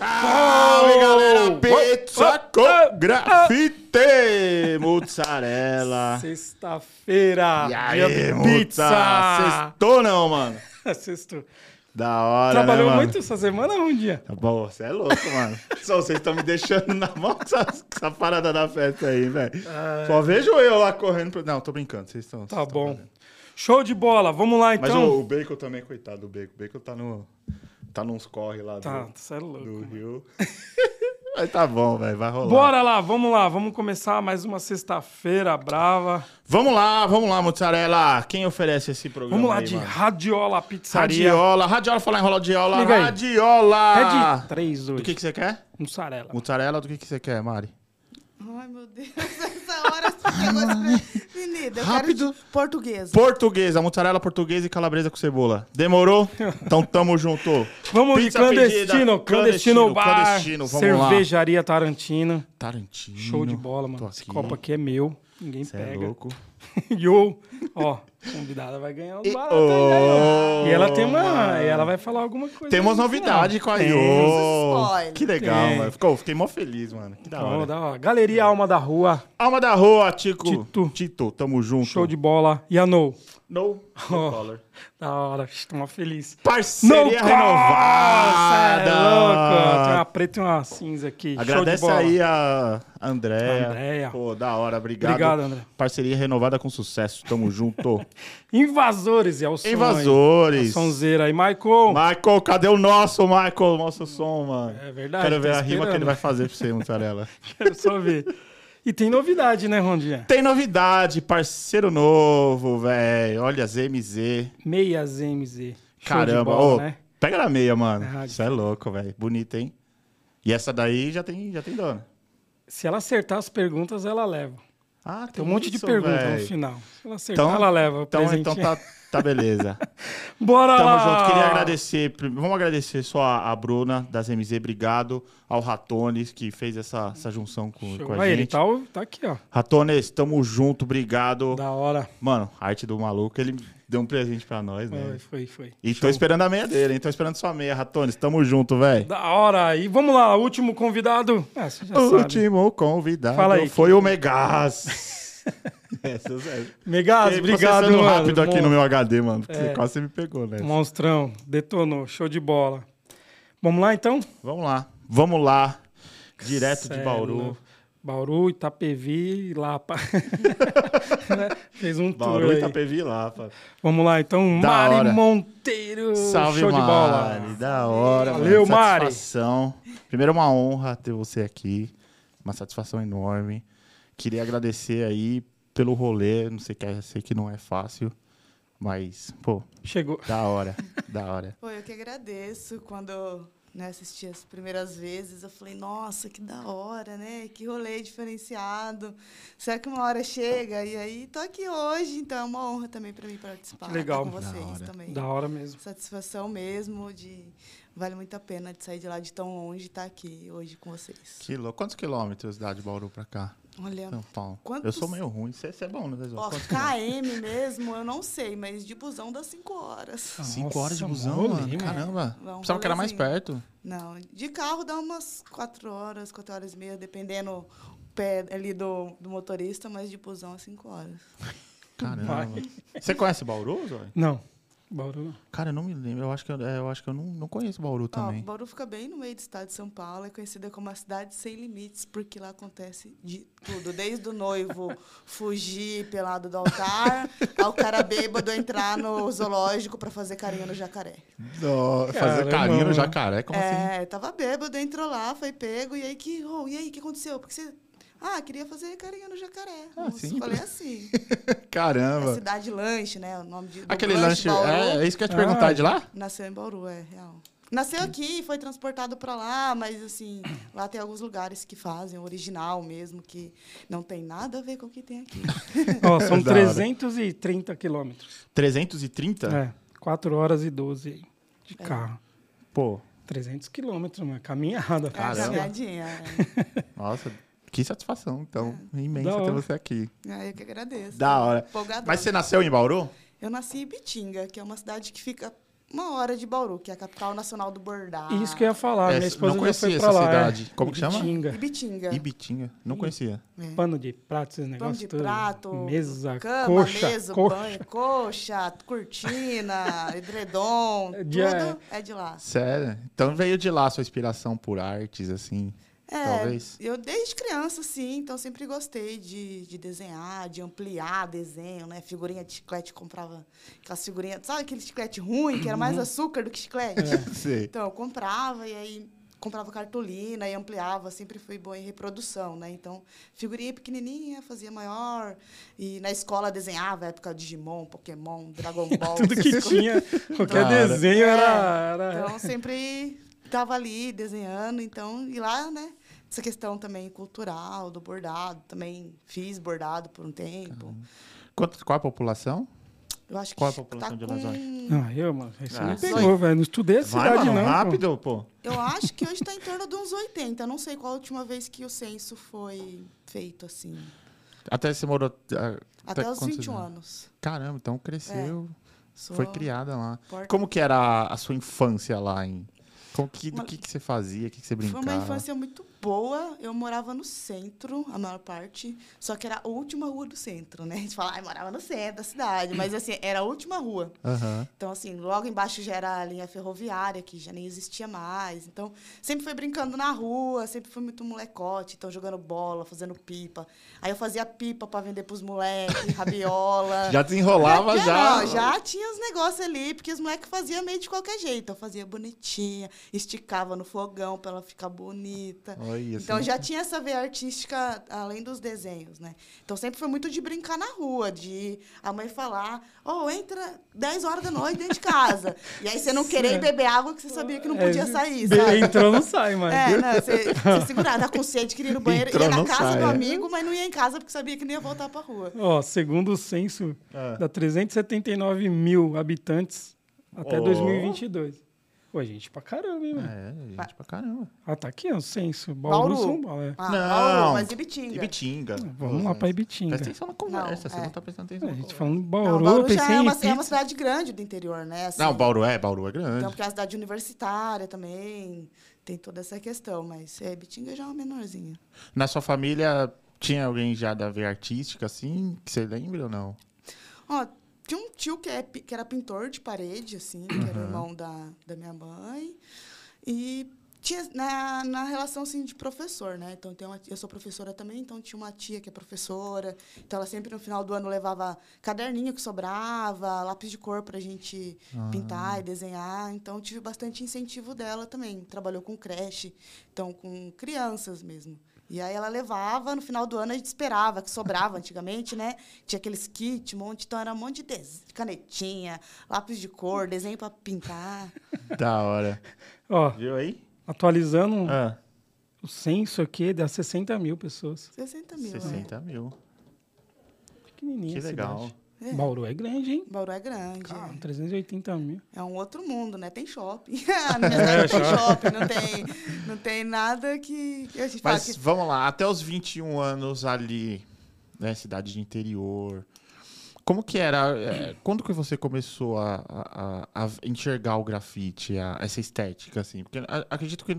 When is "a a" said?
133.22-133.56, 519.18-520.08, 519.48-520.26, 520.14-520.28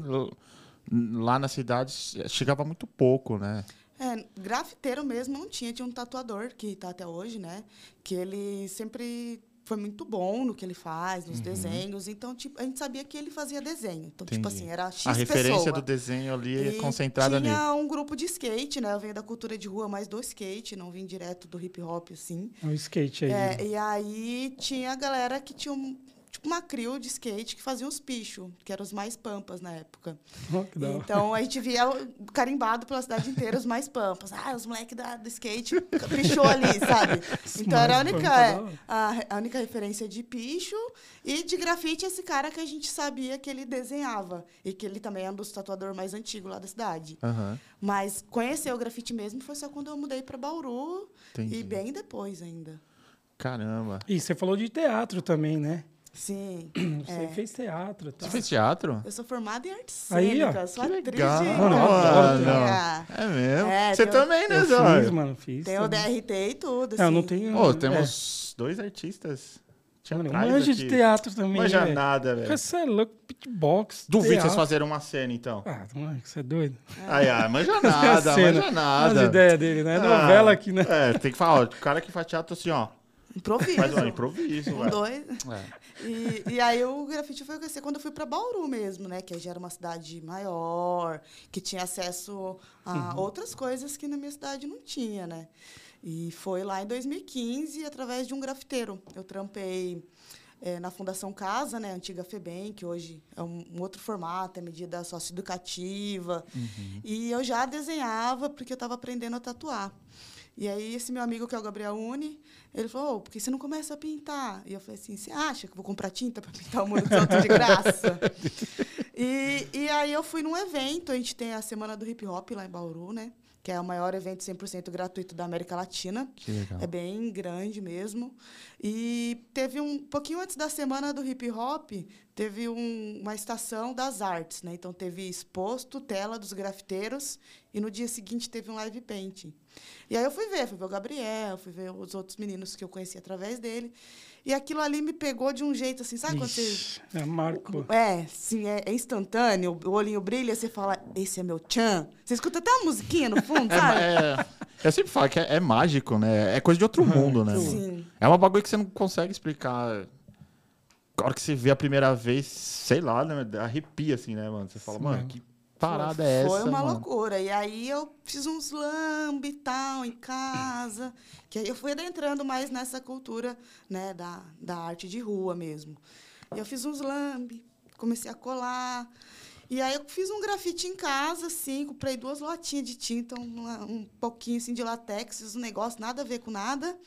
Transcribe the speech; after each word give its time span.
lá 0.92 1.38
na 1.40 1.48
cidade 1.48 1.94
chegava 2.28 2.66
muito 2.66 2.86
pouco, 2.88 3.38
né? 3.38 3.64
É, 4.04 4.26
grafiteiro 4.40 5.06
mesmo 5.06 5.38
não 5.38 5.48
tinha, 5.48 5.72
tinha 5.72 5.86
um 5.86 5.92
tatuador 5.92 6.52
que 6.58 6.68
está 6.68 6.90
até 6.90 7.06
hoje, 7.06 7.38
né? 7.38 7.64
Que 8.04 8.16
ele 8.16 8.68
sempre 8.68 9.40
foi 9.64 9.78
muito 9.78 10.04
bom 10.04 10.44
no 10.44 10.56
que 10.56 10.66
ele 10.66 10.74
faz, 10.74 11.26
nos 11.28 11.40
desenhos. 11.40 12.08
Então, 12.08 12.34
tipo, 12.36 12.60
a 12.60 12.64
gente 12.64 12.80
sabia 12.80 13.04
que 13.04 13.16
ele 13.16 13.30
fazia 13.30 13.62
desenho. 13.62 14.06
Então, 14.08 14.26
tipo 14.26 14.36
Uhum. 14.36 14.40
Entendi. 14.54 14.64
assim, 14.64 14.70
era 14.72 14.92
X 14.92 15.06
a 15.06 15.12
referência 15.14 15.58
pessoa. 15.66 15.72
do 15.74 15.82
desenho 15.84 16.34
ali 16.34 16.58
é 16.58 16.68
E 16.74 16.78
concentrada 16.80 17.40
tinha 17.40 17.70
nele. 17.70 17.80
um 17.82 17.88
grupo 17.88 18.16
de 18.16 18.26
skate, 18.26 18.82
né? 18.82 18.92
Eu 18.92 19.00
venho 19.00 19.14
da 19.14 19.22
cultura 19.22 19.56
de 19.58 19.68
rua, 19.68 19.88
mais 19.88 20.08
do 20.08 20.20
skate, 20.20 20.76
não 20.76 20.92
vim 20.92 21.06
direto 21.06 21.48
do 21.48 21.62
hip 21.64 21.80
hop, 21.80 22.10
assim. 22.12 22.52
É 22.64 22.66
o 22.68 22.74
skate 22.74 23.26
aí. 23.26 23.32
É, 23.32 23.68
e 23.68 23.76
aí 23.76 24.56
tinha 24.60 24.92
a 24.92 24.96
galera 24.96 25.40
que 25.40 25.54
tinha 25.54 25.72
um, 25.74 25.96
tipo 26.42 26.48
uma 26.48 26.62
crew 26.62 26.98
de 27.00 27.08
skate 27.08 27.56
que 27.56 27.62
fazia 27.62 27.88
os 27.88 28.00
pichos, 28.00 28.50
que 28.66 28.74
eram 28.74 28.84
os 28.84 28.92
mais 28.92 29.16
pampas 29.16 29.62
na 29.62 29.72
época. 29.74 30.18
Que 30.72 30.84
hora. 30.84 30.98
Então 30.98 31.34
a 31.34 31.42
gente 31.42 31.60
via 31.60 31.84
carimbado 32.34 32.86
pela 32.86 33.02
cidade 33.02 33.30
inteira 33.30 33.58
os 33.58 33.66
mais 33.66 33.88
pampas. 33.88 34.32
Ah, 34.34 34.56
os 34.56 34.66
moleques 34.66 34.96
da- 34.98 35.16
do 35.16 35.28
skate 35.28 35.80
pichou 35.82 36.44
ali, 36.44 36.68
sabe? 36.80 37.22
Então 37.60 37.80
era 37.80 37.98
a 37.98 38.00
única, 38.00 38.28
é, 38.48 38.78
a, 38.88 39.36
a 39.36 39.38
única 39.38 39.60
referência 39.60 40.08
de 40.08 40.24
picho 40.24 40.76
e 41.24 41.44
de 41.44 41.58
grafite 41.58 42.06
esse 42.06 42.24
cara 42.24 42.50
que 42.52 42.60
a 42.60 42.66
gente 42.66 42.88
sabia 42.90 43.38
que 43.38 43.50
ele 43.50 43.66
desenhava 43.66 44.46
e 44.66 44.74
que 44.74 44.86
ele 44.86 45.00
também 45.00 45.26
é 45.26 45.32
um 45.32 45.36
dos 45.36 45.52
tatuadores 45.52 45.96
mais 45.96 46.14
antigos 46.14 46.52
lá 46.52 46.60
da 46.60 46.68
cidade. 46.68 47.18
Mas 47.80 48.24
conhecer 48.30 48.74
o 48.74 48.78
grafite 48.78 49.14
mesmo 49.14 49.42
foi 49.42 49.56
só 49.56 49.70
quando 49.70 49.88
eu 49.90 49.98
mudei 49.98 50.22
para 50.22 50.38
Bauru 50.38 51.10
entendi. 51.32 51.56
e 51.58 51.64
bem 51.64 51.92
depois 51.92 52.42
ainda. 52.42 52.82
Caramba. 53.38 54.00
E 54.08 54.20
você 54.20 54.36
falou 54.36 54.56
de 54.56 54.70
teatro 54.70 55.22
também, 55.22 55.58
né? 55.58 55.84
Sim. 56.14 56.70
Você 57.06 57.12
É. 57.24 57.28
fez 57.30 57.52
teatro, 57.54 58.12
tá? 58.12 58.26
Você 58.26 58.32
fez 58.32 58.48
teatro? 58.48 59.02
Eu 59.06 59.12
sou 59.12 59.24
formada 59.24 59.66
em 59.68 59.72
artes 59.72 60.12
Aí, 60.12 60.44
ó, 60.44 60.48
cênicas, 60.52 60.70
sou 60.72 60.84
atriz 60.84 61.06
legal, 61.06 61.44
de 61.44 61.50
Mano, 61.50 61.76
campanha. 61.78 63.06
É 63.18 63.28
mesmo? 63.28 63.70
É, 63.72 63.96
Você 63.96 64.06
também, 64.08 64.50
né, 64.50 64.58
Eu 64.60 64.66
Zóio? 64.66 65.02
fiz, 65.04 65.10
mano, 65.12 65.36
fiz. 65.36 65.66
Tem 65.66 65.80
o. 65.80 65.88
DRT 65.88 66.34
e 66.50 66.54
tudo, 66.56 66.98
Não, 66.98 67.06
assim. 67.06 67.14
não 67.16 67.24
tenho... 67.24 67.58
Ô, 67.58 67.72
é. 67.72 67.74
temos 67.74 68.54
dois 68.58 68.78
artistas 68.80 69.60
Tinha 70.04 70.18
Mano, 70.18 70.34
manja 70.34 70.72
aqui. 70.72 70.82
de 70.82 70.88
teatro 70.90 71.34
também, 71.34 71.58
Manja 71.62 71.80
velho. 71.82 71.94
nada, 71.96 72.36
velho. 72.36 72.48
Você 72.58 72.76
é 72.76 72.86
louco, 72.86 73.14
beatbox. 73.28 74.06
Duvido 74.10 74.28
vocês 74.34 74.42
teatro. 74.44 74.58
fazerem 74.58 74.86
uma 74.88 75.00
cena, 75.00 75.32
então. 75.32 75.64
Ah, 75.66 75.86
mano, 75.96 76.22
você 76.26 76.40
é 76.40 76.44
doido. 76.44 76.76
Ai, 77.08 77.30
ai, 77.30 77.48
manja 77.48 77.80
nada, 77.82 78.34
cena, 78.36 78.60
manja 78.60 78.72
nada. 78.72 79.22
As 79.22 79.28
ideias 79.30 79.60
dele, 79.60 79.84
né? 79.84 79.96
Ah, 79.98 80.00
Novela 80.22 80.52
aqui, 80.52 80.72
né? 80.74 80.86
É, 80.90 81.14
tem 81.14 81.32
que 81.32 81.38
falar, 81.38 81.62
ó, 81.62 81.64
o 81.64 81.68
cara 81.70 82.02
que 82.02 82.12
faz 82.12 82.26
teatro 82.28 82.54
assim, 82.54 82.70
ó. 82.72 82.88
Improviso. 83.36 83.78
Faz 83.78 83.94
um 83.94 84.08
improviso, 84.08 84.72
Um, 84.72 84.90
dois. 84.90 85.24
É. 85.24 86.06
E, 86.06 86.54
e 86.54 86.60
aí 86.60 86.84
o 86.84 87.06
grafite 87.06 87.44
foi 87.44 87.58
conhecer 87.58 87.82
quando 87.82 87.96
eu 87.96 88.02
fui 88.02 88.12
para 88.12 88.26
Bauru 88.26 88.68
mesmo, 88.68 89.08
né? 89.08 89.22
Que 89.22 89.38
já 89.40 89.52
era 89.52 89.60
uma 89.60 89.70
cidade 89.70 90.22
maior, 90.22 91.22
que 91.52 91.62
tinha 91.62 91.84
acesso 91.84 92.58
a 92.86 93.16
outras 93.20 93.56
coisas 93.56 93.96
que 93.98 94.08
na 94.08 94.18
minha 94.18 94.32
cidade 94.32 94.68
não 94.68 94.82
tinha, 94.82 95.26
né? 95.28 95.48
E 96.04 96.32
foi 96.32 96.64
lá 96.64 96.82
em 96.82 96.88
2015, 96.88 97.86
através 97.86 98.28
de 98.28 98.34
um 98.34 98.40
grafiteiro. 98.40 99.02
Eu 99.16 99.24
trampei 99.24 100.04
eh, 100.60 100.80
na 100.80 100.90
Fundação 100.90 101.32
Casa, 101.32 101.80
né? 101.80 101.94
Antiga 101.94 102.24
FEBEM, 102.24 102.74
que 102.74 102.86
hoje 102.86 103.22
é 103.36 103.44
um, 103.44 103.64
um 103.72 103.82
outro 103.82 104.02
formato, 104.02 104.60
é 104.60 104.64
medida 104.64 105.04
socioeducativa. 105.04 106.44
E 107.04 107.30
eu 107.32 107.44
já 107.44 107.66
desenhava 107.68 108.50
porque 108.50 108.74
eu 108.74 108.76
estava 108.76 108.96
aprendendo 108.96 109.36
a 109.36 109.40
tatuar. 109.40 109.94
E 110.58 110.68
aí, 110.68 110.94
esse 110.96 111.12
meu 111.12 111.24
amigo, 111.24 111.48
que 111.48 111.56
é 111.56 111.58
o 111.58 111.62
Gabriel 111.62 111.96
Uni, 111.96 112.40
ele 112.74 112.88
falou, 112.88 113.16
"Ô, 113.18 113.22
por 113.22 113.32
que 113.32 113.40
você 113.40 113.50
não 113.50 113.58
começa 113.58 113.94
a 113.94 113.98
pintar? 113.98 114.62
E 114.66 114.74
eu 114.74 114.80
falei 114.80 115.00
assim, 115.00 115.16
você 115.18 115.32
acha 115.32 115.66
que 115.66 115.72
eu 115.74 115.76
vou 115.78 115.84
comprar 115.86 116.10
tinta 116.10 116.42
para 116.42 116.52
pintar 116.52 116.84
o 116.84 116.88
dos 117.02 117.12
outros 117.20 117.42
de 117.42 117.48
graça? 117.48 118.20
e, 119.16 119.68
e 119.74 119.90
aí 119.90 120.12
eu 120.12 120.24
fui 120.24 120.42
num 120.42 120.56
evento, 120.56 121.12
a 121.12 121.16
gente 121.16 121.36
tem 121.36 121.54
a 121.54 121.62
Semana 121.62 121.96
do 121.98 122.08
Hip 122.08 122.26
Hop 122.28 122.52
lá 122.52 122.66
em 122.66 122.70
Bauru, 122.70 123.12
né? 123.14 123.32
Que 123.64 123.72
é 123.72 123.80
o 123.80 123.84
maior 123.84 124.14
evento 124.16 124.44
100% 124.44 124.90
gratuito 124.90 125.36
da 125.36 125.46
América 125.46 125.76
Latina. 125.76 126.30
Que 126.36 126.52
legal. 126.52 126.80
É 126.82 126.88
bem 126.88 127.32
grande 127.32 127.80
mesmo. 127.80 128.36
E 128.84 129.46
teve 129.54 129.80
um 129.80 130.00
pouquinho 130.00 130.40
antes 130.42 130.56
da 130.56 130.68
semana 130.68 131.14
do 131.14 131.24
hip 131.24 131.50
hop, 131.52 131.92
teve 132.34 132.68
um- 132.68 133.20
uma 133.22 133.36
estação 133.36 133.94
das 133.94 134.20
artes, 134.22 134.64
né? 134.64 134.74
Então 134.74 134.92
teve 134.92 135.28
exposto 135.30 136.02
tela 136.02 136.40
dos 136.40 136.54
grafiteiros 136.54 137.38
e 137.72 137.80
no 137.80 137.92
dia 137.92 138.08
seguinte 138.08 138.50
teve 138.50 138.72
um 138.72 138.76
live 138.76 139.00
painting. 139.00 139.54
E 140.10 140.18
aí 140.18 140.24
eu 140.24 140.32
fui 140.32 140.48
ver, 140.50 140.68
fui 140.68 140.78
ver 140.78 140.86
o 140.86 140.90
Gabriel, 140.90 141.58
fui 141.58 141.72
ver 141.72 141.92
os 141.92 142.14
outros 142.16 142.38
meninos 142.38 142.76
que 142.76 142.84
eu 142.84 142.90
conheci 142.90 143.18
através 143.18 143.60
dele. 143.60 143.94
E 144.46 144.54
aquilo 144.54 144.82
ali 144.82 145.02
me 145.02 145.14
pegou 145.14 145.54
de 145.54 145.64
um 145.64 145.74
jeito 145.74 146.02
assim, 146.02 146.18
sabe 146.18 146.38
quando 146.38 146.50
você 146.50 146.62
Ixi, 146.64 147.02
é 147.14 147.24
Marco. 147.26 147.86
é, 147.90 148.26
sim, 148.28 148.68
é, 148.68 148.82
é 148.86 148.92
instantâneo, 148.94 149.80
o 149.86 149.90
olhinho 149.92 150.20
brilha, 150.20 150.56
você 150.56 150.68
fala, 150.68 150.98
esse 151.16 151.40
é 151.40 151.44
meu 151.44 151.60
tchan. 151.60 152.08
Você 152.26 152.34
escuta 152.34 152.60
até 152.60 152.72
uma 152.72 152.86
musiquinha 152.86 153.30
no 153.30 153.42
fundo, 153.42 153.72
É, 153.74 153.78
sabe? 153.78 154.00
é- 154.02 154.46
eu 154.84 154.92
sempre 154.92 155.12
falo 155.12 155.30
que 155.30 155.40
é, 155.40 155.56
é 155.56 155.60
mágico, 155.60 156.18
né? 156.18 156.58
É 156.58 156.60
coisa 156.60 156.78
de 156.78 156.84
outro 156.84 157.06
mundo, 157.06 157.46
né? 157.46 157.56
Sim. 157.56 158.06
É 158.20 158.28
uma 158.28 158.38
bagulho 158.38 158.64
que 158.64 158.70
você 158.70 158.78
não 158.78 158.86
consegue 158.86 159.32
explicar. 159.32 160.08
A 161.18 161.24
hora 161.26 161.34
que 161.36 161.42
você 161.42 161.54
vê 161.54 161.70
a 161.70 161.76
primeira 161.76 162.16
vez, 162.16 162.48
sei 162.48 163.00
lá, 163.00 163.24
né? 163.24 163.46
Arrepia, 163.60 164.16
assim, 164.16 164.36
né, 164.36 164.50
mano? 164.50 164.68
Você 164.70 164.80
fala, 164.80 164.98
Sim, 164.98 165.04
mano, 165.04 165.18
mano. 165.18 165.30
que 165.30 165.42
parada 165.82 166.24
foi, 166.24 166.26
é 166.26 166.42
essa, 166.42 166.50
Foi 166.50 166.64
uma 166.64 166.80
mano? 166.80 166.94
loucura. 166.94 167.40
E 167.40 167.50
aí 167.50 167.90
eu 167.90 168.14
fiz 168.24 168.46
uns 168.46 168.72
lambe 168.72 169.50
e 169.50 169.54
tal 169.54 170.06
em 170.06 170.12
casa. 170.12 171.14
Que 171.50 171.60
aí 171.60 171.68
eu 171.68 171.76
fui 171.76 171.92
adentrando 171.92 172.46
mais 172.46 172.70
nessa 172.70 173.02
cultura 173.02 173.58
né, 173.90 174.14
da, 174.14 174.44
da 174.60 174.78
arte 174.78 175.10
de 175.10 175.20
rua 175.20 175.56
mesmo. 175.56 175.98
E 176.56 176.60
eu 176.60 176.66
fiz 176.66 176.86
uns 176.86 177.02
lambe, 177.02 177.66
comecei 177.98 178.30
a 178.30 178.34
colar. 178.34 179.10
E 179.70 179.82
aí 179.82 179.94
eu 179.94 180.04
fiz 180.08 180.30
um 180.30 180.42
grafite 180.42 180.86
em 180.88 180.96
casa, 180.96 181.48
assim, 181.48 181.86
comprei 181.86 182.18
duas 182.18 182.42
latinhas 182.42 182.86
de 182.86 182.96
tinta, 182.96 183.40
um, 183.40 183.70
um 183.84 184.10
pouquinho 184.20 184.58
assim 184.58 184.74
de 184.74 184.84
latex, 184.84 185.40
fiz 185.40 185.56
um 185.56 185.62
negócio, 185.62 186.02
nada 186.02 186.24
a 186.24 186.26
ver 186.26 186.40
com 186.40 186.52
nada. 186.52 186.98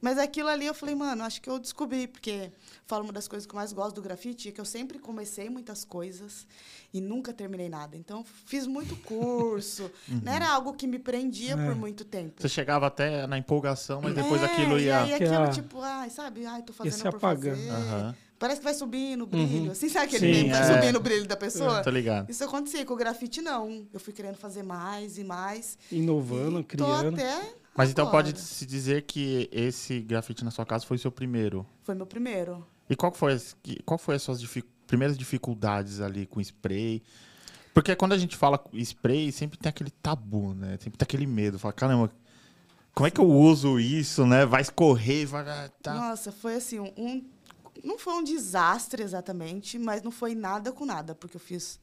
Mas 0.00 0.16
aquilo 0.18 0.48
ali 0.48 0.64
eu 0.66 0.74
falei, 0.74 0.94
mano, 0.94 1.24
acho 1.24 1.40
que 1.42 1.50
eu 1.50 1.58
descobri, 1.58 2.06
porque 2.06 2.52
falo 2.86 3.02
uma 3.04 3.12
das 3.12 3.26
coisas 3.26 3.46
que 3.46 3.52
eu 3.52 3.56
mais 3.56 3.72
gosto 3.72 3.96
do 3.96 4.02
grafite 4.02 4.48
é 4.48 4.52
que 4.52 4.60
eu 4.60 4.64
sempre 4.64 4.98
comecei 4.98 5.50
muitas 5.50 5.84
coisas 5.84 6.46
e 6.94 7.00
nunca 7.00 7.32
terminei 7.32 7.68
nada. 7.68 7.96
Então, 7.96 8.24
fiz 8.46 8.66
muito 8.66 8.94
curso. 8.96 9.90
Não 10.22 10.32
era 10.32 10.48
algo 10.48 10.72
que 10.72 10.86
me 10.86 10.98
prendia 10.98 11.54
É. 11.54 11.56
por 11.56 11.74
muito 11.74 12.04
tempo. 12.04 12.40
Você 12.40 12.48
chegava 12.48 12.86
até 12.86 13.26
na 13.26 13.36
empolgação, 13.38 14.00
mas 14.00 14.14
depois 14.14 14.40
É, 14.40 14.44
aquilo 14.44 14.78
E 14.78 14.84
ia. 14.84 15.00
aí 15.02 15.08
Que 15.08 15.24
aquilo, 15.24 15.42
a- 15.42 15.48
tipo, 15.50 15.80
ai, 15.80 16.10
sabe? 16.10 16.46
Ai, 16.46 16.62
tô 16.62 16.72
fazendo 16.72 16.92
se 16.92 17.02
por 17.02 17.16
apagando. 17.16 17.56
fazer. 17.56 17.70
Aham. 17.70 18.14
Parece 18.38 18.60
que 18.60 18.64
vai 18.64 18.74
subindo 18.74 19.22
o 19.22 19.26
brilho. 19.26 19.64
Uhum. 19.64 19.70
Assim, 19.72 19.88
sabe 19.88 20.06
aquele 20.06 20.32
Sim, 20.32 20.42
meme? 20.44 20.50
Vai 20.50 20.62
é. 20.62 20.74
subindo 20.80 20.96
o 20.96 21.00
brilho 21.00 21.26
da 21.26 21.36
pessoa? 21.36 21.82
Tô 21.82 21.90
ligado. 21.90 22.30
Isso 22.30 22.44
acontecia 22.44 22.86
com 22.86 22.94
o 22.94 22.96
grafite, 22.96 23.42
não. 23.42 23.84
Eu 23.92 23.98
fui 23.98 24.12
querendo 24.12 24.36
fazer 24.36 24.62
mais 24.62 25.18
e 25.18 25.24
mais. 25.24 25.76
Inovando, 25.90 26.60
E 26.60 26.62
criando. 26.62 27.16
Tô 27.16 27.20
até 27.20 27.52
Mas 27.76 27.90
então 27.90 28.08
agora. 28.08 28.24
pode 28.24 28.38
se 28.40 28.66
dizer 28.66 29.02
que 29.02 29.48
esse 29.52 30.00
grafite 30.00 30.44
na 30.44 30.50
sua 30.50 30.66
casa 30.66 30.84
foi 30.84 30.96
o 30.96 31.00
seu 31.00 31.12
primeiro. 31.12 31.64
Foi 31.84 31.94
meu 31.94 32.06
primeiro. 32.06 32.66
E 32.90 32.96
qual 32.96 33.12
foi, 33.12 33.34
as- 33.34 33.56
qual 33.84 33.98
foi 33.98 34.16
as 34.16 34.22
suas 34.22 34.42
primeiras 34.86 35.16
dificuldades 35.16 36.00
ali 36.00 36.26
com 36.26 36.40
spray? 36.40 37.02
Porque 37.72 37.94
quando 37.94 38.12
a 38.14 38.18
gente 38.18 38.36
fala 38.36 38.62
spray, 38.74 39.30
sempre 39.30 39.56
tem 39.58 39.70
aquele 39.70 39.90
tabu, 39.90 40.54
né? 40.54 40.76
Sempre 40.80 40.98
tem 40.98 41.04
aquele 41.04 41.26
medo. 41.26 41.58
Fala, 41.58 41.72
caramba, 41.72 42.10
como 42.94 43.06
é 43.06 43.10
que 43.10 43.20
eu 43.20 43.30
uso 43.30 43.78
isso, 43.78 44.26
né? 44.26 44.44
Vai 44.44 44.62
escorrer, 44.62 45.28
vai... 45.28 45.44
Tá. 45.80 45.94
Nossa, 45.94 46.32
foi 46.32 46.56
assim, 46.56 46.80
um- 46.80 47.24
Não 47.84 47.96
foi 47.96 48.14
um 48.14 48.24
desastre 48.24 49.04
exatamente, 49.04 49.78
mas 49.78 50.02
não 50.02 50.10
foi 50.10 50.34
nada 50.34 50.72
com 50.72 50.84
nada, 50.84 51.14
porque 51.14 51.36
eu 51.36 51.40
fiz. 51.40 51.78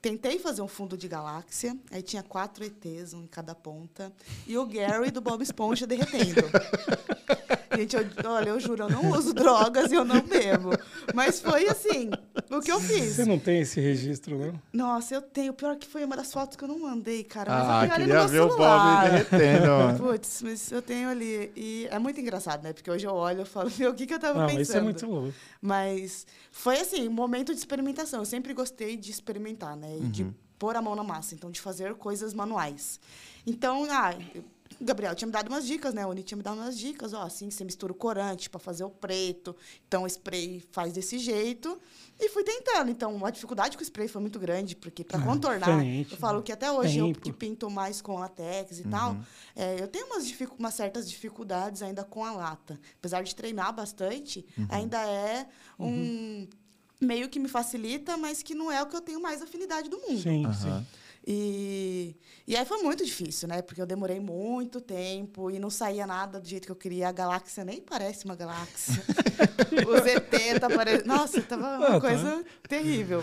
Tentei 0.00 0.38
fazer 0.38 0.62
um 0.62 0.68
fundo 0.68 0.96
de 0.96 1.06
galáxia, 1.06 1.76
aí 1.90 2.00
tinha 2.02 2.22
quatro 2.22 2.64
ETs, 2.64 3.12
um 3.12 3.22
em 3.22 3.26
cada 3.26 3.54
ponta, 3.54 4.10
e 4.46 4.56
o 4.56 4.64
Gary 4.64 5.10
do 5.10 5.20
Bob 5.20 5.42
Esponja 5.42 5.86
derretendo. 5.86 6.40
Gente, 7.80 7.96
eu- 7.96 8.06
olha, 8.30 8.48
eu 8.50 8.60
juro, 8.60 8.84
eu 8.84 8.90
não 8.90 9.10
uso 9.12 9.32
drogas 9.32 9.90
e 9.90 9.94
eu 9.94 10.04
não 10.04 10.20
bebo. 10.20 10.70
Mas 11.14 11.40
foi 11.40 11.66
assim, 11.68 12.10
o 12.50 12.60
que 12.60 12.70
eu 12.70 12.78
fiz. 12.80 13.16
Você 13.16 13.24
não 13.24 13.38
tem 13.38 13.60
esse 13.60 13.80
registro, 13.80 14.38
não? 14.38 14.60
Nossa, 14.72 15.14
eu 15.14 15.22
tenho. 15.22 15.52
Pior 15.52 15.76
que 15.76 15.86
foi 15.86 16.04
uma 16.04 16.16
das 16.16 16.32
fotos 16.32 16.56
que 16.56 16.64
eu 16.64 16.68
não 16.68 16.78
mandei, 16.78 17.24
cara. 17.24 17.50
Mas 17.52 17.62
Ah, 17.68 17.72
eu 17.74 17.80
tenho 17.80 17.92
ali 17.94 18.04
queria 18.04 18.22
no 18.22 18.28
ver 18.28 18.34
meu 18.34 18.44
o 18.44 18.48
Bob 18.48 18.58
celular. 18.58 19.10
derretendo. 19.10 19.98
Putz, 19.98 20.42
mas 20.42 20.72
eu 20.72 20.82
tenho 20.82 21.08
ali. 21.08 21.52
E 21.56 21.88
é 21.90 21.98
muito 21.98 22.20
engraçado, 22.20 22.62
né? 22.62 22.72
Porque 22.72 22.90
hoje 22.90 23.06
eu 23.06 23.12
olho 23.14 23.42
e 23.42 23.44
falo, 23.46 23.70
meu, 23.78 23.90
o 23.90 23.94
que, 23.94 24.06
que 24.06 24.14
eu 24.14 24.18
tava 24.18 24.38
Não, 24.40 24.46
pensando? 24.46 24.62
isso 24.62 24.76
é 24.76 24.80
muito 24.80 25.06
louco. 25.06 25.32
Mas 25.60 26.26
foi 26.50 26.80
assim, 26.80 27.08
um 27.08 27.12
momento 27.12 27.52
de 27.52 27.58
experimentação. 27.58 28.20
Eu 28.20 28.26
sempre 28.26 28.52
gostei 28.54 28.96
de 28.96 29.10
experimentar, 29.10 29.76
né? 29.76 29.96
E 29.98 30.06
de 30.06 30.26
pôr 30.58 30.76
a 30.76 30.82
mão 30.82 30.94
na 30.94 31.02
massa, 31.02 31.34
então 31.34 31.50
de 31.50 31.60
fazer 31.60 31.94
coisas 31.94 32.34
manuais. 32.34 33.00
Então, 33.46 33.86
ah, 33.90 34.14
eu- 34.34 34.44
o 34.80 34.84
Gabriel 34.84 35.14
tinha 35.14 35.26
me 35.26 35.32
dado 35.32 35.48
umas 35.48 35.66
dicas, 35.66 35.92
né? 35.94 36.06
O 36.06 36.10
Uni 36.10 36.22
tinha 36.22 36.36
me 36.36 36.42
dado 36.42 36.56
umas 36.58 36.78
dicas, 36.78 37.12
ó, 37.12 37.22
assim, 37.22 37.50
você 37.50 37.64
mistura 37.64 37.92
o 37.92 37.94
corante 37.94 38.48
para 38.48 38.60
fazer 38.60 38.84
o 38.84 38.90
preto. 38.90 39.54
Então, 39.88 40.04
o 40.04 40.06
spray 40.06 40.62
faz 40.70 40.92
desse 40.92 41.18
jeito. 41.18 41.78
E 42.18 42.28
fui 42.28 42.44
tentando. 42.44 42.90
Então, 42.90 43.24
a 43.24 43.30
dificuldade 43.30 43.76
com 43.76 43.82
o 43.82 43.84
spray 43.84 44.06
foi 44.06 44.20
muito 44.20 44.38
grande, 44.38 44.76
porque 44.76 45.02
para 45.02 45.18
Ah, 45.18 45.22
contornar, 45.22 45.78
diferente, 45.78 46.12
eu 46.12 46.18
falo 46.18 46.42
que 46.42 46.52
até 46.52 46.70
hoje 46.70 46.98
eu 46.98 47.06
tempo. 47.06 47.20
que 47.20 47.32
pinto 47.32 47.70
mais 47.70 48.00
com 48.02 48.18
latex 48.18 48.78
e 48.78 48.84
tal, 48.84 49.16
é, 49.56 49.80
eu 49.80 49.88
tenho 49.88 50.06
umas, 50.06 50.26
dificu- 50.26 50.54
umas 50.58 50.74
certas 50.74 51.08
dificuldades 51.08 51.80
ainda 51.82 52.04
com 52.04 52.22
a 52.24 52.30
lata. 52.32 52.78
Apesar 52.98 53.22
de 53.22 53.34
treinar 53.34 53.72
bastante, 53.74 54.44
ainda 54.68 54.98
é 55.02 55.46
um 55.78 56.46
meio 57.00 57.28
que 57.30 57.38
me 57.38 57.48
facilita, 57.48 58.16
mas 58.18 58.42
que 58.42 58.54
não 58.54 58.70
é 58.70 58.82
o 58.82 58.86
que 58.86 58.94
eu 58.96 59.00
tenho 59.00 59.20
mais 59.20 59.40
afinidade 59.40 59.88
do 59.88 59.96
mundo. 59.98 60.20
Sim, 60.22 60.44
sim. 60.52 60.86
E, 61.26 62.16
e 62.46 62.56
aí 62.56 62.64
foi 62.64 62.82
muito 62.82 63.04
difícil, 63.04 63.46
né? 63.48 63.60
Porque 63.62 63.80
eu 63.80 63.86
demorei 63.86 64.18
muito 64.18 64.80
tempo 64.80 65.50
e 65.50 65.58
não 65.58 65.70
saía 65.70 66.06
nada 66.06 66.40
do 66.40 66.48
jeito 66.48 66.64
que 66.66 66.72
eu 66.72 66.76
queria. 66.76 67.08
A 67.08 67.12
galáxia 67.12 67.64
nem 67.64 67.80
parece 67.80 68.24
uma 68.24 68.34
galáxia. 68.34 69.02
o 69.86 69.96
ZT 69.98 70.58
tá 70.60 70.68
parecendo. 70.70 71.06
Nossa, 71.08 71.42
tava 71.42 71.76
uma 71.76 71.86
Ah, 71.88 71.90
tá. 71.92 72.00
coisa 72.00 72.44
terrível. 72.68 73.22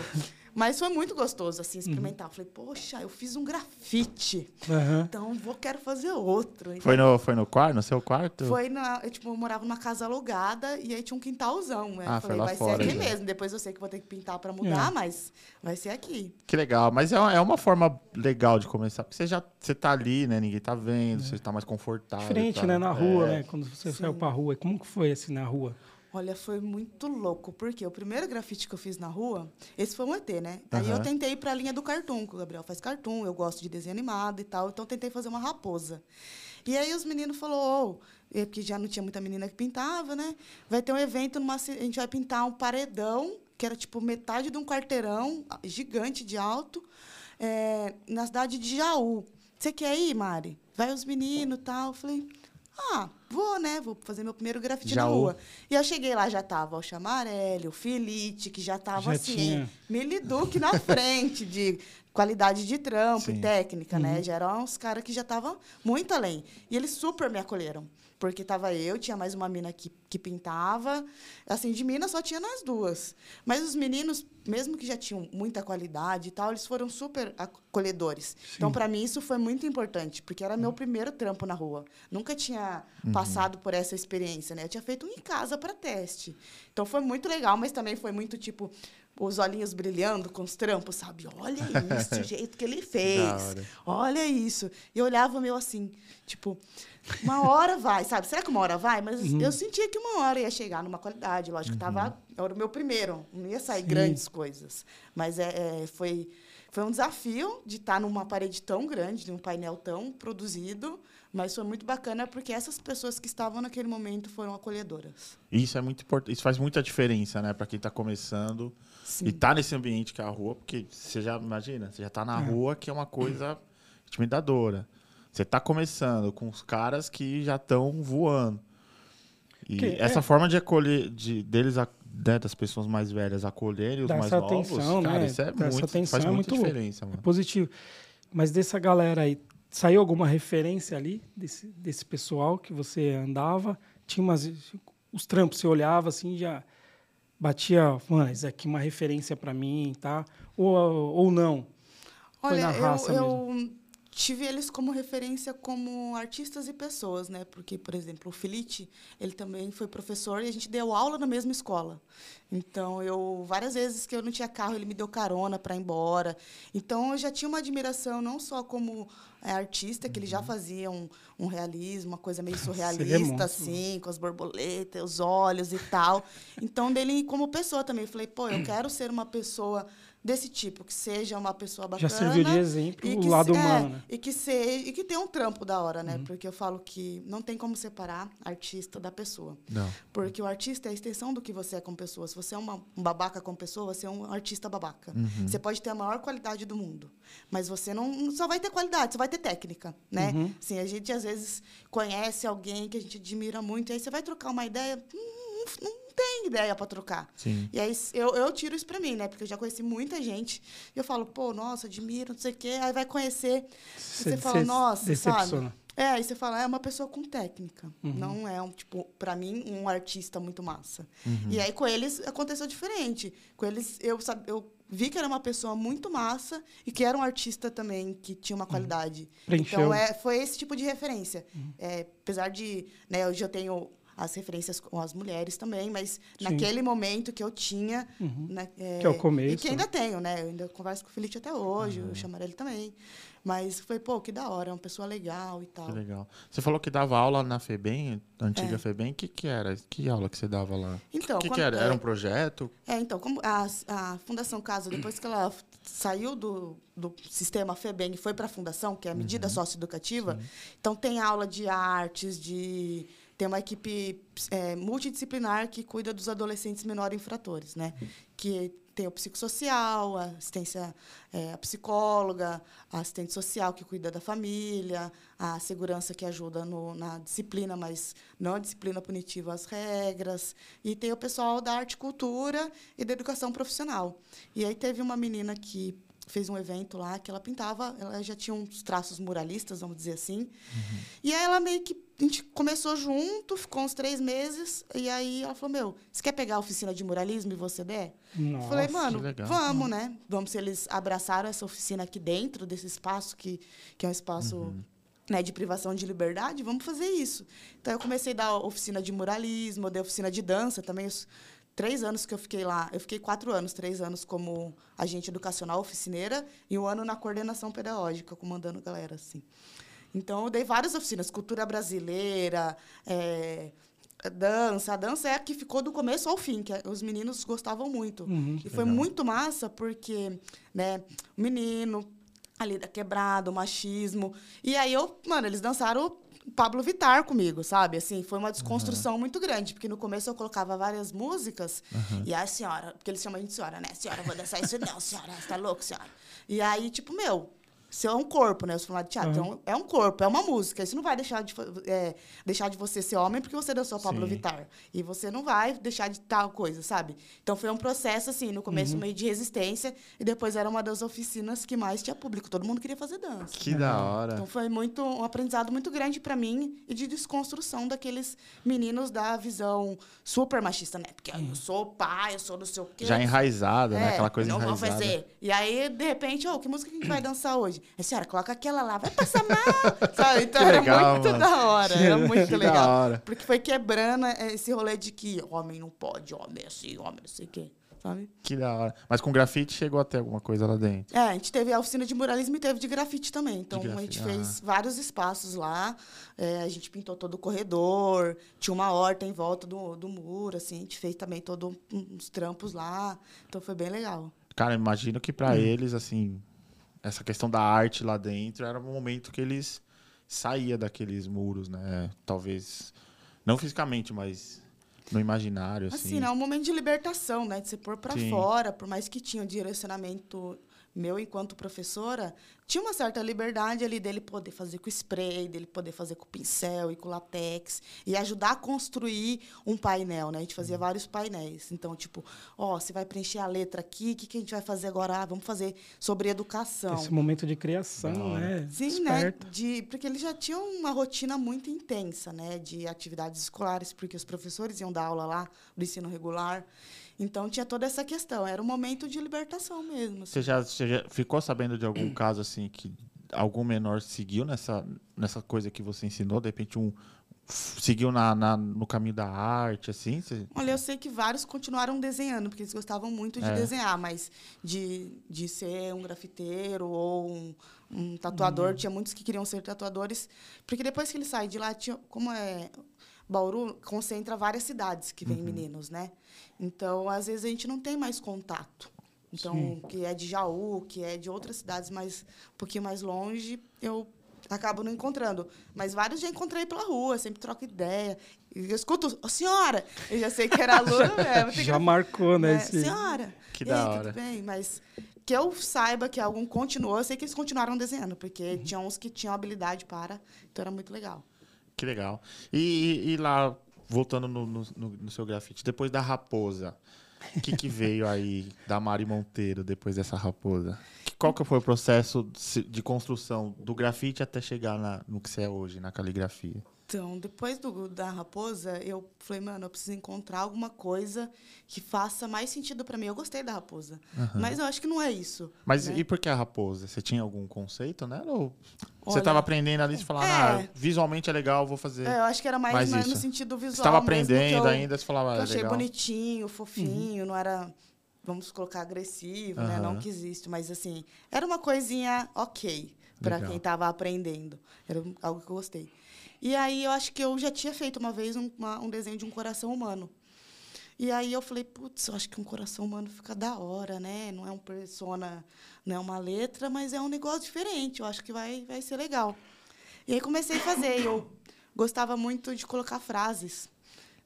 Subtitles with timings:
[0.58, 2.26] Mas foi muito gostoso, assim, experimentar.
[2.26, 4.50] Eu falei, poxa, eu fiz um grafite.
[4.68, 5.04] Aham.
[5.08, 6.70] Então, vou, quero fazer outro.
[6.72, 8.44] Então, Foi no, foi no quarto, no seu quarto?
[8.46, 11.90] foi na, eu, tipo, eu morava numa casa alugada e aí tinha um quintalzão.
[11.94, 12.04] Né?
[12.08, 13.04] Ah, eu foi falei, lá vai fora ser aqui já.
[13.08, 13.24] mesmo.
[13.24, 14.90] Depois eu sei que vou ter que pintar para mudar, É.
[14.90, 16.34] mas vai ser aqui.
[16.44, 16.90] Que legal.
[16.90, 19.04] Mas é uma, é uma forma legal de começar.
[19.04, 20.40] Porque você já você tá ali, né?
[20.40, 22.26] Ninguém tá vendo, você tá mais confortável.
[22.26, 22.66] Diferente, tá?
[22.66, 22.78] né?
[22.78, 23.36] Na rua, É.
[23.36, 23.42] né?
[23.44, 24.56] Quando você saiu pra rua.
[24.56, 25.76] Como que foi assim na rua?
[26.12, 30.06] Olha, foi muito louco, porque o primeiro grafite que eu fiz na rua, esse foi
[30.06, 30.62] um ET, né?
[30.70, 33.62] Aí eu tentei ir pra linha do cartoon, que o Gabriel faz cartoon, eu gosto
[33.62, 36.02] de desenho animado e tal, então eu tentei fazer uma raposa.
[36.66, 37.60] E aí os meninos falaram,
[37.90, 37.94] oh,
[38.46, 40.34] porque já não tinha muita menina que pintava, né?
[40.68, 44.50] Vai ter um evento, numa, a gente vai pintar um paredão, que era tipo metade
[44.50, 46.82] de um quarteirão gigante de alto,
[47.38, 49.24] é, na cidade de Jaú.
[49.58, 50.58] Você quer ir, Mari?
[50.74, 51.88] Vai os meninos e tal.
[51.88, 52.28] Eu falei,
[52.78, 53.80] Ah, vou, né?
[53.80, 55.36] Vou fazer meu primeiro grafite Já na o- rua.
[55.70, 59.34] E eu cheguei lá, já tava o Chamarelli, o Filite, que já tava Já assim,
[59.34, 59.70] tinha.
[59.90, 61.78] Miliduque na frente de
[62.12, 63.34] qualidade de trampo Sim.
[63.34, 64.22] e técnica, né?
[64.22, 66.44] Já eram uns caras que já estavam muito além.
[66.70, 67.86] E eles super me acolheram.
[68.18, 71.04] Porque tava eu, tinha mais uma mina que, que pintava.
[71.46, 73.14] Assim, de mina só tinha nós duas.
[73.46, 78.36] Mas os meninos, mesmo que já tinham muita qualidade e tal, eles foram super acolhedores.
[78.56, 81.84] Então, para mim, isso foi muito importante, porque era meu primeiro trampo na rua.
[82.10, 82.82] Nunca tinha
[83.12, 84.64] passado por essa experiência, né?
[84.64, 86.36] Eu tinha feito um em casa para teste.
[86.72, 88.70] Então, foi muito legal, mas também foi muito, tipo,
[89.20, 91.26] os olhinhos brilhando com os trampos, sabe?
[91.36, 91.60] Olha
[92.00, 93.56] isso, o jeito que ele fez.
[93.84, 94.70] Olha isso.
[94.94, 95.90] E eu olhava meu assim,
[96.26, 96.56] tipo,
[97.22, 98.26] uma hora vai, sabe?
[98.26, 99.00] Será que uma hora vai?
[99.00, 99.40] Mas Uhum.
[99.40, 101.50] eu sentia que uma hora ia chegar numa qualidade.
[101.50, 103.88] Lógico que tava, era o meu primeiro, não ia sair Sim.
[103.88, 104.84] grandes coisas.
[105.14, 106.28] Mas é, é, foi,
[106.70, 110.98] foi um desafio de estar numa parede tão grande, num painel tão produzido.
[111.30, 115.36] Mas foi muito bacana porque essas pessoas que estavam naquele momento foram acolhedoras.
[115.52, 116.32] Isso é muito importante.
[116.32, 117.52] Isso faz muita diferença, né?
[117.52, 118.74] Pra quem tá começando
[119.04, 119.26] Sim.
[119.26, 122.24] e tá nesse ambiente que é a rua, porque você já imagina, você já tá
[122.24, 123.58] na rua, que é uma coisa
[124.06, 124.88] intimidadora.
[125.32, 128.58] Você tá começando com os caras que já estão voando.
[129.68, 130.22] E Que- essa é.
[130.22, 134.40] forma de acolher, de, deles, né, das pessoas mais velhas acolherem os Dar mais essa
[134.40, 135.26] novos, atenção, cara, né?
[135.26, 137.22] isso é essa muito, atenção faz é muita muito- diferença, É mano.
[137.22, 137.68] positivo.
[138.32, 139.38] Mas dessa galera aí,
[139.70, 143.78] saiu alguma referência ali desse, desse pessoal que você andava?
[144.06, 144.50] Tinha umas.
[145.12, 146.62] Os trampos, você olhava assim, já
[147.38, 150.24] batia, mano, isso aqui é uma referência para mim, tá?
[150.56, 151.66] Ou, ou não.
[152.40, 153.70] Foi Olha, na raça eu, eu
[154.18, 157.44] tive eles como referência como artistas e pessoas, né?
[157.44, 161.26] Porque, por exemplo, o Filite, ele também foi professor e a gente deu aula na
[161.26, 162.02] mesma escola.
[162.50, 165.78] Então, eu várias vezes que eu não tinha carro, ele me deu carona para ir
[165.78, 166.36] embora.
[166.74, 169.06] Então, eu já tinha uma admiração não só como
[169.40, 171.08] é, artista, que ele já fazia um,
[171.38, 172.72] um realismo, uma coisa meio Uhum.
[172.72, 176.24] É surrealista, assim, com as borboletas, os olhos e tal.
[176.60, 179.86] Então, dele como pessoa também, eu falei, pô, eu quero ser uma pessoa
[180.28, 182.08] desse tipo, que seja uma pessoa bacana.
[182.08, 184.02] Já serviu de exemplo e o que lado se- é, humano, né?
[184.08, 186.06] E que, seja, e que tenha um trampo da hora, Uhum.
[186.06, 186.22] né?
[186.26, 189.56] Porque eu falo que não tem como separar artista da pessoa.
[189.70, 189.88] Não.
[190.12, 192.28] Porque o artista é a extensão do que você é como pessoa.
[192.28, 195.12] Se você é uma, um babaca como pessoa, você é um artista babaca.
[195.16, 195.48] Uhum.
[195.48, 197.10] Você pode ter a maior qualidade do mundo,
[197.50, 200.30] mas você não não só vai ter qualidade, você vai ter técnica, né?
[200.34, 200.54] Uhum.
[200.62, 204.10] Assim, a gente às vezes conhece alguém que a gente admira muito, e aí você
[204.10, 207.32] vai trocar uma ideia, hum, não, não tem ideia para trocar.
[207.36, 207.68] Sim.
[207.72, 209.28] E aí eu, eu tiro isso pra mim, né?
[209.28, 210.60] Porque eu já conheci muita gente.
[210.94, 212.78] E eu falo, pô, nossa, admiro, não sei o quê.
[212.82, 213.64] Aí vai conhecer.
[213.96, 215.36] e você fala, nossa, sabe?
[215.36, 215.74] decepciona.
[215.96, 217.92] É, aí você fala, é uma pessoa com técnica.
[218.02, 218.12] Uhum.
[218.14, 221.06] Não é, um, tipo, pra mim, um artista muito massa.
[221.26, 221.48] Uhum.
[221.50, 223.32] E aí com eles aconteceu diferente.
[223.56, 227.18] Com eles, eu, sab- eu vi que era uma pessoa muito massa e que era
[227.18, 229.22] um artista também que tinha uma qualidade.
[229.22, 229.28] Uhum.
[229.46, 229.78] Preencheu.
[229.80, 229.86] Uhum.
[229.86, 231.44] Então, é, foi esse tipo de referência.
[231.78, 236.44] É, apesar de, né, hoje eu tenho as referências com as mulheres também, mas Sim.
[236.44, 238.66] naquele momento que eu tinha, né,
[239.00, 240.42] Que é o começo, E que ainda tenho, né?
[240.42, 242.92] Eu ainda converso com o Felipe até hoje, eu chamo ele também.
[243.44, 245.86] Mas foi, pô, que da hora, é uma pessoa legal e tal.
[245.86, 246.28] Que legal.
[246.50, 248.78] Você falou que dava aula na FEBEM, na antiga É.
[248.78, 249.12] FEBEM.
[249.12, 249.74] O que, que era?
[249.88, 250.98] Que aula que você dava lá?
[251.14, 251.76] Então, O que, que quando- era?
[251.78, 252.70] Era é, um projeto?
[252.86, 255.50] É, então, como a, a Fundação Casa, depois que ela
[255.82, 259.54] saiu do, do sistema FEBEM e foi para a Fundação, que é a medida Uhum.
[259.54, 260.38] socioeducativa,
[260.78, 263.06] então tem aula de artes, de
[263.38, 264.20] tem uma equipe
[264.50, 267.94] é, multidisciplinar que cuida dos adolescentes menores infratores, né?
[268.36, 270.92] Que tem o psicossocial, a assistência,
[271.32, 276.96] é, a psicóloga, a assistente social que cuida da família, a segurança que ajuda no,
[276.96, 280.56] na disciplina, mas não a disciplina punitiva, as regras.
[280.82, 284.20] E tem o pessoal da arte e cultura e da educação profissional.
[284.52, 285.96] E aí teve uma menina que
[286.28, 290.12] fez um evento lá que ela pintava, ela já tinha uns traços muralistas, vamos dizer
[290.12, 290.48] assim.
[291.24, 295.42] E aí ela meio que a gente começou junto, ficou uns três meses, e aí
[295.42, 298.14] ela falou: Meu, você quer pegar a oficina de muralismo e você der?
[298.34, 300.16] Nossa, Falei, mano, vamos, né?
[300.28, 303.60] Vamos se eles abraçaram essa oficina aqui dentro desse espaço que,
[303.96, 304.82] que é um espaço Uhum.
[305.30, 307.46] né, de privação de liberdade, vamos fazer isso.
[307.80, 311.06] Então eu comecei a dar oficina de muralismo, eu dei oficina de dança também.
[311.06, 311.26] Os
[311.78, 315.78] três anos que eu fiquei lá, eu fiquei quatro anos, três anos como agente educacional,
[315.78, 319.40] oficineira, e um ano na coordenação pedagógica, comandando a galera, assim.
[320.12, 323.70] Então, eu dei várias oficinas, cultura brasileira, é,
[324.32, 324.94] dança.
[324.94, 327.88] A dança é a que ficou do começo ao fim, que é- os meninos gostavam
[327.88, 328.24] muito.
[328.24, 328.56] Uhum.
[328.64, 328.96] e foi Legal.
[328.96, 330.36] muito massa, porque,
[330.74, 331.00] né,
[331.36, 332.04] o menino
[332.58, 334.34] ali da quebrada, o machismo.
[334.64, 336.16] E aí eu, mano, eles dançaram
[336.50, 337.96] Pablo Vittar comigo, sabe?
[337.96, 341.82] Assim, foi uma desconstrução muito grande, porque no começo eu colocava várias músicas
[342.24, 343.88] e a senhora, porque eles chamam a gente de senhora, né?
[343.94, 346.08] Senhora, vou dançar isso não, senhora, você tá louco, senhora?
[346.48, 347.50] E aí, tipo, meu,
[347.90, 348.74] Você é um corpo, né?
[348.74, 349.30] Eu sou falando de teatro.
[349.30, 350.82] Então, é um corpo, é uma música.
[350.82, 351.54] Isso não vai deixar de,
[351.86, 354.34] é, deixar de você ser homem porque você dançou Pablo Sim.
[354.34, 354.68] Vittar.
[354.92, 357.16] E você não vai deixar de tal coisa, sabe?
[357.42, 359.94] Então foi um processo, assim, no começo meio de resistência.
[360.20, 362.50] E depois era uma das oficinas que mais tinha público.
[362.50, 363.56] Todo mundo queria fazer dança.
[363.58, 364.34] Que da hora.
[364.34, 369.36] Então foi muito um aprendizado muito grande para mim e de desconstrução daqueles meninos da
[369.38, 371.06] visão super machista, né?
[371.16, 373.06] Porque ah, eu sou pai, eu sou não sei o quê.
[373.06, 374.08] Já enraizada, né?
[374.08, 374.92] É, Aquela coisa não vou enraizada.
[374.92, 375.26] fazer.
[375.40, 377.77] E aí, de repente, ô, que música que a gente vai dançar hoje?
[377.98, 379.58] A senhora, coloca aquela lá, vai passar mal.
[380.14, 380.44] Sabe?
[380.44, 381.38] Então Que era legal, muito mano.
[381.38, 383.18] da hora, era muito legal.
[383.24, 387.20] Porque foi quebrando eh, esse rolê de que homem não pode, homem é assim, homem
[387.22, 387.70] não sei o quê.
[388.00, 388.30] Sabe?
[388.44, 388.94] Que da hora.
[389.08, 391.16] Mas com grafite chegou até alguma coisa lá dentro.
[391.16, 393.58] É, a gente teve a oficina de muralismo e teve de grafite também.
[393.60, 394.24] Então, a grafite, gente ah.
[394.24, 395.96] fez vários espaços lá.
[396.36, 400.56] É, a gente pintou todo o corredor, tinha uma horta em volta do, do muro,
[400.56, 400.76] assim.
[400.76, 403.18] A gente fez também todos uns trampos lá.
[403.48, 404.32] Então, foi bem legal.
[404.54, 405.34] Cara, imagino que Hum.
[405.34, 406.40] pra eles, assim,
[407.02, 409.82] essa questão da arte lá dentro era um momento que eles
[410.26, 412.10] saía daqueles muros, né?
[412.26, 412.92] Talvez,
[413.44, 414.62] não fisicamente, mas
[415.10, 416.16] no imaginário, assim.
[416.16, 416.24] Assim?
[416.24, 417.60] É um momento de libertação, né?
[417.60, 420.58] De se pôr para fora, por mais que tinha um direcionamento
[420.98, 422.34] meu enquanto professora,
[422.66, 426.92] tinha uma certa liberdade ali dele poder fazer com spray, dele poder fazer com pincel
[426.92, 430.38] e com latex e ajudar a construir um painel, né?
[430.38, 430.80] A gente fazia Uhum.
[430.80, 431.72] vários painéis.
[431.72, 432.22] Então, tipo,
[432.58, 435.16] ó, você vai preencher a letra aqui, o que, que a gente vai fazer agora?
[435.18, 436.94] Ah, vamos fazer sobre educação.
[436.94, 438.68] Esse momento de criação, né?
[438.70, 439.44] Sim, Desperta.
[439.46, 439.50] né?
[439.50, 442.58] De, porque eles já tinham uma rotina muito intensa, né?
[442.58, 446.66] De atividades escolares, porque os professores iam dar aula lá do ensino regular.
[447.18, 448.46] Então tinha toda essa questão.
[448.46, 450.22] Era um momento de libertação mesmo.
[450.22, 450.32] assim.
[450.32, 452.92] Você já, você já ficou sabendo de algum caso, assim, que
[453.32, 456.40] algum menor seguiu nessa, nessa coisa que você ensinou?
[456.40, 456.92] De repente, um
[457.50, 460.20] seguiu na, na- no caminho da arte, assim?
[460.20, 463.54] Você- Olha, eu sei que vários continuaram desenhando, porque eles gostavam muito de É.
[463.54, 464.30] desenhar, mas
[464.62, 467.54] de, de ser um grafiteiro ou um,
[467.90, 470.28] um tatuador, tinha muitos que queriam ser tatuadores,
[470.66, 472.70] porque depois que ele sai de lá, tinha, como é
[473.26, 476.10] Bauru concentra várias cidades que vêm meninos, né?
[476.58, 478.90] Então, às vezes a gente não tem mais contato.
[479.32, 479.82] Então, Sim.
[479.88, 484.06] que é de Jaú, que é de outras cidades mais um pouquinho mais longe, eu
[484.48, 485.46] acabo não encontrando.
[485.74, 488.16] Mas vários já encontrei pela rua, sempre troco ideia.
[488.54, 489.84] Eu escuto, ô senhora!
[490.10, 491.52] Eu já sei que era aluno mesmo.
[491.52, 492.56] tem Já que- marcou, né?
[492.56, 493.32] esse- Senhora!
[493.52, 494.04] Que da aí, hora.
[494.12, 494.42] tudo bem?
[494.42, 494.80] Mas
[495.26, 498.64] que eu saiba que algum continuou, eu sei que eles continuaram desenhando, porque Uhum.
[498.64, 500.18] tinha uns que tinham habilidade para,
[500.50, 501.22] então era muito legal.
[501.76, 502.22] Que legal.
[502.50, 503.54] E, e- e lá,
[503.88, 506.76] voltando no, no- no- seu grafite, depois da raposa,
[507.36, 510.78] o que, que veio aí da Mari Monteiro depois dessa raposa?
[511.18, 512.30] Qual que foi o processo
[512.68, 516.62] de construção do grafite até chegar na- no que você é hoje, na caligrafia?
[516.88, 521.30] Então, depois do, da raposa, eu falei, mano, eu preciso encontrar alguma coisa
[521.66, 523.04] que faça mais sentido para mim.
[523.04, 524.00] Eu gostei da raposa,
[524.34, 525.52] mas eu acho que não é isso.
[525.66, 525.98] Mas né?
[525.98, 526.88] e por que a raposa?
[526.88, 528.32] Você tinha algum conceito nela?
[528.32, 528.56] Ou
[529.04, 530.64] você Olha, estava aprendendo ali e falava, é.
[530.64, 532.06] ah, visualmente é legal, vou fazer.
[532.08, 533.74] É, eu acho que era mais, Mais mais no sentido visual.
[533.74, 535.72] você estava aprendendo eu- ainda, você falava, ah, eu é achei legal.
[535.72, 537.70] bonitinho, fofinho, não era,
[538.24, 539.78] vamos colocar, agressivo, né?
[539.78, 544.58] Não que existe, mas assim, era uma coisinha ok para quem estava aprendendo.
[544.88, 545.97] Era algo que eu gostei.
[546.40, 549.16] E aí eu acho que eu já tinha feito uma vez um, uma- um desenho
[549.16, 550.08] de um coração humano.
[550.98, 554.32] E aí eu falei, putz, eu acho que um coração humano fica da hora, né?
[554.32, 555.44] Não é um persona,
[555.86, 558.00] não é uma letra, mas é um negócio diferente.
[558.00, 559.36] Eu acho que vai, vai ser legal.
[560.06, 561.00] E aí comecei a fazer.
[561.04, 561.30] Eu
[561.74, 563.68] gostava muito de colocar frases.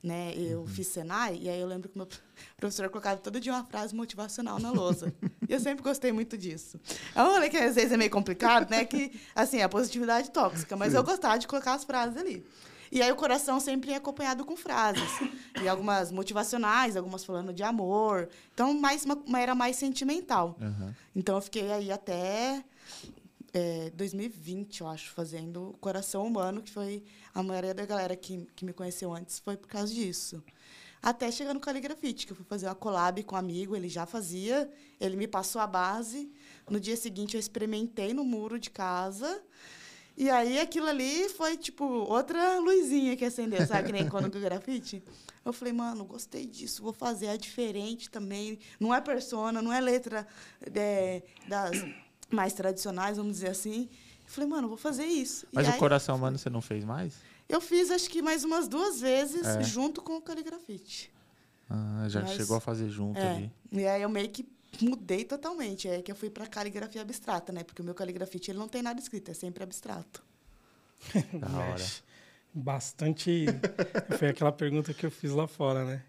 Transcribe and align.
Né? 0.03 0.35
Eu 0.37 0.67
fiz 0.67 0.88
Senai, 0.88 1.38
e 1.41 1.49
aí 1.49 1.61
eu 1.61 1.67
lembro 1.69 1.88
que 1.88 1.97
meu 1.97 2.09
professor 2.59 2.88
colocava 2.88 3.21
todo 3.21 3.41
dia 3.41 3.53
uma 3.53 3.65
frase 3.65 3.95
motivacional 3.95 4.59
na 4.59 4.73
lousa. 4.73 5.15
e 5.49 5.53
eu 5.53 5.61
sempre 5.61 5.83
gostei 5.83 6.11
muito 6.11 6.37
disso. 6.37 6.81
É 7.15 7.23
um 7.23 7.27
rolê 7.27 7.49
que 7.49 7.57
às 7.57 7.77
vezes 7.77 7.93
é 7.93 7.97
meio 7.97 8.11
complicado, 8.11 8.69
né? 8.69 8.85
Que, 8.85 9.12
assim, 9.35 9.59
é 9.59 9.62
a 9.62 9.69
positividade 9.69 10.31
tóxica, 10.31 10.77
mas 10.77 10.95
eu 10.95 11.05
gostava 11.05 11.38
de 11.38 11.47
colocar 11.47 11.75
as 11.75 11.85
frases 11.85 12.17
ali. 12.17 12.45
E 12.93 13.01
aí 13.01 13.11
o 13.11 13.17
coração 13.17 13.59
sempre 13.59 13.93
é 13.93 13.97
acompanhado 13.97 14.45
com 14.45 14.55
frases. 14.55 15.09
E 15.62 15.67
algumas 15.67 16.12
motivacionais, 16.12 16.95
algumas 16.95 17.25
falando 17.25 17.51
de 17.51 17.62
amor. 17.62 18.29
Então, 18.53 18.75
mais 18.75 19.07
uma, 19.07 19.15
uma 19.15 19.41
era 19.41 19.55
mais 19.55 19.77
sentimental. 19.77 20.59
Aham. 20.61 20.95
Então, 21.17 21.37
eu 21.37 21.41
fiquei 21.41 21.73
aí 21.73 21.91
até 21.91 22.62
é, 23.53 23.91
2020, 23.91 24.81
eu 24.81 24.88
acho, 24.88 25.11
fazendo 25.11 25.71
o 25.71 25.79
Coração 25.79 26.27
Humano, 26.27 26.62
que 26.62 26.71
foi 26.71 27.03
a 27.35 27.43
maioria 27.43 27.75
da 27.75 27.85
galera 27.85 28.17
que, 28.17 28.47
que 28.57 28.65
me 28.65 28.73
conheceu 28.73 29.12
antes 29.12 29.38
foi 29.38 29.57
por 29.57 29.69
causa 29.69 29.93
disso. 29.93 30.43
Até 31.03 31.31
chegar 31.31 31.53
no 31.53 31.61
Caligrafite, 31.61 32.27
que 32.27 32.33
eu 32.33 32.37
fui 32.37 32.45
fazer 32.45 32.67
uma 32.67 32.75
collab 32.75 33.23
com 33.25 33.35
um 33.35 33.38
amigo, 33.38 33.75
ele 33.75 33.88
já 33.88 34.07
fazia, 34.07 34.71
ele 35.01 35.17
me 35.17 35.27
passou 35.27 35.61
a 35.61 35.67
base. 35.67 36.31
No 36.71 36.79
dia 36.79 36.97
seguinte, 36.97 37.35
eu 37.35 37.41
experimentei 37.41 38.15
no 38.15 38.25
muro 38.25 38.59
de 38.59 38.71
casa. 38.71 39.43
E 40.17 40.31
aí, 40.31 40.61
aquilo 40.61 40.87
ali 40.87 41.29
foi, 41.31 41.57
tipo, 41.57 41.85
outra 41.85 42.61
luzinha 42.61 43.17
que 43.17 43.25
acendeu, 43.25 43.67
sabe? 43.67 43.87
Que 43.87 43.93
nem 43.93 44.09
quando 44.09 44.29
do 44.29 44.38
grafite. 44.38 45.03
Eu 45.45 45.53
falei, 45.53 45.73
mano, 45.73 46.05
gostei 46.05 46.47
disso, 46.47 46.83
vou 46.83 46.93
fazer. 46.93 47.27
É 47.27 47.37
diferente 47.37 48.09
também. 48.09 48.59
Não 48.79 48.95
é 48.95 49.01
persona, 49.01 49.61
não 49.61 49.73
é 49.73 49.81
letra 49.81 50.25
é, 50.73 51.23
das 51.49 51.73
mais 52.35 52.53
tradicionais, 52.53 53.16
vamos 53.16 53.35
dizer 53.35 53.51
assim. 53.51 53.88
Eu 54.25 54.31
falei, 54.31 54.49
mano, 54.49 54.68
vou 54.68 54.77
fazer 54.77 55.05
isso. 55.05 55.47
E 55.47 55.57
Mas 55.57 55.66
o 55.68 55.73
aí, 55.73 55.79
coração 55.79 56.16
humano 56.16 56.38
você 56.38 56.49
não 56.51 56.61
fez 56.62 56.85
mais? 56.85 57.14
Eu 57.49 57.61
fiz, 57.61 57.90
acho 57.90 58.09
que 58.09 58.23
mais 58.23 58.45
umas 58.45 58.66
duas 58.68 59.01
vezes, 59.01 59.45
É. 59.47 59.62
junto 59.62 60.01
com 60.01 60.16
o 60.16 60.23
caligrafite. 60.23 61.12
Ah, 61.68 62.07
já 62.09 62.23
Mas- 62.23 62.33
chegou 62.33 62.57
a 62.57 62.61
fazer 62.61 62.88
junto 62.88 63.18
É. 63.18 63.31
ali. 63.31 63.53
E 63.71 63.87
aí 63.87 64.03
eu 64.03 64.09
meio 64.09 64.29
que 64.31 64.47
mudei 64.81 65.25
totalmente. 65.25 65.88
É 65.88 66.01
que 66.01 66.11
eu 66.11 66.16
fui 66.16 66.31
para 66.31 66.47
caligrafia 66.47 67.03
abstrata, 67.03 67.53
né? 67.53 67.62
Porque 67.62 67.83
o 67.83 67.85
meu 67.85 67.95
caligrafite 67.95 68.51
ele 68.51 68.59
não 68.59 68.68
tem 68.68 68.83
nada 68.83 68.99
escrito, 69.01 69.31
é 69.31 69.35
sempre 69.35 69.62
abstrato. 69.62 70.23
Da 71.38 71.49
hora. 71.49 71.85
Bastante. 72.55 73.47
Foi 74.18 74.29
aquela 74.29 74.53
pergunta 74.53 74.92
que 74.92 75.05
eu 75.07 75.11
fiz 75.11 75.31
lá 75.33 75.47
fora, 75.47 75.85
né? 75.85 76.03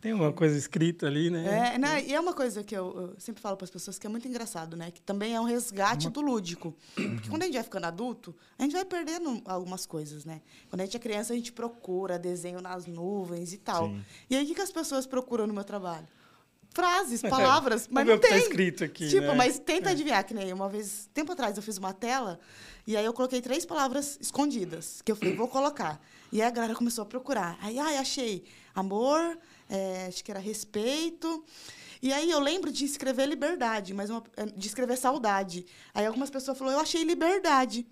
Tem 0.00 0.14
uma 0.14 0.32
coisa 0.32 0.56
escrita 0.56 1.06
ali, 1.06 1.28
né? 1.28 1.74
É, 1.74 1.78
né? 1.78 2.02
E 2.02 2.14
é 2.14 2.18
uma 2.18 2.32
coisa 2.32 2.64
que 2.64 2.74
eu, 2.74 3.12
eu 3.14 3.20
sempre 3.20 3.42
falo 3.42 3.56
para 3.56 3.66
as 3.66 3.70
pessoas 3.70 3.98
que 3.98 4.06
é 4.06 4.10
muito 4.10 4.26
engraçado, 4.26 4.74
né? 4.74 4.90
Que 4.90 5.00
também 5.02 5.34
é 5.34 5.40
um 5.40 5.44
resgate 5.44 6.08
do 6.08 6.22
lúdico. 6.22 6.74
Porque 6.94 7.28
quando 7.28 7.42
a 7.42 7.44
gente 7.44 7.54
vai 7.54 7.62
ficando 7.62 7.84
adulto, 7.84 8.34
a 8.58 8.62
gente 8.62 8.72
vai 8.72 8.84
perdendo 8.84 9.42
algumas 9.44 9.84
coisas, 9.84 10.24
né? 10.24 10.40
Quando 10.70 10.80
a 10.80 10.84
gente 10.86 10.96
é 10.96 11.00
criança, 11.00 11.34
a 11.34 11.36
gente 11.36 11.52
procura 11.52 12.18
desenho 12.18 12.62
nas 12.62 12.86
nuvens 12.86 13.52
e 13.52 13.58
tal. 13.58 13.88
Sim. 13.88 14.02
E 14.30 14.36
aí, 14.36 14.44
o 14.44 14.46
que, 14.46 14.54
que 14.54 14.62
as 14.62 14.72
pessoas 14.72 15.06
procuram 15.06 15.46
no 15.46 15.52
meu 15.52 15.64
trabalho? 15.64 16.08
Frases, 16.72 17.20
palavras, 17.20 17.88
mas 17.90 18.06
não 18.06 18.16
tá 18.16 18.28
tem. 18.28 18.38
escrito 18.38 18.84
aqui, 18.84 19.08
Tipo, 19.08 19.26
né? 19.26 19.34
mas 19.34 19.58
tenta 19.58 19.90
adivinhar, 19.90 20.24
que 20.24 20.32
nem 20.32 20.52
uma 20.52 20.68
vez, 20.68 21.10
tempo 21.12 21.32
atrás, 21.32 21.56
eu 21.56 21.62
fiz 21.64 21.76
uma 21.78 21.92
tela 21.92 22.38
e 22.86 22.96
aí 22.96 23.04
eu 23.04 23.12
coloquei 23.12 23.42
três 23.42 23.66
palavras 23.66 24.16
escondidas, 24.20 25.02
que 25.02 25.10
eu 25.10 25.16
falei, 25.16 25.34
vou 25.34 25.48
colocar. 25.48 26.00
E 26.32 26.40
aí 26.40 26.46
a 26.46 26.50
galera 26.50 26.74
começou 26.74 27.02
a 27.02 27.06
procurar. 27.06 27.58
Aí, 27.60 27.76
ai, 27.78 27.96
achei 27.98 28.44
amor, 28.72 29.36
é, 29.70 30.06
acho 30.08 30.22
que 30.24 30.30
era 30.30 30.40
respeito. 30.40 31.44
E 32.02 32.12
aí 32.12 32.30
eu 32.30 32.40
lembro 32.40 32.72
de 32.72 32.84
escrever 32.84 33.26
liberdade, 33.26 33.92
mas 33.94 34.10
uma- 34.10 34.22
eh, 34.36 34.46
de 34.46 34.66
escrever 34.66 34.96
saudade. 34.96 35.64
Aí 35.94 36.04
algumas 36.06 36.30
pessoas 36.30 36.56
falaram, 36.58 36.78
eu 36.78 36.82
achei 36.82 37.04
liberdade. 37.04 37.86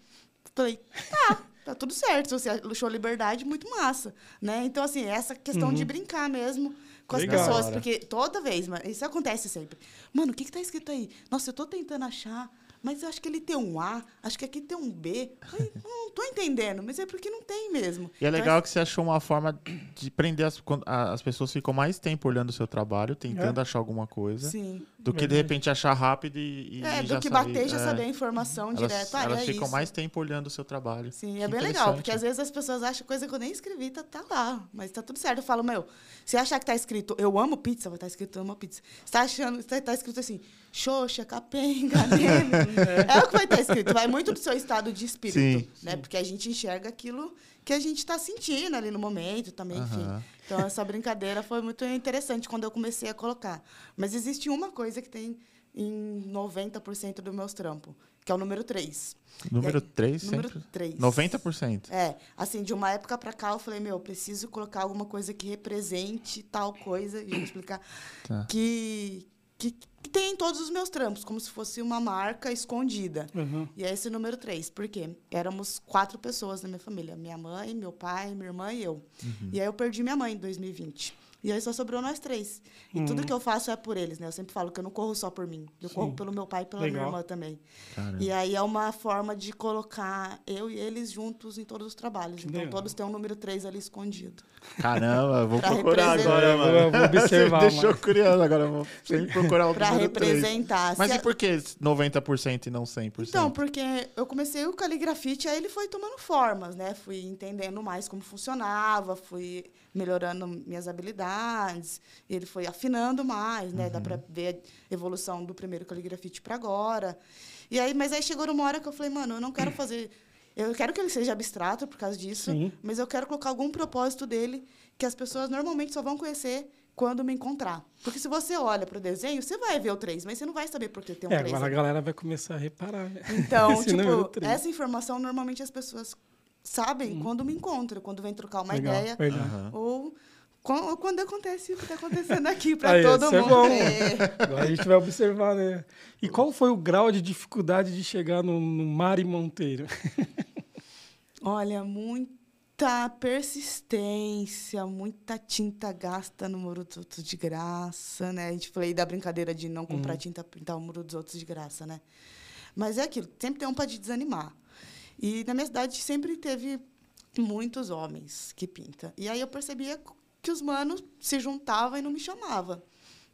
Falei, 0.54 0.80
tá, 1.10 1.42
tá 1.64 1.74
tudo 1.74 1.92
certo. 1.92 2.28
Se 2.28 2.34
você 2.38 2.48
achou 2.48 2.88
liberdade, 2.88 3.44
muito 3.44 3.68
massa. 3.70 4.14
Né? 4.40 4.64
Então, 4.64 4.82
assim, 4.82 5.04
essa 5.04 5.34
questão 5.34 5.72
de 5.72 5.84
brincar 5.84 6.28
mesmo 6.28 6.74
com 7.06 7.16
as 7.16 7.22
Legal. 7.22 7.38
pessoas. 7.46 7.66
Hora. 7.66 7.74
Porque 7.74 7.98
toda 7.98 8.40
vez, 8.40 8.66
isso 8.86 9.04
acontece 9.04 9.48
sempre. 9.48 9.78
Mano, 10.12 10.32
o 10.32 10.34
que, 10.34 10.44
que 10.46 10.52
tá 10.52 10.60
escrito 10.60 10.90
aí? 10.90 11.10
Nossa, 11.30 11.50
eu 11.50 11.54
tô 11.54 11.66
tentando 11.66 12.04
achar, 12.06 12.50
mas 12.82 13.02
eu 13.02 13.08
acho 13.08 13.20
que 13.20 13.28
ele 13.28 13.40
tem 13.40 13.56
um 13.56 13.80
A, 13.80 14.04
acho 14.22 14.38
que 14.38 14.44
aqui 14.44 14.60
tem 14.60 14.76
um 14.76 14.90
B. 14.90 15.32
Ai, 15.52 15.72
não 15.84 16.10
tô 16.10 16.22
entendendo, 16.22 16.82
mas 16.82 16.98
é 16.98 17.06
porque 17.06 17.28
não 17.30 17.42
tem 17.42 17.70
mesmo. 17.72 18.10
E 18.20 18.24
é 18.24 18.28
Então, 18.28 18.40
legal 18.40 18.62
que 18.62 18.68
você 18.68 18.78
achou 18.80 19.04
uma 19.04 19.20
forma 19.20 19.58
de 19.94 20.10
prender 20.10 20.46
as, 20.46 20.62
as 20.86 21.22
pessoas 21.22 21.52
ficam 21.52 21.72
mais 21.74 21.98
tempo 21.98 22.28
olhando 22.28 22.50
o 22.50 22.52
seu 22.52 22.66
trabalho, 22.66 23.14
tentando 23.16 23.58
É. 23.58 23.62
achar 23.62 23.78
alguma 23.78 24.06
coisa, 24.06 24.50
Sim. 24.50 24.84
Do 24.98 25.12
que 25.14 25.28
de 25.28 25.36
repente 25.36 25.70
achar 25.70 25.92
rápido 25.92 26.38
e, 26.38 26.78
e 26.78 26.84
É, 26.84 27.02
do 27.02 27.20
que 27.20 27.28
saber, 27.28 27.52
bater 27.52 27.66
e 27.66 27.68
já 27.68 27.76
é. 27.76 27.84
saber 27.84 28.02
a 28.02 28.08
informação 28.08 28.70
Elas, 28.70 28.80
direto. 28.80 29.14
Ah, 29.14 29.22
elas 29.22 29.38
é 29.38 29.42
ficam 29.42 29.62
isso. 29.62 29.72
mais 29.72 29.90
tempo 29.90 30.18
olhando 30.18 30.48
o 30.48 30.50
seu 30.50 30.64
trabalho. 30.64 31.12
Sim, 31.12 31.36
Que 31.36 31.42
é 31.42 31.48
bem 31.48 31.60
legal, 31.60 31.94
porque 31.94 32.10
às 32.10 32.20
vezes 32.20 32.40
as 32.40 32.50
pessoas 32.50 32.82
acham 32.82 33.06
coisa 33.06 33.28
que 33.28 33.32
eu 33.32 33.38
nem 33.38 33.52
escrevi, 33.52 33.90
tá, 33.90 34.02
tá 34.02 34.24
lá. 34.28 34.68
Mas 34.72 34.90
tá 34.90 35.00
tudo 35.00 35.18
certo. 35.18 35.38
Eu 35.38 35.44
falo, 35.44 35.62
meu, 35.62 35.86
se 36.24 36.36
achar 36.36 36.58
que 36.58 36.66
tá 36.66 36.74
escrito 36.74 37.14
eu 37.16 37.38
amo 37.38 37.56
pizza, 37.56 37.88
vai 37.88 37.96
estar 37.96 38.08
escrito 38.08 38.38
eu 38.38 38.42
amo 38.42 38.56
pizza. 38.56 38.82
Se 39.04 39.12
tá 39.12 39.20
achando, 39.20 39.62
se 39.62 39.80
tá 39.80 39.94
escrito 39.94 40.18
assim, 40.18 40.40
xoxa, 40.72 41.24
capenga, 41.24 42.04
neme, 42.08 42.52
é 43.08 43.18
o 43.20 43.28
que 43.28 43.32
vai 43.34 43.44
estar 43.44 43.60
escrito. 43.60 43.94
Vai 43.94 44.08
muito 44.08 44.32
do 44.32 44.38
seu 44.38 44.52
estado 44.52 44.92
de 44.92 45.04
espírito, 45.04 45.38
Sim, 45.38 45.68
né? 45.82 45.96
Porque 45.96 46.16
a 46.16 46.22
gente 46.24 46.48
enxerga 46.50 46.88
aquilo 46.88 47.34
que 47.68 47.74
a 47.74 47.78
gente 47.78 48.06
tá 48.06 48.18
sentindo 48.18 48.76
ali 48.76 48.90
no 48.90 48.98
momento 48.98 49.52
também, 49.52 49.76
enfim. 49.76 50.00
Aham. 50.00 50.24
Então, 50.46 50.60
essa 50.60 50.82
brincadeira 50.82 51.42
foi 51.42 51.60
muito 51.60 51.84
interessante 51.84 52.48
quando 52.48 52.64
eu 52.64 52.70
comecei 52.70 53.10
a 53.10 53.12
colocar. 53.12 53.62
Mas 53.94 54.14
existe 54.14 54.48
uma 54.48 54.70
coisa 54.72 55.02
que 55.02 55.08
tem 55.10 55.36
em 55.74 56.22
90% 56.32 57.20
dos 57.20 57.34
meus 57.34 57.52
trampos, 57.52 57.94
que 58.24 58.32
é 58.32 58.34
o 58.34 58.38
número 58.38 58.64
3. 58.64 59.14
Número 59.52 59.76
aí, 59.76 59.84
3 59.84 60.22
número 60.22 60.48
sempre? 60.48 60.66
3. 60.72 60.94
90%. 60.98 61.90
É, 61.90 62.16
assim, 62.34 62.62
de 62.62 62.72
uma 62.72 62.90
época 62.90 63.18
pra 63.18 63.34
cá 63.34 63.50
eu 63.50 63.58
falei, 63.58 63.80
meu, 63.80 63.96
eu 63.96 64.00
preciso 64.00 64.48
colocar 64.48 64.84
alguma 64.84 65.04
coisa 65.04 65.34
que 65.34 65.46
represente 65.46 66.42
tal 66.44 66.72
coisa, 66.72 67.20
e 67.22 67.28
vou 67.28 67.40
explicar, 67.40 67.82
Tá. 68.26 68.46
que, 68.48 69.28
que, 69.58 69.72
que 70.02 70.08
tem 70.08 70.32
em 70.32 70.36
todos 70.36 70.60
os 70.60 70.70
meus 70.70 70.88
trampos, 70.88 71.24
como 71.24 71.38
se 71.38 71.50
fosse 71.50 71.82
uma 71.82 72.00
marca 72.00 72.50
escondida. 72.52 73.26
Uhum. 73.34 73.68
E 73.76 73.84
é 73.84 73.92
esse 73.92 74.08
número 74.08 74.36
3, 74.36 74.70
porque 74.70 75.10
éramos 75.30 75.80
quatro 75.84 76.18
pessoas 76.18 76.62
na 76.62 76.68
minha 76.68 76.78
família, 76.78 77.16
minha 77.16 77.36
mãe, 77.36 77.74
meu 77.74 77.92
pai, 77.92 78.34
minha 78.34 78.46
irmã 78.46 78.72
e 78.72 78.82
eu. 78.82 79.02
E 79.52 79.60
aí 79.60 79.66
eu 79.66 79.72
perdi 79.72 80.02
minha 80.02 80.16
mãe 80.16 80.32
em 80.32 80.36
2020. 80.36 81.12
E 81.42 81.52
aí 81.52 81.60
só 81.60 81.72
sobrou 81.72 82.02
nós 82.02 82.18
três. 82.18 82.60
E 82.92 83.04
tudo 83.04 83.24
que 83.24 83.32
eu 83.32 83.38
faço 83.38 83.70
é 83.70 83.76
por 83.76 83.96
eles, 83.96 84.18
né? 84.18 84.26
Eu 84.26 84.32
sempre 84.32 84.52
falo 84.52 84.72
que 84.72 84.80
eu 84.80 84.82
não 84.84 84.90
corro 84.90 85.14
só 85.14 85.30
por 85.30 85.46
mim. 85.46 85.66
Eu 85.80 85.88
corro 85.88 86.12
pelo 86.12 86.32
meu 86.32 86.46
pai 86.48 86.62
e 86.62 86.66
pela 86.66 86.82
minha 86.82 86.92
Legal. 86.94 87.06
irmã 87.08 87.22
também. 87.22 87.60
Caramba. 87.94 88.18
E 88.24 88.32
aí 88.32 88.56
é 88.56 88.60
uma 88.62 88.90
forma 88.90 89.36
de 89.36 89.52
colocar 89.52 90.40
eu 90.46 90.68
e 90.68 90.76
eles 90.76 91.12
juntos 91.12 91.56
em 91.56 91.64
todos 91.64 91.86
os 91.86 91.94
trabalhos. 91.94 92.40
então 92.44 92.58
legal. 92.60 92.72
todos 92.72 92.92
têm 92.92 93.06
um 93.06 93.10
número 93.10 93.36
3 93.36 93.64
ali 93.64 93.78
escondido. 93.78 94.42
Caramba, 94.80 95.46
vou 95.46 95.60
Pra 95.60 95.70
procurar 95.70 96.16
representar. 96.16 96.36
agora, 96.36 96.56
mano. 96.56 96.78
eu 96.78 96.90
vou 96.90 97.20
observar 97.20 97.60
Você 97.60 97.70
deixou 97.70 97.94
curioso 97.96 98.42
agora, 98.42 98.64
eu 98.64 98.72
vou 98.72 98.86
sempre 99.04 99.32
procurar 99.32 99.68
o 99.68 99.74
Pra 99.74 99.90
número 99.92 100.08
três. 100.10 100.34
representar. 100.42 100.96
Mas 100.98 101.10
Se 101.12 101.16
e 101.16 101.20
a- 101.20 101.22
por 101.22 101.36
que 101.36 101.56
90% 101.80 102.66
e 102.66 102.70
não 102.70 102.84
100%? 102.84 103.28
Então, 103.28 103.48
porque 103.50 103.80
eu 104.16 104.26
comecei 104.26 104.66
o 104.66 104.72
caligrafite, 104.72 105.46
aí 105.46 105.56
ele 105.56 105.68
foi 105.68 105.86
tomando 105.86 106.18
formas, 106.18 106.74
né? 106.74 106.94
Fui 106.94 107.20
entendendo 107.20 107.80
mais 107.80 108.08
como 108.08 108.20
funcionava, 108.22 109.14
fui 109.14 109.64
melhorando 109.94 110.46
minhas 110.46 110.86
habilidades, 110.88 112.00
ele 112.28 112.46
foi 112.46 112.66
afinando 112.66 113.24
mais, 113.24 113.72
né? 113.72 113.90
Dá 113.90 114.00
pra 114.00 114.18
ver 114.28 114.62
a 114.90 114.94
evolução 114.94 115.44
do 115.44 115.54
primeiro 115.54 115.84
caligrafite 115.84 116.40
para 116.42 116.54
agora. 116.54 117.18
E 117.70 117.78
aí, 117.78 117.94
mas 117.94 118.12
aí 118.12 118.22
chegou 118.22 118.46
numa 118.46 118.64
hora 118.64 118.80
que 118.80 118.88
eu 118.88 118.92
falei, 118.92 119.10
mano, 119.12 119.34
eu 119.36 119.40
não 119.40 119.52
quero 119.52 119.70
fazer 119.72 120.10
eu 120.58 120.74
quero 120.74 120.92
que 120.92 121.00
ele 121.00 121.08
seja 121.08 121.30
abstrato 121.30 121.86
por 121.86 121.96
causa 121.96 122.18
disso, 122.18 122.50
Sim. 122.50 122.72
mas 122.82 122.98
eu 122.98 123.06
quero 123.06 123.28
colocar 123.28 123.48
algum 123.48 123.70
propósito 123.70 124.26
dele 124.26 124.66
que 124.98 125.06
as 125.06 125.14
pessoas 125.14 125.48
normalmente 125.48 125.92
só 125.92 126.02
vão 126.02 126.18
conhecer 126.18 126.68
quando 126.96 127.22
me 127.22 127.32
encontrar. 127.32 127.84
Porque 128.02 128.18
se 128.18 128.26
você 128.26 128.56
olha 128.56 128.84
para 128.84 128.98
o 128.98 129.00
desenho, 129.00 129.40
você 129.40 129.56
vai 129.56 129.78
ver 129.78 129.92
o 129.92 129.96
3, 129.96 130.24
mas 130.24 130.36
você 130.36 130.44
não 130.44 130.52
vai 130.52 130.66
saber 130.66 130.88
por 130.88 131.04
que 131.04 131.14
tem 131.14 131.30
um 131.30 131.32
É, 131.32 131.38
3. 131.38 131.54
agora 131.54 131.66
a 131.70 131.74
galera 131.76 132.00
vai 132.00 132.12
começar 132.12 132.54
a 132.56 132.58
reparar. 132.58 133.08
né? 133.08 133.20
Então, 133.38 133.68
tipo, 133.86 134.44
essa 134.44 134.68
informação 134.68 135.20
normalmente 135.20 135.62
as 135.62 135.70
pessoas 135.70 136.16
sabem 136.68 137.18
quando 137.20 137.44
me 137.44 137.52
encontram, 137.54 138.00
quando 138.00 138.22
vem 138.22 138.32
trocar 138.34 138.62
uma 138.62 138.74
Legal, 138.74 138.94
ideia. 138.94 139.16
Aham. 139.32 139.70
ou 139.72 140.14
quan- 140.62 140.82
ou 140.90 140.96
quando 140.96 141.20
acontece 141.20 141.72
o 141.72 141.76
que 141.76 141.82
está 141.84 141.94
acontecendo 141.94 142.46
aqui 142.46 142.76
para 142.76 143.02
todo 143.02 143.26
isso 143.26 143.34
é 143.34 143.40
mundo. 143.40 143.48
bom. 143.50 143.66
É. 143.66 144.42
Agora 144.44 144.62
a 144.62 144.66
gente 144.66 144.86
vai 144.86 144.96
observar, 144.96 145.54
né? 145.54 145.84
E 146.20 146.28
qual 146.28 146.52
foi 146.52 146.70
o 146.70 146.76
grau 146.76 147.10
de 147.10 147.22
dificuldade 147.22 147.94
de 147.96 148.04
chegar 148.04 148.42
no, 148.42 148.60
no 148.60 148.84
Mari 148.84 149.24
Monteiro? 149.24 149.86
Olha, 151.40 151.84
muita 151.84 153.08
persistência, 153.20 154.84
muita 154.86 155.38
tinta 155.38 155.92
gasta 155.92 156.48
no 156.48 156.58
muro 156.58 156.84
dos 156.84 156.96
outros 156.96 157.22
de 157.24 157.36
graça, 157.36 158.32
né? 158.32 158.48
A 158.48 158.52
gente 158.52 158.68
falei 158.70 158.92
da 158.92 159.06
brincadeira 159.06 159.54
de 159.54 159.68
não 159.68 159.86
comprar 159.86 160.12
Uhum. 160.12 160.18
tinta 160.18 160.44
pintar 160.44 160.76
o 160.76 160.80
muro 160.80 161.04
dos 161.04 161.14
outros 161.14 161.38
de 161.38 161.44
graça, 161.44 161.86
né? 161.86 162.00
Mas 162.74 162.98
é 162.98 163.02
aquilo, 163.02 163.28
sempre 163.40 163.60
tem 163.60 163.68
um 163.68 163.74
para 163.74 163.86
te 163.86 163.98
desanimar. 163.98 164.52
E 165.18 165.44
na 165.44 165.54
minha 165.54 165.66
cidade 165.66 165.96
sempre 165.96 166.36
teve 166.36 166.80
muitos 167.38 167.90
homens 167.90 168.52
que 168.54 168.66
pintam. 168.66 169.12
E 169.16 169.28
aí 169.28 169.40
eu 169.40 169.46
percebia 169.46 170.00
que 170.42 170.50
os 170.50 170.62
manos 170.62 171.02
se 171.20 171.40
juntavam 171.40 171.98
e 171.98 172.02
não 172.02 172.10
me 172.10 172.20
chamavam. 172.20 172.82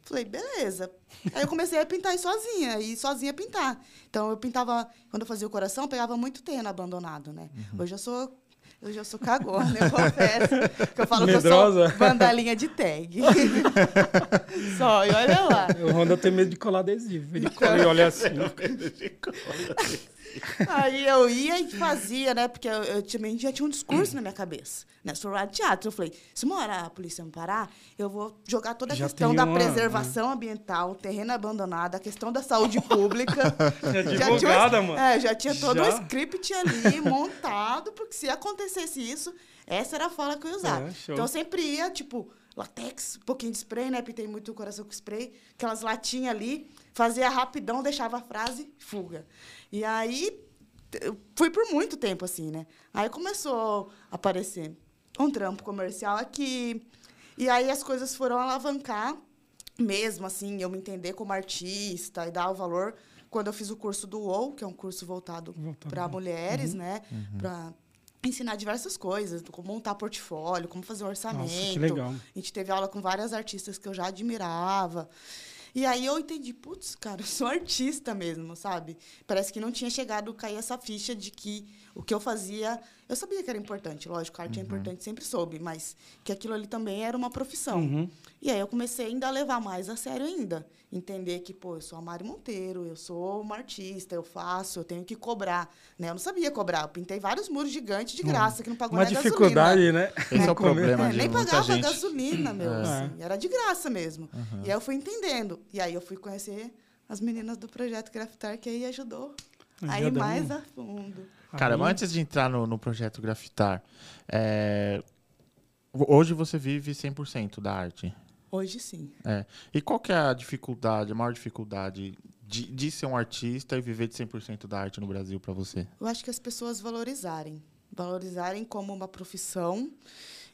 Falei, 0.01 0.23
beleza. 0.23 0.91
Aí 1.33 1.41
eu 1.41 1.47
comecei 1.47 1.79
a 1.79 1.85
pintar 1.85 2.11
aí 2.11 2.19
sozinha, 2.19 2.79
e 2.79 2.95
sozinha 2.95 3.33
pintar. 3.33 3.83
Então 4.07 4.29
eu 4.29 4.37
pintava, 4.37 4.87
quando 5.09 5.23
eu 5.23 5.27
fazia 5.27 5.47
o 5.47 5.49
coração, 5.49 5.85
eu 5.85 5.87
pegava 5.87 6.15
muito 6.15 6.43
terreno 6.43 6.69
abandonado, 6.69 7.33
né? 7.33 7.49
Hoje 7.77 7.93
eu 7.93 7.97
sou 7.97 8.39
Hoje 8.81 8.97
eu 8.99 9.05
sou 9.05 9.19
cagona, 9.19 9.73
eu 9.79 9.89
confesso. 9.89 10.93
Que 10.93 11.01
eu 11.01 11.07
falo 11.07 11.25
Medrosa. 11.25 11.79
que 11.79 11.85
eu 11.85 11.89
sou 11.89 11.97
vandalinha 11.97 12.55
de 12.55 12.67
tag. 12.67 13.19
Só, 14.77 15.05
e 15.05 15.09
olha 15.09 15.39
lá. 15.41 15.67
O 15.81 15.91
Honda 15.91 16.15
tem 16.15 16.31
medo 16.31 16.51
de 16.51 16.55
colar 16.55 16.79
adesivo. 16.79 17.35
Ele 17.35 17.49
cola 17.55 17.79
e 17.79 17.85
olha 17.85 18.07
assim. 18.07 18.25
Aí 20.67 21.05
eu 21.07 21.29
ia 21.29 21.59
e 21.59 21.69
fazia, 21.71 22.33
né? 22.33 22.47
Porque 22.47 22.67
eu, 22.67 22.83
eu 22.83 23.01
também 23.01 23.37
já 23.37 23.51
tinha 23.51 23.65
um 23.65 23.69
discurso 23.69 24.15
na 24.15 24.21
minha 24.21 24.33
cabeça. 24.33 24.85
Né? 25.03 25.13
Sou 25.13 25.31
de 25.31 25.53
teatro. 25.53 25.87
Eu 25.87 25.91
falei, 25.91 26.11
se 26.33 26.45
uma 26.45 26.57
hora 26.59 26.81
a 26.81 26.89
polícia 26.89 27.23
me 27.23 27.31
parar, 27.31 27.71
eu 27.97 28.09
vou 28.09 28.35
jogar 28.47 28.73
toda 28.73 28.93
a 28.93 28.95
Já 28.95 29.05
questão 29.05 29.35
da 29.35 29.43
uma- 29.43 29.53
preservação 29.53 30.31
ambiental, 30.31 30.95
terreno 30.95 31.31
abandonado, 31.33 31.95
a 31.95 31.99
questão 31.99 32.31
da 32.31 32.41
saúde 32.41 32.81
pública. 32.81 33.55
Advogada, 33.83 34.69
tinha, 34.69 34.81
mano. 34.81 34.97
É, 34.99 35.19
já 35.19 35.35
tinha 35.35 35.55
todo 35.55 35.77
Já? 35.77 35.85
um 35.85 36.01
script 36.01 36.53
ali 36.53 37.01
montado, 37.01 37.91
porque 37.91 38.13
se 38.13 38.27
acontecesse 38.29 38.99
isso, 38.99 39.33
essa 39.65 39.95
era 39.95 40.07
a 40.07 40.09
fala 40.09 40.37
que 40.37 40.45
eu 40.45 40.51
ia 40.51 40.57
usar. 40.57 40.81
É, 40.81 40.93
então 41.03 41.25
eu 41.25 41.27
sempre 41.27 41.61
ia, 41.61 41.89
tipo, 41.89 42.31
latex, 42.55 43.17
um 43.17 43.25
pouquinho 43.25 43.51
de 43.51 43.57
spray, 43.57 43.89
né? 43.89 44.01
Pintei 44.01 44.27
muito 44.27 44.51
o 44.51 44.55
coração 44.55 44.85
com 44.85 44.91
spray, 44.91 45.33
aquelas 45.53 45.81
latinhas 45.81 46.35
ali, 46.35 46.69
fazia 46.93 47.29
rapidão, 47.29 47.83
deixava 47.83 48.17
a 48.17 48.21
frase, 48.21 48.71
fuga. 48.77 49.25
E 49.71 49.83
aí 49.83 50.41
fui 51.35 51.49
por 51.49 51.65
muito 51.71 51.97
tempo 51.97 52.23
assim, 52.23 52.51
né? 52.51 52.65
Aí 52.93 53.09
começou 53.09 53.91
a 54.09 54.15
aparecer 54.15 54.75
um 55.19 55.29
trampo 55.29 55.63
comercial 55.63 56.17
aqui. 56.17 56.85
E 57.37 57.49
aí 57.49 57.69
as 57.69 57.83
coisas 57.83 58.15
foram 58.15 58.39
alavancar 58.39 59.17
mesmo 59.77 60.25
assim, 60.25 60.61
eu 60.61 60.69
me 60.69 60.77
entender 60.77 61.13
como 61.13 61.33
artista 61.33 62.25
e 62.25 62.31
dar 62.31 62.49
o 62.49 62.53
valor 62.55 62.95
quando 63.29 63.47
eu 63.47 63.53
fiz 63.53 63.69
o 63.69 63.75
curso 63.75 64.07
do 64.07 64.19
UOL, 64.19 64.53
que 64.53 64.63
é 64.63 64.67
um 64.67 64.71
curso 64.71 65.05
voltado 65.05 65.53
para 65.89 66.07
mulheres, 66.07 66.73
né? 66.73 67.01
Para 67.37 67.73
ensinar 68.27 68.55
diversas 68.55 68.97
coisas, 68.97 69.43
como 69.51 69.67
montar 69.67 69.95
portfólio, 69.95 70.67
como 70.67 70.83
fazer 70.83 71.03
um 71.03 71.07
orçamento. 71.07 71.51
Nossa, 71.51 71.73
que 71.73 71.79
legal. 71.79 72.13
A 72.13 72.39
gente 72.39 72.51
teve 72.51 72.71
aula 72.71 72.87
com 72.87 73.01
várias 73.01 73.33
artistas 73.33 73.77
que 73.77 73.87
eu 73.87 73.93
já 73.93 74.07
admirava. 74.07 75.09
E 75.73 75.85
aí 75.85 76.05
eu 76.05 76.17
entendi, 76.17 76.53
putz, 76.53 76.95
cara, 76.95 77.21
eu 77.21 77.25
sou 77.25 77.47
artista 77.47 78.15
mesmo, 78.15 78.55
sabe? 78.55 78.97
Parece 79.27 79.51
que 79.51 79.59
não 79.59 79.73
tinha 79.73 79.89
chegado 79.89 80.31
a 80.31 80.33
cair 80.33 80.55
essa 80.55 80.77
ficha 80.77 81.13
de 81.13 81.31
que 81.31 81.67
o 81.93 82.01
que 82.01 82.13
eu 82.13 82.19
fazia 82.19 82.81
Eu 83.07 83.15
sabia 83.15 83.43
que 83.43 83.49
era 83.49 83.59
importante, 83.59 84.09
lógico, 84.09 84.41
a 84.41 84.45
arte 84.45 84.59
é 84.59 84.63
importante, 84.63 85.03
sempre 85.03 85.23
soube, 85.23 85.59
mas 85.59 85.95
que 86.23 86.31
aquilo 86.31 86.55
ali 86.55 86.65
também 86.65 87.05
era 87.05 87.15
uma 87.15 87.29
profissão. 87.29 87.79
Uhum. 87.79 88.09
E 88.41 88.49
aí 88.49 88.59
eu 88.59 88.67
comecei 88.67 89.05
ainda 89.05 89.27
a 89.27 89.31
levar 89.31 89.61
mais 89.61 89.89
a 89.89 89.95
sério 89.95 90.25
ainda. 90.25 90.65
Entender 90.91 91.39
que, 91.39 91.53
pô, 91.53 91.75
eu 91.75 91.81
sou 91.81 91.99
a 91.99 92.01
Mari 92.01 92.23
Monteiro, 92.23 92.85
eu 92.85 92.95
sou 92.95 93.41
uma 93.41 93.57
artista, 93.57 94.15
eu 94.15 94.23
faço, 94.23 94.79
eu 94.79 94.83
tenho 94.83 95.03
que 95.03 95.15
cobrar. 95.15 95.69
Né? 95.99 96.09
Eu 96.09 96.13
não 96.13 96.19
sabia 96.19 96.49
cobrar. 96.49 96.83
Eu 96.83 96.87
pintei 96.87 97.19
vários 97.19 97.47
muros 97.49 97.71
gigantes 97.71 98.15
de 98.15 98.23
graça, 98.23 98.63
que 98.63 98.69
não 98.69 98.77
pagou 98.77 98.97
Uma 98.97 99.05
nem 99.05 99.13
dificuldade, 99.13 99.91
né? 99.91 100.11
Esse 100.31 100.47
é 100.47 100.51
o 100.51 100.55
problema 100.55 101.07
é, 101.07 101.11
de 101.11 101.17
nem 101.17 101.29
muita 101.29 101.45
pagava 101.45 101.73
gente. 101.73 101.83
gasolina, 101.83 102.53
meu. 102.53 102.71
É. 102.71 102.81
assim, 102.81 103.11
era 103.19 103.35
de 103.35 103.47
graça 103.47 103.89
mesmo. 103.89 104.29
E 104.63 104.69
aí 104.69 104.75
eu 104.75 104.81
fui 104.81 104.95
entendendo. 104.95 105.59
E 105.73 105.79
aí 105.79 105.93
eu 105.93 106.01
fui 106.01 106.17
conhecer 106.17 106.73
as 107.07 107.19
meninas 107.19 107.57
do 107.57 107.67
projeto 107.67 108.11
Grafitar, 108.11 108.57
que 108.57 108.69
aí 108.69 108.85
ajudou 108.85 109.35
a 109.81 109.99
ir 109.99 110.05
Ajuda 110.05 110.19
mais 110.19 110.49
a 110.49 110.61
fundo. 110.73 111.27
Cara, 111.51 111.77
mas 111.77 111.91
antes 111.91 112.11
de 112.11 112.19
entrar 112.19 112.49
no, 112.49 112.65
no 112.67 112.77
projeto 112.77 113.21
Grafitar, 113.21 113.81
é, 114.27 115.01
hoje 115.93 116.33
você 116.33 116.57
vive 116.57 116.91
100% 116.93 117.61
da 117.61 117.73
arte. 117.73 118.13
Hoje 118.51 118.79
sim. 118.79 119.11
É. 119.25 119.45
E 119.73 119.81
qual 119.81 119.99
que 119.99 120.11
é 120.11 120.15
a 120.17 120.33
dificuldade, 120.33 121.11
a 121.11 121.15
maior 121.15 121.33
dificuldade 121.33 122.17
de, 122.47 122.63
de 122.67 122.91
ser 122.91 123.05
um 123.05 123.17
artista 123.17 123.77
e 123.77 123.81
viver 123.81 124.07
de 124.07 124.15
100% 124.15 124.67
da 124.67 124.79
arte 124.79 124.99
no 124.99 125.07
Brasil 125.07 125.39
pra 125.39 125.53
você? 125.53 125.87
Eu 125.99 126.07
acho 126.07 126.23
que 126.23 126.29
as 126.29 126.39
pessoas 126.39 126.79
valorizarem. 126.79 127.61
Valorizarem 127.91 128.63
como 128.63 128.93
uma 128.93 129.07
profissão 129.07 129.91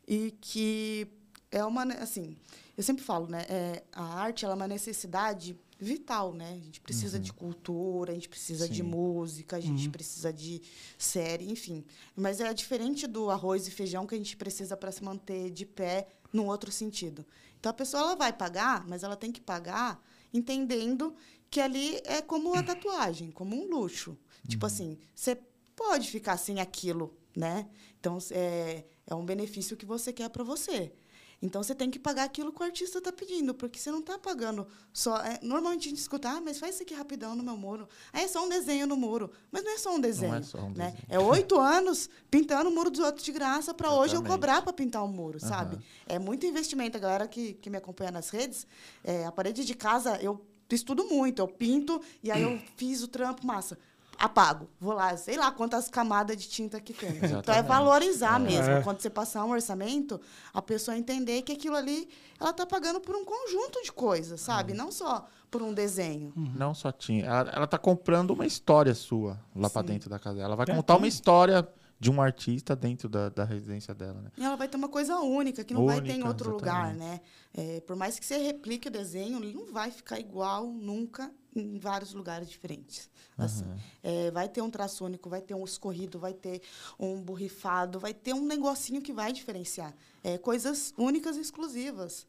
e 0.07 0.31
que 0.41 1.07
é 1.51 1.63
uma, 1.65 1.85
ne- 1.85 1.95
assim, 1.95 2.35
eu 2.77 2.83
sempre 2.83 3.03
falo, 3.03 3.27
né, 3.27 3.45
é, 3.49 3.83
a 3.93 4.03
arte 4.03 4.45
ela 4.45 4.53
é 4.53 4.57
uma 4.57 4.67
necessidade 4.67 5.55
vital, 5.81 6.33
né? 6.33 6.53
A 6.53 6.63
gente 6.63 6.79
precisa 6.79 7.19
de 7.19 7.33
cultura, 7.33 8.11
a 8.11 8.15
gente 8.15 8.29
precisa 8.29 8.69
de 8.69 8.77
Sim. 8.77 8.83
música, 8.83 9.57
a 9.57 9.59
gente 9.59 9.89
precisa 9.89 10.31
de 10.31 10.61
série, 10.97 11.49
enfim. 11.49 11.83
Mas 12.15 12.39
é 12.39 12.53
diferente 12.53 13.07
do 13.07 13.31
arroz 13.31 13.67
e 13.67 13.71
feijão 13.71 14.05
que 14.05 14.13
a 14.13 14.17
gente 14.17 14.37
precisa 14.37 14.77
para 14.77 14.91
se 14.91 15.03
manter 15.03 15.49
de 15.49 15.65
pé 15.65 16.07
num 16.31 16.45
outro 16.47 16.71
sentido. 16.71 17.25
Então 17.59 17.71
a 17.71 17.73
pessoa 17.73 18.03
ela 18.03 18.15
vai 18.15 18.31
pagar, 18.31 18.87
mas 18.87 19.03
ela 19.03 19.15
tem 19.15 19.31
que 19.31 19.41
pagar 19.41 20.01
entendendo 20.33 21.15
que 21.49 21.59
ali 21.59 21.99
é 22.05 22.21
como 22.21 22.53
a 22.55 22.63
tatuagem, 22.63 23.31
como 23.31 23.55
um 23.55 23.67
luxo. 23.67 24.17
Tipo 24.47 24.65
assim, 24.65 24.97
você 25.13 25.37
pode 25.75 26.09
ficar 26.09 26.37
sem 26.37 26.61
aquilo, 26.61 27.17
né? 27.35 27.67
Então 27.99 28.17
é, 28.31 28.85
é 29.05 29.15
um 29.15 29.25
benefício 29.25 29.75
que 29.75 29.85
você 29.85 30.13
quer 30.13 30.29
para 30.29 30.43
você. 30.43 30.93
Então 31.41 31.63
você 31.63 31.73
tem 31.73 31.89
que 31.89 31.97
pagar 31.97 32.23
aquilo 32.23 32.53
que 32.53 32.61
o 32.61 32.63
artista 32.63 32.99
está 32.99 33.11
pedindo, 33.11 33.53
porque 33.53 33.79
você 33.79 33.89
não 33.89 33.99
está 33.99 34.17
pagando 34.17 34.67
só. 34.93 35.17
é, 35.17 35.39
normalmente 35.41 35.87
a 35.87 35.89
gente 35.89 35.99
escuta, 35.99 36.29
ah, 36.29 36.39
mas 36.39 36.59
faz 36.59 36.75
isso 36.75 36.83
aqui 36.83 36.93
rapidão 36.93 37.35
no 37.35 37.41
meu 37.43 37.57
muro. 37.57 37.89
Ah, 38.13 38.21
é 38.21 38.27
só 38.27 38.45
um 38.45 38.49
desenho 38.49 38.85
no 38.85 38.95
muro. 38.95 39.31
Mas 39.51 39.63
não 39.63 39.71
é 39.71 39.77
só 39.77 39.95
um 39.95 39.99
desenho. 39.99 40.43
só 40.43 40.59
um 40.59 40.69
né? 40.69 40.91
desenho. 40.91 41.03
É 41.09 41.19
oito 41.19 41.59
anos 41.59 42.09
pintando 42.29 42.69
o 42.69 42.73
muro 42.73 42.91
dos 42.91 42.99
outros 42.99 43.25
de 43.25 43.31
graça 43.31 43.73
para 43.73 43.91
hoje 43.91 44.15
eu 44.15 44.23
cobrar 44.23 44.61
para 44.61 44.71
pintar 44.71 45.03
o 45.03 45.07
muro, 45.07 45.39
Aham. 45.41 45.49
sabe? 45.49 45.79
É 46.05 46.19
muito 46.19 46.45
investimento. 46.45 46.97
A 46.97 46.99
galera 46.99 47.27
que, 47.27 47.53
que 47.53 47.69
me 47.69 47.77
acompanha 47.77 48.11
nas 48.11 48.29
redes, 48.29 48.67
é, 49.03 49.25
a 49.25 49.31
parede 49.31 49.65
de 49.65 49.73
casa 49.73 50.21
eu 50.21 50.45
estudo 50.69 51.05
muito, 51.05 51.39
eu 51.39 51.47
pinto 51.47 52.01
e 52.21 52.31
aí 52.31 52.43
eu 52.43 52.59
fiz 52.77 53.01
o 53.01 53.07
trampo, 53.07 53.45
massa. 53.45 53.77
Apago. 54.21 54.69
Vou 54.79 54.93
lá, 54.93 55.17
sei 55.17 55.35
lá 55.35 55.51
quantas 55.51 55.89
camadas 55.89 56.37
de 56.37 56.47
tinta 56.47 56.79
que 56.79 56.93
tem. 56.93 57.09
Então 57.39 57.55
é 57.55 57.63
valorizar 57.63 58.35
É. 58.39 58.43
mesmo. 58.43 58.71
É. 58.71 58.81
Quando 58.83 59.01
você 59.01 59.09
passar 59.09 59.43
um 59.45 59.49
orçamento, 59.51 60.21
a 60.53 60.61
pessoa 60.61 60.95
entender 60.95 61.41
que 61.41 61.51
aquilo 61.51 61.75
ali, 61.75 62.07
ela 62.39 62.53
tá 62.53 62.65
pagando 62.65 62.99
por 63.01 63.15
um 63.15 63.25
conjunto 63.25 63.81
de 63.83 63.91
coisas, 63.91 64.39
sabe? 64.39 64.73
Não 64.73 64.91
só 64.91 65.25
por 65.49 65.63
um 65.63 65.73
desenho. 65.73 66.31
Não 66.35 66.73
só 66.75 66.91
tinha. 66.91 67.25
Ela, 67.25 67.49
ela 67.51 67.67
tá 67.67 67.77
comprando 67.79 68.31
uma 68.31 68.45
história 68.45 68.93
sua 68.93 69.39
lá 69.55 69.69
pra 69.69 69.81
Sim. 69.81 69.87
dentro 69.87 70.09
da 70.09 70.19
casa 70.19 70.35
dela. 70.35 70.49
Ela 70.49 70.55
vai 70.55 70.67
É, 70.69 70.75
contar 70.75 70.93
uma 70.95 71.01
sim. 71.01 71.07
história 71.09 71.67
de 71.99 72.09
um 72.09 72.21
artista 72.21 72.75
dentro 72.75 73.07
da, 73.09 73.29
da 73.29 73.43
residência 73.43 73.93
dela, 73.93 74.21
né? 74.21 74.31
E 74.37 74.43
ela 74.43 74.55
vai 74.55 74.67
ter 74.67 74.77
uma 74.77 74.89
coisa 74.89 75.17
única, 75.19 75.63
que 75.63 75.73
não 75.73 75.85
vai 75.85 75.99
ter 76.01 76.09
em 76.11 76.13
Única, 76.13 76.27
outro 76.29 76.51
lugar, 76.51 76.91
exatamente. 76.95 76.99
né? 76.99 77.21
É, 77.53 77.79
por 77.81 77.95
mais 77.95 78.17
que 78.19 78.25
você 78.25 78.37
replique 78.37 78.87
o 78.87 78.91
desenho, 78.91 79.37
ele 79.37 79.53
não 79.53 79.71
vai 79.71 79.91
ficar 79.91 80.19
igual 80.19 80.65
nunca 80.67 81.31
em 81.55 81.79
vários 81.79 82.13
lugares 82.13 82.49
diferentes. 82.49 83.09
Assim, 83.37 83.65
É, 84.03 84.31
vai 84.31 84.47
ter 84.47 84.61
um 84.61 84.69
traço 84.69 85.05
único, 85.05 85.29
vai 85.29 85.41
ter 85.41 85.53
um 85.53 85.63
escorrido, 85.63 86.19
vai 86.19 86.33
ter 86.33 86.61
um 86.99 87.21
borrifado, 87.21 87.99
vai 87.99 88.13
ter 88.13 88.33
um 88.33 88.45
negocinho 88.45 89.01
que 89.01 89.11
vai 89.11 89.33
diferenciar. 89.33 89.93
É, 90.23 90.37
coisas 90.37 90.93
únicas 90.97 91.37
e 91.37 91.41
exclusivas. 91.41 92.27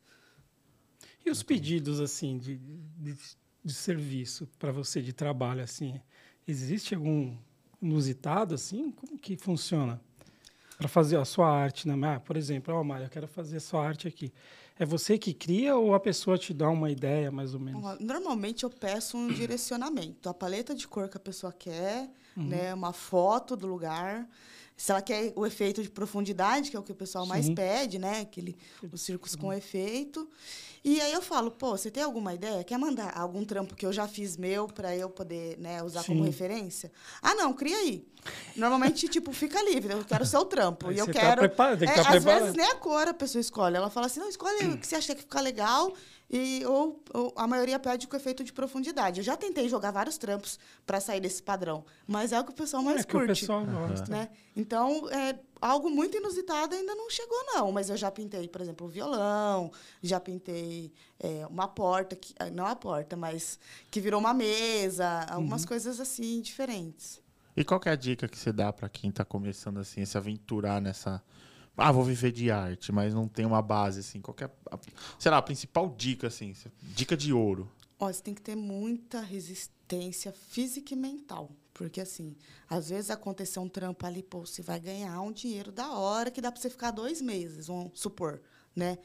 E 1.25 1.31
os 1.31 1.43
pedidos, 1.43 2.01
assim, 2.01 2.39
de, 2.39 2.57
de, 2.57 3.17
de 3.65 3.73
serviço 3.73 4.49
para 4.59 4.73
você, 4.73 5.01
de 5.01 5.13
trabalho, 5.13 5.63
assim, 5.63 6.01
existe 6.47 6.95
algum 6.95 7.37
inusitado, 7.81 8.55
assim? 8.55 8.91
Como 8.93 9.19
que 9.19 9.37
funciona? 9.37 10.01
Para 10.83 10.89
fazer 10.89 11.17
a 11.17 11.25
sua 11.25 11.49
arte, 11.49 11.87
né? 11.87 11.95
Ah, 12.17 12.19
por 12.19 12.37
exemplo, 12.37 12.75
ó, 12.75 12.83
Mário, 12.83 13.07
eu 13.07 13.09
quero 13.09 13.29
fazer 13.29 13.59
a 13.59 13.61
sua 13.61 13.87
arte 13.87 14.09
aqui. 14.09 14.33
É 14.77 14.85
você 14.85 15.17
que 15.17 15.33
cria 15.33 15.77
ou 15.77 15.95
a 15.95 16.01
pessoa 16.01 16.37
te 16.37 16.53
dá 16.53 16.69
uma 16.69 16.91
ideia, 16.91 17.31
mais 17.31 17.55
ou 17.55 17.61
menos? 17.61 18.01
Normalmente 18.01 18.65
eu 18.65 18.71
peço 18.71 19.17
um 19.17 19.29
direcionamento, 19.29 20.29
a 20.29 20.35
paleta 20.35 20.75
de 20.75 20.89
cor 20.89 21.09
que 21.09 21.17
a 21.17 21.21
pessoa 21.21 21.53
quer, 21.53 22.11
né, 22.37 22.75
uma 22.75 22.93
foto 22.93 23.55
do 23.55 23.69
lugar. 23.69 24.29
Se 24.77 24.91
ela 24.91 25.03
quer 25.03 25.33
o 25.37 25.47
efeito 25.47 25.83
de 25.83 25.91
profundidade, 25.91 26.71
que 26.71 26.77
é 26.77 26.81
o 26.81 26.83
que 26.83 26.93
o 26.93 26.95
pessoal 26.95 27.27
mais 27.27 27.47
Sim. 27.47 27.55
pede, 27.55 27.99
né, 27.99 28.21
aquele 28.21 28.57
os 28.91 29.03
círculos 29.03 29.37
com 29.37 29.53
efeito. 29.53 30.29
E 30.85 31.01
aí 31.01 31.13
eu 31.13 31.23
falo, 31.23 31.51
pô, 31.51 31.77
você 31.77 31.91
tem 31.91 32.03
alguma 32.03 32.35
ideia? 32.35 32.65
Quer 32.65 32.77
mandar 32.77 33.17
algum 33.17 33.45
trampo 33.45 33.77
que 33.77 33.87
eu 33.87 33.93
já 33.93 34.09
fiz 34.09 34.37
meu 34.37 34.67
para 34.67 34.97
eu 34.97 35.09
poder, 35.09 35.57
né, 35.59 35.83
usar 35.83 36.03
como 36.05 36.21
Sim. 36.21 36.27
referência? 36.27 36.91
Ah, 37.21 37.35
não, 37.35 37.53
cria 37.53 37.77
aí. 37.77 38.05
Normalmente 38.57 39.09
tipo 39.09 39.33
fica 39.33 39.63
livre, 39.63 39.93
eu 39.93 40.05
quero 40.05 40.25
o 40.25 40.27
seu 40.27 40.45
trampo 40.45 40.89
Aí 40.89 40.97
e 40.97 40.99
eu 40.99 41.07
tá 41.07 41.13
quero 41.13 41.41
preparado, 41.41 41.79
tem 41.79 41.89
que 41.89 41.93
é, 41.93 41.97
tá 41.97 42.01
às 42.03 42.09
preparado. 42.09 42.41
vezes 42.41 42.57
nem 42.57 42.67
a 42.67 42.75
cor 42.77 43.07
a 43.09 43.15
pessoa 43.15 43.41
escolhe. 43.41 43.77
Ela 43.77 43.91
fala 43.91 44.07
assim, 44.07 44.21
não, 44.21 44.29
escolhe 44.29 44.69
o 44.69 44.79
que 44.79 44.87
você 44.87 44.97
acha 44.97 45.15
que 45.15 45.23
fica 45.23 45.41
legal. 45.41 45.93
E, 46.33 46.65
ou, 46.65 47.03
ou 47.13 47.33
a 47.37 47.47
maioria 47.47 47.79
pede 47.79 48.09
com 48.09 48.17
efeito 48.17 48.43
de 48.43 48.53
profundidade. 48.55 49.21
Eu 49.21 49.25
já 49.25 49.37
tentei 49.37 49.69
jogar 49.69 49.91
vários 49.91 50.17
trampos 50.17 50.59
para 50.87 50.99
sair 50.99 51.21
desse 51.21 51.43
padrão. 51.43 51.85
Mas 52.07 52.33
é 52.33 52.41
o 52.41 52.45
que 52.45 52.53
o 52.53 52.55
pessoal 52.55 52.83
mais 52.83 53.03
é 53.03 53.05
que 53.05 53.15
o 53.15 53.19
curte. 53.21 53.41
pessoal 53.41 53.67
gosta. 53.67 54.11
Né? 54.11 54.31
Então, 54.57 55.11
é, 55.11 55.39
algo 55.61 55.91
muito 55.91 56.17
inusitado 56.17 56.75
ainda 56.75 56.95
não 56.95 57.11
chegou, 57.11 57.37
não. 57.55 57.71
Mas 57.71 57.91
eu 57.91 57.99
já 57.99 58.11
pintei, 58.11 58.49
por 58.49 58.63
exemplo, 58.63 58.87
um 58.87 58.91
violão, 58.91 59.71
já 60.03 60.19
pintei 60.19 60.91
é, 61.21 61.47
uma 61.49 61.69
porta, 61.69 62.17
que, 62.17 62.35
ah, 62.39 62.49
não 62.49 62.65
a 62.67 62.75
porta, 62.75 63.15
mas 63.15 63.59
que 63.91 64.01
virou 64.01 64.19
uma 64.19 64.33
mesa, 64.33 65.27
Uhum. 65.29 65.35
algumas 65.37 65.67
coisas 65.67 66.01
assim 66.01 66.41
diferentes. 66.41 67.21
E 67.55 67.63
qual 67.63 67.79
que 67.79 67.91
é 67.91 67.93
a 67.93 67.97
dica 67.97 68.27
que 68.27 68.39
você 68.39 68.51
dá 68.51 68.73
pra 68.73 68.89
quem 68.89 69.11
tá 69.11 69.23
começando 69.27 69.79
assim, 69.79 70.01
a 70.01 70.07
se 70.07 70.17
aventurar 70.17 70.81
nessa. 70.81 71.23
Ah, 71.77 71.91
vou 71.91 72.05
viver 72.05 72.33
de 72.33 72.51
arte, 72.51 72.93
mas 72.93 73.15
não 73.15 73.27
tem 73.27 73.47
uma 73.47 73.63
base, 73.63 74.01
assim. 74.01 74.21
Qual 74.21 74.35
que 74.35 74.45
é, 74.45 74.51
sei 75.19 75.33
a 75.33 75.41
principal 75.41 75.89
dica, 75.97 76.27
assim? 76.27 76.55
Dica 76.83 77.17
de 77.17 77.33
ouro. 77.33 77.71
Ó, 77.99 78.13
você 78.13 78.23
tem 78.23 78.35
que 78.35 78.43
ter 78.43 78.57
muita 78.57 79.21
resistência 79.21 80.33
física 80.33 80.93
e 80.93 80.97
mental. 80.97 81.51
Porque, 81.73 82.01
assim, 82.01 82.37
às 82.69 82.91
vezes 82.91 83.11
aconteceu 83.11 83.63
um 83.63 83.69
trampo 83.69 84.05
ali, 84.05 84.23
pô, 84.23 84.41
você 84.41 84.61
vai 84.61 84.79
ganhar 84.79 85.21
um 85.23 85.33
dinheiro 85.33 85.73
da 85.73 85.91
hora 85.93 86.31
que 86.31 86.41
dá 86.41 86.53
para 86.53 86.61
você 86.61 86.69
ficar 86.69 86.91
dois 86.91 87.23
meses, 87.23 87.67
vamos 87.67 87.99
supor, 87.99 88.43
né? 88.77 88.99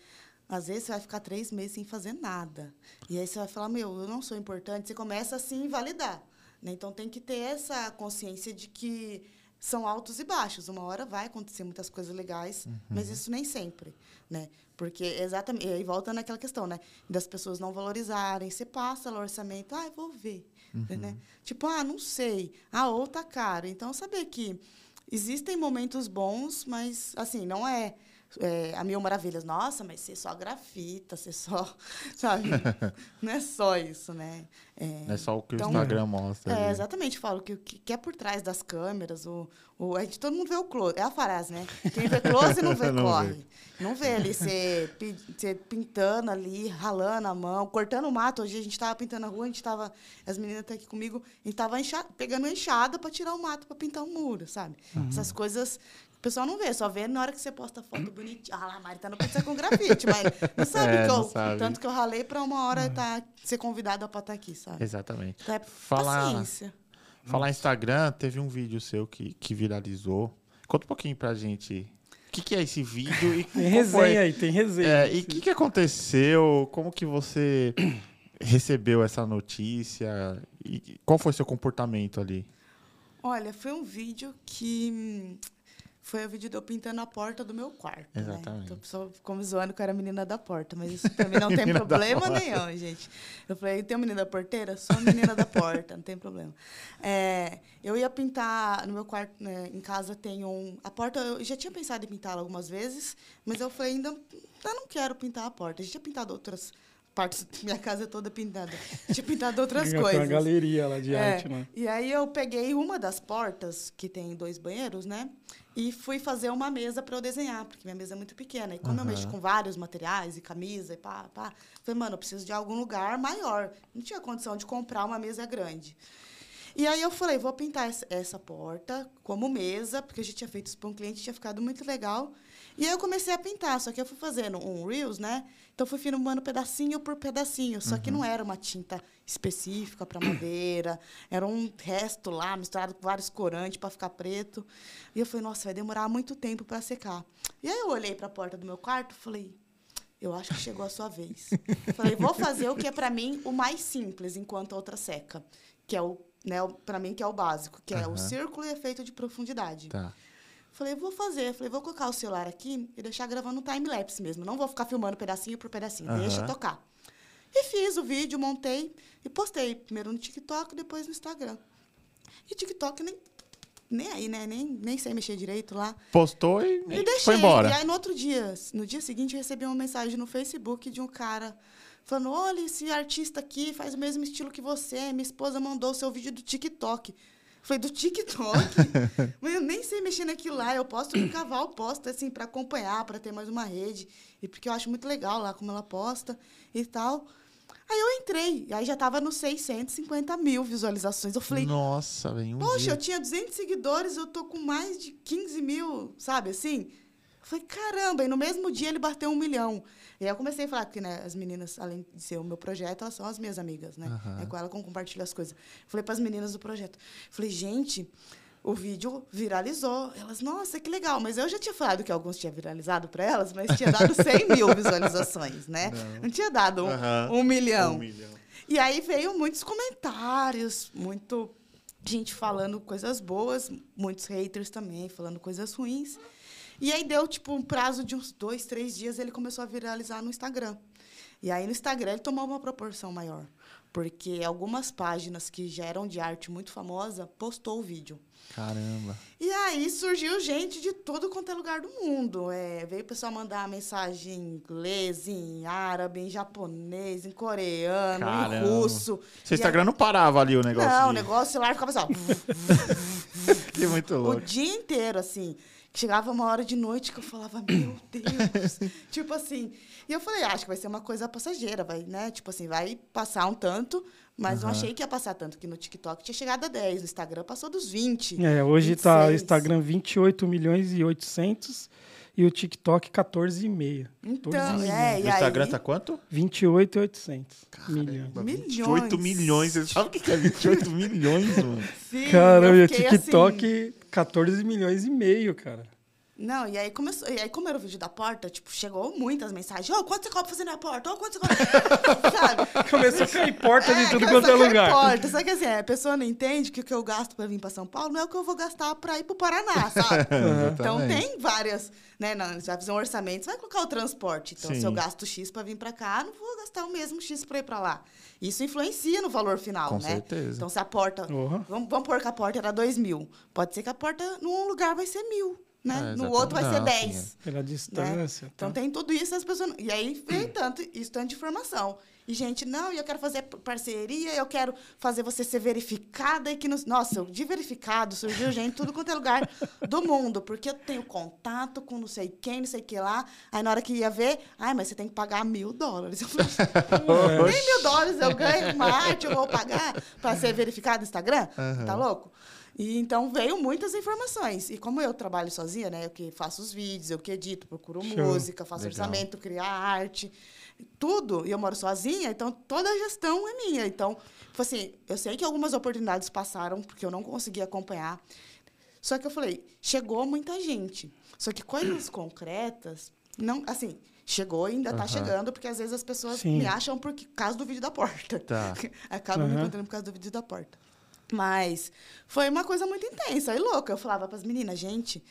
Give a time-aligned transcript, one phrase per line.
[0.50, 2.74] Às vezes você vai ficar três meses sem fazer nada.
[3.10, 4.88] E aí você vai falar, meu, eu não sou importante.
[4.88, 6.24] Você começa a se invalidar.
[6.62, 6.72] Né?
[6.72, 9.26] Então tem que ter essa consciência de que
[9.60, 10.68] são altos e baixos.
[10.68, 13.96] Uma hora vai acontecer muitas coisas legais, mas isso nem sempre,
[14.30, 14.50] né?
[14.76, 16.80] Porque exatamente, e aí volta naquela questão, né?
[17.10, 18.50] Das pessoas não valorizarem.
[18.50, 21.18] Você passa o orçamento, ah, eu vou ver, né?
[21.44, 22.54] Tipo, ah, não sei.
[22.72, 23.66] Ah, ou tá caro.
[23.66, 24.60] Então saber que
[25.12, 27.96] existem momentos bons, mas assim, não é
[28.40, 29.44] é, a mil maravilhas.
[29.44, 31.74] Nossa, mas ser só grafita, ser só.
[32.16, 32.50] Sabe?
[33.22, 34.46] não é só isso, né?
[34.80, 36.54] É, Não é só o que Então- o Instagram mostra.
[36.54, 36.72] é, ali.
[36.72, 37.18] exatamente.
[37.18, 40.36] Falo que o que que é por trás das câmeras, o, o, a gente, todo
[40.36, 40.94] mundo vê o close.
[40.98, 41.66] É a frase, né?
[41.94, 43.28] Quem vê close não vê Não corre.
[43.34, 43.46] vê.
[43.80, 48.42] Não vê ali você, pi- você pintando ali, ralando a mão, cortando o mato.
[48.44, 49.92] Hoje a gente estava pintando a rua, a gente estava...
[50.26, 51.78] As meninas estão aqui comigo, a gente estava
[52.16, 54.76] pegando uma enxada para tirar o mato, para pintar um muro, sabe?
[55.10, 55.80] Essas coisas...
[56.28, 58.58] O pessoal não vê, só vê na hora que você posta foto bonitinha.
[58.58, 60.24] Ah lá, a Mari tá no pizza com grafite, mas
[60.58, 61.58] não sabe É, que eu, sabe.
[61.58, 64.84] tanto que eu ralei para uma hora tá, ser convidada para estar aqui, sabe?
[64.84, 65.38] Exatamente.
[65.42, 66.74] Então é Falar- paciência.
[67.24, 71.90] Falar Instagram, teve um vídeo seu que, que viralizou, Conta um pouquinho pra gente.
[72.28, 74.88] O que, que é esse vídeo e Tem resenha foi- aí, tem resenha.
[74.90, 76.68] É, e o que, que aconteceu?
[76.74, 77.74] Como que você
[78.42, 80.42] recebeu essa notícia?
[80.66, 82.46] E qual foi seu comportamento ali?
[83.24, 85.40] Olha, foi um vídeo que.
[86.08, 88.18] Foi o vídeo de eu pintando a porta do meu quarto.
[88.18, 88.70] Exatamente.
[88.70, 88.76] Né?
[88.76, 91.28] O pessoal ficou me zoando que eu era a menina da porta, mas isso pra
[91.28, 93.10] mim não tem problema nenhum, gente.
[93.46, 94.78] Eu falei, tem uma menina da porteira?
[94.78, 96.56] Sou a menina da porta, não tem problema.
[97.04, 100.78] É, eu ia pintar no meu quarto, né, em casa tem um.
[100.82, 104.76] A porta, eu já tinha pensado em pintá-la algumas vezes, mas eu falei, ainda eu
[104.76, 105.82] não quero pintar a porta.
[105.82, 106.72] A gente tinha pintado outras
[107.64, 108.72] minha casa é toda pintada.
[109.12, 110.28] Tinha pintado outras Tem uma coisas.
[110.28, 111.68] galeria lá de É, arte, né?
[111.76, 115.30] E aí eu peguei uma das portas, que tem dois banheiros, né?
[115.76, 118.74] E fui fazer uma mesa para eu desenhar, porque minha mesa é muito pequena.
[118.76, 119.06] E como eu Aham.
[119.06, 121.54] mexo com vários materiais, e camisa, e pá, pá,
[121.84, 123.72] falei, mano, eu preciso de algum lugar maior.
[123.94, 125.96] Não tinha condição de comprar uma mesa grande.
[126.76, 130.48] E aí eu falei, vou pintar essa, essa porta como mesa, porque a gente tinha
[130.48, 132.34] feito isso para um cliente, tinha ficado muito legal.
[132.78, 135.46] E aí eu comecei a pintar, só que eu fui fazendo um Reels, né?
[135.74, 141.00] Então fui filmando pedacinho por pedacinho, só que não era uma tinta específica para madeira,
[141.30, 144.66] era um resto lá misturado com vários corantes para ficar preto.
[145.16, 147.26] E eu falei, nossa, vai demorar muito tempo para secar.
[147.62, 149.56] E aí eu olhei para a porta do meu quarto, e falei,
[150.20, 151.50] eu acho que chegou a sua vez.
[151.96, 155.44] Falei, vou fazer o que é para mim o mais simples enquanto a outra seca,
[155.86, 158.14] que é o, né, para mim que é o básico, que é Aham.
[158.14, 159.90] o círculo e efeito de profundidade.
[159.90, 160.14] Tá.
[160.78, 161.54] Falei, vou fazer.
[161.56, 164.46] Falei, vou colocar o celular aqui e deixar gravando um time-lapse mesmo.
[164.46, 166.08] Não vou ficar filmando pedacinho por pedacinho.
[166.12, 166.20] Aham.
[166.20, 166.80] Deixa tocar.
[167.52, 168.94] E fiz o vídeo, montei
[169.26, 169.74] e postei.
[169.74, 171.58] Primeiro no TikTok, depois no Instagram.
[172.48, 173.18] E TikTok nem,
[173.90, 174.46] nem aí, né?
[174.46, 175.96] Nem, nem sei mexer direito lá.
[176.12, 177.24] Postou e, E e deixei.
[177.24, 177.70] foi embora.
[177.70, 181.02] E aí, no outro dia, no dia seguinte, eu recebi uma mensagem no Facebook de
[181.02, 181.58] um cara
[182.04, 185.12] falando: olha, esse artista aqui faz o mesmo estilo que você.
[185.12, 187.16] Minha esposa mandou o seu vídeo do TikTok.
[187.62, 188.58] Falei, do TikTok?
[189.42, 190.76] Mas eu nem sei mexer naquilo lá.
[190.76, 194.08] Eu posto no cavalo, posto assim, para acompanhar, para ter mais uma rede.
[194.42, 196.38] E porque eu acho muito legal lá como ela posta
[196.74, 197.28] e tal.
[197.90, 198.68] Aí eu entrei.
[198.72, 201.36] Aí já tava nos 650 mil visualizações.
[201.36, 202.56] Eu falei, Nossa, velho.
[202.56, 202.94] Um Poxa, dia.
[202.94, 206.90] eu tinha 200 seguidores, eu tô com mais de 15 mil, sabe assim?
[207.48, 209.82] Falei, caramba, e no mesmo dia ele bateu um milhão.
[210.20, 212.58] E aí eu comecei a falar que né, as meninas, além de ser o meu
[212.58, 214.08] projeto, elas são as minhas amigas, né?
[214.08, 214.42] Aham.
[214.42, 215.56] É com ela que eu compartilho as coisas.
[215.88, 217.00] Falei para as meninas do projeto.
[217.32, 218.06] Falei, gente,
[218.62, 220.12] o vídeo viralizou.
[220.18, 221.22] Elas, nossa, que legal.
[221.22, 224.50] Mas eu já tinha falado que alguns tinha viralizado para elas, mas tinha dado 100
[224.54, 225.90] mil visualizações, né?
[226.22, 227.30] Não, tinha dado um, Aham.
[227.32, 227.96] um milhão.
[227.96, 228.32] Um milhão.
[228.68, 231.50] E aí veio muitos comentários, muito
[232.04, 236.20] gente falando coisas boas, muitos haters também falando coisas ruins.
[236.80, 240.22] E aí deu, tipo, um prazo de uns dois, três dias, ele começou a viralizar
[240.22, 240.78] no Instagram.
[241.42, 243.46] E aí no Instagram ele tomou uma proporção maior.
[243.94, 248.20] Porque algumas páginas que já eram de arte muito famosa postou o vídeo.
[248.54, 249.18] Caramba.
[249.40, 252.52] E aí surgiu gente de todo quanto é lugar do mundo.
[252.52, 258.56] É, veio o pessoal mandar mensagem em inglês, em árabe, em japonês, em coreano, Caramba.
[258.56, 259.20] em russo.
[259.44, 260.90] Seu Instagram não parava ali o negócio.
[260.90, 262.08] não, o de- negócio, o celular ficava assim, ó,
[263.74, 264.42] Que muito o louco.
[264.42, 265.56] dia inteiro, assim.
[265.98, 268.78] Chegava uma hora de noite que eu falava, meu Deus.
[269.10, 269.72] tipo assim.
[270.08, 272.30] E eu falei, acho que vai ser uma coisa passageira, vai, né?
[272.30, 274.06] Tipo assim, vai passar um tanto,
[274.38, 274.78] mas não Aham.
[274.78, 277.68] achei que ia passar tanto, que no TikTok tinha chegado a 10, no Instagram passou
[277.68, 278.46] dos 20.
[278.46, 279.42] É, hoje tá o 26.
[279.42, 281.90] Instagram 28 milhões e 800
[282.38, 284.08] e o TikTok 14,5.
[284.24, 284.92] Então, 14,5.
[284.92, 286.20] é, e O Instagram aí, tá quanto?
[286.30, 288.08] 28 e 800 milhões.
[288.22, 288.68] Caramba, Milhões.
[288.68, 289.74] 28 milhões.
[289.74, 291.84] Você sabe o que é 28 milhões, mano?
[292.08, 295.84] sim, Caramba, e o fiquei TikTok assim, 14 milhões e meio, cara.
[296.38, 297.28] Não, e aí começou.
[297.28, 299.90] E aí, como era o vídeo da porta, tipo, chegou muitas mensagens.
[299.90, 301.12] Ô, quanto você cobra fazer na porta?
[301.12, 301.56] Ô, quanto você cobra?
[302.32, 302.90] Sabe?
[302.92, 304.92] Começou a cair porta de tudo começou quanto é a lugar.
[304.92, 305.28] Porta.
[305.30, 307.72] Só que assim, a pessoa não entende que o que eu gasto pra vir pra
[307.72, 310.28] São Paulo não é o que eu vou gastar pra ir pro Paraná, sabe?
[310.80, 312.36] então tem várias, né?
[312.36, 314.56] Não, você vai fazer um orçamento, você vai colocar o transporte.
[314.58, 314.80] Então, Sim.
[314.80, 317.58] se eu gasto X pra vir pra cá, não vou gastar o mesmo X pra
[317.58, 318.04] ir pra lá.
[318.40, 320.10] Isso influencia no valor final, Com né?
[320.10, 320.58] certeza.
[320.58, 321.26] Então, se a porta.
[321.26, 321.66] Porra.
[321.68, 323.28] Vamos, vamos pôr que a porta era 2 mil.
[323.52, 325.67] Pode ser que a porta, num lugar, vai ser mil.
[325.88, 326.14] Né?
[326.14, 327.16] É, no outro vai ser Não, 10.
[327.16, 328.52] sim, Pela distância.
[328.54, 328.82] Então tá.
[328.82, 329.74] tem tudo isso as pessoas.
[329.80, 331.98] E aí veio tanto, isso tanto de informação.
[332.28, 336.68] E, gente, não, eu quero fazer parceria, eu quero fazer você ser verificada e que
[336.68, 336.86] nos.
[336.86, 339.50] Nossa, de verificado surgiu gente tudo quanto é lugar
[339.88, 343.26] do mundo, porque eu tenho contato com não sei quem, não sei o que lá.
[343.50, 346.20] Aí na hora que ia ver, ai, mas você tem que pagar mil dólares.
[346.22, 346.48] Eu falei,
[347.50, 351.48] nem mil dólares eu ganho uma arte, eu vou pagar para ser verificado no Instagram?
[351.86, 352.30] Tá louco?
[352.78, 354.70] E então veio muitas informações.
[354.70, 356.06] E como eu trabalho sozinha, né?
[356.06, 358.18] Eu que faço os vídeos, eu que edito, procuro Show.
[358.18, 359.08] música, faço Legal.
[359.08, 360.32] orçamento, criar arte,
[361.00, 361.46] tudo.
[361.48, 363.88] E eu moro sozinha, então toda a gestão é minha.
[363.88, 364.16] Então,
[364.46, 368.22] tipo assim, eu sei que algumas oportunidades passaram porque eu não consegui acompanhar.
[369.02, 371.12] Só que eu falei, chegou muita gente.
[371.38, 375.08] Só que coisas concretas, não, assim, chegou e ainda tá Aham.
[375.08, 376.60] chegando, porque às vezes as pessoas Sim.
[376.60, 378.40] me acham por causa do vídeo da porta.
[378.40, 378.76] Tá.
[379.10, 379.62] Acabam me Aham.
[379.62, 380.78] encontrando por causa do vídeo da porta.
[381.32, 381.92] Mas
[382.28, 383.92] foi uma coisa muito intensa e louca.
[383.94, 385.24] Eu falava pras meninas, gente.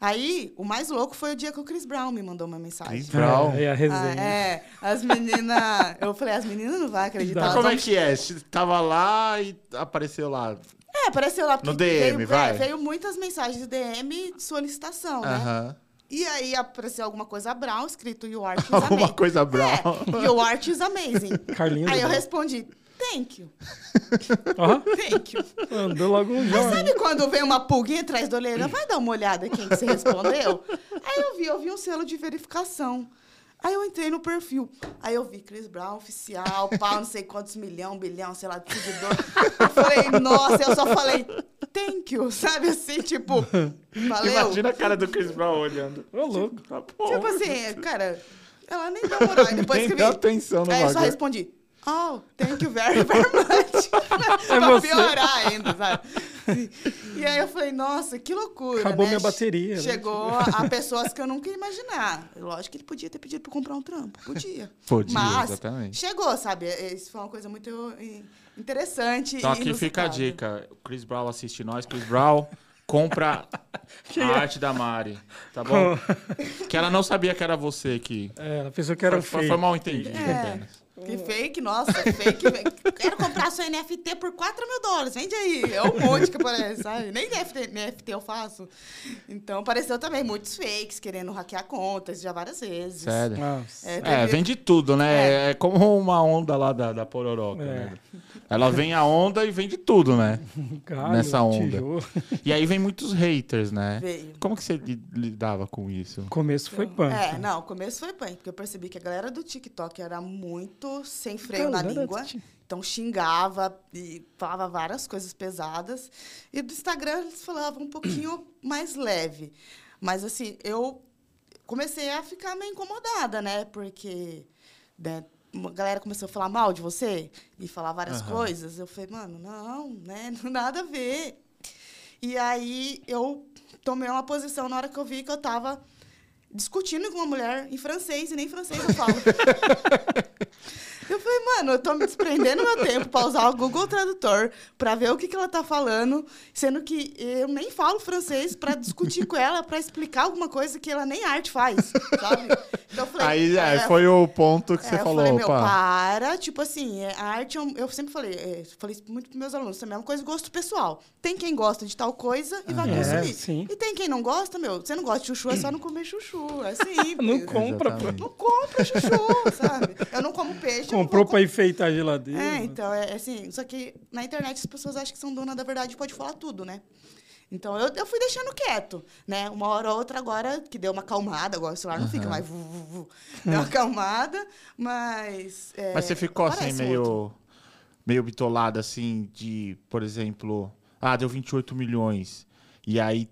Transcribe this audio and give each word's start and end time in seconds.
Aí, 0.00 0.52
o 0.56 0.64
mais 0.64 0.90
louco 0.90 1.16
foi 1.16 1.32
o 1.32 1.36
dia 1.36 1.50
que 1.50 1.58
o 1.58 1.64
Chris 1.64 1.84
Brown 1.84 2.12
me 2.12 2.22
mandou 2.22 2.46
uma 2.46 2.58
mensagem. 2.58 2.92
Chris 2.94 3.08
Brown. 3.08 3.52
É, 3.54 3.62
e 3.62 3.66
a 3.66 3.72
Ah, 3.72 3.74
resenha. 3.74 4.20
é, 4.22 4.64
as 4.80 5.02
meninas. 5.02 5.96
Eu 6.00 6.14
falei, 6.14 6.34
as 6.34 6.44
meninas 6.44 6.80
não 6.80 6.88
vão 6.88 7.00
acreditar. 7.00 7.40
Mas 7.40 7.50
como 7.50 7.62
vão 7.62 7.72
é 7.72 7.76
que 7.76 7.96
é? 7.96 8.14
Você 8.14 8.38
Tava 8.50 8.80
lá 8.80 9.40
e 9.40 9.58
apareceu 9.74 10.28
lá. 10.28 10.56
É, 10.94 11.08
apareceu 11.08 11.46
lá. 11.46 11.56
porque 11.58 11.70
No 11.70 11.76
DM, 11.76 12.16
veio, 12.18 12.28
vai. 12.28 12.50
é, 12.50 12.52
veio 12.52 12.78
muitas 12.78 13.16
mensagens 13.16 13.58
de 13.58 13.66
DM 13.66 14.34
de 14.36 14.42
solicitação, 14.42 15.22
né? 15.22 15.34
Aham. 15.34 15.76
E 16.10 16.24
aí 16.24 16.54
apareceu 16.54 17.04
alguma 17.04 17.26
coisa 17.26 17.52
Brown, 17.52 17.84
escrito 17.86 18.26
You 18.26 18.42
Art 18.44 18.60
is 18.64 18.66
Alguma 18.72 18.94
amazing. 19.00 19.12
coisa 19.14 19.44
Brown. 19.44 19.66
É, 20.22 20.24
you 20.24 20.40
Art 20.40 20.66
is 20.68 20.80
amazing. 20.80 21.36
Carlinhos. 21.56 21.90
aí 21.92 22.00
eu 22.00 22.08
respondi, 22.08 22.66
thank 23.10 23.40
you, 23.40 23.50
thank 24.96 25.36
you. 25.36 25.44
andou 25.70 26.12
logo 26.12 26.32
um 26.32 26.44
Mas 26.44 26.74
sabe 26.74 26.94
quando 26.94 27.28
vem 27.28 27.42
uma 27.42 27.60
pulguinha 27.60 28.00
atrás 28.00 28.28
da 28.28 28.36
orelha? 28.36 28.68
Vai 28.68 28.86
dar 28.86 28.98
uma 28.98 29.12
olhada 29.12 29.46
em 29.46 29.50
quem 29.50 29.68
que 29.68 29.76
você 29.76 29.86
respondeu? 29.86 30.62
Aí 31.04 31.22
eu 31.22 31.36
vi, 31.36 31.46
eu 31.46 31.58
vi 31.60 31.70
um 31.70 31.76
selo 31.76 32.04
de 32.04 32.16
verificação. 32.16 33.08
Aí 33.60 33.74
eu 33.74 33.84
entrei 33.84 34.08
no 34.08 34.20
perfil. 34.20 34.70
Aí 35.02 35.14
eu 35.14 35.24
vi 35.24 35.40
Chris 35.40 35.66
Brown, 35.66 35.96
oficial, 35.96 36.70
pau, 36.78 36.96
não 36.96 37.04
sei 37.04 37.24
quantos 37.24 37.56
milhão, 37.56 37.98
bilhão, 37.98 38.34
sei 38.34 38.48
lá, 38.48 38.58
de 38.58 38.72
seguidor. 38.72 39.10
Eu 39.58 39.68
falei, 39.70 40.20
nossa, 40.20 40.62
eu 40.62 40.74
só 40.76 40.86
falei, 40.86 41.26
thank 41.72 42.14
you, 42.14 42.30
sabe 42.30 42.68
assim, 42.68 43.02
tipo, 43.02 43.44
valeu. 44.08 44.32
Imagina 44.32 44.68
a 44.68 44.72
cara 44.72 44.96
do 44.96 45.08
Chris 45.08 45.32
Brown 45.32 45.58
olhando. 45.58 46.06
Ô, 46.12 46.26
louco. 46.26 46.60
Tá 46.62 46.82
bom. 46.96 47.12
Tipo 47.12 47.26
assim, 47.26 47.74
cara, 47.80 48.22
ela 48.68 48.90
nem 48.90 49.02
deu 49.02 49.26
moral. 49.26 49.46
Depois 49.46 49.88
Nem 49.88 49.96
que 49.96 50.02
atenção 50.02 50.64
no 50.64 50.72
Aí 50.72 50.82
eu 50.82 50.90
só 50.90 51.00
respondi, 51.00 51.50
oh, 51.88 52.20
thank 52.36 52.62
you 52.62 52.70
very, 52.70 53.02
very 53.02 53.22
much. 53.32 53.88
É 54.48 54.58
pra 54.58 54.70
você. 54.70 54.88
piorar 54.88 55.46
ainda, 55.46 55.74
sabe? 55.76 56.08
E 57.16 57.24
aí 57.26 57.38
eu 57.38 57.48
falei, 57.48 57.72
nossa, 57.72 58.18
que 58.18 58.34
loucura, 58.34 58.80
Acabou 58.80 59.04
né? 59.04 59.10
minha 59.10 59.20
bateria, 59.20 59.76
né? 59.76 59.82
Chegou 59.82 60.28
a, 60.30 60.40
a 60.44 60.68
pessoas 60.68 61.12
que 61.12 61.20
eu 61.20 61.26
nunca 61.26 61.48
ia 61.48 61.54
imaginar. 61.56 62.28
Lógico 62.36 62.72
que 62.72 62.76
ele 62.78 62.84
podia 62.84 63.10
ter 63.10 63.18
pedido 63.18 63.42
pra 63.42 63.52
comprar 63.52 63.74
um 63.74 63.82
trampo, 63.82 64.18
podia. 64.24 64.70
Podia, 64.86 65.14
Mas 65.18 65.50
exatamente. 65.50 65.96
chegou, 65.96 66.36
sabe? 66.36 66.66
Isso 66.94 67.10
foi 67.10 67.20
uma 67.20 67.28
coisa 67.28 67.48
muito 67.48 67.92
interessante 68.56 69.36
Então 69.36 69.52
aqui 69.52 69.72
fica 69.74 70.02
a 70.04 70.08
dica. 70.08 70.66
O 70.70 70.76
Chris 70.76 71.04
Brown 71.04 71.28
assiste 71.28 71.62
nós. 71.62 71.86
Chris 71.86 72.04
Brown 72.04 72.46
compra 72.86 73.46
a 74.18 74.26
arte 74.40 74.58
da 74.58 74.72
Mari. 74.72 75.18
Tá 75.52 75.62
bom? 75.62 75.98
Que 76.68 76.76
ela 76.76 76.90
não 76.90 77.02
sabia 77.02 77.34
que 77.34 77.44
era 77.44 77.56
você 77.56 77.98
que. 77.98 78.30
É, 78.36 78.66
a 78.66 78.70
pessoa 78.70 78.96
que 78.96 79.04
era 79.04 79.20
foi, 79.22 79.40
feio. 79.40 79.52
foi 79.52 79.56
mal 79.60 79.76
entendido 79.76 80.16
É. 80.16 80.60
Que 81.04 81.18
fake, 81.18 81.60
nossa, 81.60 81.92
fake. 81.92 82.44
Quero 82.96 83.16
comprar 83.16 83.50
sua 83.50 83.68
NFT 83.68 84.16
por 84.16 84.32
4 84.32 84.66
mil 84.66 84.80
dólares. 84.82 85.14
Vende 85.14 85.34
aí. 85.34 85.62
É 85.72 85.82
um 85.82 85.98
monte 86.00 86.30
que 86.30 86.36
aparece, 86.36 86.82
sabe? 86.82 87.10
Nem 87.12 87.28
NFT, 87.28 87.66
NFT 87.68 88.12
eu 88.12 88.20
faço. 88.20 88.68
Então, 89.28 89.60
apareceu 89.60 89.98
também 89.98 90.22
muitos 90.24 90.56
fakes 90.56 90.98
querendo 91.00 91.32
hackear 91.32 91.64
contas 91.64 92.20
já 92.20 92.32
várias 92.32 92.60
vezes. 92.60 93.02
Sério. 93.02 93.36
É, 93.84 93.96
É, 93.96 94.00
teve- 94.00 94.26
vem 94.26 94.42
de 94.42 94.56
tudo, 94.56 94.96
né? 94.96 95.50
É, 95.50 95.54
como 95.54 95.98
uma 95.98 96.22
onda 96.22 96.56
lá 96.56 96.72
da, 96.72 96.92
da 96.92 97.06
Pororoca, 97.06 97.62
É. 97.62 97.66
né? 97.66 97.92
Ela 98.50 98.70
vem 98.70 98.94
a 98.94 99.04
onda 99.04 99.44
e 99.44 99.50
vem 99.50 99.68
de 99.68 99.76
tudo, 99.76 100.16
né? 100.16 100.40
Galho, 100.86 101.12
nessa 101.12 101.42
onda. 101.42 101.58
tijolo. 101.76 102.04
E 102.44 102.52
aí 102.52 102.64
vem 102.64 102.78
muitos 102.78 103.12
haters, 103.12 103.70
né? 103.70 103.98
Veio. 104.00 104.32
Como 104.40 104.56
que 104.56 104.64
você 104.64 104.76
li- 104.76 105.02
lidava 105.12 105.66
com 105.66 105.90
isso? 105.90 106.22
O 106.22 106.28
começo 106.30 106.70
foi 106.70 106.86
punk. 106.86 107.12
É, 107.12 107.36
não, 107.38 107.58
o 107.58 107.62
começo 107.62 108.00
foi 108.00 108.12
punk, 108.14 108.36
porque 108.36 108.48
eu 108.48 108.52
percebi 108.54 108.88
que 108.88 108.96
a 108.96 109.00
galera 109.00 109.30
do 109.30 109.42
TikTok 109.42 110.00
era 110.00 110.20
muito 110.20 111.04
sem 111.04 111.36
freio 111.36 111.68
na 111.68 111.82
língua. 111.82 112.24
Então 112.66 112.82
xingava 112.82 113.78
e 113.92 114.26
falava 114.36 114.68
várias 114.68 115.06
coisas 115.06 115.32
pesadas. 115.32 116.10
E 116.52 116.60
do 116.62 116.72
Instagram 116.72 117.20
eles 117.20 117.42
falavam 117.44 117.82
um 117.82 117.88
pouquinho 117.90 118.46
mais 118.62 118.94
leve. 118.94 119.52
Mas 120.00 120.24
assim, 120.24 120.56
eu 120.64 121.02
comecei 121.66 122.10
a 122.10 122.22
ficar 122.22 122.56
meio 122.56 122.72
incomodada, 122.72 123.42
né? 123.42 123.64
Porque 123.66 124.46
né, 124.98 125.24
uma 125.52 125.70
galera 125.70 126.00
começou 126.00 126.26
a 126.26 126.28
falar 126.28 126.48
mal 126.48 126.72
de 126.72 126.80
você 126.82 127.30
e 127.58 127.66
falar 127.68 127.92
várias 127.92 128.20
Aham. 128.22 128.30
coisas. 128.30 128.78
Eu 128.78 128.86
falei, 128.86 129.10
mano, 129.10 129.38
não, 129.38 129.90
né? 129.90 130.32
Nada 130.44 130.80
a 130.80 130.84
ver. 130.84 131.42
E 132.20 132.36
aí 132.36 133.02
eu 133.06 133.46
tomei 133.84 134.08
uma 134.08 134.22
posição 134.22 134.68
na 134.68 134.76
hora 134.76 134.88
que 134.88 134.98
eu 134.98 135.04
vi 135.04 135.22
que 135.22 135.30
eu 135.30 135.36
tava 135.36 135.80
discutindo 136.52 137.10
com 137.10 137.18
uma 137.18 137.26
mulher 137.26 137.68
em 137.70 137.76
francês 137.76 138.30
e 138.30 138.36
nem 138.36 138.48
francês 138.48 138.80
eu 138.82 138.94
falo. 138.94 139.14
Eu 141.10 141.18
falei, 141.18 141.38
mano, 141.56 141.72
eu 141.72 141.78
tô 141.78 141.94
me 141.94 142.04
desprendendo 142.04 142.62
meu 142.62 142.84
tempo 142.84 143.08
pra 143.08 143.24
usar 143.26 143.48
o 143.48 143.56
Google 143.56 143.86
Tradutor 143.88 144.50
pra 144.76 144.94
ver 144.94 145.10
o 145.10 145.16
que, 145.16 145.26
que 145.26 145.34
ela 145.34 145.48
tá 145.48 145.64
falando, 145.64 146.26
sendo 146.52 146.82
que 146.82 147.14
eu 147.16 147.48
nem 147.48 147.70
falo 147.70 147.98
francês 147.98 148.54
pra 148.54 148.74
discutir 148.74 149.24
com 149.26 149.34
ela, 149.34 149.62
pra 149.62 149.78
explicar 149.78 150.24
alguma 150.24 150.50
coisa 150.50 150.78
que 150.78 150.90
ela 150.90 151.06
nem 151.06 151.24
arte 151.24 151.50
faz, 151.50 151.94
sabe? 152.20 152.48
Então 152.92 153.04
eu 153.04 153.06
falei. 153.06 153.26
Aí 153.26 153.56
é, 153.56 153.76
é, 153.76 153.80
foi 153.86 154.06
o 154.06 154.28
ponto 154.28 154.76
que 154.76 154.84
é, 154.84 154.88
você 154.90 154.94
eu 154.96 154.98
falou, 154.98 155.16
falei, 155.16 155.32
meu, 155.32 155.46
opa. 155.46 155.60
para, 155.62 156.36
tipo 156.36 156.60
assim, 156.60 157.00
é, 157.00 157.14
a 157.14 157.24
arte, 157.24 157.56
é 157.56 157.60
um- 157.62 157.72
eu 157.74 157.88
sempre 157.88 158.12
falei, 158.12 158.34
é, 158.34 158.62
falei 158.78 158.94
isso 158.94 159.04
muito 159.10 159.30
pros 159.30 159.38
meus 159.38 159.54
alunos 159.54 159.78
também, 159.78 159.94
é 159.94 159.98
uma 159.98 160.04
coisa 160.04 160.22
de 160.22 160.26
gosto 160.26 160.50
pessoal. 160.50 161.02
Tem 161.22 161.38
quem 161.38 161.54
gosta 161.56 161.86
de 161.86 161.96
tal 161.96 162.12
coisa 162.12 162.62
e 162.68 162.72
vai 162.74 162.86
É, 162.90 162.94
consumir. 162.98 163.32
sim. 163.32 163.66
E 163.70 163.76
tem 163.76 163.94
quem 163.94 164.08
não 164.08 164.20
gosta, 164.22 164.58
meu, 164.58 164.78
você 164.78 164.94
não 164.94 165.04
gosta 165.04 165.20
de 165.20 165.26
chuchu, 165.28 165.48
é 165.50 165.56
só 165.56 165.70
não 165.72 165.78
comer 165.78 166.04
chuchu, 166.04 166.37
é 166.64 166.74
simples. 166.74 167.16
Não 167.26 167.40
compra, 167.46 167.92
pô. 167.96 168.12
Não 168.12 168.28
compra 168.30 168.84
chuchu, 168.84 169.52
sabe? 169.56 169.94
Eu 170.12 170.22
não 170.22 170.32
como 170.32 170.54
peixe. 170.56 170.90
Comprou 170.90 171.24
pra 171.26 171.40
enfeitar 171.42 171.88
a 171.88 171.90
geladeira. 171.92 172.40
é, 172.42 172.56
então, 172.64 172.92
é 172.92 173.12
assim, 173.14 173.50
só 173.50 173.64
que 173.64 173.94
na 174.12 174.24
internet 174.24 174.58
as 174.58 174.66
pessoas 174.66 174.96
acham 174.96 175.12
que 175.12 175.18
são 175.18 175.34
dona 175.34 175.54
da 175.54 175.62
verdade 175.64 175.94
e 175.94 175.96
pode 175.96 176.14
falar 176.14 176.32
tudo, 176.34 176.64
né? 176.64 176.80
Então 177.50 177.78
eu, 177.78 177.88
eu 177.94 178.04
fui 178.04 178.18
deixando 178.18 178.54
quieto, 178.54 179.02
né? 179.26 179.48
Uma 179.48 179.68
hora 179.68 179.90
ou 179.90 179.96
outra 179.98 180.18
agora 180.18 180.60
que 180.60 180.78
deu 180.78 180.92
uma 180.92 181.00
acalmada, 181.00 181.56
agora 181.56 181.72
o 181.72 181.76
celular 181.76 181.98
não 181.98 182.06
fica 182.08 182.24
Aham. 182.24 182.30
mais 182.30 182.46
vu, 182.46 182.56
vu, 182.58 182.84
vu. 182.84 183.08
deu 183.44 183.54
uma 183.54 183.62
acalmada, 183.64 184.46
mas. 184.76 185.72
é, 185.76 185.94
Mas 185.94 186.04
você 186.04 186.14
ficou 186.14 186.44
assim, 186.46 186.72
meio, 186.74 187.00
outro. 187.02 187.38
meio 188.06 188.22
bitolado, 188.22 188.78
assim, 188.78 189.30
de, 189.32 189.78
por 189.88 190.02
exemplo, 190.02 190.70
ah, 191.00 191.16
deu 191.16 191.26
28 191.28 191.74
milhões. 191.74 192.46
E 192.86 193.00
aí, 193.00 193.30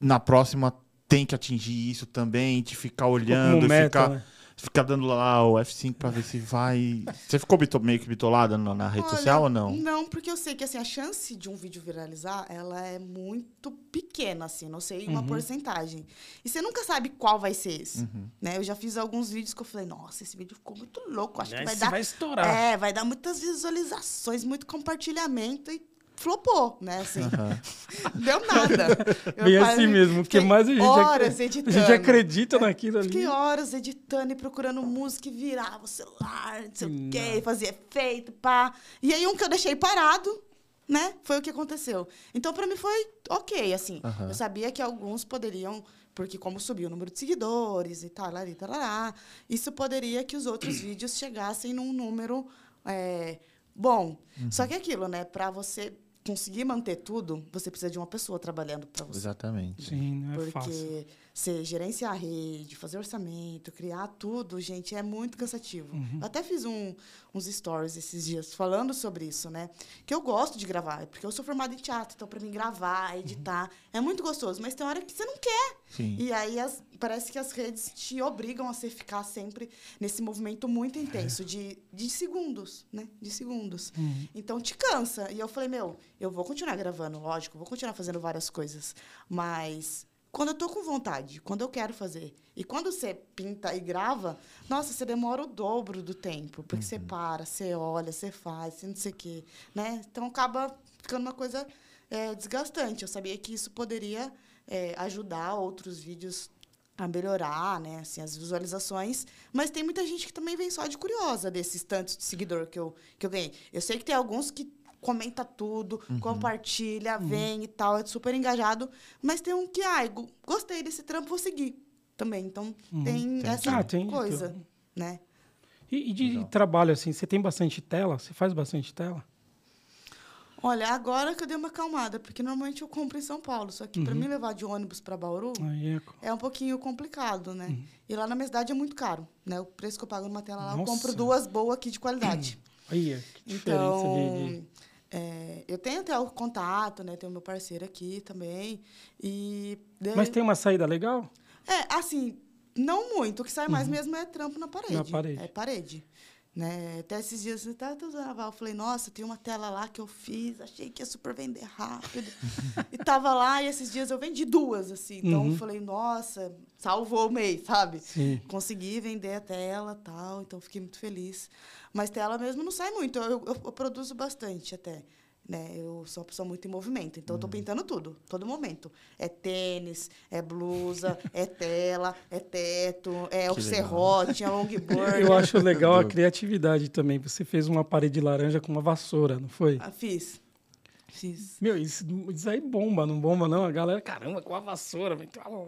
na 0.00 0.20
próxima, 0.20 0.72
tem 1.10 1.26
que 1.26 1.34
atingir 1.34 1.90
isso 1.90 2.06
também, 2.06 2.62
de 2.62 2.74
ficar 2.76 3.08
olhando, 3.08 3.68
meta, 3.68 3.84
ficar, 4.04 4.08
né? 4.10 4.24
ficar 4.56 4.82
dando 4.84 5.06
lá 5.06 5.44
o 5.44 5.54
F5 5.54 5.94
pra 5.94 6.08
ver 6.10 6.22
se 6.22 6.38
vai. 6.38 7.02
Você 7.28 7.38
ficou 7.38 7.58
bito- 7.58 7.80
meio 7.80 7.98
que 7.98 8.06
bitolada 8.08 8.56
na, 8.56 8.74
na 8.74 8.88
rede 8.88 9.06
Olha, 9.06 9.16
social 9.16 9.42
ou 9.42 9.48
não? 9.48 9.74
Não, 9.74 10.06
porque 10.06 10.30
eu 10.30 10.36
sei 10.36 10.54
que 10.54 10.62
assim, 10.62 10.78
a 10.78 10.84
chance 10.84 11.34
de 11.34 11.48
um 11.48 11.56
vídeo 11.56 11.82
viralizar, 11.82 12.46
ela 12.48 12.80
é 12.86 12.98
muito 12.98 13.72
pequena, 13.90 14.44
assim, 14.44 14.68
não 14.68 14.80
sei 14.80 15.06
Uhum. 15.06 15.12
uma 15.14 15.22
porcentagem. 15.24 16.06
E 16.44 16.48
você 16.48 16.62
nunca 16.62 16.84
sabe 16.84 17.08
qual 17.08 17.40
vai 17.40 17.54
ser 17.54 17.82
esse. 17.82 18.02
Uhum. 18.02 18.28
Né? 18.40 18.56
Eu 18.58 18.62
já 18.62 18.76
fiz 18.76 18.96
alguns 18.96 19.30
vídeos 19.30 19.52
que 19.52 19.62
eu 19.62 19.66
falei, 19.66 19.86
nossa, 19.86 20.22
esse 20.22 20.36
vídeo 20.36 20.54
ficou 20.54 20.76
muito 20.76 21.00
louco. 21.08 21.42
Acho 21.42 21.50
que 21.56 21.56
Esse 21.56 21.64
vai 21.64 21.76
dar. 21.76 21.90
vai 21.90 22.00
estourar. 22.02 22.46
É, 22.46 22.76
vai 22.76 22.92
dar 22.92 23.04
muitas 23.04 23.40
visualizações, 23.40 24.44
muito 24.44 24.64
compartilhamento 24.66 25.70
e 25.72 25.82
flopou, 26.20 26.76
né? 26.82 26.98
Assim, 26.98 27.22
Aham. 27.22 27.60
deu 28.14 28.46
nada. 28.46 28.98
Eu 29.38 29.44
Bem 29.44 29.56
assim 29.56 29.86
mesmo, 29.86 30.22
porque 30.22 30.38
mais 30.38 30.68
a 30.68 30.72
gente, 30.74 30.82
horas 30.82 31.40
editando. 31.40 31.70
a 31.70 31.80
gente 31.80 31.92
acredita 31.92 32.58
naquilo 32.58 32.98
ali. 32.98 33.08
Fiquei 33.08 33.26
horas 33.26 33.72
editando 33.72 34.30
e 34.30 34.36
procurando 34.36 34.82
música 34.82 35.28
e 35.28 35.30
virava 35.30 35.84
o 35.84 35.88
celular, 35.88 36.62
não 36.62 36.74
sei 36.74 36.88
o 36.88 37.10
quê, 37.10 37.40
fazia 37.42 37.70
efeito, 37.70 38.32
pá. 38.32 38.74
E 39.02 39.14
aí 39.14 39.26
um 39.26 39.34
que 39.34 39.42
eu 39.42 39.48
deixei 39.48 39.74
parado, 39.74 40.30
né? 40.86 41.14
Foi 41.22 41.38
o 41.38 41.42
que 41.42 41.48
aconteceu. 41.48 42.06
Então, 42.34 42.52
pra 42.52 42.66
mim, 42.66 42.76
foi 42.76 43.06
ok, 43.30 43.72
assim. 43.72 44.02
Aham. 44.04 44.28
Eu 44.28 44.34
sabia 44.34 44.70
que 44.70 44.82
alguns 44.82 45.24
poderiam, 45.24 45.82
porque 46.14 46.36
como 46.36 46.60
subiu 46.60 46.88
o 46.88 46.90
número 46.90 47.10
de 47.10 47.18
seguidores 47.18 48.04
e 48.04 48.10
tal, 48.10 48.46
e 48.46 48.54
tal, 48.54 48.68
isso 49.48 49.72
poderia 49.72 50.22
que 50.22 50.36
os 50.36 50.44
outros 50.44 50.80
vídeos 50.84 51.16
chegassem 51.16 51.72
num 51.72 51.94
número 51.94 52.46
é, 52.84 53.38
bom. 53.74 54.18
Uhum. 54.38 54.52
Só 54.52 54.66
que 54.66 54.74
é 54.74 54.76
aquilo, 54.76 55.08
né? 55.08 55.24
Pra 55.24 55.50
você 55.50 55.94
conseguir 56.24 56.64
manter 56.64 56.96
tudo, 56.96 57.44
você 57.52 57.70
precisa 57.70 57.90
de 57.90 57.98
uma 57.98 58.06
pessoa 58.06 58.38
trabalhando 58.38 58.86
pra 58.86 59.04
você. 59.04 59.18
Exatamente. 59.18 59.88
Sim, 59.88 60.20
não 60.20 60.32
é 60.32 60.36
Porque 60.36 60.52
fácil. 60.52 61.06
Você 61.40 61.64
gerenciar 61.64 62.12
a 62.12 62.14
rede, 62.14 62.76
fazer 62.76 62.98
orçamento, 62.98 63.72
criar 63.72 64.06
tudo, 64.18 64.60
gente, 64.60 64.94
é 64.94 65.02
muito 65.02 65.38
cansativo. 65.38 65.94
Uhum. 65.94 66.18
Eu 66.20 66.26
até 66.26 66.42
fiz 66.42 66.64
um- 66.64 66.94
uns 67.34 67.46
stories 67.46 67.96
esses 67.96 68.26
dias 68.26 68.52
falando 68.52 68.92
sobre 68.92 69.24
isso, 69.24 69.48
né? 69.48 69.70
Que 70.04 70.12
eu 70.12 70.20
gosto 70.20 70.58
de 70.58 70.66
gravar, 70.66 71.06
porque 71.06 71.24
eu 71.24 71.32
sou 71.32 71.44
formada 71.44 71.72
em 71.72 71.76
teatro, 71.78 72.14
então 72.16 72.28
para 72.28 72.40
mim 72.40 72.50
gravar, 72.50 73.16
editar, 73.18 73.70
é 73.92 74.00
muito 74.00 74.22
gostoso, 74.22 74.60
mas 74.60 74.74
tem 74.74 74.86
hora 74.86 75.00
que 75.00 75.12
você 75.12 75.24
não 75.24 75.38
quer. 75.38 75.76
Sim. 75.88 76.16
E 76.18 76.32
aí 76.32 76.58
as- 76.60 76.82
parece 76.98 77.32
que 77.32 77.38
as 77.38 77.52
redes 77.52 77.90
te 77.94 78.20
obrigam 78.20 78.68
a 78.68 78.74
você 78.74 78.90
ficar 78.90 79.24
sempre 79.24 79.70
nesse 79.98 80.20
movimento 80.20 80.68
muito 80.68 80.98
intenso 80.98 81.44
de, 81.44 81.78
de 81.92 82.10
segundos, 82.10 82.84
né? 82.92 83.08
De 83.22 83.30
segundos. 83.30 83.92
Uhum. 83.96 84.28
Então 84.34 84.60
te 84.60 84.76
cansa. 84.76 85.30
E 85.32 85.38
eu 85.40 85.48
falei, 85.48 85.68
meu, 85.68 85.98
Eu 86.22 86.30
vou 86.30 86.44
continuar 86.44 86.76
gravando, 86.76 87.18
lógico, 87.18 87.56
vou 87.56 87.66
continuar 87.66 87.94
fazendo 87.94 88.20
várias 88.20 88.50
coisas. 88.50 88.94
Mas 89.26 90.06
quando 90.32 90.50
eu 90.50 90.54
tô 90.54 90.68
com 90.68 90.82
vontade, 90.82 91.40
quando 91.40 91.62
eu 91.62 91.68
quero 91.68 91.92
fazer. 91.92 92.34
E 92.56 92.62
quando 92.62 92.92
você 92.92 93.14
pinta 93.34 93.74
e 93.74 93.80
grava, 93.80 94.38
nossa, 94.68 94.92
você 94.92 95.04
demora 95.04 95.42
o 95.42 95.46
dobro 95.46 96.02
do 96.02 96.14
tempo. 96.14 96.62
Porque 96.62 96.84
você 96.84 96.98
para, 96.98 97.44
você 97.44 97.74
olha, 97.74 98.12
você 98.12 98.30
faz, 98.30 98.74
você 98.74 98.86
não 98.86 98.96
sei 98.96 99.12
o 99.12 99.14
quê. 99.14 99.44
Né? 99.74 100.02
Então 100.10 100.26
acaba 100.26 100.76
ficando 100.98 101.22
uma 101.22 101.32
coisa 101.32 101.66
é, 102.08 102.34
desgastante. 102.34 103.02
Eu 103.02 103.08
sabia 103.08 103.36
que 103.36 103.52
isso 103.52 103.70
poderia 103.70 104.32
é, 104.68 104.94
ajudar 104.98 105.54
outros 105.54 105.98
vídeos 106.00 106.50
a 106.96 107.08
melhorar, 107.08 107.80
né, 107.80 108.00
assim, 108.00 108.20
as 108.20 108.36
visualizações, 108.36 109.26
mas 109.54 109.70
tem 109.70 109.82
muita 109.82 110.06
gente 110.06 110.26
que 110.26 110.32
também 110.32 110.54
vem 110.54 110.70
só 110.70 110.86
de 110.86 110.98
curiosa 110.98 111.50
desses 111.50 111.82
tantos 111.82 112.14
de 112.14 112.22
seguidor 112.22 112.66
que 112.66 112.78
eu, 112.78 112.94
que 113.18 113.24
eu 113.24 113.30
ganhei. 113.30 113.54
Eu 113.72 113.80
sei 113.80 113.96
que 113.96 114.04
tem 114.04 114.14
alguns 114.14 114.50
que 114.50 114.70
comenta 115.00 115.44
tudo, 115.44 116.00
compartilha, 116.20 117.18
vem 117.18 117.62
e 117.64 117.68
tal, 117.68 117.98
é 117.98 118.04
super 118.04 118.34
engajado, 118.34 118.90
mas 119.22 119.40
tem 119.40 119.54
um 119.54 119.66
que, 119.66 119.82
ai, 119.82 120.08
go- 120.08 120.28
gostei 120.46 120.82
desse 120.82 121.02
trampo, 121.02 121.28
vou 121.28 121.38
seguir 121.38 121.74
também. 122.16 122.44
Então, 122.46 122.74
tem 123.04 123.40
essa 123.44 123.78
Ah, 123.78 123.82
tem, 123.84 124.06
coisa, 124.06 124.46
então. 124.46 124.66
né? 124.94 125.20
E, 125.90 126.10
e 126.10 126.12
de 126.12 126.44
trabalho, 126.46 126.92
assim, 126.92 127.12
você 127.12 127.26
tem 127.26 127.40
bastante 127.40 127.80
tela? 127.80 128.18
Você 128.18 128.32
faz 128.32 128.52
bastante 128.52 128.94
tela? 128.94 129.24
Olha, 130.62 130.88
agora 130.90 131.34
que 131.34 131.42
eu 131.42 131.46
dei 131.46 131.56
uma 131.56 131.68
acalmada, 131.68 132.20
porque 132.20 132.42
normalmente 132.42 132.82
eu 132.82 132.88
compro 132.88 133.16
em 133.18 133.22
São 133.22 133.40
Paulo, 133.40 133.72
só 133.72 133.86
que 133.86 134.04
para 134.04 134.14
mim 134.14 134.28
levar 134.28 134.52
de 134.52 134.62
ônibus 134.64 135.00
para 135.00 135.16
Bauru, 135.16 135.54
Aí 135.62 135.96
é... 135.96 136.28
é 136.28 136.32
um 136.34 136.36
pouquinho 136.36 136.78
complicado, 136.78 137.54
né? 137.54 137.78
E 138.06 138.14
lá 138.14 138.26
na 138.26 138.34
minha 138.34 138.46
cidade 138.46 138.70
é 138.70 138.74
muito 138.74 138.94
caro, 138.94 139.26
né? 139.46 139.58
O 139.58 139.64
preço 139.64 139.96
que 139.96 140.04
eu 140.04 140.08
pago 140.08 140.28
numa 140.28 140.42
tela 140.42 140.62
lá, 140.66 140.72
eu 140.72 140.76
Nossa. 140.76 140.92
compro 140.92 141.14
duas 141.14 141.46
boas 141.46 141.76
aqui 141.76 141.90
de 141.90 141.98
qualidade. 141.98 142.58
Aí 142.90 143.12
é, 143.14 143.20
que 143.34 143.42
diferença 143.46 144.06
Então, 144.06 144.12
de, 144.12 144.30
de- 144.60 144.64
é, 145.10 145.64
eu 145.66 145.76
tenho 145.78 146.00
até 146.00 146.16
o 146.18 146.26
contato, 146.30 147.02
né? 147.02 147.16
Tenho 147.16 147.32
meu 147.32 147.40
parceiro 147.40 147.84
aqui 147.84 148.20
também. 148.20 148.80
E 149.22 149.78
daí- 150.00 150.14
Mas 150.16 150.28
tem 150.28 150.42
uma 150.42 150.54
saída 150.54 150.86
legal? 150.86 151.28
É, 151.66 151.94
assim, 151.94 152.38
não 152.76 153.16
muito. 153.16 153.40
O 153.40 153.44
que 153.44 153.50
sai 153.52 153.68
mais 153.68 153.86
mesmo 153.88 154.14
é 154.16 154.24
trampo 154.24 154.58
na 154.58 154.68
parede. 154.68 154.94
Uhum. 154.96 155.02
Na 155.04 155.10
parede. 155.10 155.42
É 155.42 155.48
parede. 155.48 156.04
Né? 156.60 156.98
Até 157.00 157.18
esses 157.18 157.40
dias 157.40 157.64
eu 157.64 157.72
estava 157.72 157.96
usando 158.06 158.28
a 158.28 158.34
Val, 158.34 158.48
eu 158.48 158.52
falei, 158.52 158.74
nossa, 158.74 159.10
tem 159.10 159.24
uma 159.24 159.38
tela 159.38 159.70
lá 159.70 159.88
que 159.88 159.98
eu 159.98 160.06
fiz, 160.06 160.60
achei 160.60 160.90
que 160.90 161.00
ia 161.00 161.06
super 161.06 161.32
vender 161.32 161.64
rápido. 161.64 162.30
e 162.92 162.98
tava 162.98 163.32
lá, 163.32 163.62
e 163.62 163.66
esses 163.66 163.90
dias 163.90 164.10
eu 164.10 164.18
vendi 164.18 164.44
duas, 164.44 164.92
assim. 164.92 165.22
Então 165.24 165.46
Uhum. 165.46 165.52
eu 165.52 165.56
falei, 165.56 165.80
nossa, 165.80 166.54
salvou 166.76 167.28
o 167.28 167.32
mês, 167.32 167.64
sabe? 167.64 167.98
Sim. 167.98 168.42
Consegui 168.46 169.00
vender 169.00 169.32
a 169.36 169.40
tela 169.40 169.94
tal, 170.04 170.42
então 170.42 170.60
fiquei 170.60 170.82
muito 170.82 170.98
feliz. 170.98 171.48
Mas 171.94 172.10
tela 172.10 172.36
mesmo 172.36 172.62
não 172.62 172.70
sai 172.70 172.90
muito, 172.90 173.18
eu, 173.18 173.42
eu- 173.46 173.60
eu 173.64 173.72
produzo 173.72 174.14
bastante 174.14 174.74
até. 174.74 175.02
Né? 175.50 175.72
Eu 175.74 176.04
sou 176.06 176.20
uma 176.20 176.26
pessoa 176.26 176.46
muito 176.46 176.68
em 176.68 176.70
movimento, 176.70 177.18
então 177.18 177.34
eu 177.34 177.40
tô 177.40 177.48
pintando 177.48 177.82
tudo, 177.82 178.16
todo 178.28 178.46
momento. 178.46 178.88
É 179.18 179.26
tênis, 179.26 180.08
é 180.30 180.40
blusa, 180.40 181.18
é 181.34 181.44
tela, 181.44 182.14
é 182.30 182.38
teto, 182.38 183.10
é 183.32 183.50
o 183.50 183.56
legal. 183.56 183.60
serrote, 183.60 184.44
é 184.44 184.48
longboard. 184.48 185.18
Eu 185.26 185.32
acho 185.32 185.58
legal 185.58 185.98
a 185.98 186.04
criatividade 186.04 186.88
também. 186.88 187.18
Você 187.18 187.44
fez 187.44 187.66
uma 187.66 187.82
parede 187.82 188.20
laranja 188.20 188.60
com 188.60 188.70
uma 188.70 188.80
vassoura, 188.80 189.40
não 189.40 189.48
foi? 189.48 189.76
Ah, 189.80 189.90
fiz. 189.90 190.40
Fiz. 191.08 191.56
Meu, 191.60 191.76
isso, 191.76 192.06
isso 192.32 192.48
aí 192.48 192.60
bomba, 192.60 193.04
não 193.04 193.20
bomba 193.20 193.48
não? 193.48 193.64
A 193.64 193.72
galera, 193.72 194.00
caramba, 194.00 194.40
com 194.40 194.54
a 194.54 194.60
vassoura. 194.60 195.18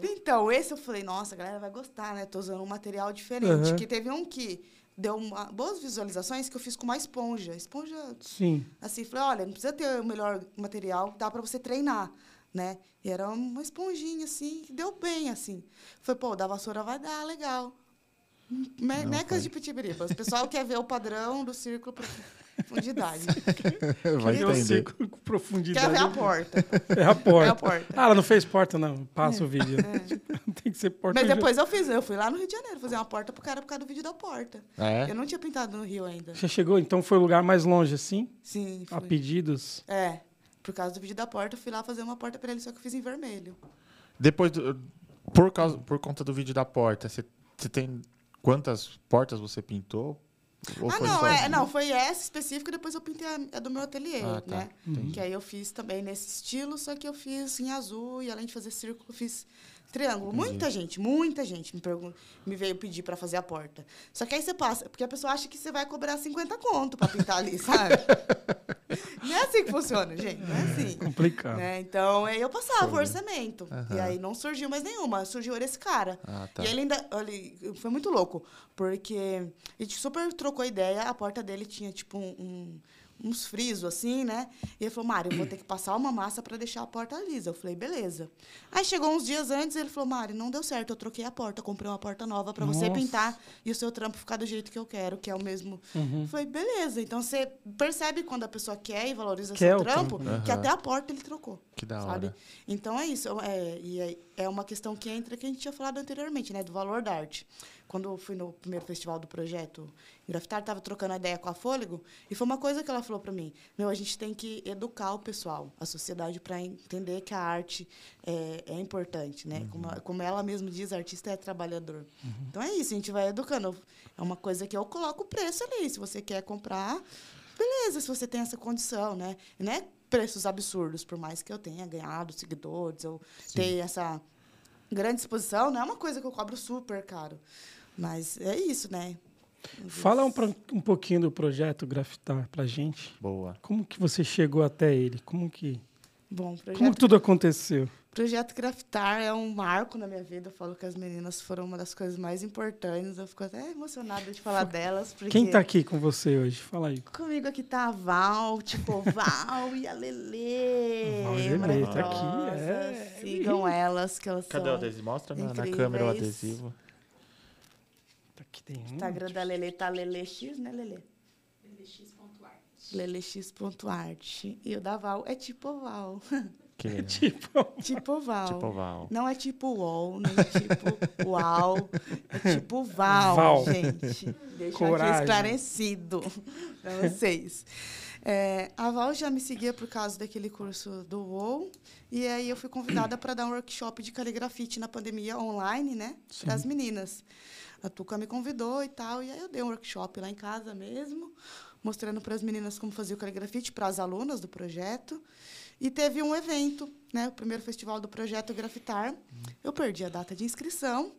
Então, 0.01 0.49
esse 0.49 0.71
eu 0.71 0.77
falei, 0.77 1.03
nossa, 1.03 1.35
a 1.35 1.37
galera 1.37 1.59
vai 1.59 1.69
gostar, 1.69 2.15
né? 2.15 2.25
Tô 2.25 2.39
usando 2.39 2.63
um 2.63 2.65
material 2.65 3.11
diferente. 3.11 3.67
Aham. 3.67 3.75
Que 3.75 3.85
teve 3.85 4.09
um 4.09 4.23
que 4.23 4.63
deu 4.97 5.15
uma- 5.15 5.45
boas 5.45 5.79
visualizações 5.81 6.49
que 6.49 6.55
eu 6.55 6.61
fiz 6.61 6.75
com 6.75 6.83
uma 6.83 6.97
esponja. 6.97 7.55
Esponja 7.55 7.95
Sim. 8.21 8.65
assim, 8.81 9.03
falei, 9.03 9.25
olha, 9.25 9.45
não 9.45 9.51
precisa 9.53 9.73
ter 9.73 9.99
o 9.99 10.05
melhor 10.05 10.45
material, 10.55 11.15
dá 11.17 11.29
para 11.31 11.41
você 11.41 11.57
treinar, 11.59 12.11
né? 12.53 12.77
E 13.03 13.09
era 13.09 13.29
uma 13.29 13.61
esponjinha, 13.61 14.25
assim, 14.25 14.61
que 14.65 14.71
deu 14.71 14.91
bem, 14.93 15.29
assim. 15.29 15.63
Falei, 16.01 16.19
pô, 16.19 16.35
da 16.35 16.47
vassoura 16.47 16.83
vai 16.83 16.97
dar, 16.99 17.23
legal. 17.25 17.75
Me- 18.79 19.05
Necas 19.05 19.41
de 19.43 19.49
pitibiribas. 19.49 20.11
O 20.11 20.15
pessoal 20.15 20.47
quer 20.47 20.63
ver 20.63 20.77
o 20.77 20.83
padrão 20.83 21.43
do 21.43 21.53
círculo 21.53 21.91
para 21.93 22.05
profundidade. 22.57 23.25
Vai 24.21 24.41
Eu 24.41 24.49
entender. 24.51 24.63
sei 24.65 24.81
com 24.83 24.93
quer 25.07 25.17
profundidade. 25.23 25.91
ver 25.91 25.97
a 25.99 26.09
porta. 26.09 26.65
É 26.97 27.03
a 27.03 27.15
porta. 27.15 27.45
É 27.45 27.49
a 27.49 27.55
porta. 27.55 27.85
Ah, 27.95 28.03
ela 28.05 28.15
não 28.15 28.23
fez 28.23 28.45
porta, 28.45 28.77
não. 28.77 29.05
Passa 29.07 29.43
o 29.43 29.47
vídeo. 29.47 29.77
Tem 30.63 30.71
que 30.71 30.77
ser 30.77 30.91
porta. 30.91 31.19
Mas 31.19 31.27
de- 31.29 31.35
depois 31.35 31.57
eu 31.57 31.65
fiz, 31.67 31.87
eu 31.89 32.01
fui 32.01 32.15
lá 32.15 32.29
no 32.29 32.37
Rio 32.37 32.47
de 32.47 32.53
Janeiro 32.53 32.79
fazer 32.79 32.95
uma 32.95 33.05
porta 33.05 33.33
pro 33.33 33.41
cara 33.43 33.61
por 33.61 33.67
causa 33.67 33.79
do 33.83 33.87
vídeo 33.87 34.03
da 34.03 34.13
porta. 34.13 34.63
É? 34.77 35.09
Eu 35.09 35.15
não 35.15 35.25
tinha 35.25 35.39
pintado 35.39 35.77
no 35.77 35.83
Rio 35.83 36.05
ainda. 36.05 36.33
Você 36.35 36.47
chegou, 36.47 36.77
então 36.79 37.01
foi 37.01 37.17
o 37.17 37.21
lugar 37.21 37.41
mais 37.43 37.63
longe, 37.65 37.93
assim? 37.95 38.29
Sim, 38.41 38.85
A 38.91 38.99
fui. 38.99 39.09
pedidos? 39.09 39.83
É, 39.87 40.19
por 40.61 40.73
causa 40.73 40.93
do 40.93 40.99
vídeo 41.01 41.15
da 41.15 41.25
porta, 41.27 41.55
eu 41.55 41.59
fui 41.59 41.71
lá 41.71 41.83
fazer 41.83 42.01
uma 42.03 42.15
porta 42.15 42.37
para 42.39 42.51
ele, 42.51 42.61
só 42.61 42.71
que 42.71 42.77
eu 42.77 42.81
fiz 42.81 42.93
em 42.93 43.01
vermelho. 43.01 43.55
Depois, 44.19 44.51
do- 44.51 44.79
por, 45.33 45.51
causa, 45.51 45.77
por 45.77 45.97
conta 45.99 46.23
do 46.23 46.33
vídeo 46.33 46.53
da 46.53 46.63
porta, 46.65 47.09
você 47.09 47.23
você 47.57 47.69
tem 47.69 48.01
quantas 48.41 48.99
portas 49.07 49.39
você 49.39 49.61
pintou? 49.61 50.19
Ou 50.79 50.89
ah, 50.89 50.99
não, 50.99 51.27
é, 51.27 51.49
não, 51.49 51.67
foi 51.67 51.89
essa 51.89 52.21
específica, 52.21 52.71
depois 52.71 52.95
eu 52.95 53.01
pintei 53.01 53.27
a, 53.27 53.57
a 53.57 53.59
do 53.59 53.69
meu 53.69 53.81
ateliê, 53.81 54.21
Ah, 54.21 54.41
tá. 54.41 54.55
né? 54.57 54.69
Entendi. 54.87 55.11
Que 55.11 55.19
aí 55.19 55.31
eu 55.31 55.41
fiz 55.41 55.71
também 55.71 56.01
nesse 56.01 56.27
estilo, 56.27 56.77
só 56.77 56.95
que 56.95 57.07
eu 57.07 57.13
fiz 57.13 57.59
em 57.59 57.71
azul 57.71 58.23
e 58.23 58.31
além 58.31 58.45
de 58.45 58.53
fazer 58.53 58.71
círculo, 58.71 59.05
eu 59.09 59.13
fiz 59.13 59.45
triângulo. 59.93 60.33
Muita 60.33 60.69
gente, 60.69 60.99
muita 60.99 61.45
gente 61.45 61.73
me, 61.73 61.79
pergun- 61.81 62.11
me 62.45 62.55
veio 62.55 62.75
pedir 62.75 63.03
para 63.03 63.15
fazer 63.15 63.37
a 63.37 63.41
porta. 63.43 63.85
Só 64.11 64.25
que 64.25 64.35
aí 64.35 64.41
você 64.41 64.53
passa, 64.53 64.89
porque 64.89 65.03
a 65.03 65.07
pessoa 65.07 65.31
acha 65.31 65.47
que 65.47 65.57
você 65.57 65.71
vai 65.71 65.85
cobrar 65.85 66.17
50 66.17 66.57
conto 66.57 66.97
para 66.97 67.07
pintar 67.07 67.37
ali, 67.37 67.57
sabe? 67.61 67.95
não 69.23 69.35
é 69.35 69.43
assim 69.43 69.63
que 69.63 69.71
funciona, 69.71 70.15
gente, 70.17 70.41
não 70.41 70.55
é 70.55 70.61
assim. 70.63 70.97
Complicado. 70.97 71.57
Né? 71.57 71.79
Então, 71.79 72.25
aí 72.25 72.41
eu 72.41 72.49
passava 72.49 72.91
o 72.91 72.95
orçamento. 72.97 73.67
E 73.71 73.93
Aham. 73.93 74.01
aí 74.03 74.19
não 74.19 74.33
surgiu 74.33 74.67
mais 74.67 74.83
nenhuma, 74.83 75.23
surgiu 75.25 75.55
esse 75.57 75.77
cara. 75.79 76.19
Ah, 76.25 76.49
tá. 76.53 76.63
E 76.63 76.67
ele 76.67 76.81
ainda. 76.81 77.05
Ele, 77.21 77.73
foi 77.75 77.89
muito 77.91 78.09
louco, 78.09 78.43
porque 78.75 79.47
a 79.79 79.83
gente 79.83 79.97
super 79.97 80.31
trocou 80.33 80.65
ideia, 80.65 81.03
a 81.03 81.13
porta 81.13 81.41
dele 81.43 81.65
tinha 81.65 81.91
tipo 81.91 82.17
um. 82.17 82.29
um- 82.39 82.79
uns 83.23 83.45
frisos 83.45 83.85
assim, 83.85 84.23
né? 84.25 84.49
E 84.79 84.83
ele 84.83 84.91
falou, 84.91 85.07
Mário, 85.07 85.31
eu 85.31 85.37
vou 85.37 85.45
ter 85.47 85.55
que 85.57 85.63
passar 85.63 85.95
uma 85.95 86.11
massa 86.11 86.41
para 86.41 86.57
deixar 86.57 86.81
a 86.81 86.87
porta 86.87 87.15
lisa. 87.23 87.51
Eu 87.51 87.53
falei, 87.53 87.75
beleza. 87.75 88.29
Aí 88.71 88.83
chegou 88.83 89.15
uns 89.15 89.25
dias 89.25 89.49
antes, 89.49 89.77
ele 89.77 89.89
falou, 89.89 90.09
Mário, 90.09 90.35
não 90.35 90.51
deu 90.51 90.61
certo, 90.61 90.89
eu 90.89 90.95
troquei 90.95 91.23
a 91.23 91.31
porta, 91.31 91.61
comprei 91.61 91.89
uma 91.89 91.97
porta 91.97 92.27
nova 92.27 92.53
para 92.53 92.65
você 92.65 92.89
pintar 92.89 93.39
e 93.65 93.71
o 93.71 93.75
seu 93.75 93.91
trampo 93.91 94.17
ficar 94.17 94.37
do 94.37 94.45
jeito 94.45 94.69
que 94.71 94.77
eu 94.77 94.85
quero, 94.85 95.17
que 95.17 95.29
é 95.31 95.35
o 95.35 95.41
mesmo. 95.41 95.79
Uhum. 95.95 96.23
Eu 96.23 96.27
falei, 96.27 96.45
beleza. 96.45 97.01
Então 97.01 97.21
você 97.21 97.45
percebe 97.77 98.23
quando 98.23 98.43
a 98.43 98.47
pessoa 98.47 98.75
quer 98.75 99.07
e 99.07 99.13
valoriza 99.13 99.53
Quer 99.53 99.69
seu 99.75 99.83
trampo, 99.83 100.19
trampo. 100.19 100.43
que 100.43 100.51
até 100.51 100.67
a 100.67 100.75
porta 100.77 101.13
ele 101.13 101.21
trocou 101.21 101.59
Que 101.75 101.85
da 101.85 102.01
sabe? 102.01 102.25
hora. 102.27 102.35
Então 102.67 102.99
é 102.99 103.05
isso. 103.05 103.29
É, 103.39 103.79
e 103.81 103.99
é, 104.01 104.17
é 104.37 104.49
uma 104.49 104.63
questão 104.65 104.95
que 104.95 105.09
entra 105.09 105.37
que 105.37 105.45
a 105.45 105.49
gente 105.49 105.59
tinha 105.59 105.71
falado 105.71 105.97
anteriormente, 105.97 106.51
né? 106.51 106.61
Do 106.63 106.73
valor 106.73 107.01
da 107.01 107.13
arte. 107.13 107.47
Quando 107.93 108.09
eu 108.09 108.17
fui 108.17 108.35
no 108.35 108.51
primeiro 108.53 108.83
festival 108.83 109.19
do 109.19 109.27
projeto 109.27 109.87
Grafitar, 110.27 110.61
estava 110.61 110.81
trocando 110.81 111.13
a 111.13 111.17
ideia 111.17 111.37
com 111.37 111.47
a 111.47 111.53
Fôlego, 111.53 112.01
e 112.27 112.33
foi 112.33 112.43
uma 112.43 112.57
coisa 112.57 112.81
que 112.83 112.89
ela 112.89 113.03
falou 113.03 113.21
para 113.21 113.31
mim: 113.31 113.53
Meu, 113.77 113.87
a 113.87 113.93
gente 113.93 114.17
tem 114.17 114.33
que 114.33 114.63
educar 114.65 115.13
o 115.13 115.19
pessoal, 115.19 115.71
a 115.79 115.85
sociedade, 115.85 116.39
para 116.39 116.59
entender 116.59 117.21
que 117.21 117.35
a 117.35 117.39
arte 117.39 117.87
é, 118.25 118.63
é 118.65 118.79
importante, 118.79 119.47
né? 119.47 119.67
Como, 119.69 119.87
a- 119.87 119.99
como 119.99 120.23
ela 120.23 120.41
mesma 120.41 120.71
diz, 120.71 120.91
artista 120.91 121.29
é 121.29 121.37
trabalhador. 121.37 122.03
Então 122.49 122.63
é 122.63 122.71
isso, 122.73 122.93
a 122.93 122.95
gente 122.95 123.11
vai 123.11 123.27
educando. 123.27 123.75
É 124.17 124.21
uma 124.23 124.35
coisa 124.35 124.65
que 124.65 124.75
eu 124.75 124.83
coloco 124.85 125.21
o 125.21 125.25
preço 125.25 125.63
ali. 125.65 125.87
Se 125.87 125.99
você 125.99 126.19
quer 126.19 126.41
comprar, 126.41 126.99
beleza, 127.55 128.01
se 128.01 128.07
você 128.07 128.25
tem 128.25 128.41
essa 128.41 128.57
condição, 128.57 129.15
né? 129.15 129.37
E 129.59 129.63
Não 129.63 129.71
é 129.71 129.85
preços 130.09 130.47
absurdos, 130.47 131.03
por 131.03 131.19
mais 131.19 131.43
que 131.43 131.53
eu 131.53 131.59
tenha 131.59 131.85
ganhado 131.85 132.33
seguidores, 132.33 133.05
ou 133.05 133.21
ter 133.53 133.77
essa 133.77 134.19
grande 134.91 135.21
exposição, 135.21 135.69
não 135.69 135.81
é 135.81 135.83
uma 135.83 135.95
coisa 135.95 136.19
que 136.19 136.25
eu 136.25 136.31
cobro 136.31 136.57
super 136.57 137.03
caro. 137.05 137.39
Mas 137.97 138.39
é 138.39 138.57
isso, 138.57 138.91
né? 138.91 139.15
Fala 139.87 140.25
um, 140.25 140.33
um 140.73 140.81
pouquinho 140.81 141.21
do 141.21 141.31
projeto 141.31 141.87
Grafitar 141.87 142.47
pra 142.51 142.65
gente. 142.65 143.13
Boa. 143.19 143.55
Como 143.61 143.85
que 143.85 143.99
você 143.99 144.23
chegou 144.23 144.63
até 144.63 144.93
ele? 144.93 145.19
Como 145.19 145.49
que, 145.49 145.79
Bom, 146.29 146.55
como 146.57 146.63
projeto, 146.63 146.93
que 146.93 146.99
tudo 146.99 147.15
aconteceu? 147.15 147.87
projeto 148.13 148.53
Graftar 148.53 149.21
é 149.21 149.33
um 149.33 149.49
marco 149.49 149.97
na 149.97 150.05
minha 150.05 150.23
vida. 150.23 150.49
Eu 150.49 150.53
falo 150.53 150.75
que 150.75 150.85
as 150.85 150.95
meninas 150.95 151.41
foram 151.41 151.65
uma 151.65 151.77
das 151.77 151.93
coisas 151.93 152.17
mais 152.17 152.43
importantes. 152.43 153.17
Eu 153.17 153.25
fico 153.25 153.43
até 153.43 153.71
emocionada 153.71 154.31
de 154.31 154.39
falar 154.39 154.65
delas. 154.65 155.13
Porque 155.13 155.29
Quem 155.29 155.49
tá 155.49 155.59
aqui 155.59 155.83
com 155.83 155.99
você 155.99 156.37
hoje? 156.37 156.57
Fala 156.57 156.89
aí. 156.89 157.01
Comigo 157.01 157.47
aqui 157.47 157.63
tá 157.63 157.87
a 157.87 157.91
Val, 157.91 158.61
tipo, 158.61 159.01
Val 159.11 159.75
e 159.75 159.87
a 159.87 159.93
Lelê. 159.93 161.23
Val 161.23 161.39
e 161.39 161.47
a 161.47 161.67
Lelê, 161.67 161.87
tá 161.87 161.99
aqui, 162.01 162.61
é. 162.61 163.17
Sigam 163.21 163.67
elas, 163.67 164.19
que 164.19 164.29
elas 164.29 164.45
Cadê 164.47 164.63
o 164.63 164.67
são... 164.67 164.75
adesivo? 164.75 165.03
Mostra 165.03 165.35
na, 165.35 165.53
na 165.53 165.67
câmera 165.67 166.05
o 166.05 166.09
adesivo. 166.09 166.73
Aqui 168.53 168.63
tem. 168.63 168.83
Instagram 168.83 169.31
da 169.31 169.41
Lelê 169.41 169.71
tá 169.71 169.89
Lelex, 169.89 170.59
né, 170.59 170.71
Lelê? 170.71 170.99
Lelex.art. 172.91 174.43
E 174.63 174.75
o 174.75 174.81
da 174.81 174.95
Val 174.95 175.23
é 175.25 175.33
tipo 175.33 175.79
Val. 175.79 176.21
Que 176.75 176.87
legal. 176.87 177.05
Tipo, 177.07 177.81
tipo 177.83 178.19
Val. 178.19 178.47
tipo 178.47 178.71
Val. 178.71 179.07
Não 179.11 179.29
é 179.29 179.35
tipo 179.35 179.67
UOL, 179.75 180.19
nem 180.19 180.33
tipo 180.35 180.97
UAU. 181.29 181.89
É 182.43 182.55
tipo 182.55 182.83
Val, 182.83 183.35
Val. 183.35 183.65
gente. 183.65 184.35
Deixa 184.57 184.77
Coragem. 184.77 185.13
aqui 185.13 185.21
esclarecido 185.21 186.23
para 186.81 187.09
vocês. 187.09 187.63
É, 188.25 188.71
a 188.75 188.89
Val 188.89 189.13
já 189.13 189.29
me 189.29 189.39
seguia 189.39 189.71
por 189.71 189.87
causa 189.87 190.17
daquele 190.17 190.49
curso 190.49 191.03
do 191.03 191.19
UOL. 191.21 191.71
E 192.11 192.27
aí 192.27 192.49
eu 192.49 192.57
fui 192.57 192.69
convidada 192.69 193.17
para 193.19 193.35
dar 193.35 193.45
um 193.45 193.51
workshop 193.51 194.01
de 194.01 194.11
caligrafite 194.11 194.79
na 194.79 194.87
pandemia 194.87 195.37
online, 195.37 195.93
né? 195.95 196.15
Para 196.43 196.55
as 196.55 196.65
meninas. 196.65 197.23
A 197.83 197.89
Tuca 197.89 198.17
me 198.17 198.25
convidou 198.25 198.83
e 198.83 198.87
tal. 198.87 199.21
E 199.21 199.29
aí 199.29 199.39
eu 199.39 199.49
dei 199.49 199.61
um 199.61 199.67
workshop 199.67 200.19
lá 200.19 200.29
em 200.29 200.33
casa 200.33 200.73
mesmo, 200.73 201.33
mostrando 201.83 202.21
para 202.21 202.33
as 202.33 202.41
meninas 202.41 202.79
como 202.79 202.91
fazer 202.91 203.13
o 203.13 203.17
caligrafite, 203.17 203.71
para 203.71 203.87
as 203.87 203.99
alunas 203.99 204.39
do 204.39 204.47
projeto. 204.47 205.21
E 205.79 205.91
teve 205.91 206.23
um 206.23 206.33
evento, 206.33 206.89
né? 207.13 207.27
O 207.27 207.31
primeiro 207.33 207.61
festival 207.61 207.99
do 207.99 208.07
projeto 208.07 208.53
Grafitar. 208.53 209.13
Eu 209.61 209.73
perdi 209.73 210.05
a 210.05 210.09
data 210.09 210.33
de 210.33 210.45
inscrição, 210.45 211.11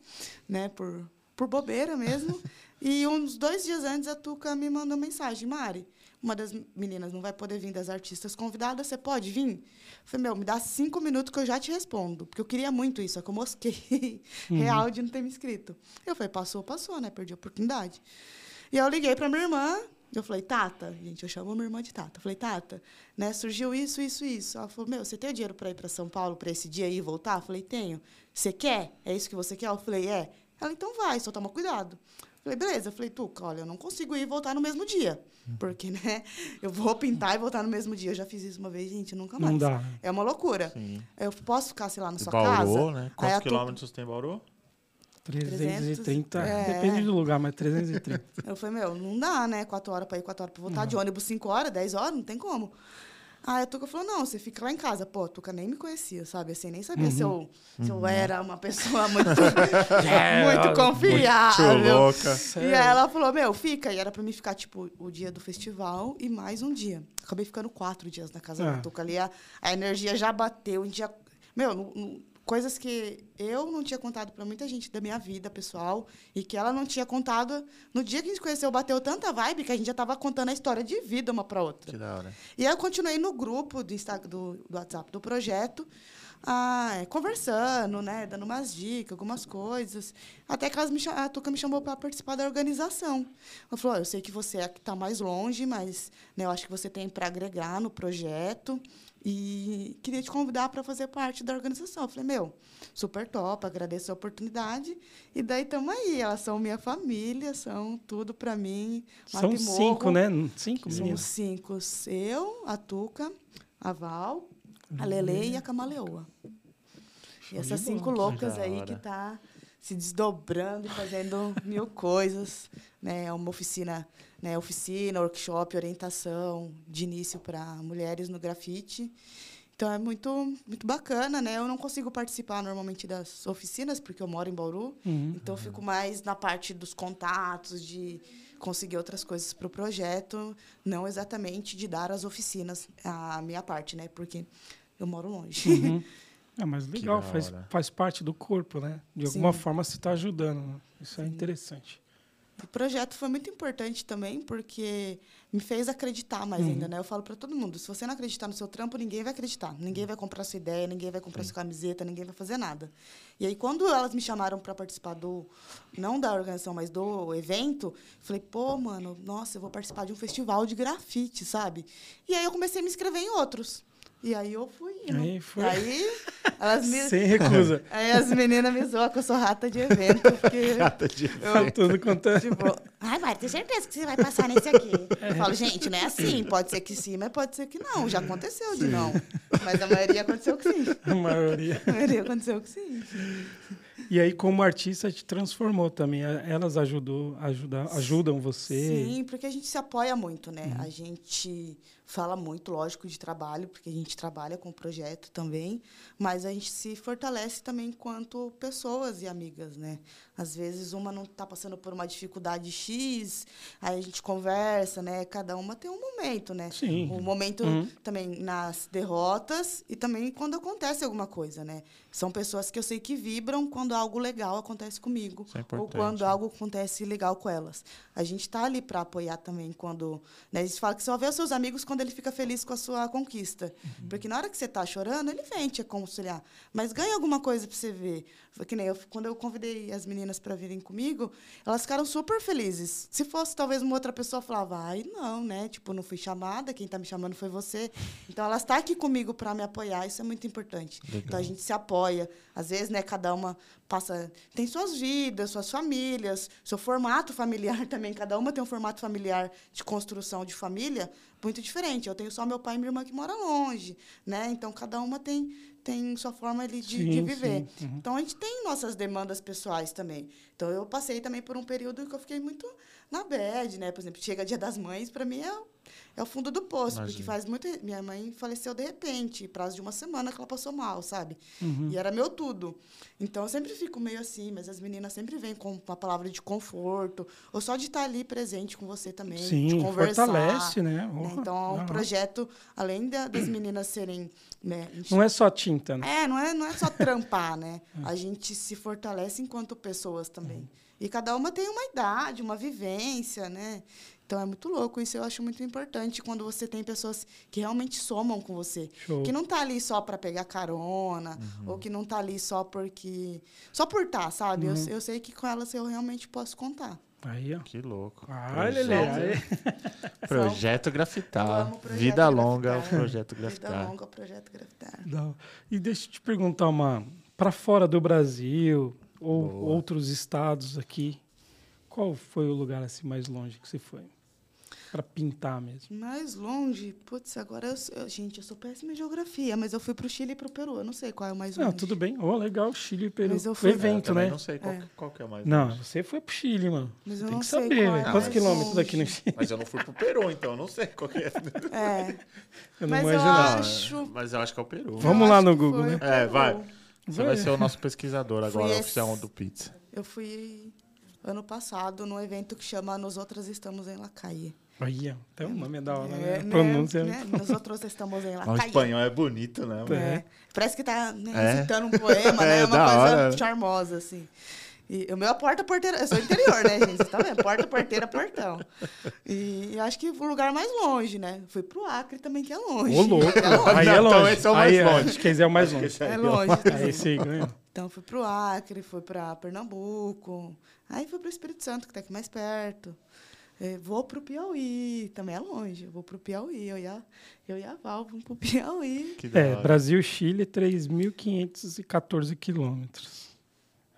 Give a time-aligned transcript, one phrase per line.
[0.48, 0.70] né?
[0.70, 2.42] Por, por bobeira mesmo.
[2.80, 5.86] e uns dois dias antes a Tuca me mandou mensagem, Mari
[6.24, 9.58] uma das meninas não vai poder vir das artistas convidadas, você pode vir?
[9.58, 9.62] Eu
[10.06, 12.26] falei, meu, me dá cinco minutos que eu já te respondo.
[12.26, 14.58] Porque eu queria muito isso, é que eu mosquei uhum.
[14.58, 15.76] real de não ter me inscrito.
[16.06, 17.10] Eu falei, passou, passou, né?
[17.10, 18.00] Perdi a oportunidade.
[18.72, 19.78] E eu liguei para minha irmã,
[20.14, 22.18] eu falei, Tata, gente, eu chamo minha irmã de Tata.
[22.18, 22.82] Eu falei, Tata,
[23.16, 24.56] né, surgiu isso, isso, isso.
[24.56, 26.96] Ela falou, meu, você tem dinheiro para ir para São Paulo para esse dia aí
[26.96, 27.36] e voltar?
[27.36, 28.00] Eu falei, tenho.
[28.32, 28.92] Você quer?
[29.04, 29.68] É isso que você quer?
[29.68, 30.32] Eu falei, é.
[30.58, 31.98] Ela, então vai, só toma cuidado.
[32.44, 32.90] Falei, beleza.
[32.90, 35.18] Eu falei, Tuca, olha, eu não consigo ir e voltar no mesmo dia.
[35.48, 35.56] Uhum.
[35.56, 36.22] Porque, né,
[36.60, 38.10] eu vou pintar e voltar no mesmo dia.
[38.10, 39.50] Eu já fiz isso uma vez, gente, nunca mais.
[39.50, 39.82] Não dá.
[40.02, 40.68] É uma loucura.
[40.70, 41.02] Sim.
[41.18, 42.90] Eu posso ficar, sei lá, na sua Bauru, casa.
[42.92, 43.10] né?
[43.16, 43.94] Quantos quilômetros tu...
[43.94, 44.42] tem Bauru?
[45.24, 46.74] 330, é...
[46.74, 48.22] depende do lugar, mas 330.
[48.46, 49.64] Eu falei, meu, não dá, né?
[49.64, 50.80] Quatro horas para ir, quatro horas para voltar.
[50.82, 50.86] Não.
[50.86, 52.72] De ônibus, cinco horas, dez horas, não tem como.
[53.46, 55.04] Aí a Tuca falou, não, você fica lá em casa.
[55.04, 56.52] Pô, a Tuca nem me conhecia, sabe?
[56.52, 57.10] Assim, nem sabia uhum.
[57.10, 57.50] se, eu,
[57.82, 58.06] se eu uhum.
[58.06, 61.78] era uma pessoa muito, é, muito confiável.
[61.78, 62.40] Muito louca.
[62.56, 63.92] E aí ela falou, meu, fica.
[63.92, 67.02] E era pra mim ficar, tipo, o dia do festival e mais um dia.
[67.22, 68.66] Acabei ficando quatro dias na casa é.
[68.66, 69.18] da Tuca ali.
[69.18, 69.30] A,
[69.60, 70.82] a energia já bateu.
[70.82, 71.10] A gente já...
[71.54, 75.48] Meu, no, no, coisas que eu não tinha contado para muita gente da minha vida
[75.48, 77.64] pessoal e que ela não tinha contado.
[77.92, 80.50] No dia que a gente conheceu, bateu tanta vibe que a gente já estava contando
[80.50, 81.90] a história de vida uma para outra.
[81.90, 82.32] Que da hora.
[82.56, 85.86] E aí eu continuei no grupo do, Instagram, do, do WhatsApp do projeto,
[86.46, 90.12] ah, é, conversando, né, dando umas dicas, algumas coisas.
[90.46, 93.26] Até que me, a Tuca me chamou para participar da organização.
[93.70, 96.50] Ela falou: oh, eu sei que você é que está mais longe, mas né, eu
[96.50, 98.78] acho que você tem para agregar no projeto.
[99.24, 102.02] E queria te convidar para fazer parte da organização.
[102.02, 102.54] Eu falei, meu,
[102.92, 104.96] super top, agradeço a oportunidade.
[105.34, 106.20] E daí estamos aí.
[106.20, 109.02] Elas são minha família, são tudo para mim.
[109.24, 110.28] São cinco, né?
[110.56, 111.78] Cinco Somos cinco.
[112.06, 113.32] Eu, a Tuca,
[113.80, 114.46] a Val,
[114.98, 116.26] a Lele e a Camaleoa.
[117.50, 119.40] E essas cinco loucas aí que tá
[119.80, 122.70] se desdobrando e fazendo mil coisas.
[123.00, 123.24] Né?
[123.24, 124.06] É uma oficina
[124.44, 129.10] né, oficina, workshop, orientação de início para mulheres no grafite.
[129.74, 131.56] Então é muito muito bacana, né?
[131.56, 135.32] Eu não consigo participar normalmente das oficinas porque eu moro em Bauru, uhum.
[135.34, 138.20] então eu fico mais na parte dos contatos, de
[138.58, 143.96] conseguir outras coisas para o projeto, não exatamente de dar as oficinas a minha parte,
[143.96, 144.08] né?
[144.08, 144.44] Porque
[145.00, 145.70] eu moro longe.
[145.70, 146.04] Uhum.
[146.56, 149.00] É, mas legal, faz, faz parte do corpo, né?
[149.16, 149.58] De alguma Sim.
[149.58, 150.64] forma você está ajudando.
[150.64, 150.80] Né?
[151.00, 151.30] Isso é Sim.
[151.32, 152.03] é interessante.
[152.62, 155.18] O projeto foi muito importante também, porque
[155.52, 156.70] me fez acreditar mais uhum.
[156.70, 156.98] ainda, né?
[156.98, 159.74] Eu falo para todo mundo, se você não acreditar no seu trampo, ninguém vai acreditar.
[159.78, 161.48] Ninguém vai comprar sua ideia, ninguém vai comprar Sim.
[161.48, 162.92] sua camiseta, ninguém vai fazer nada.
[163.38, 165.46] E aí, quando elas me chamaram para participar do...
[165.96, 170.16] Não da organização, mas do evento, falei, pô, mano, nossa, eu vou participar de um
[170.16, 171.84] festival de grafite, sabe?
[172.28, 173.84] E aí, eu comecei a me inscrever em outros.
[174.24, 174.94] E aí eu fui.
[175.06, 175.20] Né?
[175.20, 175.64] Aí foi.
[175.64, 176.10] Aí,
[176.58, 176.98] elas me...
[177.10, 177.82] Sem recusa.
[177.92, 180.32] Aí as meninas me zoam que eu sou rata de evento.
[180.40, 181.46] Porque rata de evento.
[181.46, 182.40] Eu, tudo contando.
[182.40, 184.92] Tipo, ai, Mari, tem certeza que você vai passar nesse aqui.
[185.20, 185.32] É.
[185.32, 186.42] Eu falo, gente, não é assim.
[186.44, 188.08] Pode ser que sim, mas pode ser que não.
[188.08, 188.78] Já aconteceu sim.
[188.78, 189.12] de não.
[189.62, 190.86] Mas a maioria aconteceu que sim.
[191.04, 191.82] A maioria.
[191.86, 193.02] A maioria aconteceu que sim.
[194.10, 196.22] E aí, como artista, te transformou também.
[196.22, 198.88] Elas ajudou, ajudam, ajudam você.
[198.88, 200.72] Sim, porque a gente se apoia muito, né?
[200.76, 200.82] Uhum.
[200.82, 201.76] A gente
[202.06, 205.82] fala muito, lógico, de trabalho, porque a gente trabalha com o projeto também,
[206.18, 209.98] mas a gente se fortalece também enquanto pessoas e amigas, né?
[210.36, 213.46] Às vezes uma não está passando por uma dificuldade X,
[213.80, 215.24] aí a gente conversa, né?
[215.24, 216.70] Cada uma tem um momento, né?
[216.70, 217.10] Sim.
[217.10, 217.88] Um momento uhum.
[218.02, 221.82] também nas derrotas e também quando acontece alguma coisa, né?
[222.10, 226.20] São pessoas que eu sei que vibram quando algo legal acontece comigo é ou quando
[226.20, 226.26] né?
[226.26, 227.84] algo acontece legal com elas.
[228.14, 230.20] A gente está ali para apoiar também quando,
[230.52, 230.60] né?
[230.60, 232.76] A gente fala que só vê os seus amigos quando ele fica feliz com a
[232.76, 234.08] sua conquista, uhum.
[234.08, 236.42] porque na hora que você está chorando ele vem te aconselhar,
[236.72, 238.24] mas ganha alguma coisa para você ver.
[238.52, 241.32] Foi que nem eu, quando eu convidei as meninas para virem comigo,
[241.66, 243.08] elas ficaram super felizes.
[243.10, 245.68] Se fosse talvez uma outra pessoa falava, ai, não, né?
[245.68, 247.90] Tipo, não fui chamada, quem está me chamando foi você.
[248.28, 251.00] Então elas estão tá aqui comigo para me apoiar, isso é muito importante.
[251.04, 251.22] Legal.
[251.26, 252.30] Então a gente se apoia.
[252.54, 253.56] Às vezes, né, cada uma
[253.88, 259.00] passa, tem suas vidas, suas famílias, seu formato familiar também, cada uma tem um formato
[259.00, 261.10] familiar de construção de família
[261.42, 262.08] muito diferente.
[262.08, 264.48] Eu tenho só meu pai e minha irmã que moram longe, né?
[264.50, 265.54] Então cada uma tem
[265.84, 267.66] tem sua forma ali de, sim, de viver.
[267.82, 267.98] Uhum.
[267.98, 270.30] Então a gente tem nossas demandas pessoais também.
[270.56, 272.66] Então eu passei também por um período que eu fiquei muito
[273.10, 273.92] na bad, né?
[273.92, 275.52] Por exemplo, chega Dia das Mães, para mim é
[276.16, 277.24] é o fundo do poço, porque Imagino.
[277.26, 277.66] faz muito.
[277.84, 281.36] Minha mãe faleceu de repente, prazo de uma semana que ela passou mal, sabe?
[281.60, 281.88] Uhum.
[281.90, 282.74] E era meu tudo.
[283.18, 286.40] Então eu sempre fico meio assim, mas as meninas sempre vêm com uma palavra de
[286.40, 290.26] conforto, ou só de estar ali presente com você também, de Sim, conversar.
[290.26, 291.06] fortalece, né?
[291.06, 291.34] né?
[291.38, 294.30] Então é um projeto, além da- das meninas serem.
[294.62, 296.22] Né, gente- Não é só tinta, né?
[296.22, 297.82] é, não é, não é só trampar, né?
[298.04, 300.68] A gente se fortalece enquanto pessoas também.
[301.00, 303.82] E cada uma tem uma idade, uma vivência, né?
[304.26, 305.00] Então é muito louco.
[305.00, 308.90] Isso eu acho muito importante quando você tem pessoas que realmente somam com você.
[309.06, 309.22] Show.
[309.22, 313.40] Que não tá ali só para pegar carona, ou que não tá ali só porque.
[313.72, 314.66] Só por estar, sabe?
[314.66, 316.98] Eu, eu sei que com elas eu realmente posso contar.
[317.22, 317.58] Aí, ó.
[317.60, 318.26] Que louco.
[318.28, 318.94] Ah, Lelê.
[318.94, 319.42] Aí.
[320.28, 321.72] Projeto Grafitar.
[321.72, 322.98] o projeto Vida longa, o Grafitar.
[322.98, 323.88] projeto Vida Grafitar.
[323.88, 325.00] longa, projeto Grafitar.
[325.06, 325.34] Dá.
[325.70, 327.06] E deixa eu te perguntar uma.
[327.36, 329.72] Para fora do Brasil ou Boa.
[329.74, 331.20] outros estados aqui,
[331.94, 334.02] qual foi o lugar assim mais longe que você foi?
[334.90, 335.96] Para pintar mesmo.
[335.96, 339.92] Mais longe, putz, agora eu, eu- gente, eu sou péssima em geografia, mas eu fui
[339.94, 340.78] pro Chile e pro Peru.
[340.78, 341.68] Eu não sei qual é o mais longe.
[341.68, 342.16] Não, tudo bem.
[342.20, 343.34] Oh, legal, Chile e Peru.
[343.34, 344.30] Mas eu O fui- Eu evento, também né?
[344.30, 344.82] Não sei qual, É.
[344.96, 345.46] qual que é mais.
[345.46, 345.84] Não, longe.
[345.84, 346.92] você foi pro Chile, mano.
[347.04, 349.06] Mas eu Tem não que sei saber, qual é Quantos mais quilômetros daqui no.
[349.06, 349.34] Chile?
[349.36, 351.32] Mas eu não fui pro Peru, então eu não sei qual que é.
[351.72, 352.10] É,
[352.80, 353.60] Eu não Mas eu manjo nada.
[353.60, 354.98] acho- Mas eu acho que é o Peru.
[354.98, 355.98] Vamos eu lá no Google, né?
[356.00, 356.54] o É, vai.
[357.06, 357.36] Você vai Vai.
[357.36, 359.74] ser o nosso pesquisador agora, oficial do Pizza.
[359.92, 360.72] Eu fui
[361.24, 364.54] ano passado num evento que chama Nós Outras Estamos em La Calle.
[364.80, 365.14] Aí, ó.
[365.32, 366.34] Então o nome é da hora, É, né?
[366.40, 366.98] A né, pronúncia.
[366.98, 367.24] é né?
[367.30, 369.76] Nós Outros Estamos em La O espanhol é bonito, né?
[369.82, 369.94] mano?
[369.94, 370.24] É.
[370.52, 371.52] Parece que tá né, É.
[371.54, 372.60] recitando um poema, né?
[372.60, 373.36] É, Uma coisa hora.
[373.38, 374.28] charmosa, assim.
[374.90, 375.96] E o meu é porta-porteira.
[375.98, 376.96] Eu sou interior, né, gente?
[376.98, 377.42] Vocês tá vendo?
[377.42, 378.60] Porta-porteira, portão.
[379.24, 381.40] E, eu acho que o lugar mais longe, né?
[381.48, 382.94] Fui pro Acre também, que é longe.
[382.94, 383.26] Ô, louco.
[383.38, 383.70] É longe.
[383.70, 384.32] Aí é então longe.
[384.34, 385.08] esse é o mais Aí, longe.
[385.08, 385.96] Acho que esse é o mais longe.
[386.02, 386.52] É longe.
[386.74, 387.48] Aí esse ganhou.
[387.72, 390.54] Então, fui pro Acre, fui para Pernambuco.
[390.88, 392.94] Aí fui pro Espírito Santo, que tá aqui mais perto.
[393.60, 395.86] É, vou pro Piauí, também é longe.
[395.86, 396.68] Vou pro Piauí.
[396.68, 397.00] Eu e a,
[397.48, 399.14] eu e a Val vamos pro Piauí.
[399.18, 399.62] Que da É, hora.
[399.62, 403.34] Brasil, Chile, 3.514 quilômetros.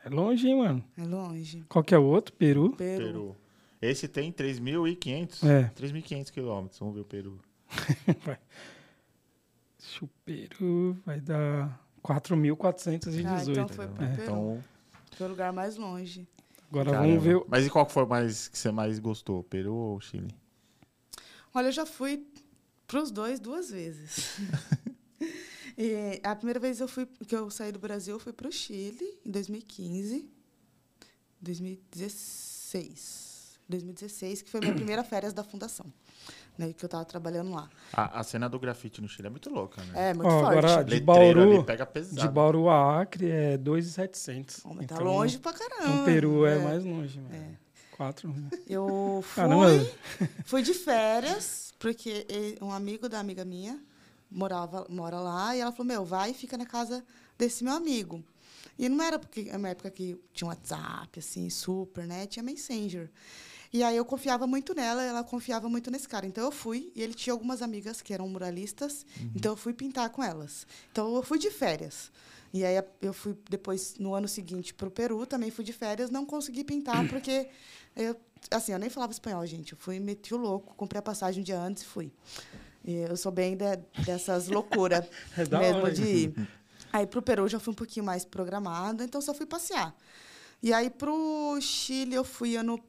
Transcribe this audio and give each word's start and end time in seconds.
É 0.05 0.09
longe, 0.09 0.47
hein, 0.47 0.57
mano? 0.59 0.84
É 0.97 1.03
longe. 1.05 1.64
Qual 1.68 1.82
que 1.82 1.95
é 1.95 1.99
o 1.99 2.05
outro? 2.05 2.32
Peru? 2.34 2.70
Peru. 2.76 3.05
Peru. 3.05 3.37
Esse 3.82 4.07
tem 4.07 4.30
3.500. 4.32 5.47
É. 5.49 5.70
3.500 5.74 6.30
quilômetros. 6.30 6.78
Vamos 6.78 6.95
ver 6.95 7.01
o 7.01 7.05
Peru. 7.05 7.41
Vai. 8.24 8.39
Deixa 9.78 10.05
o 10.05 10.09
Peru 10.24 10.97
vai 11.05 11.20
dar 11.20 11.80
4.418. 12.05 13.26
Ah, 13.26 13.43
então 13.43 13.68
foi 13.68 13.87
pro 13.89 14.05
É. 14.05 14.09
Peru. 14.16 14.22
Então, 14.22 14.64
Foi 15.16 15.26
o 15.26 15.30
lugar 15.30 15.53
mais 15.53 15.76
longe. 15.76 16.26
Agora 16.71 16.91
caramba. 16.91 17.09
vamos 17.09 17.23
ver. 17.25 17.37
o- 17.37 17.47
Mas 17.49 17.67
e 17.67 17.71
qual 17.71 17.87
que 17.87 17.93
foi 17.93 18.07
mais 18.07 18.49
que 18.49 18.59
você 18.59 18.71
mais 18.71 18.99
gostou? 18.99 19.43
Peru 19.45 19.75
ou 19.75 20.01
Chile? 20.01 20.29
Olha, 21.55 21.69
eu 21.69 21.73
já 21.73 21.87
fui 21.87 22.27
pros 22.87 23.11
dois 23.11 23.41
duas 23.41 23.71
vezes. 23.71 24.37
E 25.79 26.19
a 26.23 26.35
primeira 26.35 26.59
vez 26.59 26.81
eu 26.81 26.89
fui, 26.89 27.05
que 27.05 27.37
eu 27.37 27.51
saí 27.51 27.71
do 27.71 27.79
Brasil, 27.79 28.14
eu 28.17 28.19
fui 28.19 28.33
pro 28.33 28.51
Chile, 28.51 29.19
em 29.27 29.31
2015. 29.31 30.27
2016. 31.39 33.59
2016, 33.69 34.41
que 34.43 34.51
foi 34.51 34.61
minha 34.61 34.73
primeira 34.75 35.05
férias 35.05 35.35
da 35.35 35.45
fundação. 35.45 35.85
Né, 36.59 36.73
que 36.73 36.83
eu 36.83 36.87
estava 36.87 37.05
trabalhando 37.05 37.51
lá. 37.51 37.69
A, 37.93 38.21
a 38.21 38.23
cena 38.23 38.49
do 38.49 38.59
grafite 38.59 39.03
no 39.03 39.09
Chile 39.09 39.27
é 39.27 39.31
muito 39.31 39.51
louca, 39.51 39.83
né? 39.85 40.11
É, 40.11 40.15
muito 40.15 40.27
Ó, 40.27 40.41
forte. 40.41 40.59
agora, 40.59 40.83
de 40.85 41.01
Bauru, 41.01 41.43
ali 41.57 41.65
pega 41.65 41.85
pesado. 41.85 42.21
de 42.21 42.29
Bauru 42.29 42.69
a 42.71 43.03
Acre 43.03 43.31
é 43.31 43.59
2.700. 43.59 44.63
Bom, 44.65 44.75
mas 44.75 44.87
tá 44.87 44.95
Então, 44.95 45.07
longe 45.07 45.39
pra 45.39 45.53
caramba. 45.53 45.83
Então, 45.93 46.05
Peru 46.07 46.47
é, 46.47 46.57
É. 46.57 46.59
mais 46.59 46.83
longe. 46.85 47.21
É. 47.31 47.51
Quatro. 47.95 48.35
Eu 48.67 49.21
fui, 49.27 49.35
Caramba. 49.43 49.87
fui 50.47 50.63
de 50.63 50.73
férias, 50.73 51.75
porque 51.79 52.27
um 52.63 52.71
amigo 52.71 53.09
da 53.09 53.21
amiga 53.21 53.45
minha 53.45 53.79
morava, 54.31 54.87
mora 54.89 55.19
lá, 55.21 55.55
e 55.57 55.61
ela 55.61 55.73
falou, 55.73 55.87
meu, 55.87 56.05
vai 56.05 56.31
e 56.31 56.35
fica 56.35 56.57
na 56.57 56.67
casa 56.67 57.05
desse 57.39 57.63
meu 57.65 57.75
amigo. 57.75 58.25
E 58.79 58.89
não 58.89 59.03
era 59.05 59.19
porque 59.19 59.49
é 59.51 59.57
uma 59.57 59.69
época 59.69 59.91
que 59.91 60.19
tinha 60.33 60.49
WhatsApp, 60.49 61.19
assim, 61.19 61.49
super, 61.49 62.07
né? 62.07 62.27
Tinha 62.27 62.43
Messenger. 62.43 63.11
E 63.73 63.83
aí 63.83 63.97
eu 63.97 64.05
confiava 64.05 64.47
muito 64.47 64.75
nela, 64.75 65.03
ela 65.03 65.25
confiava 65.25 65.69
muito 65.69 65.91
nesse 65.91 66.09
cara. 66.09 66.27
Então 66.27 66.45
eu 66.45 66.53
fui, 66.53 66.91
e 66.95 67.03
ele 67.03 67.14
tinha 67.14 67.33
algumas 67.33 67.62
amigas 67.62 68.01
que 68.01 68.12
eram 68.14 68.29
muralistas, 68.29 69.05
então 69.35 69.53
eu 69.53 69.57
fui 69.57 69.73
pintar 69.73 70.11
com 70.11 70.23
elas. 70.23 70.67
Então 70.93 71.14
eu 71.14 71.23
fui 71.23 71.39
de 71.39 71.51
férias. 71.51 72.11
E 72.53 72.64
aí 72.64 72.83
eu 73.03 73.12
fui 73.12 73.37
depois, 73.51 73.97
no 73.99 74.14
ano 74.14 74.29
seguinte, 74.29 74.73
para 74.73 74.89
o 74.89 74.91
Peru, 74.91 75.27
também 75.27 75.51
fui 75.51 75.64
de 75.64 75.73
férias, 75.73 76.11
não 76.11 76.25
consegui 76.25 76.64
pintar, 76.64 77.05
porque 77.09 77.49
eu, 77.95 78.17
assim, 78.51 78.73
eu 78.73 78.79
nem 78.79 78.89
falava 78.89 79.12
espanhol, 79.12 79.45
gente. 79.47 79.73
Eu 79.73 79.79
fui, 79.79 79.99
meti 80.01 80.33
o 80.33 80.39
louco, 80.39 80.75
comprei 80.75 80.99
a 80.99 81.03
passagem 81.03 81.41
um 81.41 81.45
dia 81.45 81.59
antes 81.61 81.83
e 81.83 81.87
fui. 81.87 82.12
E 82.85 82.95
eu 82.95 83.17
sou 83.17 83.33
bem 83.33 83.57
de- 83.57 83.79
dessas 84.05 84.47
loucuras 84.49 85.05
É 85.37 85.45
mesmo 85.45 85.83
hora 85.83 85.93
de 85.93 86.03
ir. 86.03 86.35
Aí 86.93 87.07
pro 87.07 87.21
Peru 87.21 87.43
eu 87.45 87.49
já 87.49 87.59
fui 87.61 87.73
um 87.73 87.75
pouquinho 87.77 88.07
mais 88.07 88.25
programada, 88.25 89.05
então 89.05 89.21
só 89.21 89.35
fui 89.35 89.45
passear. 89.45 89.95
E 90.62 90.73
aí 90.73 90.89
pro 90.89 91.59
Chile 91.61 92.14
eu 92.14 92.25
fui 92.25 92.57
ano, 92.57 92.83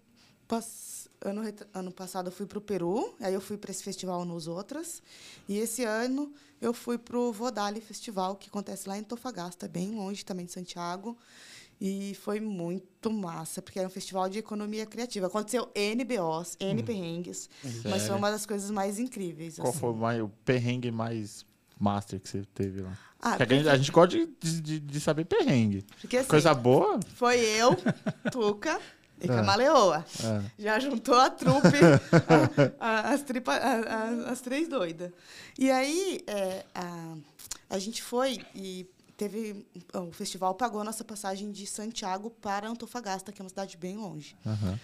pass... 0.47 1.09
ano, 1.21 1.41
ano 1.73 1.91
passado 1.91 2.27
eu 2.27 2.31
fui 2.31 2.45
pro 2.45 2.61
Peru, 2.61 3.15
aí 3.19 3.33
eu 3.33 3.41
fui 3.41 3.57
para 3.57 3.71
esse 3.71 3.83
festival 3.83 4.25
nos 4.25 4.47
outras. 4.47 5.01
E 5.47 5.57
esse 5.57 5.83
ano 5.83 6.31
eu 6.61 6.73
fui 6.73 6.97
pro 6.97 7.31
Vodali 7.31 7.81
Festival, 7.81 8.35
que 8.35 8.49
acontece 8.49 8.87
lá 8.87 8.97
em 8.97 9.03
Tofagasta, 9.03 9.67
bem 9.67 9.91
longe 9.91 10.25
também 10.25 10.45
de 10.45 10.51
Santiago. 10.51 11.17
E 11.79 12.15
foi 12.15 12.39
muito 12.39 13.11
massa, 13.11 13.61
porque 13.61 13.77
era 13.77 13.87
um 13.87 13.91
festival 13.91 14.27
de 14.27 14.39
economia 14.39 14.85
criativa. 14.85 15.27
Aconteceu 15.27 15.69
N 15.75 16.03
BOs, 16.03 16.57
N 16.59 16.81
perrengues, 16.81 17.47
mas 17.87 18.07
foi 18.07 18.15
uma 18.15 18.31
das 18.31 18.47
coisas 18.47 18.71
mais 18.71 18.97
incríveis. 18.97 19.57
Qual 19.57 19.69
assim. 19.69 19.79
foi 19.79 19.91
o, 19.91 19.95
mais, 19.95 20.21
o 20.21 20.29
perrengue 20.43 20.89
mais 20.89 21.45
master 21.79 22.19
que 22.19 22.27
você 22.27 22.43
teve 22.55 22.81
lá? 22.81 22.97
Ah, 23.19 23.37
Porque 23.37 23.53
a, 23.53 23.57
gente, 23.57 23.69
a 23.69 23.77
gente 23.77 23.91
gosta 23.91 24.17
de, 24.17 24.61
de, 24.61 24.79
de 24.79 24.99
saber 24.99 25.25
perrengue. 25.25 25.85
porque, 26.01 26.17
assim, 26.17 26.27
Coisa 26.27 26.53
boa? 26.53 26.99
Foi 27.15 27.39
eu, 27.39 27.75
Tuca 28.31 28.81
e 29.21 29.25
É. 29.25 29.27
Camaleoa. 29.27 30.05
É. 30.23 30.51
Já 30.59 30.79
juntou 30.79 31.15
a 31.15 31.29
trupe, 31.29 31.77
a- 32.79 32.85
a- 32.87 33.13
as, 33.13 33.21
tripa, 33.23 33.53
a- 33.53 34.29
as 34.31 34.41
três 34.41 34.67
doidas. 34.67 35.11
E 35.57 35.69
aí, 35.71 36.21
é, 36.27 36.65
a, 36.75 37.15
a 37.69 37.79
gente 37.79 38.01
foi 38.03 38.39
e 38.55 38.87
teve. 39.15 39.65
O 39.93 40.11
festival 40.11 40.53
pagou 40.55 40.81
a 40.81 40.83
nossa 40.83 41.03
passagem 41.03 41.51
de 41.51 41.65
Santiago 41.65 42.29
para 42.29 42.67
Antofagasta, 42.67 43.31
que 43.31 43.41
é 43.41 43.43
uma 43.43 43.49
cidade 43.49 43.75
bem 43.77 43.97
longe. 43.97 44.35
Aham. 44.45 44.79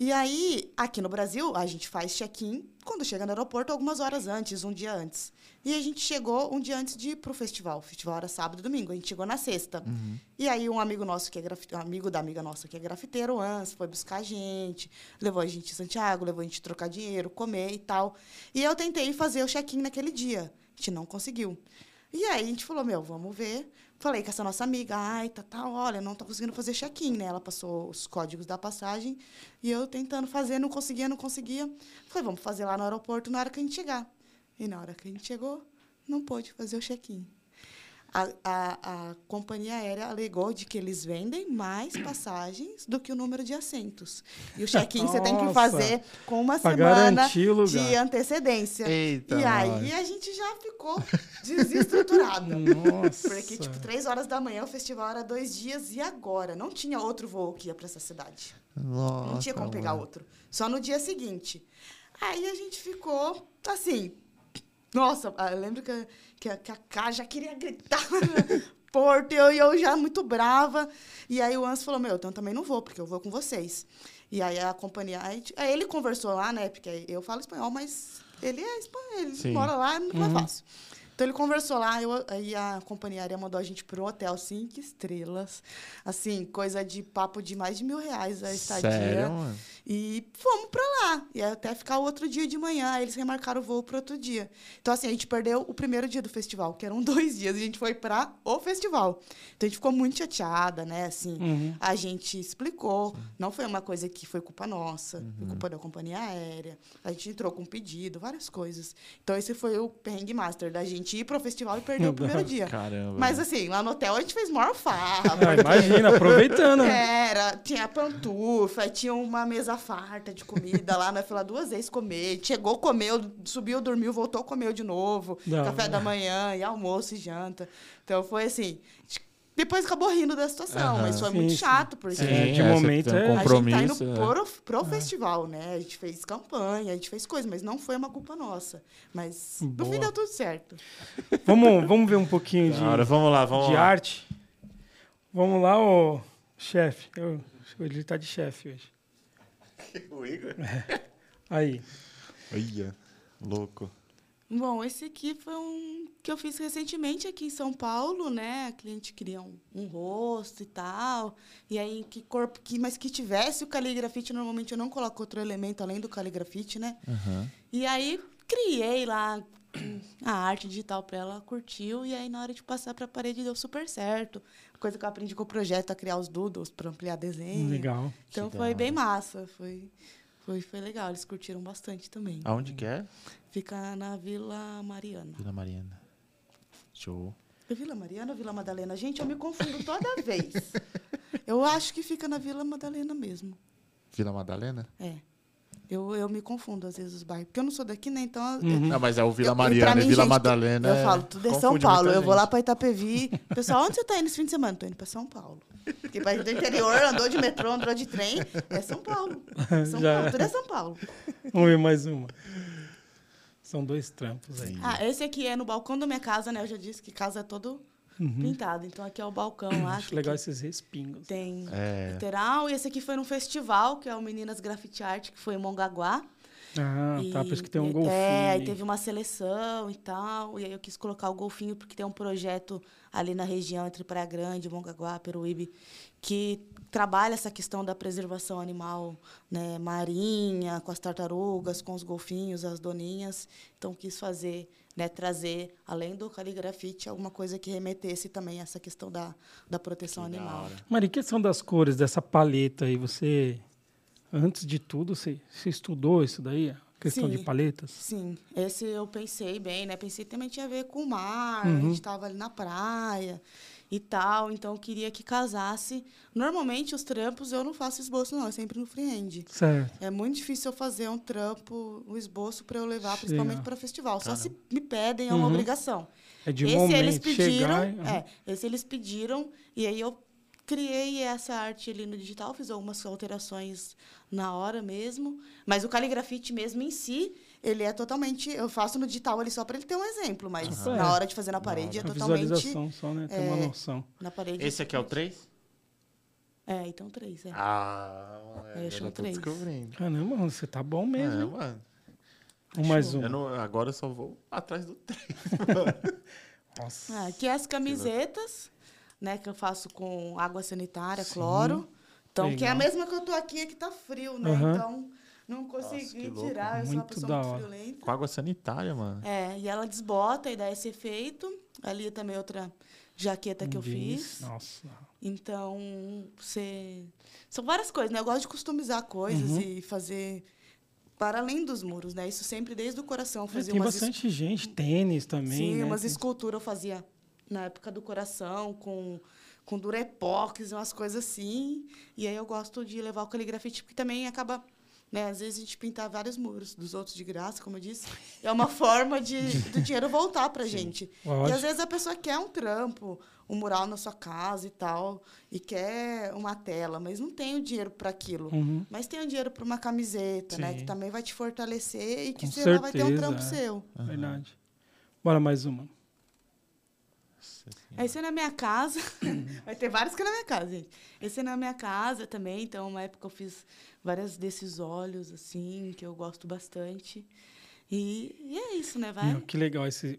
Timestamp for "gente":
1.66-1.88, 5.82-5.98, 8.94-9.08, 14.22-14.88, 15.46-15.72, 16.44-16.62, 20.76-20.92, 22.46-22.64, 33.62-33.74, 35.10-35.26, 50.02-50.34, 62.54-62.80, 83.64-83.82, 95.10-95.26, 97.64-97.80, 99.68-99.76, 101.96-102.38, 107.10-107.30, 110.84-111.07, 114.20-114.34, 133.26-133.34, 135.80-135.98, 136.94-137.10, 188.96-189.20, 200.24-200.30, 261.82-261.94, 334.28-334.68, 345.60-345.78, 350.66-351.10, 370.70-370.88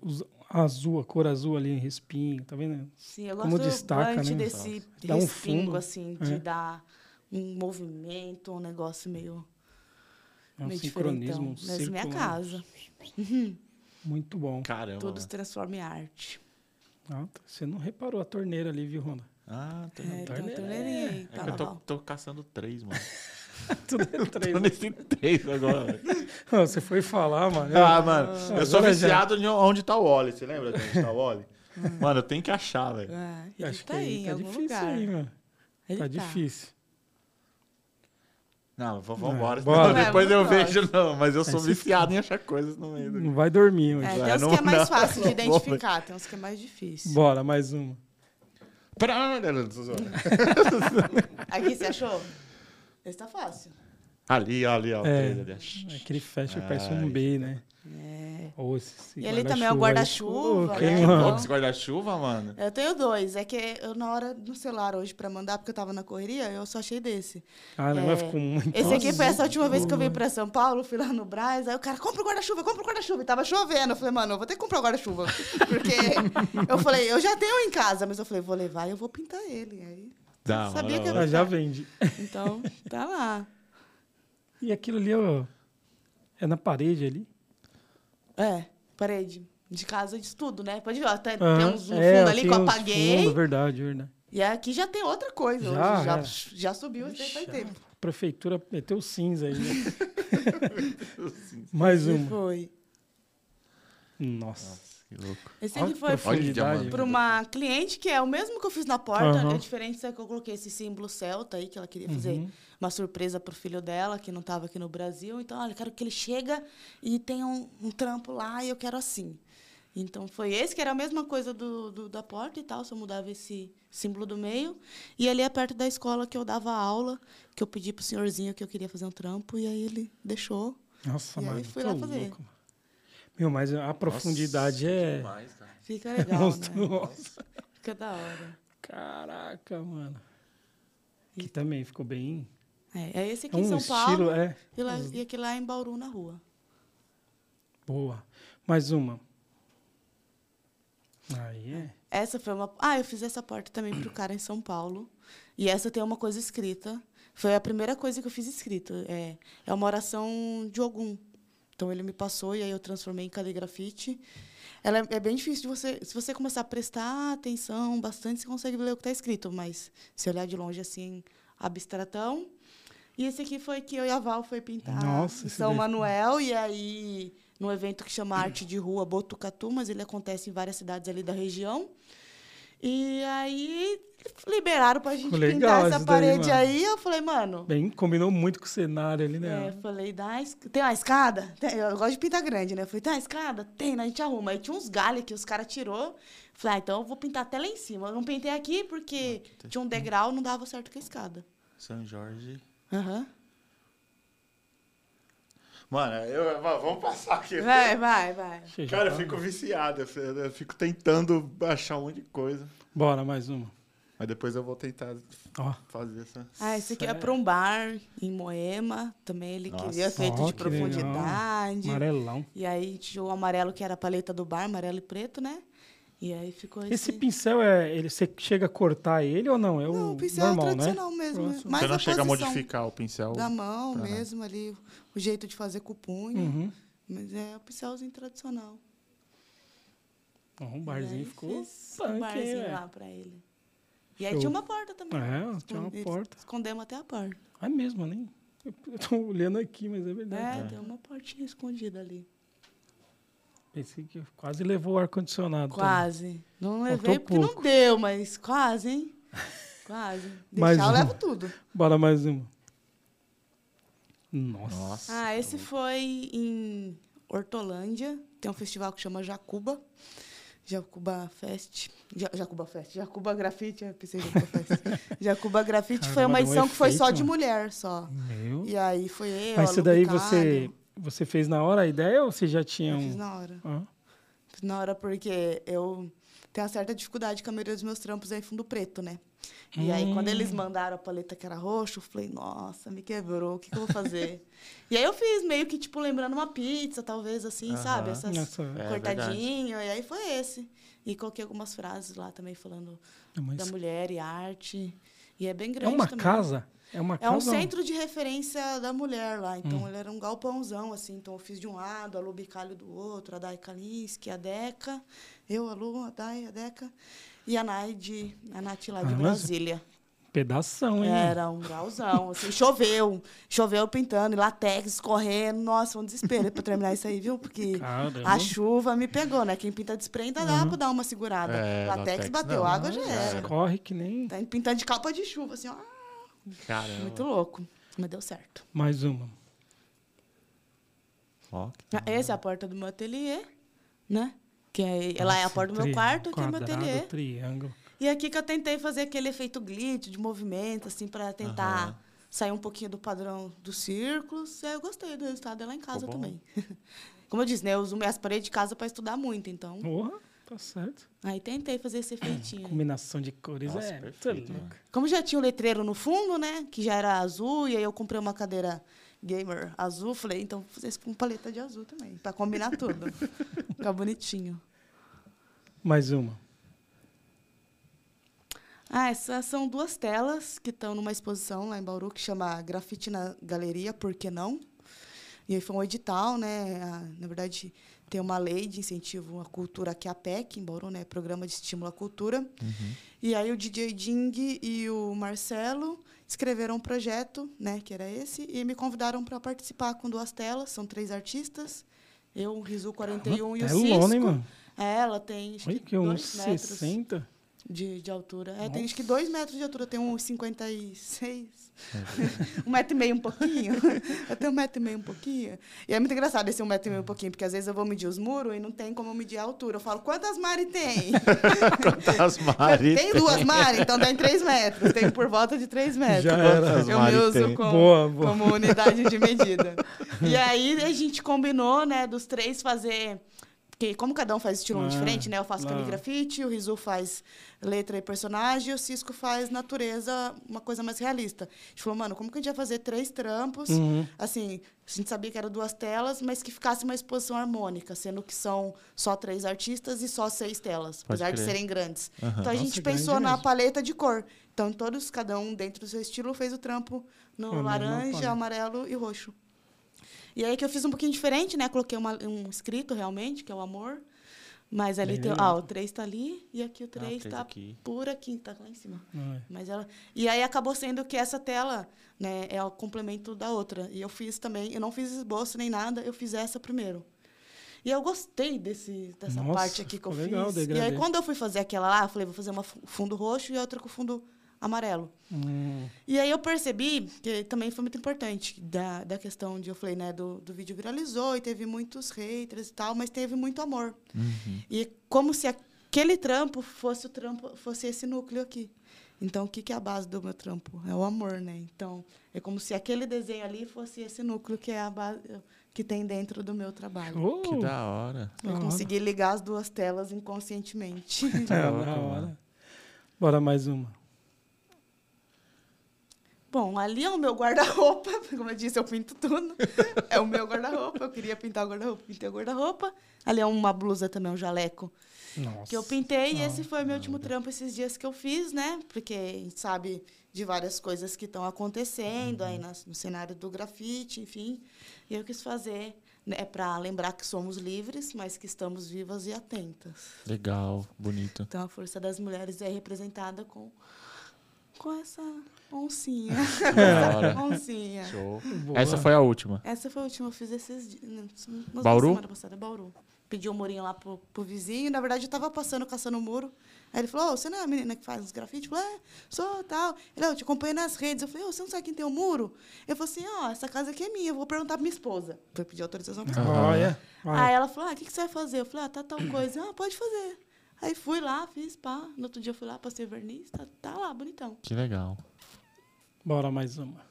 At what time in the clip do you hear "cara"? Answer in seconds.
71.79-71.97, 135.53-135.71, 154.11-154.33, 208.87-209.07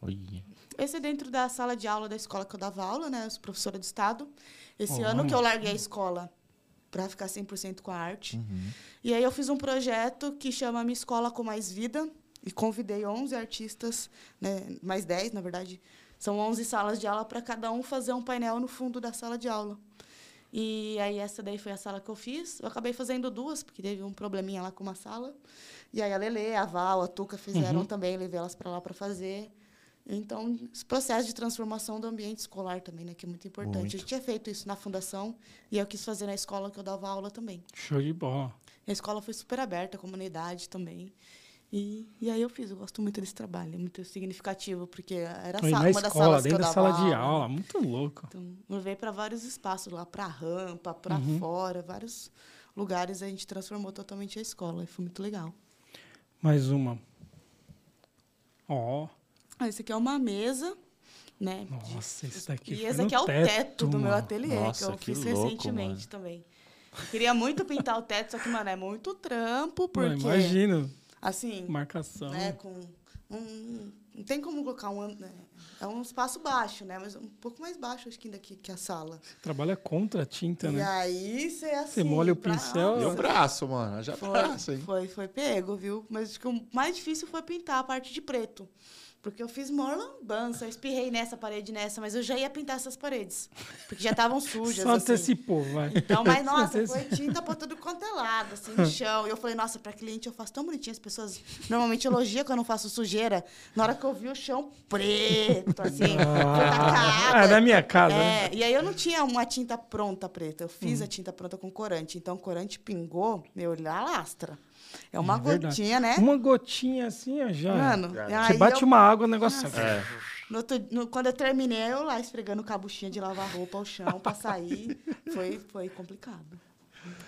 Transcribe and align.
Oi. 0.00 0.44
Esse 0.78 0.98
é 0.98 1.00
dentro 1.00 1.28
da 1.28 1.48
sala 1.48 1.74
de 1.74 1.88
aula 1.88 2.08
da 2.08 2.14
escola 2.14 2.44
que 2.44 2.54
eu 2.54 2.60
dava 2.60 2.84
aula, 2.84 3.10
né? 3.10 3.24
Eu 3.26 3.30
sou 3.32 3.40
professora 3.40 3.80
de 3.80 3.84
Estado. 3.84 4.28
Esse 4.78 5.02
ano 5.02 5.26
que 5.26 5.34
eu 5.34 5.40
larguei 5.40 5.72
a 5.72 5.74
escola 5.74 6.32
para 6.88 7.08
ficar 7.08 7.26
100% 7.26 7.80
com 7.80 7.90
a 7.90 7.96
arte. 7.96 8.36
Uhum. 8.36 8.70
E 9.02 9.12
aí 9.12 9.24
eu 9.24 9.32
fiz 9.32 9.48
um 9.48 9.56
projeto 9.56 10.34
que 10.34 10.52
chama 10.52 10.84
Minha 10.84 10.92
Escola 10.92 11.28
com 11.28 11.42
Mais 11.42 11.68
Vida 11.68 12.08
e 12.44 12.52
convidei 12.52 13.04
11 13.04 13.34
artistas, 13.34 14.08
né, 14.40 14.64
mais 14.80 15.04
10, 15.04 15.32
na 15.32 15.40
verdade. 15.40 15.82
São 16.20 16.38
11 16.38 16.64
salas 16.64 17.00
de 17.00 17.08
aula 17.08 17.24
para 17.24 17.42
cada 17.42 17.72
um 17.72 17.82
fazer 17.82 18.12
um 18.12 18.22
painel 18.22 18.60
no 18.60 18.68
fundo 18.68 19.00
da 19.00 19.12
sala 19.12 19.36
de 19.36 19.48
aula. 19.48 19.76
E 20.52 20.98
aí 21.00 21.18
essa 21.18 21.42
daí 21.42 21.58
foi 21.58 21.72
a 21.72 21.76
sala 21.76 22.00
que 22.00 22.08
eu 22.08 22.14
fiz. 22.14 22.60
Eu 22.60 22.68
acabei 22.68 22.92
fazendo 22.92 23.30
duas, 23.30 23.62
porque 23.62 23.82
teve 23.82 24.02
um 24.02 24.12
probleminha 24.12 24.62
lá 24.62 24.70
com 24.70 24.82
uma 24.82 24.94
sala. 24.94 25.34
E 25.92 26.02
aí 26.02 26.12
a 26.12 26.16
Lele, 26.16 26.54
a 26.54 26.64
Val, 26.64 27.02
a 27.02 27.08
Tuca 27.08 27.36
fizeram 27.36 27.84
também, 27.84 28.16
levei 28.16 28.38
elas 28.38 28.54
para 28.54 28.70
lá 28.70 28.80
para 28.80 28.94
fazer. 28.94 29.50
Então, 30.08 30.56
esse 30.72 30.84
processo 30.84 31.26
de 31.26 31.34
transformação 31.34 31.98
do 31.98 32.06
ambiente 32.06 32.38
escolar 32.38 32.80
também, 32.80 33.04
né, 33.04 33.12
que 33.12 33.26
é 33.26 33.28
muito 33.28 33.48
importante. 33.48 33.78
Muito. 33.78 33.96
Eu 33.96 34.04
tinha 34.04 34.20
feito 34.20 34.48
isso 34.48 34.68
na 34.68 34.76
fundação 34.76 35.34
e 35.70 35.78
eu 35.78 35.86
quis 35.86 36.04
fazer 36.04 36.26
na 36.26 36.34
escola 36.34 36.70
que 36.70 36.78
eu 36.78 36.82
dava 36.82 37.08
aula 37.08 37.28
também. 37.28 37.62
Show 37.74 38.00
de 38.00 38.12
bola. 38.12 38.54
A 38.86 38.92
escola 38.92 39.20
foi 39.20 39.34
super 39.34 39.58
aberta, 39.58 39.96
a 39.96 40.00
comunidade 40.00 40.68
também. 40.68 41.12
E, 41.72 42.08
e 42.20 42.30
aí 42.30 42.40
eu 42.40 42.48
fiz, 42.48 42.70
eu 42.70 42.76
gosto 42.76 43.02
muito 43.02 43.20
desse 43.20 43.34
trabalho, 43.34 43.74
é 43.74 43.78
muito 43.78 44.04
significativo, 44.04 44.86
porque 44.86 45.14
era 45.14 45.58
Aí 45.62 45.70
sa- 45.70 45.78
na 45.80 45.90
uma 45.90 46.00
das 46.00 46.12
escola, 46.12 46.24
salas 46.24 46.42
que 46.42 46.48
dentro 46.48 46.64
da 46.64 46.72
sala 46.72 46.92
de 46.92 47.12
aula. 47.12 47.48
Muito 47.48 47.78
louco. 47.78 48.24
Então, 48.28 48.56
eu 48.68 48.76
levei 48.76 48.94
para 48.94 49.10
vários 49.10 49.42
espaços 49.44 49.92
lá, 49.92 50.06
para 50.06 50.26
rampa, 50.26 50.94
para 50.94 51.16
Uhum. 51.16 51.38
fora, 51.38 51.82
vários 51.82 52.30
lugares 52.76 53.20
a 53.22 53.28
gente 53.28 53.46
transformou 53.46 53.90
totalmente 53.90 54.38
a 54.38 54.42
escola, 54.42 54.84
e 54.84 54.86
foi 54.86 55.04
muito 55.04 55.20
legal. 55.22 55.52
Mais 56.40 56.68
uma. 56.70 56.98
Ó. 58.68 59.08
Ah, 59.58 59.68
Esse 59.68 59.82
aqui 59.82 59.92
é 59.92 59.96
uma 59.96 60.18
mesa, 60.18 60.76
né? 61.40 61.66
Nossa, 61.70 62.26
esse 62.26 62.46
daqui 62.46 62.74
e 62.74 62.84
esse 62.84 63.00
aqui 63.00 63.14
é 63.14 63.20
o 63.20 63.24
teto, 63.24 63.86
do 63.86 63.98
meu 63.98 64.12
ateliê, 64.14 64.54
Nossa, 64.54 64.86
que 64.86 64.92
eu 64.92 64.98
que 64.98 65.04
fiz 65.06 65.18
louco, 65.24 65.28
recentemente 65.46 65.88
mano. 65.88 66.08
também. 66.08 66.44
Queria 67.10 67.34
muito 67.34 67.64
pintar 67.64 67.98
o 67.98 68.02
teto, 68.02 68.32
só 68.32 68.38
que, 68.38 68.48
mano, 68.48 68.70
é 68.70 68.76
muito 68.76 69.14
trampo, 69.14 69.82
Não, 69.82 69.88
porque, 69.88 70.22
imagino. 70.22 70.90
Assim, 71.28 71.66
Marcação. 71.68 72.30
né, 72.30 72.52
com 72.52 72.80
um, 73.30 73.92
não 74.14 74.24
tem 74.24 74.40
como 74.40 74.62
colocar 74.62 74.90
um 74.90 75.08
né, 75.14 75.30
é 75.80 75.86
um 75.86 76.00
espaço 76.00 76.38
baixo, 76.40 76.84
né, 76.84 76.98
mas 76.98 77.16
um 77.16 77.26
pouco 77.28 77.60
mais 77.60 77.76
baixo 77.76 78.08
acho 78.08 78.18
que 78.18 78.28
ainda 78.28 78.38
que, 78.38 78.56
que 78.56 78.70
a 78.72 78.76
sala. 78.76 79.20
Trabalha 79.42 79.76
contra 79.76 80.22
a 80.22 80.26
tinta, 80.26 80.68
E 80.68 80.72
né? 80.72 80.82
aí 80.84 81.50
você 81.50 81.66
assim, 81.66 81.92
Você 81.92 82.04
molha 82.04 82.32
o 82.32 82.36
pra- 82.36 82.52
pincel, 82.52 83.00
E 83.00 83.04
o 83.04 83.14
braço, 83.14 83.66
mano. 83.68 84.02
Já 84.02 84.16
foi, 84.16 84.28
braço, 84.30 84.72
hein? 84.72 84.78
foi, 84.78 85.08
foi 85.08 85.28
pego, 85.28 85.76
viu? 85.76 86.06
Mas 86.08 86.30
acho 86.30 86.40
que 86.40 86.48
o 86.48 86.66
mais 86.72 86.96
difícil 86.96 87.26
foi 87.26 87.42
pintar 87.42 87.78
a 87.80 87.84
parte 87.84 88.12
de 88.14 88.20
preto. 88.22 88.68
Porque 89.26 89.42
eu 89.42 89.48
fiz 89.48 89.70
maior 89.70 89.96
lambança, 89.98 90.64
eu 90.64 90.68
espirrei 90.68 91.10
nessa 91.10 91.36
parede 91.36 91.72
nessa, 91.72 92.00
mas 92.00 92.14
eu 92.14 92.22
já 92.22 92.38
ia 92.38 92.48
pintar 92.48 92.76
essas 92.76 92.96
paredes. 92.96 93.50
Porque 93.88 94.00
já 94.04 94.10
estavam 94.12 94.40
sujas. 94.40 94.84
Só 94.84 94.92
assim. 94.92 95.12
antecipou, 95.12 95.64
vai. 95.64 95.90
Então, 95.96 96.22
mas 96.22 96.44
nossa, 96.46 96.86
foi 96.86 97.02
tinta 97.06 97.42
pra 97.42 97.56
tudo 97.56 97.76
quanto 97.76 98.04
é 98.04 98.12
lado, 98.12 98.54
assim, 98.54 98.70
no 98.76 98.86
chão. 98.86 99.26
E 99.26 99.30
eu 99.30 99.36
falei, 99.36 99.56
nossa, 99.56 99.80
pra 99.80 99.92
cliente 99.92 100.28
eu 100.28 100.32
faço 100.32 100.52
tão 100.52 100.64
bonitinho. 100.64 100.92
As 100.92 101.00
pessoas 101.00 101.40
normalmente 101.68 102.06
elogiam 102.06 102.44
quando 102.44 102.50
eu 102.52 102.56
não 102.58 102.64
faço 102.64 102.88
sujeira. 102.88 103.44
Na 103.74 103.82
hora 103.82 103.94
que 103.96 104.04
eu 104.04 104.14
vi 104.14 104.28
o 104.28 104.34
chão 104.36 104.70
preto, 104.88 105.82
assim, 105.82 106.16
Ah, 106.24 107.28
água. 107.30 107.40
é 107.42 107.48
da 107.48 107.60
minha 107.60 107.82
casa. 107.82 108.14
né? 108.16 108.44
É, 108.46 108.54
e 108.54 108.62
aí 108.62 108.72
eu 108.72 108.82
não 108.82 108.94
tinha 108.94 109.24
uma 109.24 109.44
tinta 109.44 109.76
pronta 109.76 110.28
preta. 110.28 110.62
Eu 110.62 110.68
fiz 110.68 111.02
a 111.02 111.06
tinta 111.08 111.32
pronta 111.32 111.56
com 111.56 111.68
corante. 111.68 112.16
Então, 112.16 112.36
o 112.36 112.38
corante 112.38 112.78
pingou, 112.78 113.42
meu, 113.56 113.72
ele 113.74 113.88
alastra. 113.88 114.56
É 115.12 115.18
uma 115.20 115.36
É 115.36 115.58
gotinha, 115.58 116.00
né? 116.00 116.16
Uma 116.18 116.36
gotinha 116.36 117.06
assim, 117.06 117.42
ó, 117.42 117.52
já. 117.52 117.74
Mano, 117.74 118.14
Já. 118.14 118.26
Você 118.46 118.52
aí 118.52 118.58
bate 118.58 118.82
eu- 118.82 118.86
uma 118.86 118.98
água, 118.98 119.26
o 119.26 119.30
negócio. 119.30 119.66
É. 119.78 120.02
no 120.50 120.58
outro- 120.58 120.84
no- 120.90 121.06
quando 121.06 121.26
eu 121.26 121.32
terminei, 121.32 121.92
eu 121.92 122.02
lá 122.04 122.20
esfregando 122.20 122.62
com 122.62 122.72
a 122.72 122.78
buchinha 122.78 123.10
de 123.10 123.20
lavar 123.20 123.48
roupa 123.54 123.78
ao 123.78 123.84
chão 123.84 124.20
pra 124.20 124.34
sair. 124.34 124.98
foi, 125.32 125.58
foi 125.72 125.88
complicado. 125.88 126.44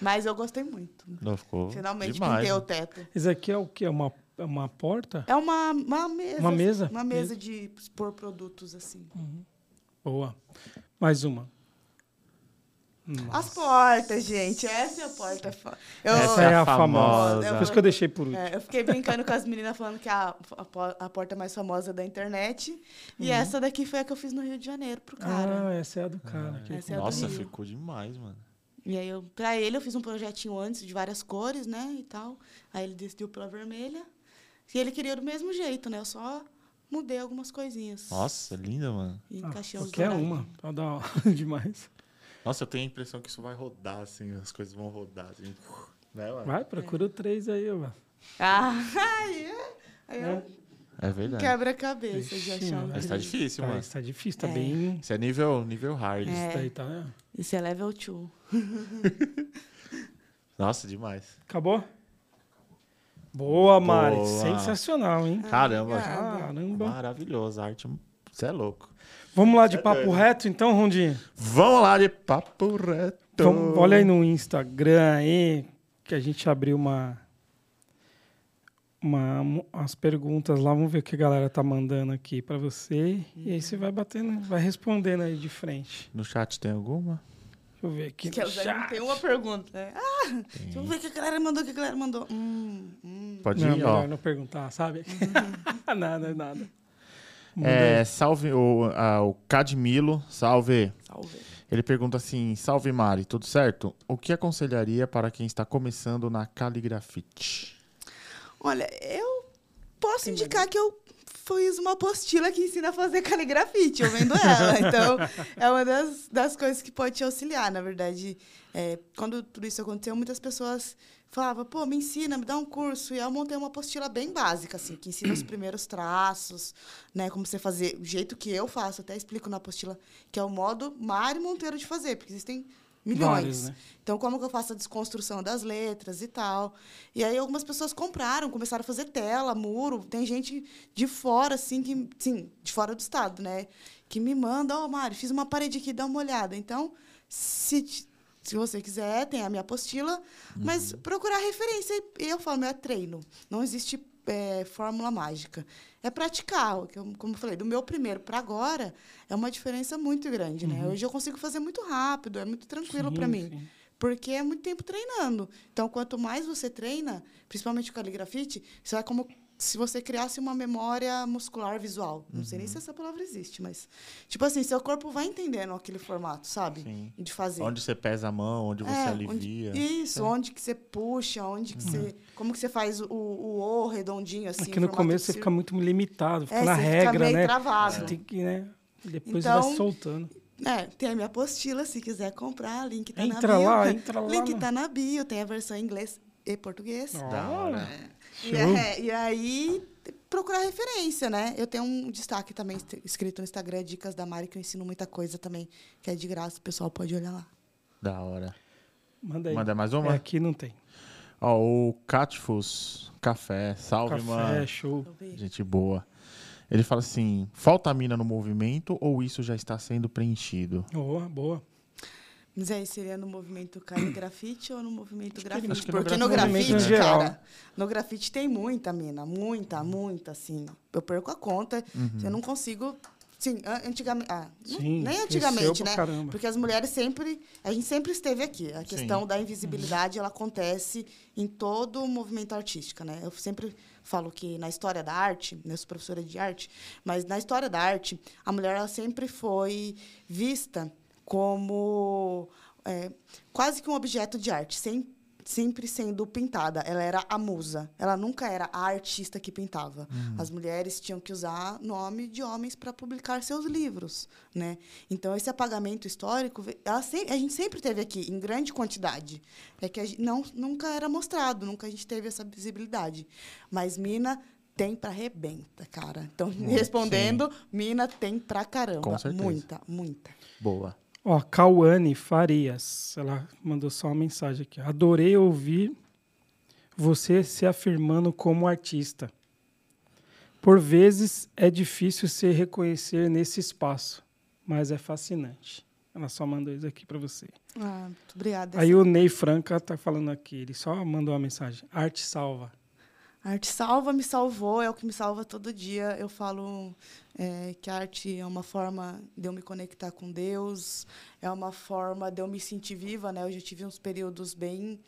Mas 0.00 0.26
eu 0.26 0.34
gostei 0.34 0.64
muito. 0.64 1.04
Não 1.22 1.36
ficou 1.36 1.70
Finalmente 1.70 2.14
demais. 2.14 2.36
pintei 2.40 2.52
o 2.52 2.60
teto. 2.60 3.06
Esse 3.14 3.28
aqui 3.28 3.52
é 3.52 3.56
o 3.56 3.66
quê? 3.66 3.84
É 3.84 3.90
uma, 3.90 4.12
é 4.36 4.44
uma 4.44 4.68
porta? 4.68 5.24
É 5.28 5.36
uma, 5.36 5.70
uma 5.70 6.08
mesa. 6.08 6.40
Uma 6.40 6.50
mesa? 6.52 6.88
Uma 6.90 7.04
mesa 7.04 7.36
de 7.36 7.70
expor 7.76 8.12
produtos, 8.12 8.74
assim. 8.74 9.06
Boa. 10.04 10.34
Mais 10.98 11.22
uma. 11.22 11.48
As 13.32 13.48
portas, 13.54 14.24
gente. 14.24 14.66
Essa 14.66 15.02
é 15.02 15.04
a 15.04 15.08
porta. 15.08 15.50
Eu, 16.04 16.12
Essa 16.14 16.42
é 16.42 16.54
a 16.54 16.64
famosa. 16.64 17.30
famosa. 17.42 17.54
Por 17.54 17.62
isso 17.62 17.72
que 17.72 17.78
eu 17.78 17.82
deixei 17.82 18.08
por 18.08 18.26
último. 18.26 18.42
é, 18.42 18.54
eu 18.56 18.60
fiquei 18.60 18.82
brincando 18.82 19.24
com 19.24 19.32
as 19.32 19.44
meninas 19.46 19.76
falando 19.76 19.98
que 19.98 20.08
é 20.08 20.12
a, 20.12 20.34
a, 20.56 21.06
a 21.06 21.08
porta 21.10 21.34
mais 21.34 21.54
famosa 21.54 21.92
da 21.92 22.04
internet. 22.04 22.76
E 23.18 23.30
essa 23.30 23.60
daqui 23.60 23.86
foi 23.86 24.00
a 24.00 24.04
que 24.04 24.12
eu 24.12 24.16
fiz 24.16 24.32
no 24.32 24.42
Rio 24.42 24.58
de 24.58 24.66
Janeiro 24.66 25.00
pro 25.00 25.16
cara. 25.16 25.62
Uhum. 25.62 25.68
Ah, 25.68 25.74
essa 25.74 26.00
é 26.00 26.04
a 26.04 26.08
do 26.08 26.18
cara. 26.20 26.62
que 26.66 26.72
Essa 26.74 26.92
é 26.92 26.96
a 26.96 26.98
do 26.98 27.04
Nossa, 27.04 27.26
Rio. 27.26 27.38
ficou 27.38 27.64
demais, 27.64 28.16
mano. 28.18 28.36
E 28.84 28.96
aí, 28.96 29.08
eu, 29.08 29.22
pra 29.34 29.56
ele, 29.56 29.76
eu 29.76 29.80
fiz 29.80 29.94
um 29.94 30.00
projetinho 30.00 30.58
antes 30.58 30.84
de 30.86 30.92
várias 30.94 31.22
cores, 31.22 31.66
né? 31.66 31.94
E 31.98 32.02
tal. 32.04 32.38
Aí 32.72 32.84
ele 32.84 32.94
decidiu 32.94 33.28
pela 33.28 33.46
vermelha. 33.48 34.02
E 34.74 34.78
ele 34.78 34.90
queria 34.92 35.16
do 35.16 35.22
mesmo 35.22 35.52
jeito, 35.52 35.88
né? 35.90 35.98
Eu 35.98 36.04
só 36.04 36.42
mudei 36.90 37.18
algumas 37.18 37.50
coisinhas. 37.50 38.08
Nossa, 38.10 38.54
linda, 38.56 38.90
mano. 38.92 39.20
E 39.30 39.42
Ah, 39.44 39.50
qualquer 39.78 40.10
uma. 40.10 40.46
Pra 40.60 40.72
dar 40.72 40.82
uma- 40.98 41.34
demais. 41.34 41.90
Nossa, 42.48 42.62
eu 42.62 42.66
tenho 42.66 42.84
a 42.84 42.86
impressão 42.86 43.20
que 43.20 43.28
isso 43.28 43.42
vai 43.42 43.54
rodar, 43.54 43.98
assim, 44.00 44.32
as 44.40 44.50
coisas 44.50 44.72
vão 44.72 44.88
rodar, 44.88 45.26
assim. 45.32 45.54
Né, 46.14 46.32
mano? 46.32 46.46
Vai, 46.46 46.64
procura 46.64 47.04
o 47.04 47.08
três 47.10 47.46
aí, 47.46 47.70
ó. 47.70 47.90
Ah, 48.40 48.70
aí, 49.20 49.44
é- 49.44 49.72
aí 50.08 50.18
é, 50.22 50.42
É 51.02 51.10
verdade. 51.12 51.44
quebra-cabeça 51.44 52.34
de 52.38 52.52
achar 52.52 52.76
um 52.76 52.80
mano. 52.80 52.92
Mas 52.94 53.04
tá 53.04 53.18
difícil, 53.18 53.62
Tá, 53.62 53.68
mano. 53.68 53.80
isso 53.80 53.92
tá 53.92 54.00
difícil, 54.00 54.40
tá 54.40 54.48
É. 54.48 54.52
bem. 54.54 54.98
Isso 54.98 55.12
é 55.12 55.18
nível, 55.18 55.62
nível 55.66 55.94
hard. 55.94 56.26
É. 56.26 56.32
Isso 56.32 56.56
daí 56.56 56.70
tá, 56.70 56.86
né? 56.88 57.06
Isso 57.36 57.54
é 57.54 57.60
level 57.60 57.92
2. 57.92 58.30
Nossa, 60.56 60.88
demais. 60.88 61.36
Acabou? 61.46 61.84
Boa, 63.34 63.78
Mari. 63.78 64.16
Boa. 64.16 64.26
Sensacional, 64.26 65.26
hein? 65.26 65.42
Caramba. 65.42 65.96
obrigada. 65.96 66.38
Caramba. 66.38 66.86
Maravilhoso. 66.88 67.60
A 67.60 67.66
arte, 67.66 67.86
você 68.32 68.46
é 68.46 68.52
louco. 68.52 68.88
Vamos 69.34 69.54
lá 69.56 69.66
de 69.66 69.76
É 69.76 69.80
papo 69.80 70.02
doido. 70.02 70.12
reto, 70.12 70.48
então, 70.48 70.72
Rondinho? 70.72 71.18
Vamos 71.36 71.82
lá 71.82 71.96
de 71.98 72.08
papo 72.08 72.76
reto. 72.76 73.18
Vamos, 73.38 73.78
olha 73.78 73.96
aí 73.98 74.04
no 74.04 74.24
Instagram 74.24 75.14
aí, 75.16 75.64
que 76.02 76.14
a 76.14 76.18
gente 76.20 76.48
abriu 76.50 76.74
uma, 76.76 77.16
uma 79.00 79.64
as 79.72 79.94
perguntas 79.94 80.58
lá, 80.58 80.74
vamos 80.74 80.90
ver 80.90 80.98
o 80.98 81.02
que 81.02 81.14
a 81.14 81.18
galera 81.18 81.48
tá 81.48 81.62
mandando 81.62 82.12
aqui 82.12 82.42
pra 82.42 82.58
você. 82.58 83.20
E 83.36 83.52
aí 83.52 83.62
você 83.62 83.76
vai 83.76 83.92
batendo, 83.92 84.40
vai 84.40 84.60
respondendo 84.60 85.22
aí 85.22 85.36
de 85.36 85.48
frente. 85.48 86.10
No 86.12 86.24
chat 86.24 86.58
tem 86.58 86.72
alguma? 86.72 87.20
Deixa 87.80 87.86
eu 87.86 87.90
ver 87.92 88.06
aqui 88.08 88.28
Que 88.30 88.40
no 88.40 88.46
eu 88.46 88.50
já 88.50 88.62
chat. 88.64 88.88
tem 88.90 89.00
uma 89.00 89.16
pergunta. 89.16 89.70
né? 89.72 89.92
Ah, 89.94 90.42
deixa 90.64 90.78
eu 90.80 90.84
ver 90.84 90.96
o 90.96 90.98
que 90.98 91.06
a 91.06 91.10
galera 91.10 91.38
mandou, 91.38 91.62
o 91.62 91.64
que 91.64 91.70
a 91.70 91.74
galera 91.74 91.96
mandou. 91.96 92.26
Hum, 92.28 92.88
hum. 93.04 93.38
Pode 93.40 93.64
Não, 93.64 93.68
ir, 93.76 93.84
ó. 93.84 93.92
melhor 93.92 94.08
não 94.08 94.16
perguntar, 94.16 94.68
sabe? 94.72 95.04
nada, 95.96 96.34
nada. 96.34 96.68
É, 97.64 98.04
salve 98.04 98.52
o, 98.52 98.84
a, 98.94 99.22
o 99.22 99.34
Cadmilo, 99.48 100.22
salve. 100.28 100.92
Salve. 101.06 101.38
Ele 101.70 101.82
pergunta 101.82 102.16
assim: 102.16 102.54
Salve 102.54 102.90
Mari, 102.92 103.24
tudo 103.24 103.46
certo? 103.46 103.94
O 104.06 104.16
que 104.16 104.32
aconselharia 104.32 105.06
para 105.06 105.30
quem 105.30 105.46
está 105.46 105.64
começando 105.64 106.30
na 106.30 106.46
caligrafite? 106.46 107.76
Olha, 108.60 108.88
eu 109.02 109.44
posso 110.00 110.30
indicar 110.30 110.66
que 110.68 110.78
eu 110.78 110.98
fiz 111.56 111.78
uma 111.78 111.92
apostila 111.92 112.50
que 112.50 112.62
ensina 112.62 112.90
a 112.90 112.92
fazer 112.92 113.22
caligrafite, 113.22 114.02
eu 114.02 114.10
vendo 114.10 114.34
ela. 114.34 114.78
Então, 114.80 115.18
é 115.56 115.70
uma 115.70 115.84
das, 115.84 116.28
das 116.30 116.56
coisas 116.56 116.82
que 116.82 116.90
pode 116.90 117.16
te 117.16 117.24
auxiliar. 117.24 117.70
Na 117.70 117.80
verdade, 117.80 118.36
é, 118.74 118.98
quando 119.16 119.42
tudo 119.42 119.66
isso 119.66 119.80
aconteceu, 119.80 120.16
muitas 120.16 120.38
pessoas 120.40 120.96
falavam, 121.30 121.64
pô, 121.64 121.84
me 121.84 121.96
ensina, 121.96 122.38
me 122.38 122.44
dá 122.44 122.56
um 122.56 122.64
curso. 122.64 123.14
E 123.14 123.18
eu 123.18 123.30
montei 123.30 123.56
uma 123.56 123.68
apostila 123.68 124.08
bem 124.08 124.32
básica, 124.32 124.76
assim, 124.76 124.96
que 124.96 125.08
ensina 125.08 125.32
os 125.32 125.42
primeiros 125.42 125.86
traços, 125.86 126.74
né? 127.14 127.30
Como 127.30 127.46
você 127.46 127.58
fazer, 127.58 127.98
o 128.00 128.04
jeito 128.04 128.36
que 128.36 128.50
eu 128.50 128.66
faço, 128.66 129.00
até 129.00 129.16
explico 129.16 129.48
na 129.48 129.58
apostila, 129.58 129.98
que 130.32 130.38
é 130.38 130.42
o 130.42 130.48
modo 130.48 130.94
Mário 130.98 131.42
Monteiro 131.42 131.78
de 131.78 131.86
fazer, 131.86 132.16
porque 132.16 132.32
existem 132.32 132.66
milhões. 133.04 133.40
Vários, 133.40 133.64
né? 133.64 133.76
Então, 134.02 134.18
como 134.18 134.38
que 134.38 134.44
eu 134.44 134.50
faço 134.50 134.72
a 134.72 134.76
desconstrução 134.76 135.42
das 135.42 135.62
letras 135.62 136.22
e 136.22 136.28
tal? 136.28 136.74
E 137.14 137.22
aí, 137.22 137.36
algumas 137.36 137.64
pessoas 137.64 137.92
compraram, 137.92 138.50
começaram 138.50 138.82
a 138.82 138.84
fazer 138.84 139.06
tela, 139.06 139.54
muro. 139.54 140.04
Tem 140.04 140.24
gente 140.26 140.64
de 140.94 141.06
fora, 141.06 141.54
assim, 141.54 141.82
que, 141.82 142.08
sim, 142.18 142.50
de 142.62 142.72
fora 142.72 142.94
do 142.94 143.00
estado, 143.00 143.42
né? 143.42 143.66
Que 144.08 144.18
me 144.18 144.34
manda, 144.34 144.78
ó, 144.78 144.84
oh, 144.84 144.88
Mário, 144.88 145.16
fiz 145.16 145.30
uma 145.30 145.44
parede 145.44 145.78
aqui, 145.78 145.92
dá 145.92 146.06
uma 146.06 146.18
olhada. 146.18 146.56
Então, 146.56 146.92
se, 147.28 148.06
se 148.42 148.56
você 148.56 148.80
quiser, 148.80 149.26
tem 149.26 149.42
a 149.42 149.50
minha 149.50 149.60
apostila, 149.60 150.16
uhum. 150.16 150.62
mas 150.64 150.92
procurar 150.92 151.38
referência. 151.38 152.02
E 152.18 152.28
eu 152.28 152.38
falo, 152.38 152.58
meu 152.58 152.68
é 152.68 152.72
treino. 152.72 153.20
Não 153.50 153.62
existe 153.62 154.00
é, 154.26 154.64
fórmula 154.64 155.10
mágica. 155.10 155.66
É 156.02 156.10
praticar. 156.10 156.76
Como 157.18 157.34
eu 157.34 157.38
falei, 157.38 157.56
do 157.56 157.64
meu 157.64 157.82
primeiro 157.82 158.20
para 158.20 158.38
agora, 158.38 158.94
é 159.28 159.34
uma 159.34 159.50
diferença 159.50 159.98
muito 159.98 160.30
grande. 160.30 160.66
Né? 160.66 160.84
Uhum. 160.84 160.92
Hoje 160.92 161.04
eu 161.04 161.10
consigo 161.10 161.36
fazer 161.38 161.58
muito 161.58 161.82
rápido, 161.82 162.38
é 162.38 162.44
muito 162.44 162.66
tranquilo 162.66 163.10
para 163.10 163.26
mim. 163.26 163.48
Sim. 163.50 163.68
Porque 163.98 164.30
é 164.30 164.42
muito 164.42 164.62
tempo 164.62 164.84
treinando. 164.84 165.48
Então, 165.72 165.88
quanto 165.88 166.16
mais 166.16 166.46
você 166.46 166.70
treina, 166.70 167.24
principalmente 167.48 167.90
o 167.90 167.94
caligrafite, 167.94 168.62
você 168.82 168.94
vai 168.94 169.02
como 169.02 169.26
se 169.58 169.76
você 169.76 170.00
criasse 170.00 170.38
uma 170.38 170.54
memória 170.54 171.26
muscular 171.26 171.80
visual. 171.80 172.24
Não 172.32 172.40
uhum. 172.40 172.46
sei 172.46 172.58
nem 172.58 172.66
uhum. 172.66 172.72
se 172.72 172.78
essa 172.78 172.94
palavra 172.94 173.20
existe, 173.20 173.60
mas. 173.60 173.88
Tipo 174.28 174.44
assim, 174.44 174.62
seu 174.62 174.80
corpo 174.80 175.10
vai 175.10 175.26
entendendo 175.26 175.74
aquele 175.74 175.98
formato, 175.98 176.46
sabe? 176.46 176.82
Sim. 176.82 177.12
De 177.18 177.32
fazer. 177.32 177.62
Onde 177.62 177.80
você 177.80 177.94
pesa 177.94 178.28
a 178.28 178.32
mão, 178.32 178.66
onde 178.66 178.84
você 178.84 178.92
é, 178.92 179.08
alivia. 179.08 179.70
Onde, 179.70 179.80
isso, 179.80 180.20
é. 180.20 180.22
onde 180.22 180.52
que 180.52 180.60
você 180.60 180.76
puxa, 180.76 181.44
onde 181.44 181.76
que 181.76 181.84
uhum. 181.84 181.90
você. 181.90 182.16
Como 182.36 182.52
que 182.52 182.58
você 182.58 182.68
faz 182.68 183.00
o, 183.00 183.06
o 183.10 183.58
O 183.58 183.88
redondinho, 183.88 184.48
assim. 184.48 184.62
Aqui 184.62 184.78
no 184.78 184.88
começo 184.88 185.26
você 185.26 185.32
fica 185.32 185.50
muito 185.50 185.76
limitado, 185.76 186.46
fica 186.46 186.60
é, 186.60 186.64
na 186.64 186.74
regra, 186.74 187.12
fica 187.12 187.18
meio 187.24 187.36
né? 187.36 187.44
Travado. 187.46 187.94
Você 187.94 188.00
tem 188.02 188.18
que, 188.18 188.42
né? 188.44 188.68
Depois 189.04 189.44
então, 189.44 189.62
vai 189.62 189.76
soltando. 189.76 190.30
É, 190.64 190.86
tem 190.86 191.10
a 191.10 191.14
minha 191.14 191.26
apostila, 191.26 191.84
se 191.84 192.00
quiser 192.00 192.32
comprar, 192.32 192.86
link 192.86 193.12
tá 193.12 193.24
entra 193.24 193.48
na 193.48 193.58
bio. 193.58 193.68
Lá, 193.68 193.90
entra 193.90 194.20
lá, 194.20 194.28
link 194.28 194.54
tá 194.54 194.72
na 194.72 194.88
bio, 194.88 195.24
tem 195.24 195.40
a 195.40 195.44
versão 195.44 195.76
em 195.76 195.82
inglês 195.82 196.20
e 196.44 196.56
português. 196.56 197.12
Da 197.12 197.48
hora. 197.48 197.78
É. 197.80 198.17
E, 198.44 198.54
é, 198.54 199.00
e 199.00 199.10
aí, 199.10 199.82
procurar 200.28 200.60
referência, 200.60 201.28
né? 201.28 201.54
Eu 201.56 201.66
tenho 201.66 201.84
um 201.84 202.10
destaque 202.10 202.54
também 202.54 202.76
escrito 203.04 203.40
no 203.40 203.44
Instagram, 203.44 203.82
Dicas 203.82 204.14
da 204.14 204.24
Mari, 204.24 204.48
que 204.48 204.58
eu 204.58 204.60
ensino 204.60 204.84
muita 204.84 205.06
coisa 205.06 205.38
também, 205.38 205.68
que 206.02 206.10
é 206.10 206.14
de 206.14 206.26
graça, 206.26 206.58
o 206.58 206.62
pessoal 206.62 206.90
pode 206.90 207.14
olhar 207.14 207.32
lá. 207.32 207.46
Da 208.00 208.20
hora. 208.20 208.54
Manda 209.22 209.48
aí. 209.48 209.54
Manda 209.54 209.74
mais 209.74 209.92
uma? 209.92 210.12
É, 210.12 210.16
aqui 210.16 210.38
não 210.38 210.52
tem. 210.52 210.72
Ó, 211.40 211.58
o 211.58 211.94
Catfus 212.06 213.12
Café, 213.20 213.74
salve, 213.76 214.16
Café, 214.16 214.24
mano. 214.26 214.66
show. 214.66 215.06
Gente 215.36 215.62
boa. 215.62 216.06
Ele 216.70 216.82
fala 216.82 217.00
assim: 217.00 217.48
falta 217.52 217.92
mina 217.94 218.16
no 218.16 218.24
movimento 218.24 218.98
ou 219.00 219.22
isso 219.22 219.42
já 219.42 219.54
está 219.54 219.78
sendo 219.78 220.08
preenchido? 220.08 220.84
Boa, 220.92 221.28
boa. 221.28 221.62
Mas 222.58 222.72
aí 222.72 222.84
seria 222.84 223.16
no 223.16 223.28
movimento 223.28 223.80
grafite 224.12 224.72
ou 224.72 224.82
no 224.82 224.90
movimento 224.90 225.40
grafite? 225.40 225.86
Porque 225.86 226.16
no 226.16 226.28
grafite, 226.28 226.88
cara, 226.88 227.40
no 227.76 227.86
grafite 227.86 228.32
tem 228.32 228.48
muita 228.48 228.92
mina, 228.92 229.24
muita, 229.24 229.84
muita, 229.84 230.32
assim. 230.32 230.66
Eu 230.92 231.00
perco 231.00 231.30
a 231.30 231.36
conta, 231.36 231.84
uhum. 231.94 232.18
eu 232.20 232.30
não 232.32 232.40
consigo 232.40 232.96
Sim, 233.38 233.62
antigamente. 233.86 234.28
Ah, 234.28 234.48
Sim, 234.64 235.04
nem 235.04 235.20
antigamente, 235.20 235.84
né? 235.84 235.94
Caramba. 235.94 236.32
Porque 236.32 236.48
as 236.48 236.56
mulheres 236.56 236.90
sempre. 236.90 237.40
A 237.62 237.72
gente 237.72 237.86
sempre 237.86 238.10
esteve 238.10 238.42
aqui. 238.42 238.72
A 238.72 238.82
questão 238.82 239.20
Sim. 239.20 239.26
da 239.28 239.38
invisibilidade 239.38 240.18
ela 240.18 240.26
acontece 240.26 241.06
em 241.36 241.46
todo 241.46 242.02
o 242.02 242.08
movimento 242.08 242.56
artístico, 242.56 243.04
né? 243.04 243.20
Eu 243.22 243.30
sempre 243.30 243.76
falo 244.02 244.32
que 244.32 244.58
na 244.58 244.68
história 244.68 245.04
da 245.04 245.12
arte, 245.12 245.54
né, 245.64 245.74
eu 245.74 245.76
sou 245.76 245.86
professora 245.86 246.24
de 246.24 246.36
arte, 246.36 246.68
mas 247.04 247.24
na 247.24 247.38
história 247.38 247.70
da 247.70 247.78
arte, 247.78 248.20
a 248.44 248.50
mulher 248.50 248.74
ela 248.74 248.88
sempre 248.88 249.28
foi 249.28 249.94
vista 250.26 250.92
como 251.28 252.48
é, 252.86 253.12
quase 253.52 253.82
que 253.82 253.90
um 253.90 253.92
objeto 253.92 254.38
de 254.38 254.50
arte, 254.50 254.80
sem, 254.80 255.06
sempre 255.44 255.86
sendo 255.86 256.26
pintada. 256.26 256.80
Ela 256.80 257.02
era 257.02 257.22
a 257.28 257.36
musa. 257.36 257.90
Ela 257.98 258.16
nunca 258.16 258.48
era 258.48 258.70
a 258.72 258.86
artista 258.86 259.38
que 259.38 259.52
pintava. 259.52 260.08
Uhum. 260.10 260.36
As 260.38 260.48
mulheres 260.48 260.98
tinham 260.98 261.20
que 261.20 261.30
usar 261.30 261.78
nome 261.82 262.26
de 262.28 262.42
homens 262.42 262.74
para 262.74 262.94
publicar 262.94 263.42
seus 263.42 263.66
livros, 263.66 264.26
né? 264.54 264.78
Então 265.10 265.36
esse 265.36 265.50
apagamento 265.50 266.06
histórico, 266.06 266.64
ela 266.82 267.00
a 267.00 267.36
gente 267.36 267.52
sempre 267.52 267.78
teve 267.78 268.00
aqui 268.00 268.32
em 268.32 268.40
grande 268.40 268.72
quantidade. 268.72 269.42
É 269.82 269.88
que 269.88 270.02
gente, 270.06 270.22
não 270.22 270.42
nunca 270.54 270.88
era 270.88 271.10
mostrado, 271.10 271.66
nunca 271.66 271.86
a 271.86 271.90
gente 271.90 272.06
teve 272.06 272.26
essa 272.26 272.42
visibilidade. 272.42 273.26
Mas 273.70 273.98
Mina 273.98 274.40
tem 274.74 274.96
para 274.96 275.10
rebenta, 275.10 275.84
cara. 275.90 276.26
Então, 276.34 276.48
respondendo, 276.66 277.52
sim. 277.52 277.58
Mina 277.70 278.08
tem 278.08 278.38
para 278.38 278.64
caramba. 278.64 279.02
Com 279.02 279.18
certeza. 279.18 279.42
Muita, 279.42 279.80
muita. 279.86 280.30
Boa. 280.58 280.96
Ó, 281.24 281.40
Cauane 281.40 282.14
Farias, 282.14 283.14
ela 283.18 283.46
mandou 283.62 283.90
só 283.90 284.08
uma 284.08 284.14
mensagem 284.14 284.62
aqui. 284.62 284.80
Adorei 284.80 285.36
ouvir 285.36 285.94
você 286.96 287.44
se 287.44 287.66
afirmando 287.66 288.32
como 288.32 288.66
artista. 288.66 289.30
Por 290.60 290.80
vezes 290.80 291.48
é 291.56 291.70
difícil 291.70 292.28
se 292.28 292.50
reconhecer 292.50 293.30
nesse 293.30 293.60
espaço, 293.60 294.24
mas 294.66 294.90
é 294.90 294.98
fascinante. 294.98 295.86
Ela 296.14 296.28
só 296.28 296.44
mandou 296.44 296.74
isso 296.74 296.86
aqui 296.86 297.06
para 297.06 297.18
você. 297.18 297.46
Ah, 297.78 298.06
muito 298.06 298.34
obrigada. 298.34 298.80
Aí 298.80 298.92
o 298.94 299.04
Ney 299.04 299.28
Franca 299.28 299.78
tá 299.78 299.96
falando 299.96 300.30
aqui, 300.30 300.56
ele 300.56 300.74
só 300.74 301.04
mandou 301.04 301.32
uma 301.32 301.38
mensagem. 301.38 301.88
Arte 301.92 302.24
salva. 302.24 302.72
A 303.48 303.52
arte 303.52 303.68
salva, 303.68 304.12
me 304.12 304.22
salvou, 304.22 304.82
é 304.82 304.90
o 304.90 304.92
que 304.92 305.06
me 305.06 305.12
salva 305.12 305.42
todo 305.42 305.72
dia. 305.72 306.14
Eu 306.18 306.28
falo 306.28 306.94
é, 307.34 307.74
que 307.80 307.88
a 307.88 307.94
arte 307.94 308.38
é 308.38 308.44
uma 308.44 308.62
forma 308.62 309.22
de 309.34 309.48
eu 309.48 309.54
me 309.54 309.62
conectar 309.62 310.10
com 310.10 310.30
Deus, 310.30 311.06
é 311.40 311.50
uma 311.50 311.72
forma 311.72 312.30
de 312.30 312.42
eu 312.42 312.46
me 312.46 312.60
sentir 312.60 312.94
viva, 312.94 313.32
né? 313.32 313.44
Eu 313.44 313.50
já 313.50 313.60
tive 313.62 313.86
uns 313.86 313.98
períodos 313.98 314.52
bem 314.52 315.00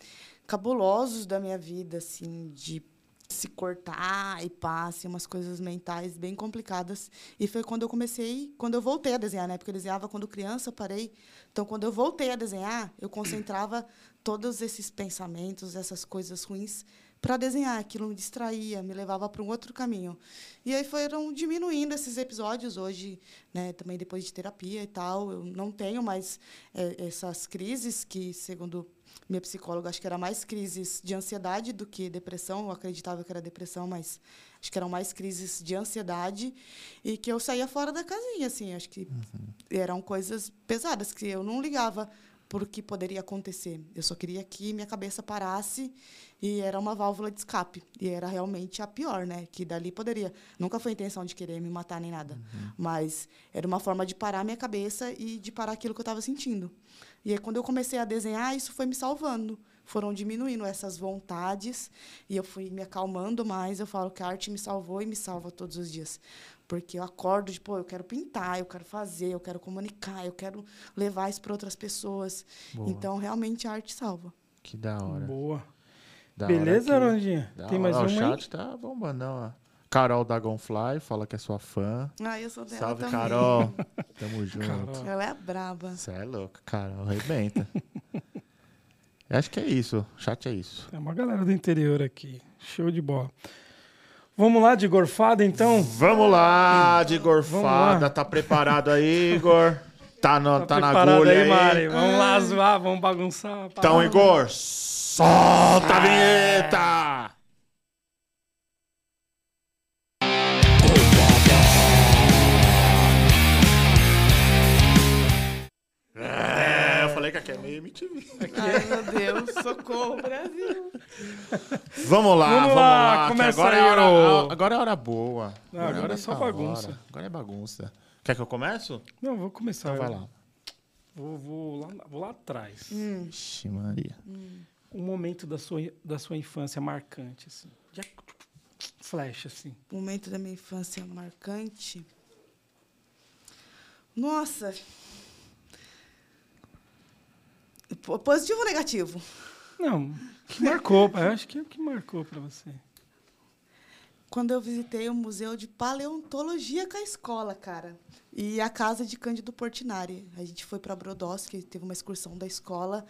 cabulosos 0.47 1.27
da 1.27 1.39
minha 1.39 1.59
vida, 1.59 1.99
assim, 1.99 2.51
de 2.55 2.83
se 3.29 3.47
cortar 3.47 4.43
e 4.43 4.49
passe, 4.49 5.07
umas 5.07 5.27
coisas 5.27 5.61
mentais 5.61 6.17
bem 6.17 6.35
complicadas. 6.35 7.11
E 7.39 7.47
foi 7.47 7.63
quando 7.63 7.83
eu 7.83 7.91
comecei, 7.91 8.55
quando 8.57 8.73
eu 8.73 8.81
voltei 8.81 9.13
a 9.13 9.19
desenhar, 9.19 9.49
né? 9.49 9.59
Porque 9.59 9.71
eu 9.71 9.75
desenhava 9.75 10.09
quando 10.09 10.27
criança, 10.27 10.73
parei. 10.73 11.13
Então, 11.53 11.67
quando 11.67 11.85
eu 11.85 11.93
voltei 11.93 12.31
a 12.31 12.37
desenhar, 12.37 12.91
eu 12.99 13.11
concentrava 13.11 13.87
todos 14.25 14.63
esses 14.63 14.89
pensamentos, 14.89 15.77
essas 15.77 16.07
coisas 16.07 16.43
ruins 16.43 16.87
para 17.21 17.37
desenhar. 17.37 17.79
Aquilo 17.79 18.09
me 18.09 18.15
distraía, 18.15 18.83
me 18.83 18.95
levava 18.95 19.29
para 19.29 19.43
um 19.43 19.49
outro 19.49 19.73
caminho. 19.73 20.19
E 20.65 20.75
aí 20.75 20.85
foram 20.85 21.33
diminuindo 21.33 21.95
esses 21.95 22.17
episódios. 22.17 22.77
Hoje, 22.77 23.21
né, 23.53 23.73
também 23.73 23.99
depois 23.99 24.25
de 24.25 24.33
terapia 24.33 24.83
e 24.83 24.87
tal, 24.87 25.31
eu 25.31 25.45
não 25.45 25.71
tenho 25.71 26.03
mais 26.03 26.39
é, 26.75 27.07
essas 27.07 27.47
crises 27.47 28.05
que, 28.05 28.33
segundo 28.33 28.87
minha 29.29 29.41
psicóloga, 29.41 29.89
acho 29.89 30.01
que 30.01 30.07
era 30.07 30.19
mais 30.19 30.45
crises 30.45 31.01
de 31.03 31.15
ansiedade 31.15 31.73
do 31.73 31.87
que 31.87 32.11
depressão. 32.11 32.65
Eu 32.65 32.71
acreditava 32.71 33.23
que 33.23 33.31
era 33.31 33.41
depressão, 33.41 33.87
mas 33.87 34.21
acho 34.61 34.71
que 34.71 34.79
eram 34.79 34.89
mais 34.89 35.13
crises 35.13 35.63
de 35.63 35.75
ansiedade 35.75 36.55
e 37.05 37.17
que 37.17 37.31
eu 37.31 37.39
saía 37.39 37.69
fora 37.69 37.93
da 37.93 38.03
casinha, 38.03 38.47
assim. 38.47 38.75
Acho 38.75 38.89
que 38.89 39.03
uhum. 39.03 39.47
eram 39.71 40.03
coisas 40.03 40.53
pesadas 40.67 41.13
que 41.13 41.27
eu 41.27 41.43
não 41.43 41.61
ligava 41.61 42.11
por 42.49 42.67
que 42.67 42.83
poderia 42.83 43.21
acontecer. 43.21 43.81
Eu 43.95 44.03
só 44.03 44.17
queria 44.17 44.43
que 44.43 44.73
minha 44.73 44.87
cabeça 44.87 45.23
parasse 45.23 45.93
e 46.43 46.61
era 46.61 46.79
uma 46.79 46.95
válvula 46.95 47.31
de 47.31 47.39
escape. 47.39 47.83
E 48.01 48.09
era 48.09 48.27
realmente 48.27 48.81
a 48.81 48.87
pior, 48.87 49.27
né? 49.27 49.47
Que 49.53 49.65
dali 49.65 49.93
poderia. 49.93 50.33
Nunca 50.59 50.79
foi 50.79 50.93
a 50.93 50.95
intenção 50.95 51.25
de 51.25 51.35
querer 51.35 51.61
me 51.61 51.69
matar 51.69 52.01
nem 52.01 52.11
nada. 52.11 52.35
Uhum. 52.35 52.73
Mas 52.79 53.29
era 53.53 53.67
uma 53.67 53.79
forma 53.79 54.07
de 54.07 54.15
parar 54.15 54.45
minha 54.45 54.57
cabeça 54.57 55.13
e 55.13 55.39
de 55.39 55.53
parar 55.53 55.73
aquilo 55.73 55.95
que 55.95 56.01
eu 56.01 56.03
estava 56.03 56.21
sentindo. 56.21 56.71
E 57.25 57.33
aí, 57.33 57.39
quando 57.39 57.57
eu 57.57 57.63
comecei 57.63 57.99
a 57.99 58.05
desenhar, 58.05 58.57
isso 58.57 58.73
foi 58.73 58.87
me 58.87 58.95
salvando. 58.95 59.59
Foram 59.85 60.15
diminuindo 60.15 60.65
essas 60.65 60.97
vontades 60.97 61.91
e 62.29 62.37
eu 62.37 62.45
fui 62.45 62.71
me 62.71 62.81
acalmando 62.81 63.45
mais. 63.45 63.81
Eu 63.81 63.87
falo 63.87 64.11
que 64.11 64.23
a 64.23 64.27
arte 64.27 64.51
me 64.51 64.59
salvou 64.59 65.03
e 65.03 65.07
me 65.07 65.17
salva 65.17 65.51
todos 65.51 65.77
os 65.77 65.91
dias. 65.91 66.21
Porque 66.67 66.99
eu 66.99 67.03
acordo 67.03 67.51
de, 67.51 67.61
pô, 67.61 67.77
eu 67.77 67.85
quero 67.85 68.05
pintar, 68.05 68.61
eu 68.61 68.65
quero 68.65 68.85
fazer, 68.85 69.33
eu 69.33 69.41
quero 69.41 69.59
comunicar, 69.59 70.25
eu 70.25 70.33
quero 70.33 70.65
levar 70.97 71.29
isso 71.29 71.43
para 71.43 71.53
outras 71.53 71.75
pessoas. 71.75 72.47
Boa. 72.73 72.89
Então, 72.89 73.19
realmente, 73.19 73.67
a 73.67 73.73
arte 73.73 73.93
salva. 73.93 74.33
Que 74.63 74.77
da 74.77 75.03
hora. 75.03 75.27
Boa. 75.27 75.65
Da 76.41 76.47
Beleza, 76.47 76.99
Rondinha? 76.99 77.53
Tem 77.69 77.79
mais 77.79 77.95
um 77.95 78.05
O 78.05 78.09
chat 78.09 78.45
aí? 78.45 78.49
tá 78.49 78.75
bombando, 78.75 79.19
não, 79.19 79.55
Carol 79.91 80.25
Dragonfly 80.25 80.99
fala 80.99 81.27
que 81.27 81.37
é 81.37 81.39
sua 81.39 81.59
fã. 81.59 82.11
Ah, 82.25 82.41
eu 82.41 82.49
sou 82.49 82.65
dela 82.65 82.81
Salve, 82.81 83.03
também. 83.03 83.21
Carol. 83.21 83.75
Tamo 84.19 84.47
junto. 84.47 84.67
Carol. 84.67 85.07
Ela 85.07 85.25
é 85.25 85.35
braba. 85.35 85.91
Você 85.91 86.11
é 86.13 86.25
louco, 86.25 86.59
Carol. 86.65 87.03
Arrebenta. 87.03 87.69
Acho 89.29 89.51
que 89.51 89.61
é 89.61 89.67
isso. 89.67 90.07
O 90.17 90.23
chat 90.23 90.49
é 90.49 90.53
isso. 90.53 90.89
É 90.91 90.99
uma 90.99 91.13
galera 91.13 91.45
do 91.45 91.53
interior 91.53 92.01
aqui. 92.01 92.41
Show 92.59 92.91
de 92.91 93.03
bola. 93.03 93.31
Vamos 94.35 94.63
lá 94.63 94.75
de 94.75 94.89
gorfada, 94.89 95.45
então? 95.45 95.83
Vamos 95.83 96.31
lá, 96.31 97.03
de 97.03 97.19
gorfada. 97.19 98.05
lá. 98.07 98.11
Tá 98.11 98.25
preparado 98.25 98.91
aí, 98.91 99.35
Igor? 99.35 99.77
Tá, 100.23 100.41
no, 100.41 100.65
tá, 100.65 100.81
na 100.81 100.89
preparado 100.89 101.17
agulha 101.17 101.33
aí, 101.33 101.43
aí? 101.43 101.49
Mari? 101.49 101.89
Vamos 101.89 102.19
lá 102.19 102.41
zoar, 102.41 102.81
vamos 102.81 103.01
bagunçar. 103.01 103.67
Então. 103.67 104.03
Igor, 104.03 104.49
solta 105.21 105.97
a 105.97 106.01
vinheta! 106.01 107.31
É, 116.15 117.05
eu 117.05 117.11
falei 117.11 117.31
que 117.31 117.39
aqui 117.39 117.53
é 117.53 117.59
meio 117.59 117.79
MTV. 117.79 118.27
Ai, 118.57 118.85
meu 118.87 119.03
Deus, 119.45 119.55
socorro, 119.63 120.17
Brasil. 120.17 120.91
Vamos 122.07 122.39
lá, 122.39 122.49
Vamos 122.49 122.63
vamos, 122.63 122.75
lá, 122.77 123.15
lá. 123.15 123.29
começa 123.29 123.61
agora, 123.61 123.77
aí, 123.77 123.83
é 123.83 123.85
hora, 124.03 124.53
agora 124.53 124.75
é 124.75 124.79
hora 124.79 124.97
boa. 124.97 125.55
Não, 125.73 125.87
agora 125.87 126.15
é 126.15 126.17
só 126.17 126.33
muita 126.33 126.47
bagunça. 126.47 126.89
hora. 126.89 127.01
Agora 127.11 127.27
é 127.27 127.29
bagunça. 127.29 127.93
Quer 128.25 128.35
que 128.35 128.41
eu 128.43 128.47
começo? 128.47 129.03
Não, 129.21 129.37
vou 129.37 129.51
começar. 129.51 129.93
Então 129.95 130.03
vai 130.03 130.19
lá. 130.19 130.27
Vou, 131.15 131.39
vou 131.39 131.81
lá, 131.81 131.89
vou 132.09 132.21
lá 132.21 132.31
atrás. 132.31 132.91
Ixi, 132.91 133.69
Maria. 133.69 134.17
Um 134.93 135.03
momento 135.03 135.47
da 135.47 135.57
sua, 135.59 135.81
da 136.05 136.19
sua 136.19 136.37
infância 136.37 136.81
marcante, 136.81 137.47
assim. 137.49 137.71
Já, 137.93 138.03
flash, 139.01 139.47
assim. 139.47 139.75
Momento 139.91 140.31
da 140.31 140.39
minha 140.39 140.55
infância 140.55 141.05
marcante. 141.07 142.05
Nossa. 144.17 144.75
Po- 148.03 148.19
Positivo 148.19 148.59
ou 148.61 148.65
negativo? 148.65 149.23
Não, 149.79 150.15
que 150.49 150.63
marcou, 150.63 151.09
eu 151.15 151.31
acho 151.33 151.47
que 151.49 151.59
é 151.59 151.63
o 151.63 151.65
que 151.65 151.81
marcou 151.81 152.25
pra 152.25 152.41
você. 152.41 152.71
Quando 154.31 154.53
eu 154.53 154.61
visitei 154.61 155.09
o 155.09 155.15
Museu 155.15 155.57
de 155.57 155.67
Paleontologia 155.67 156.87
com 156.89 156.97
a 156.97 157.03
escola, 157.03 157.53
cara. 157.53 157.99
E 158.33 158.61
a 158.61 158.69
casa 158.71 159.05
de 159.05 159.19
Cândido 159.19 159.53
Portinari. 159.53 160.25
A 160.37 160.45
gente 160.45 160.65
foi 160.65 160.79
para 160.79 160.95
Brodowski, 160.95 161.61
teve 161.63 161.83
uma 161.83 161.93
excursão 161.93 162.39
da 162.39 162.47
escola. 162.47 163.05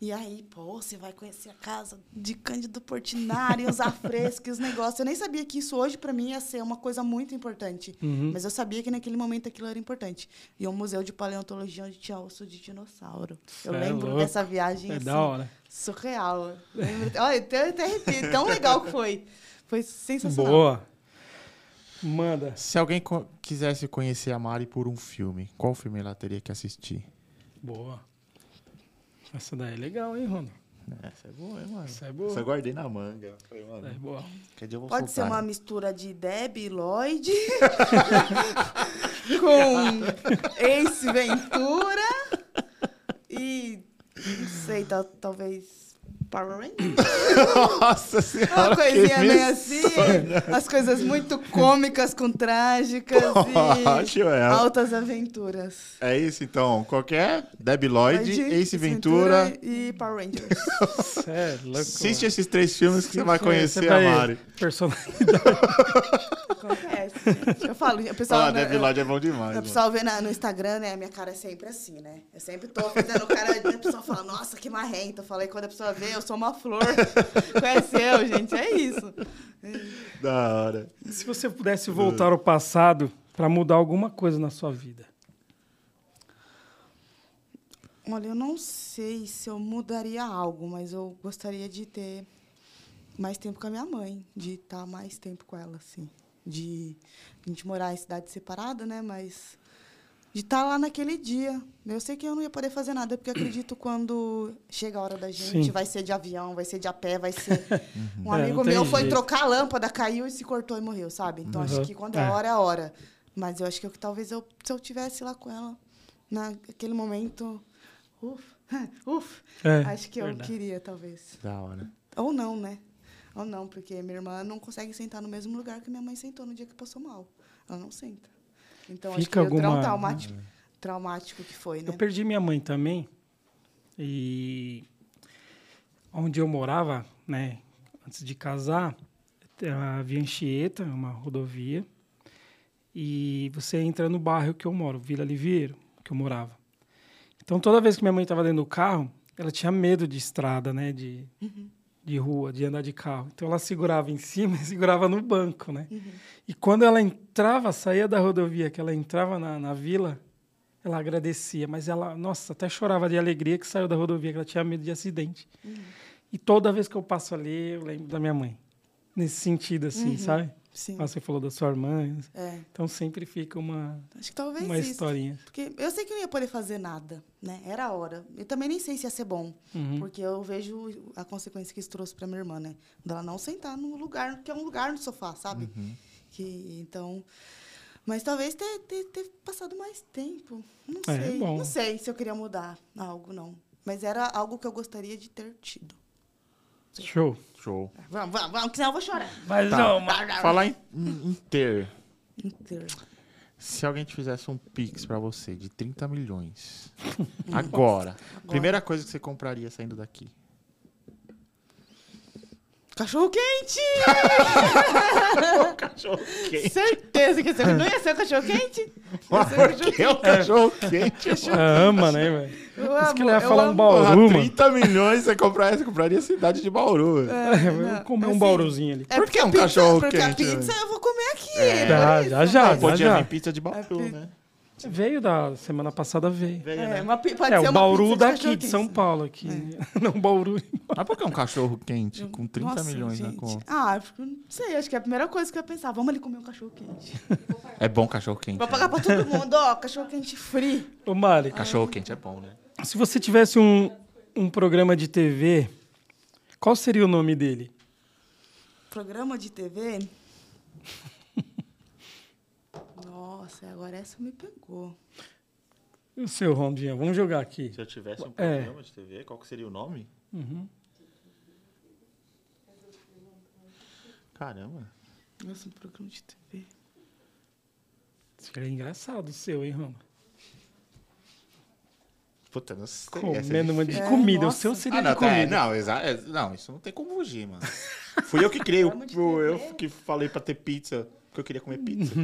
E 0.00 0.12
aí, 0.12 0.44
pô, 0.50 0.64
você 0.80 0.96
vai 0.96 1.12
conhecer 1.12 1.50
a 1.50 1.54
casa 1.54 1.98
de 2.12 2.34
Cândido 2.34 2.80
Portinari, 2.80 3.66
os 3.66 3.80
afrescos, 3.80 4.52
os 4.52 4.58
negócios. 4.60 5.00
Eu 5.00 5.04
nem 5.04 5.16
sabia 5.16 5.44
que 5.44 5.58
isso 5.58 5.76
hoje, 5.76 5.98
para 5.98 6.12
mim, 6.12 6.30
ia 6.30 6.40
ser 6.40 6.62
uma 6.62 6.76
coisa 6.76 7.02
muito 7.02 7.34
importante. 7.34 7.96
Uhum. 8.00 8.30
Mas 8.32 8.44
eu 8.44 8.50
sabia 8.50 8.84
que 8.84 8.90
naquele 8.90 9.16
momento 9.16 9.48
aquilo 9.48 9.66
era 9.66 9.78
importante. 9.78 10.28
E 10.60 10.68
um 10.68 10.72
museu 10.72 11.02
de 11.02 11.12
paleontologia 11.12 11.84
onde 11.84 11.98
tinha 11.98 12.20
osso 12.20 12.46
de 12.46 12.60
dinossauro. 12.60 13.36
Eu 13.64 13.74
é 13.74 13.80
lembro 13.80 14.06
louco. 14.06 14.20
dessa 14.20 14.44
viagem 14.44 14.92
É 14.92 14.96
assim, 14.96 15.04
da 15.04 15.20
hora. 15.20 15.50
surreal. 15.68 16.56
Olha, 17.20 17.38
até, 17.38 17.68
até 17.68 17.84
arrepio, 17.84 18.30
tão 18.30 18.44
legal 18.46 18.80
que 18.80 18.92
foi. 18.92 19.26
Foi 19.72 19.82
sensacional. 19.82 20.52
Boa. 20.52 20.86
Manda. 22.02 22.52
Se 22.56 22.78
alguém 22.78 23.00
co- 23.00 23.24
quisesse 23.40 23.88
conhecer 23.88 24.30
a 24.32 24.38
Mari 24.38 24.66
por 24.66 24.86
um 24.86 24.94
filme, 24.94 25.48
qual 25.56 25.74
filme 25.74 25.98
ela 25.98 26.14
teria 26.14 26.42
que 26.42 26.52
assistir? 26.52 27.02
Boa. 27.62 27.98
Essa 29.32 29.56
daí 29.56 29.72
é 29.72 29.76
legal, 29.78 30.14
hein, 30.14 30.26
Ronald? 30.26 30.52
Essa 31.02 31.28
é 31.28 31.32
boa, 31.32 31.58
hein, 31.58 31.66
mano? 31.68 31.84
Essa 31.86 32.04
é 32.04 32.12
boa. 32.12 32.30
Essa 32.30 32.40
eu 32.40 32.44
guardei 32.44 32.74
na 32.74 32.86
manga. 32.86 33.34
Falei, 33.48 33.64
mano, 33.64 33.86
Essa 33.86 33.96
é 33.96 33.98
boa. 33.98 34.22
que 34.56 34.66
dia 34.66 34.76
eu 34.76 34.80
vou 34.80 34.90
Pode 34.90 35.08
ser 35.10 35.14
soltar, 35.14 35.32
uma 35.32 35.40
né? 35.40 35.48
mistura 35.48 35.94
de 35.94 36.12
Debbie 36.12 36.68
Lloyd 36.68 37.32
com 39.40 40.62
Ace 40.62 41.10
Ventura 41.10 42.02
e 43.30 43.78
não 44.16 44.48
sei, 44.66 44.84
tal- 44.84 45.04
talvez 45.04 45.81
Power 46.32 46.56
Rangers. 46.56 46.96
Nossa 47.80 48.22
senhora. 48.22 48.52
Uma 48.68 48.76
coisinha 48.76 49.08
que 49.08 49.20
meio 49.20 49.48
assim, 49.50 49.82
as 50.50 50.66
coisas 50.66 51.00
muito 51.02 51.38
cômicas 51.50 52.14
com 52.14 52.32
trágicas 52.32 53.22
Poxa, 53.22 54.18
e 54.18 54.22
é. 54.22 54.42
altas 54.46 54.94
aventuras. 54.94 55.74
É 56.00 56.16
isso 56.16 56.42
então. 56.42 56.84
Qualquer 56.88 57.44
Debbie 57.60 57.86
Lloyd, 57.88 58.24
Lloyd, 58.34 58.54
Ace 58.54 58.76
Ventura. 58.78 59.52
e 59.62 59.92
Power 59.98 60.16
Rangers. 60.24 61.26
É 61.28 61.58
louco. 61.64 61.80
Assiste 61.80 62.24
esses 62.24 62.46
três 62.46 62.76
filmes 62.76 63.06
que 63.06 63.12
você 63.12 63.22
vai 63.22 63.38
conhecer 63.38 63.82
Você 63.82 63.88
a 63.88 64.00
Mari. 64.00 64.38
Personalidade. 64.58 65.38
Acontece, 66.48 67.14
gente. 67.26 67.66
Eu 67.68 67.74
falo, 67.74 68.00
o 68.00 68.14
pessoal, 68.14 68.40
Ah, 68.42 68.50
Debbie 68.50 68.78
Lloyd 68.78 69.00
é 69.00 69.04
bom 69.04 69.20
demais. 69.20 69.56
O 69.58 69.62
pessoal 69.62 69.90
vê 69.90 70.02
na- 70.02 70.20
no 70.22 70.30
Instagram, 70.30 70.78
né? 70.78 70.92
A 70.92 70.96
minha 70.96 71.08
cara 71.10 71.30
é 71.30 71.34
sempre 71.34 71.68
assim, 71.68 72.00
né? 72.00 72.20
Eu 72.32 72.40
sempre 72.40 72.68
tô 72.68 72.88
fazendo 72.90 73.26
cara. 73.26 73.52
A 73.58 73.78
pessoa 73.78 74.02
fala, 74.02 74.22
nossa, 74.22 74.56
que 74.56 74.70
marrenta. 74.70 75.20
Eu 75.22 75.26
falei, 75.26 75.48
quando 75.48 75.64
a 75.64 75.68
pessoa 75.68 75.92
vê, 75.92 76.14
eu 76.14 76.21
sou 76.22 76.36
uma 76.36 76.54
flor. 76.54 76.82
Conheceu, 77.58 78.26
gente? 78.26 78.54
É 78.54 78.70
isso. 78.74 79.14
Da 80.20 80.54
hora. 80.54 80.92
Se 81.04 81.24
você 81.24 81.48
pudesse 81.48 81.90
voltar 81.90 82.32
ao 82.32 82.38
passado 82.38 83.10
pra 83.32 83.48
mudar 83.48 83.74
alguma 83.74 84.10
coisa 84.10 84.38
na 84.38 84.50
sua 84.50 84.72
vida. 84.72 85.06
Olha, 88.08 88.28
eu 88.28 88.34
não 88.34 88.58
sei 88.58 89.26
se 89.26 89.48
eu 89.48 89.58
mudaria 89.58 90.24
algo, 90.24 90.68
mas 90.68 90.92
eu 90.92 91.16
gostaria 91.22 91.68
de 91.68 91.86
ter 91.86 92.26
mais 93.16 93.38
tempo 93.38 93.60
com 93.60 93.66
a 93.68 93.70
minha 93.70 93.86
mãe, 93.86 94.24
de 94.34 94.54
estar 94.54 94.84
mais 94.86 95.18
tempo 95.18 95.44
com 95.44 95.56
ela, 95.56 95.76
assim. 95.76 96.08
De 96.44 96.96
a 97.46 97.48
gente 97.48 97.66
morar 97.66 97.92
em 97.92 97.96
cidade 97.96 98.28
separada, 98.30 98.84
né? 98.84 99.00
Mas 99.00 99.56
de 100.32 100.40
estar 100.40 100.64
lá 100.64 100.78
naquele 100.78 101.16
dia. 101.18 101.60
Eu 101.84 102.00
sei 102.00 102.16
que 102.16 102.24
eu 102.26 102.34
não 102.34 102.42
ia 102.42 102.48
poder 102.50 102.70
fazer 102.70 102.94
nada, 102.94 103.18
porque 103.18 103.28
eu 103.30 103.32
acredito 103.34 103.74
quando 103.76 104.54
chega 104.70 104.98
a 104.98 105.02
hora 105.02 105.18
da 105.18 105.30
gente, 105.30 105.64
Sim. 105.66 105.70
vai 105.70 105.84
ser 105.84 106.02
de 106.02 106.12
avião, 106.12 106.54
vai 106.54 106.64
ser 106.64 106.78
de 106.78 106.86
a 106.88 106.92
pé, 106.92 107.18
vai 107.18 107.32
ser. 107.32 107.60
Um 108.24 108.32
É, 108.34 108.42
amigo 108.44 108.62
tem 108.62 108.72
meu 108.72 108.84
foi 108.84 109.00
jeito. 109.00 109.12
trocar 109.12 109.42
a 109.42 109.46
lâmpada, 109.46 109.90
caiu 109.90 110.26
e 110.26 110.30
se 110.30 110.44
cortou 110.44 110.78
e 110.78 110.80
morreu, 110.80 111.10
sabe? 111.10 111.42
Então 111.42 111.60
acho 111.60 111.78
Uhum. 111.78 111.84
que 111.84 111.94
quando 111.94 112.16
é 112.16 112.20
É. 112.20 112.24
a 112.26 112.32
hora, 112.32 112.48
é 112.48 112.50
a 112.50 112.58
hora. 112.60 112.94
Mas 113.34 113.60
eu 113.60 113.66
acho 113.66 113.80
que 113.80 113.86
eu, 113.86 113.90
talvez 113.90 114.30
eu, 114.30 114.46
se 114.64 114.72
eu 114.72 114.78
tivesse 114.78 115.24
lá 115.24 115.34
com 115.34 115.50
ela, 115.50 115.76
naquele 116.30 116.94
momento. 116.94 117.60
Uf, 118.22 118.42
uf. 119.06 119.42
É, 119.64 119.82
acho 119.92 120.08
que 120.08 120.20
eu 120.20 120.26
verdade. 120.26 120.50
queria, 120.50 120.78
talvez. 120.80 121.36
Da 121.42 121.60
hora. 121.60 121.90
Ou 122.16 122.32
não, 122.32 122.56
né? 122.56 122.78
Ou 123.34 123.44
não, 123.44 123.66
porque 123.66 124.00
minha 124.02 124.16
irmã 124.16 124.44
não 124.44 124.58
consegue 124.58 124.92
sentar 124.92 125.20
no 125.22 125.28
mesmo 125.28 125.56
lugar 125.56 125.80
que 125.80 125.90
minha 125.90 126.02
mãe 126.02 126.14
sentou 126.14 126.44
no 126.46 126.54
dia 126.54 126.66
que 126.66 126.74
passou 126.74 127.00
mal. 127.02 127.26
Ela 127.68 127.78
não 127.78 127.90
senta. 127.90 128.30
Então 128.88 129.12
acho 129.12 129.22
Fica 129.22 129.40
que 129.40 129.46
o 129.46 129.56
trau- 129.56 129.64
alguma- 129.72 129.82
traumático, 129.82 130.34
traumático 130.80 131.42
que 131.44 131.54
foi, 131.54 131.78
né? 131.82 131.88
Eu 131.88 131.92
perdi 131.94 132.24
minha 132.24 132.40
mãe 132.40 132.58
também. 132.60 133.08
E 133.98 134.84
onde 136.12 136.40
eu 136.40 136.48
morava, 136.48 137.04
né, 137.26 137.58
antes 138.06 138.24
de 138.24 138.34
casar, 138.34 138.96
havia 139.98 140.20
Anchieta, 140.20 140.82
uma 140.82 141.10
rodovia. 141.10 141.86
E 142.94 143.50
você 143.54 143.78
entra 143.78 144.08
no 144.08 144.18
bairro 144.18 144.52
que 144.52 144.66
eu 144.66 144.72
moro, 144.72 144.98
Vila 144.98 145.24
Liveiro, 145.24 145.76
que 146.04 146.12
eu 146.12 146.16
morava. 146.16 146.56
Então 147.42 147.58
toda 147.60 147.80
vez 147.80 147.96
que 147.96 148.02
minha 148.02 148.12
mãe 148.12 148.22
estava 148.22 148.42
dentro 148.42 148.58
do 148.58 148.66
carro, 148.66 149.10
ela 149.36 149.50
tinha 149.50 149.72
medo 149.72 150.06
de 150.06 150.18
estrada, 150.18 150.72
né, 150.72 150.92
de 150.92 151.24
de 152.04 152.18
rua, 152.18 152.52
de 152.52 152.64
andar 152.64 152.82
de 152.82 152.92
carro. 152.92 153.28
Então 153.32 153.48
ela 153.48 153.58
segurava 153.58 154.10
em 154.10 154.18
cima 154.18 154.56
e 154.60 154.64
segurava 154.64 155.08
no 155.08 155.20
banco, 155.20 155.72
né? 155.72 155.86
E 156.46 156.54
quando 156.54 156.84
ela 156.84 157.00
entrava, 157.00 157.72
saía 157.72 158.08
da 158.08 158.18
rodovia, 158.18 158.70
que 158.70 158.80
ela 158.80 158.94
entrava 158.94 159.38
na, 159.38 159.58
na 159.58 159.72
vila, 159.72 160.20
ela 160.84 160.98
agradecia, 160.98 161.68
mas 161.68 161.88
ela, 161.88 162.16
nossa, 162.16 162.52
até 162.52 162.68
chorava 162.68 163.08
de 163.08 163.16
alegria 163.16 163.56
que 163.56 163.66
saiu 163.66 163.86
da 163.86 163.94
rodovia, 163.94 164.32
que 164.32 164.36
ela 164.36 164.44
tinha 164.44 164.64
medo 164.64 164.82
de 164.82 164.90
acidente. 164.90 165.48
E 166.32 166.38
toda 166.38 166.72
vez 166.72 166.88
que 166.88 166.96
eu 166.96 167.02
passo 167.02 167.34
ali, 167.34 167.72
eu 167.72 167.84
lembro 167.84 168.08
da 168.08 168.18
minha 168.18 168.34
mãe. 168.34 168.58
Nesse 169.14 169.36
sentido, 169.36 169.86
assim, 169.88 170.16
sabe? 170.16 170.50
Sim. 170.72 170.96
Ah, 170.98 171.06
Você 171.06 171.20
falou 171.20 171.40
da 171.40 171.50
sua 171.50 171.68
irmã. 171.68 172.16
É, 172.32 172.58
Então 172.72 172.88
sempre 172.88 173.26
fica 173.26 173.58
uma, 173.58 174.02
acho 174.18 174.30
que 174.30 174.34
talvez 174.34 174.64
uma 174.64 174.78
isso. 174.78 174.92
historinha. 174.92 175.38
Porque 175.44 175.72
eu 175.76 175.90
sei 175.90 176.04
que 176.06 176.12
eu 176.12 176.16
não 176.16 176.22
ia 176.22 176.28
poder 176.28 176.46
fazer 176.46 176.78
nada, 176.78 177.22
né? 177.42 177.60
Era 177.66 177.86
a 177.86 177.92
hora. 177.92 178.24
Eu 178.36 178.46
também 178.46 178.68
nem 178.70 178.78
sei 178.80 178.96
se 178.96 179.04
ia 179.04 179.10
ser 179.10 179.24
bom. 179.24 179.52
Uhum. 179.74 179.98
Porque 179.98 180.22
eu 180.22 180.42
vejo 180.42 180.90
a 181.14 181.24
consequência 181.24 181.74
que 181.74 181.80
isso 181.80 181.90
trouxe 181.90 182.14
para 182.14 182.26
minha 182.26 182.38
irmã, 182.38 182.58
né? 182.58 182.74
Dela 183.04 183.22
não 183.22 183.36
sentar 183.36 183.76
num 183.76 183.96
lugar, 183.96 184.42
que 184.42 184.50
é 184.50 184.54
um 184.54 184.64
lugar 184.64 184.92
no 184.92 184.98
sofá, 184.98 185.34
sabe? 185.34 185.68
Que, 186.30 186.78
então... 186.80 187.22
Mas 188.06 188.22
talvez 188.22 188.54
ter, 188.54 188.78
ter, 188.80 189.04
ter 189.04 189.28
passado 189.44 189.76
mais 189.76 190.00
tempo. 190.12 190.64
Não 190.88 191.02
É, 191.06 191.20
sei. 191.28 191.38
bom. 191.38 191.58
Não 191.58 191.64
sei 191.64 191.98
se 191.98 192.08
eu 192.10 192.14
queria 192.14 192.34
mudar 192.34 192.76
algo, 192.96 193.32
não. 193.32 193.54
Mas 193.84 194.02
era 194.02 194.26
algo 194.26 194.58
que 194.58 194.66
eu 194.66 194.72
gostaria 194.72 195.16
de 195.16 195.28
ter 195.28 195.54
tido. 195.60 195.94
Show. 196.98 197.36
Show. 197.62 197.92
Vamos, 198.10 198.32
vamos, 198.32 198.50
vamos, 198.50 198.70
que 198.70 198.76
senão 198.76 198.88
eu 198.88 198.92
vou 198.92 199.00
chorar. 199.00 199.30
Mas 199.46 199.70
Tá. 199.70 199.78
não, 199.78 200.00
mas... 200.00 200.40
Falar 200.40 200.66
em, 200.66 200.76
em 200.92 201.34
ter. 201.48 201.88
Inteiro. 202.42 202.86
Se 203.56 203.86
alguém 203.86 204.04
te 204.04 204.16
fizesse 204.16 204.50
um 204.50 204.56
Pix 204.56 205.06
pra 205.06 205.18
você 205.20 205.54
de 205.54 205.68
30 205.68 206.08
milhões. 206.08 206.92
agora. 207.52 208.16
Primeira 208.48 208.80
coisa 208.80 209.04
que 209.04 209.10
você 209.10 209.20
compraria 209.20 209.70
saindo 209.70 209.94
daqui. 209.94 210.28
Cachorro 212.94 213.30
quente! 213.30 213.80
Cachorro 215.78 216.18
quente. 216.50 216.68
Certeza 216.68 217.42
que 217.42 217.48
esse 217.48 217.64
não 217.64 217.84
ia 217.86 217.98
ser 218.00 218.12
o 218.12 218.16
cachorro 218.16 218.42
quente? 218.42 218.92
Por 219.28 219.92
que 219.92 220.02
é 220.02 220.10
o 220.10 220.16
cachorro 220.16 220.70
quente? 220.72 221.30
É, 221.50 221.86
ama, 221.86 222.12
né, 222.12 222.30
velho? 222.30 222.50
Isso 223.02 223.14
que 223.14 223.22
ele 223.22 223.30
ia 223.30 223.40
falar 223.40 223.70
um. 223.70 223.74
Bauru, 223.74 224.30
mano. 224.30 224.38
30 224.40 224.70
milhões 224.70 225.24
você, 225.24 225.34
comprar, 225.34 225.76
você 225.76 225.84
compraria 225.84 226.18
a 226.18 226.22
cidade 226.22 226.60
de 226.62 226.68
Bauru. 226.70 227.24
velho. 227.26 227.30
É, 227.32 227.68
eu 227.68 227.72
vou 227.94 228.00
comer 228.04 228.26
um 228.26 228.30
assim, 228.30 228.38
bauruzinho 228.38 228.94
ali. 228.94 229.06
É 229.08 229.14
Por 229.16 229.24
porque 229.24 229.38
que 229.38 229.44
um 229.44 229.50
cachorro 229.50 230.00
porque 230.00 230.16
quente, 230.18 230.30
a 230.30 230.34
pizza 230.56 230.72
eu 230.80 230.88
vou 230.88 231.00
comer 231.00 231.30
aqui. 231.32 231.58
É. 231.58 231.86
Já, 231.86 232.22
já, 232.22 232.46
já, 232.46 232.62
mas- 232.62 232.80
já. 232.80 232.90
Podia 232.90 233.14
vir 233.16 233.24
pizza 233.24 233.52
de 233.52 233.60
É, 233.60 233.62
Bauru, 233.62 233.86
pi- 233.88 234.28
né? 234.88 234.92
Veio 234.92 235.20
da 235.20 235.54
semana 235.56 235.90
passada, 235.92 236.28
veio. 236.30 236.60
Veio, 236.60 236.80
É, 236.80 236.86
né? 236.88 237.02
uma 237.02 237.16
pode 237.16 237.34
É, 237.34 237.48
ser 237.48 237.58
o 237.58 237.62
uma 237.62 237.72
Bauru 237.72 238.04
pizza 238.10 238.16
daqui, 238.18 238.56
de 238.56 238.66
São. 238.66 238.86
Paulo 238.88 239.24
aqui. 239.24 239.48
Não, 240.00 240.12
Bauru. 240.12 240.60
Mas 240.96 241.06
por 241.06 241.16
que 241.16 241.24
um 241.24 241.30
cachorro 241.30 241.78
quente 241.84 242.24
com 242.26 242.46
30 242.46 242.68
Nossa, 242.68 242.84
milhões 242.84 243.20
na 243.20 243.28
gente. 243.30 243.38
conta? 243.38 243.64
Ah, 243.66 244.00
não 244.18 244.36
sei, 244.48 244.76
acho 244.76 244.88
que 244.88 244.94
é 244.94 244.98
a 244.98 245.00
primeira 245.00 245.26
coisa 245.28 245.50
que 245.50 245.58
eu 245.58 245.62
ia 245.62 245.66
pensar. 245.66 245.92
Vamos 245.92 246.10
ali 246.10 246.18
comer 246.18 246.38
um 246.38 246.42
cachorro 246.42 246.70
quente. 246.74 247.14
É 247.78 247.88
bom 247.88 248.06
cachorro 248.06 248.38
quente. 248.38 248.58
Vou 248.58 248.68
pagar 248.68 248.88
pra 248.88 249.00
todo 249.00 249.24
mundo, 249.26 249.54
ó, 249.54 249.74
cachorro 249.76 250.06
quente 250.08 250.36
free. 250.36 250.86
Ô, 251.06 251.14
Mari, 251.14 251.50
Cachorro 251.52 251.88
quente 251.88 252.12
é 252.12 252.16
bom, 252.16 252.40
né? 252.40 252.50
se 252.84 252.96
você 252.98 253.20
tivesse 253.20 253.58
um, 253.58 253.90
um 254.34 254.50
programa 254.50 254.96
de 254.96 255.06
TV, 255.08 255.68
qual 256.58 256.74
seria 256.74 257.04
o 257.04 257.08
nome 257.08 257.34
dele? 257.34 257.70
Programa 258.90 259.38
de 259.38 259.50
TV. 259.50 260.08
Nossa, 263.42 263.66
agora 263.68 263.96
essa 263.96 264.22
me 264.22 264.30
pegou. 264.30 264.96
E 266.16 266.22
o 266.22 266.28
seu, 266.28 266.54
Rondinha? 266.54 266.94
Vamos 266.94 267.16
jogar 267.16 267.40
aqui. 267.40 267.72
Se 267.74 267.80
eu 267.80 267.86
tivesse 267.86 268.22
um 268.22 268.32
É. 268.36 268.58
programa 268.62 268.82
de 268.84 268.92
TV, 268.92 269.24
qual 269.24 269.36
que 269.36 269.48
seria 269.48 269.66
o 269.66 269.70
nome? 269.70 270.08
Uhum. 270.32 270.68
Caramba. 274.34 274.86
Nossa, 275.44 275.68
um 275.68 275.72
programa 275.72 276.08
de 276.08 276.22
TV. 276.22 276.66
Seria 278.38 278.68
engraçado 278.68 279.28
o 279.28 279.32
seu, 279.32 279.64
hein, 279.64 279.72
Roma? 279.72 279.94
Puta, 282.52 282.76
não 282.76 282.86
sei. 282.86 283.08
Comendo 283.20 283.72
uma 283.72 283.84
de 283.84 283.96
É, 283.96 284.08
comida. 284.08 284.44
nossa. 284.44 284.56
O 284.58 284.60
seu 284.60 284.74
seria 284.76 285.00
Ah, 285.00 285.02
não, 285.02 285.14
de 285.14 285.18
tá, 285.20 285.26
é, 285.26 285.30
comida. 285.46 285.56
não, 285.56 285.74
exa- 285.74 286.00
é, 286.00 286.20
não, 286.22 286.54
isso 286.54 286.70
não 286.70 286.78
tem 286.78 286.92
como 286.92 287.14
fugir, 287.16 287.48
mano. 287.48 287.62
Fui 288.24 288.44
eu 288.44 288.50
que 288.50 288.60
criei, 288.60 288.84
o- 288.84 289.40
eu 289.40 289.74
que 289.74 289.88
falei 289.88 290.28
pra 290.28 290.40
ter 290.40 290.54
pizza, 290.54 291.08
porque 291.28 291.40
eu 291.40 291.44
queria 291.44 291.60
comer 291.62 291.78
pizza. 291.78 292.14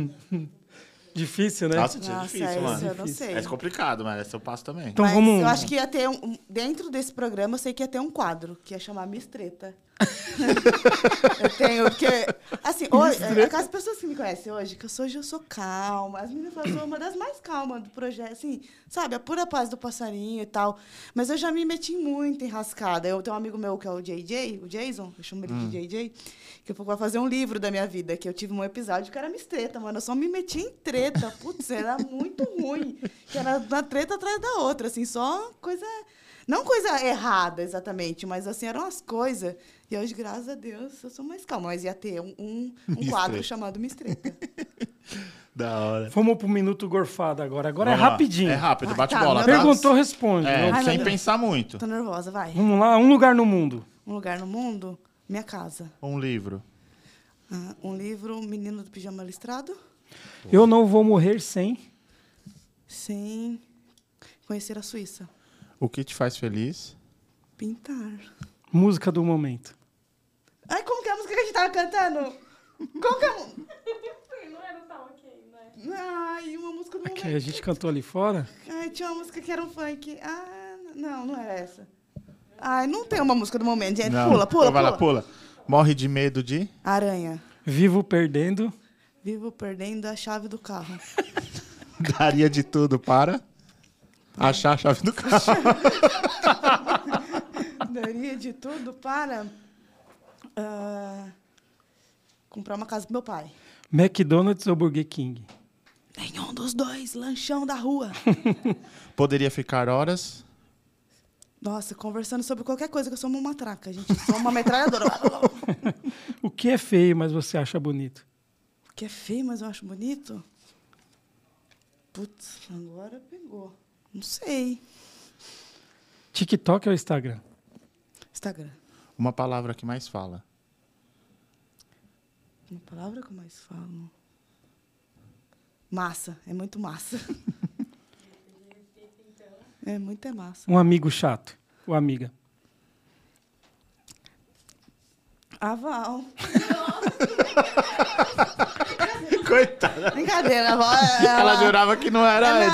Difícil, 1.19 1.69
né? 1.69 1.77
Nossa, 1.77 1.99
é 1.99 2.09
Nossa, 2.09 2.23
difícil, 2.23 2.63
mano. 2.63 2.87
eu 2.87 2.95
não 2.95 3.05
Difícil. 3.05 3.27
sei. 3.27 3.37
É 3.37 3.43
complicado, 3.43 4.05
mas 4.05 4.27
esse 4.27 4.35
eu 4.35 4.41
passo 4.41 4.65
também. 4.65 4.89
Então 4.89 5.05
Mas 5.05 5.15
vamos. 5.15 5.41
Eu 5.41 5.47
acho 5.49 5.67
que 5.67 5.75
ia 5.75 5.87
ter 5.87 6.09
um, 6.09 6.37
Dentro 6.49 6.91
desse 6.91 7.13
programa, 7.13 7.55
eu 7.55 7.59
sei 7.59 7.73
que 7.73 7.83
ia 7.83 7.89
ter 7.89 7.99
um 8.01 8.11
quadro, 8.11 8.59
que 8.65 8.75
ia 8.75 8.79
chamar 8.81 9.07
Miss 9.07 9.27
Treta. 9.27 9.75
eu 11.43 11.51
tenho, 11.57 11.85
porque. 11.85 12.07
Assim, 12.63 12.87
hoje, 12.91 13.19
as 13.53 13.69
pessoas 13.69 13.99
que 13.99 14.07
me 14.07 14.15
conhecem 14.15 14.53
hoje, 14.53 14.77
que 14.77 14.85
eu 14.85 14.89
sou, 14.89 15.05
hoje 15.05 15.17
eu 15.19 15.23
sou 15.23 15.41
calma. 15.49 16.21
As 16.21 16.31
meninas 16.31 16.55
falam 16.55 16.71
que 16.71 16.77
sou 16.79 16.87
uma 16.87 16.99
das 16.99 17.17
mais 17.17 17.41
calmas 17.41 17.83
do 17.83 17.91
projeto, 17.91 18.33
assim, 18.33 18.61
sabe? 18.89 19.15
A 19.15 19.21
pura 19.21 19.47
paz 19.47 19.69
do 19.69 19.77
passarinho 19.77 20.43
e 20.43 20.47
tal. 20.47 20.79
Mas 21.15 21.31
eu 21.31 21.37
já 21.37 21.51
me 21.51 21.65
meti 21.65 21.97
muito 21.97 22.45
enrascada. 22.45 23.09
Eu 23.09 23.23
tenho 23.23 23.35
um 23.35 23.37
amigo 23.37 23.59
meu 23.59 23.77
que 23.77 23.87
é 23.87 23.91
o 23.91 24.01
JJ, 24.01 24.61
o 24.63 24.69
Jason, 24.69 25.13
eu 25.17 25.25
chamo 25.25 25.45
ele 25.45 25.53
Hum. 25.53 25.69
de 25.69 25.87
JJ, 25.87 26.13
que 26.65 26.73
vai 26.73 26.97
fazer 26.97 27.19
um 27.19 27.27
livro 27.27 27.59
da 27.59 27.71
minha 27.71 27.87
vida, 27.87 28.17
que 28.17 28.29
eu 28.29 28.35
tive 28.35 28.53
um 28.53 28.63
episódio 28.63 29.11
que 29.11 29.19
era 29.19 29.29
Miss 29.29 29.47
Treta, 29.47 29.81
mano. 29.81 29.99
Eu 29.99 30.03
só 30.03 30.15
me 30.15 30.29
meti 30.29 30.61
em 30.61 30.71
treta. 30.71 31.35
Putz, 31.41 31.71
era 31.71 31.97
muito 31.99 32.45
ruim. 32.45 32.99
Que 33.27 33.39
era 33.39 33.59
uma 33.59 33.83
treta 33.83 34.15
atrás 34.15 34.41
da 34.41 34.59
outra, 34.59 34.87
assim, 34.87 35.05
só 35.05 35.51
coisa. 35.61 35.87
Não 36.47 36.65
coisa 36.65 37.05
errada, 37.05 37.63
exatamente, 37.63 38.25
mas 38.25 38.47
assim, 38.47 38.67
eram 38.67 38.87
as 38.87 39.03
coisas. 39.03 39.55
E 39.91 39.97
hoje, 39.97 40.13
graças 40.15 40.49
a 40.49 40.55
Deus, 40.55 41.03
eu 41.03 41.11
sou 41.11 41.25
mais 41.25 41.45
calma. 41.45 41.69
Mas 41.69 41.85
ia 41.85 41.95
ter 41.95 42.21
um, 42.21 42.35
um, 42.39 42.75
um 42.89 43.07
quadro 43.09 43.43
chamado 43.43 43.79
Miss 43.79 43.95
Treta. 43.95 44.37
Da 45.57 45.77
hora. 45.81 46.11
Vamos 46.11 46.37
pro 46.37 46.49
minuto 46.49 46.89
gorfado 46.89 47.43
agora. 47.43 47.69
Agora 47.69 47.91
Vamos 47.91 48.01
é 48.05 48.07
lá. 48.07 48.11
rapidinho. 48.13 48.49
É 48.49 48.55
rápido, 48.55 48.91
Ai, 48.91 48.95
bate 48.97 49.13
tá, 49.13 49.25
bola. 49.25 49.41
tá? 49.41 49.47
Perguntou, 49.47 49.93
responde. 49.93 50.47
É. 50.47 50.71
Ai, 50.71 50.85
sem 50.85 51.03
pensar 51.03 51.37
muito. 51.37 51.79
Tô 51.79 51.87
nervosa, 51.87 52.31
vai. 52.31 52.53
Vamos 52.53 52.79
lá, 52.79 52.97
um 52.97 53.09
lugar 53.09 53.35
no 53.35 53.45
mundo. 53.45 53.85
Um 54.07 54.15
lugar 54.15 54.39
no 54.39 54.47
mundo, 54.47 54.97
minha 55.29 55.43
casa. 55.43 55.91
Um 56.01 56.17
livro. 56.17 56.63
Ah, 57.51 57.75
um 57.83 57.97
livro, 57.97 58.41
Menino 58.41 58.85
do 58.85 58.91
Pijama 58.91 59.25
Listrado, 59.25 59.77
Eu 60.53 60.65
não 60.65 60.87
vou 60.87 61.03
morrer 61.03 61.41
sem. 61.41 61.77
sem 62.87 63.61
conhecer 64.47 64.79
a 64.79 64.83
Suíça. 64.83 65.29
O 65.81 65.89
que 65.89 66.05
te 66.05 66.15
faz 66.15 66.37
feliz? 66.37 66.97
Pintar. 67.57 68.21
Música 68.73 69.11
do 69.11 69.25
momento. 69.25 69.77
Ai, 70.69 70.83
como 70.83 71.03
que 71.03 71.09
é 71.09 71.13
a 71.13 71.17
música 71.17 71.35
que 71.35 71.41
a 71.41 71.45
gente 71.45 71.55
tava 71.55 71.71
cantando? 71.73 72.33
Como 72.79 73.19
que 73.19 73.25
é 73.25 73.29
a 73.29 73.33
mu- 73.39 73.55
Não 74.53 74.63
era 74.63 74.81
tão 74.81 74.97
ok, 75.07 75.45
né? 75.53 75.95
Ai, 75.99 76.57
uma 76.57 76.73
música 76.73 76.99
do 76.99 77.05
Que 77.05 77.23
a 77.23 77.25
momento. 77.25 77.41
gente 77.41 77.63
cantou 77.63 77.91
ali 77.91 78.03
fora. 78.03 78.49
Ai, 78.69 78.91
tinha 78.91 79.09
uma 79.11 79.19
música 79.21 79.41
que 79.41 79.51
era 79.51 79.63
um 79.63 79.71
funk. 79.71 80.19
Ah, 80.23 80.77
não, 80.95 81.27
não 81.27 81.41
era 81.41 81.55
essa. 81.55 81.89
Ai, 82.59 82.87
não 82.87 83.05
tem 83.05 83.21
uma 83.21 83.35
música 83.35 83.59
do 83.59 83.65
momento, 83.65 83.97
gente. 83.97 84.11
Não. 84.11 84.31
Pula, 84.31 84.47
pula, 84.47 84.65
Então 84.69 84.73
vai 84.73 84.83
pula. 84.83 84.91
lá, 84.91 84.97
pula. 85.23 85.25
Morre 85.67 85.95
de 85.95 86.09
medo 86.09 86.43
de? 86.43 86.69
Aranha. 86.85 87.43
Vivo 87.65 88.03
perdendo. 88.05 88.73
Vivo 89.23 89.51
perdendo 89.53 90.07
a 90.07 90.17
chave 90.17 90.49
do 90.49 90.59
carro. 90.59 90.99
Daria 92.19 92.49
de 92.49 92.63
tudo 92.63 92.99
para? 92.99 93.41
Achar 94.37 94.75
a 94.75 94.77
chave 94.77 95.03
do 95.03 95.13
carro. 95.13 95.41
Daria 97.91 98.37
de 98.37 98.53
tudo 98.53 98.93
para 98.93 99.47
ah, 100.59 101.31
comprar 102.51 102.75
uma 102.77 102.87
casa 102.87 103.07
pro 103.07 103.13
meu 103.13 103.23
pai. 103.23 103.51
McDonald's 103.93 104.67
ou 104.67 104.77
Burger 104.77 105.07
King? 105.07 105.45
Nenhum 106.17 106.53
dos 106.53 106.75
dois, 106.75 107.15
lanchão 107.15 107.65
da 107.65 107.75
rua. 107.75 108.11
Poderia 109.15 109.51
ficar 109.51 109.89
horas. 109.89 110.45
Nossa, 111.61 111.95
conversando 111.95 112.43
sobre 112.43 112.65
qualquer 112.65 112.89
coisa, 112.89 113.09
que 113.09 113.15
eu 113.15 113.19
sou 113.19 113.31
uma 113.31 113.41
matraca, 113.41 113.93
gente. 113.93 114.15
Sou 114.15 114.37
uma 114.37 114.53
metralhadora. 114.53 115.07
O 116.41 116.51
que 116.51 116.69
é 116.69 116.79
feio, 116.79 117.17
mas 117.17 117.33
você 117.33 117.59
acha 117.59 117.81
bonito? 117.81 118.25
que 118.99 119.05
é 119.05 119.09
feio, 119.09 119.45
mas 119.45 119.61
eu 119.61 119.69
acho 119.69 119.87
bonito. 119.87 120.43
Putz, 122.13 122.59
agora 122.69 123.23
pegou. 123.31 123.73
Não 124.13 124.23
sei. 124.23 124.83
TikTok 126.33 126.89
ou 126.89 126.93
Instagram? 126.93 127.39
Instagram. 128.33 128.71
Uma 129.17 129.33
palavra 129.33 129.73
que 129.73 129.87
mais 129.87 130.09
fala. 130.09 130.43
Uma 132.71 132.81
palavra 132.81 133.23
que 133.23 133.29
eu 133.31 133.37
mais 133.37 133.59
falo. 133.61 134.11
Massa. 135.91 136.37
É 136.47 136.53
muito 136.53 136.79
massa. 136.79 137.19
É 139.87 139.99
muito 139.99 140.27
é 140.29 140.33
massa. 140.33 140.71
Um 140.71 140.77
amigo 140.77 141.11
chato 141.11 141.57
ou 141.87 141.95
amiga? 141.95 142.31
A 145.61 145.75
Val. 145.75 146.23
Coitada. 149.47 150.11
Brincadeira, 150.11 150.75
a 150.75 150.77
Val. 150.77 150.95
é- 150.95 151.25
Ela 151.41 151.57
jurava 151.57 151.97
que 151.97 152.11
não 152.11 152.25
era. 152.27 152.51
Não, 152.53 152.57
é 152.59 152.65
ela 152.67 152.73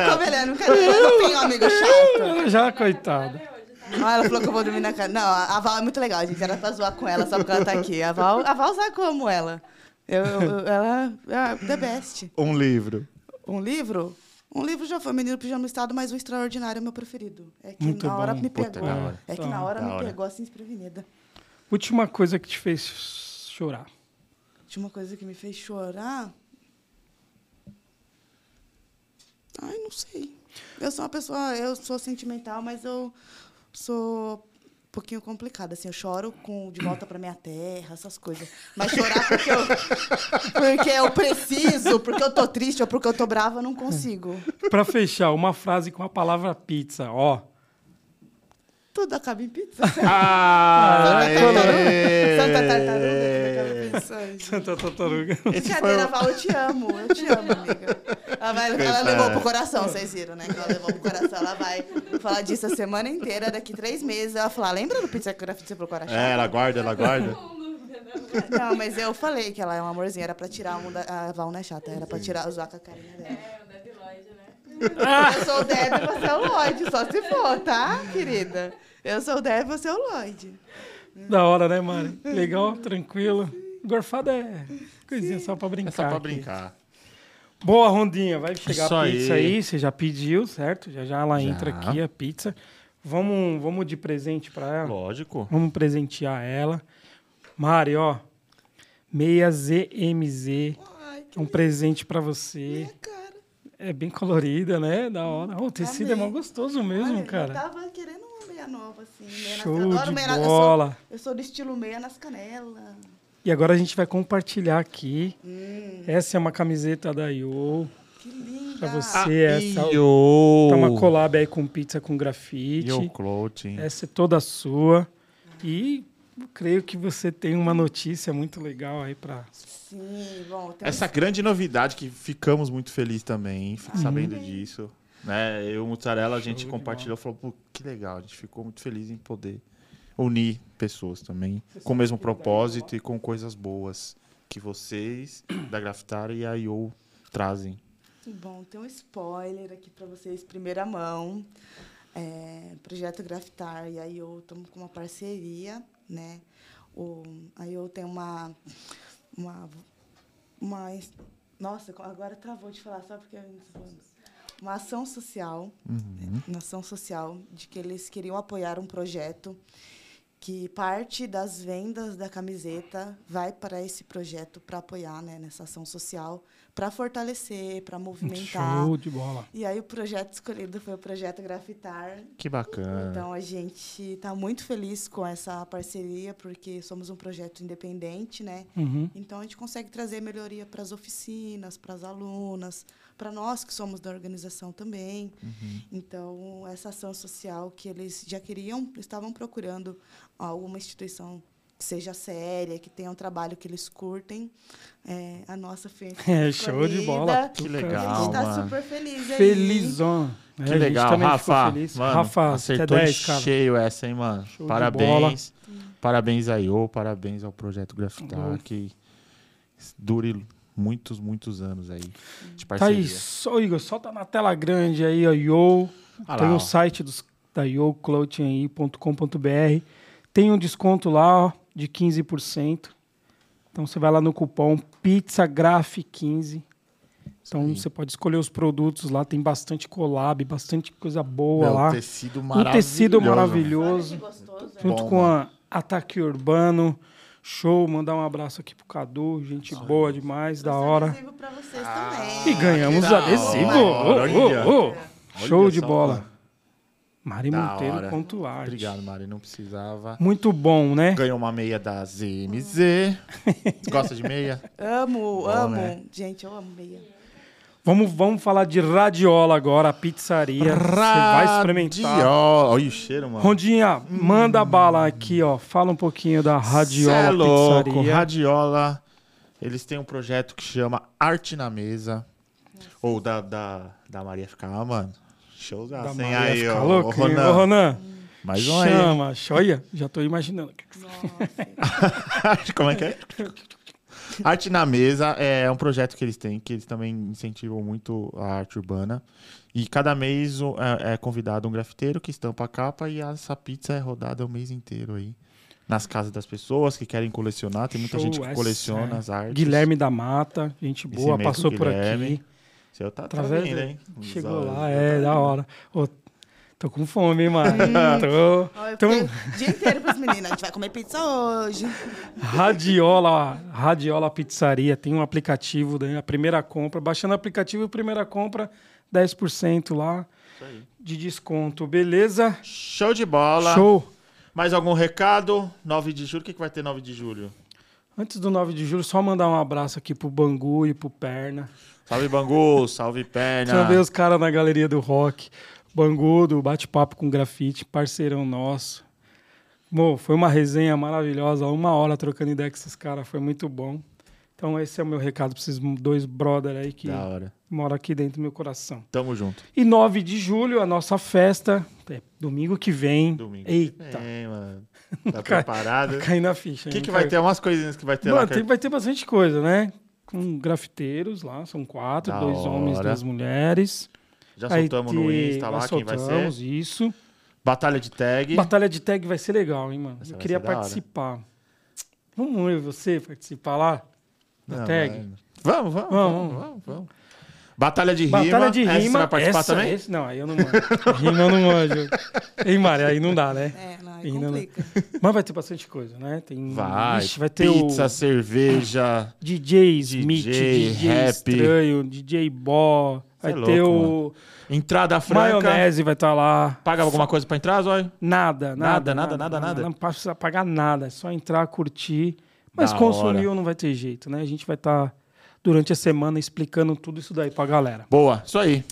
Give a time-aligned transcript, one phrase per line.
[0.00, 0.24] ela.
[0.26, 2.22] Eu não tenho um amigo chato.
[2.22, 3.53] Ela já, coitada.
[4.02, 5.12] Ah, ela falou que eu vou dormir na casa.
[5.12, 6.42] Não, a Val é muito legal, gente.
[6.42, 8.02] Era pra zoar com ela só porque ela tá aqui.
[8.02, 9.62] A Val, a Val sabe como ela.
[10.06, 12.30] Eu, eu- ela é the best.
[12.36, 13.06] Um livro.
[13.46, 14.16] Um livro?
[14.54, 17.52] Um livro já foi Menino Pijama Estado, mas o Extraordinário é meu preferido.
[17.62, 18.40] É que Muito na hora bom.
[18.40, 18.88] me Puta, pegou.
[18.88, 19.20] da hora.
[19.26, 19.48] É que Tá.
[19.48, 20.06] na hora Da me hora.
[20.06, 21.04] pegou assim desprevenida.
[21.70, 23.86] Última coisa que te fez chorar.
[24.68, 26.32] Tinha uma coisa que me fez chorar.
[29.62, 30.36] Ai, não sei.
[30.80, 33.12] Eu sou uma pessoa, eu sou sentimental, mas eu
[33.74, 35.74] sou um pouquinho complicada.
[35.74, 38.48] Assim, eu choro com de volta pra minha terra, essas coisas.
[38.76, 39.66] Mas chorar porque eu,
[40.52, 44.40] porque eu preciso, porque eu tô triste ou porque eu tô brava, não consigo.
[44.70, 47.10] Pra fechar, uma frase com a palavra pizza.
[47.10, 47.42] Ó,
[48.94, 49.82] Tudo acaba em pizza.
[50.06, 51.20] Ah,
[52.38, 54.14] Santa Tartaruga, tudo acaba em pizza.
[54.50, 55.32] Santa Tartaruga.
[55.32, 57.00] Esse foi Brincadeira, Val, eu te amo.
[57.00, 57.98] Eu te amo, amiga.
[58.40, 60.44] Ela, vai- ela levou pro coração, vocês viram, né?
[60.46, 61.38] Que ela levou pro coração.
[61.38, 61.84] Ela vai
[62.20, 63.50] falar disso a semana inteira.
[63.50, 66.16] Daqui três meses ela falar, lembra do pizza que eu grafite pro coração?
[66.16, 67.36] É, ela guarda, ela guarda.
[68.50, 70.22] Não, mas eu falei que ela é um amorzinho.
[70.22, 71.00] Era pra tirar um da...
[71.08, 71.90] A Val não é chata.
[71.90, 73.28] Era pra tirar, zoar com a carinha dela.
[73.28, 73.93] É, né?
[74.80, 76.90] Eu sou o Deb e você é o Lloyd.
[76.90, 78.72] Só se for, tá, querida?
[79.02, 80.54] Eu sou o Deb e você é o Lloyd.
[81.28, 82.18] Da hora, né, Mari?
[82.24, 83.48] Legal, tranquilo.
[83.84, 84.64] Gorfada é
[85.08, 85.92] coisinha só pra É brincar.
[85.92, 86.20] só pra aqui.
[86.22, 86.76] brincar.
[87.62, 88.38] Boa, Rondinha.
[88.38, 89.46] Vai chegar Isso a pizza aí.
[89.56, 89.62] aí.
[89.62, 90.90] Você já pediu, certo?
[90.90, 91.48] Já já ela Já.
[91.48, 92.54] entra aqui, a pizza.
[93.02, 94.88] Vamos, vamos de presente pra ela?
[94.88, 95.46] Lógico.
[95.50, 96.82] Vamos presentear ela.
[97.56, 98.16] Mari, ó.
[99.14, 100.76] 6ZMZ.
[101.10, 102.88] Ai, que É um presente pra você.
[103.00, 103.23] cara.
[103.86, 105.10] É bem colorida, né?
[105.10, 105.56] Da hora.
[105.60, 106.34] Ó, o tecido é mó Amei.
[106.34, 107.48] gostoso mesmo, Olha, cara.
[107.52, 109.24] Eu tava querendo uma meia nova, assim.
[109.42, 109.82] Meia Show nas...
[109.84, 110.86] eu adoro de meia na- eu bola.
[110.86, 112.82] sou- Eu sou do estilo meia nas canelas.
[113.44, 115.36] E agora a gente vai compartilhar aqui.
[115.44, 117.86] Hum, Essa é uma camiseta da Yo.
[118.20, 118.78] que linda.
[118.78, 120.68] Pra você, Ah, essa Yo.
[120.70, 122.88] tá uma collab aí com pizza com grafite.
[122.88, 123.78] Yo Clothing.
[123.78, 125.06] Essa é toda sua.
[125.62, 126.02] E
[126.38, 129.44] eu creio que você tem uma notícia muito legal aí pra.
[129.52, 130.72] Sim, bom.
[130.72, 133.76] Tem Essa grande novidade que ficamos muito felizes também, hein?
[133.76, 134.90] Fique sabendo disso.
[135.22, 135.64] Né?
[135.64, 138.18] Eu e o Mussarela, a gente compartilhou, falou, pô, que legal.
[138.18, 139.60] A gente ficou muito feliz em poder
[140.16, 144.16] unir pessoas também, com o mesmo propósito e com coisas boas
[144.48, 146.92] que vocês, da Grafitara e a IO
[147.32, 147.78] trazem.
[148.26, 151.44] Bom, tem um spoiler aqui para vocês, primeira mão.
[152.14, 156.40] É, Projeto Grafitar e a IO estamos com uma parceria, né?
[156.94, 157.22] O,
[157.56, 158.54] a IO tem uma,
[159.36, 159.68] uma,
[160.60, 160.88] uma...
[161.58, 163.36] Nossa, agora travou de falar, só porque...
[164.62, 166.42] Uma ação social, Uhum.
[166.48, 169.56] uma ação social, de que eles queriam apoiar um projeto
[170.44, 175.84] que parte das vendas da camiseta vai para esse projeto para apoiar né, nessa ação
[175.86, 176.44] social,
[176.74, 178.84] para fortalecer, para movimentar.
[178.84, 179.46] Show de bola.
[179.54, 182.18] E aí o projeto escolhido foi o projeto Grafitar.
[182.36, 183.10] Que bacana.
[183.10, 188.66] Então a gente está muito feliz com essa parceria porque somos um projeto independente, né?
[188.76, 189.08] Uhum.
[189.14, 192.84] Então a gente consegue trazer melhoria para as oficinas, para as alunas,
[193.16, 195.32] para nós que somos da organização também.
[195.92, 199.96] Então essa ação social que eles já queriam, estavam procurando
[200.36, 201.40] alguma instituição
[201.78, 204.50] seja séria, que tenha um trabalho que eles curtem.
[205.06, 207.48] É, a nossa foi É, show de bola.
[207.52, 208.16] Que A legal.
[208.16, 208.62] gente está mano.
[208.64, 209.36] super feliz aí.
[209.36, 210.30] Felizão.
[210.52, 211.72] É, Que a gente legal, Rafa.
[211.96, 213.40] Mano, Rafa, acertou até em 10, cara.
[213.40, 214.46] cheio essa, hein, mano?
[214.46, 215.52] Show parabéns.
[216.00, 218.58] Parabéns a IO, parabéns ao Projeto Grafitar, Boa.
[218.58, 218.92] que
[219.98, 220.44] dure
[220.76, 222.00] muitos, muitos anos aí
[222.54, 222.96] de Tá parceria.
[222.98, 225.88] aí, só, Igor, solta na tela grande aí, ó, Yo.
[226.28, 226.58] Ah Tem o ó.
[226.58, 227.24] site dos,
[227.54, 229.82] da yoclothing.com.br.
[230.32, 232.90] Tem um desconto lá, ó, de 15%.
[233.70, 236.62] Então você vai lá no cupom PizzaGraf15.
[237.46, 237.76] Então aí.
[237.76, 241.90] você pode escolher os produtos lá, tem bastante collab, bastante coisa boa Meu, lá.
[241.90, 244.16] tecido Um tecido maravilhoso.
[244.16, 244.72] gostoso.
[244.82, 245.50] Junto Bom, com mano.
[245.70, 246.98] a Ataque Urbano.
[247.46, 251.08] Show, mandar um abraço aqui pro Cadu, gente boa demais, da hora.
[251.08, 252.48] adesivo pra vocês Ah, também.
[252.48, 253.70] E ganhamos adesivo.
[253.70, 254.66] Ô, ô, olha.
[254.66, 254.80] ô.
[254.88, 254.96] Olha
[255.46, 256.14] Show de bola.
[256.14, 256.26] mano.
[257.24, 258.08] Mari Da Monteiro hora.
[258.10, 258.68] ponto arte.
[258.68, 259.26] Obrigado, Mari.
[259.26, 260.16] Não precisava.
[260.20, 261.14] Muito bom, né?
[261.14, 263.16] Ganhou uma meia da ZMZ.
[263.90, 264.62] Gosta de meia?
[264.76, 265.74] Amo, Bom, amo.
[265.76, 266.02] né?
[266.12, 267.00] Gente, eu amo meia.
[267.82, 270.74] Vamos, vamos falar de radiola agora, a pizzaria.
[270.74, 272.10] Você vai experimentar.
[272.12, 272.68] Radiola.
[272.70, 273.42] Olha o cheiro, mano.
[273.44, 275.58] Rondinha, manda bala aqui, ó.
[275.58, 277.84] Fala um pouquinho da Cê Radiola é louco.
[277.84, 278.14] Pizzaria.
[278.14, 279.02] Radiola.
[279.60, 282.26] Eles têm um projeto que chama Arte na Mesa.
[283.00, 285.12] Ou da, da, da Maria ficar, ah, mano.
[285.64, 286.22] Showzaço, Da?
[286.22, 286.84] Maria aí, ó.
[286.84, 287.36] louca, Ô, hein?
[287.36, 287.52] Ô, Ronan.
[287.52, 287.98] Ronan,
[288.44, 288.90] Mais um aí.
[288.90, 289.32] chama.
[289.50, 290.72] Olha, já tô imaginando.
[292.74, 293.18] Como é que é?
[294.42, 298.58] Arte na Mesa é um projeto que eles têm, que eles também incentivam muito a
[298.58, 299.22] arte urbana.
[299.74, 300.60] E cada mês
[301.00, 304.48] é, é convidado um grafiteiro que estampa a capa e essa pizza é rodada o
[304.48, 305.34] mês inteiro aí.
[305.86, 307.88] Nas casas das pessoas que querem colecionar.
[307.88, 309.18] Tem muita Show, gente que coleciona é.
[309.18, 309.52] as artes.
[309.52, 312.40] Guilherme da Mata, gente boa, passou por aqui.
[312.94, 313.98] Seu tá, tá Através do- hein?
[314.22, 315.66] Chegou Os- lá, é, da hora.
[315.92, 316.06] Ô,
[316.78, 317.72] tô com fome, hein, mano?
[318.20, 318.70] tô.
[318.92, 320.44] Então- fiquei o dia inteiro pras meninas.
[320.46, 321.86] A gente vai comer pizza hoje.
[322.40, 326.16] Radiola, Radiola Pizzaria, tem um aplicativo, né?
[326.16, 328.70] a primeira compra, baixando o aplicativo, a primeira compra,
[329.12, 330.82] 10% lá Isso aí.
[331.00, 332.56] de desconto, beleza?
[332.62, 333.74] Show de bola.
[333.74, 334.08] Show!
[334.54, 335.68] Mais algum recado?
[335.84, 336.42] 9 de julho.
[336.42, 337.52] O que, que vai ter 9 de julho?
[338.16, 341.68] Antes do 9 de julho, só mandar um abraço aqui pro Bangu e pro Perna.
[342.04, 343.72] Salve Bangu, salve Perna.
[343.72, 345.48] Chamei os caras na galeria do rock.
[345.94, 349.04] Bangu, do Bate-Papo com Grafite, parceirão nosso.
[349.90, 354.00] Bom, foi uma resenha maravilhosa, uma hora trocando ideia com esses caras, foi muito bom.
[354.56, 357.08] Então esse é o meu recado para esses dois brother aí que
[357.70, 359.04] moram aqui dentro do meu coração.
[359.10, 359.62] Tamo junto.
[359.76, 363.34] E 9 de julho, a nossa festa, é domingo que vem.
[363.34, 363.68] Domingo.
[363.70, 364.82] Eita, É, mano.
[365.32, 366.18] Tá preparado?
[366.18, 366.88] cai na ficha.
[366.88, 367.38] O que, que vai ter?
[367.38, 368.36] Umas coisinhas que vai ter lá.
[368.36, 369.92] Mano, que- tem- vai ter bastante coisa, né?
[370.34, 373.08] Com grafiteiros lá, são quatro, Da dois homens, hora.
[373.10, 374.10] duas mulheres.
[374.56, 376.48] Já Aí soltamos no tem- Insta lá quem vai ser.
[376.64, 377.14] isso.
[377.64, 378.54] Batalha de tag.
[378.56, 380.18] Batalha de tag vai ser legal, hein, mano?
[380.20, 381.38] Essa Eu queria participar.
[382.36, 384.02] Vamos eu você participar lá?
[384.66, 385.10] Da Não, tag?
[385.62, 386.54] vamos, Vamos, vamos, vamos.
[386.54, 387.08] vamos, vamos.
[387.76, 388.70] Batalha de Batalha rima.
[388.70, 389.02] de Essa rima.
[389.10, 389.92] Você vai participar essa, também?
[389.94, 390.70] esse- não, aí eu não manjo.
[391.18, 392.08] rima eu não manjo.
[392.64, 393.72] Ei, Mari, aí não dá, né?
[393.76, 394.40] É, não, aí não.
[394.42, 394.84] complica.
[395.20, 396.40] Mas vai ter bastante coisa, né?
[396.46, 397.18] Tem, Vai.
[397.20, 399.32] Ixi, vai ter Pizza, o cerveja.
[399.40, 401.28] DJ Smith, DJ, DJ, rap.
[401.30, 403.22] Estranho, DJ Bó.
[403.42, 404.34] Vai Cê é ter louco,
[404.70, 405.68] o Entrada franca.
[405.68, 406.78] Maionese vai estar lá.
[406.82, 408.10] Paga alguma coisa pra entrar, Zóio?
[408.20, 409.82] Nada, Nada, nada, nada, nada, nada.
[409.82, 412.36] Não precisa pagar nada, é só entrar, curtir.
[412.74, 413.54] Mas Da consumir hora.
[413.54, 414.40] não vai ter jeito, né?
[414.40, 415.14] A gente vai estar
[415.64, 418.06] durante a semana explicando tudo isso daí pra galera.
[418.10, 418.84] Boa, isso aí.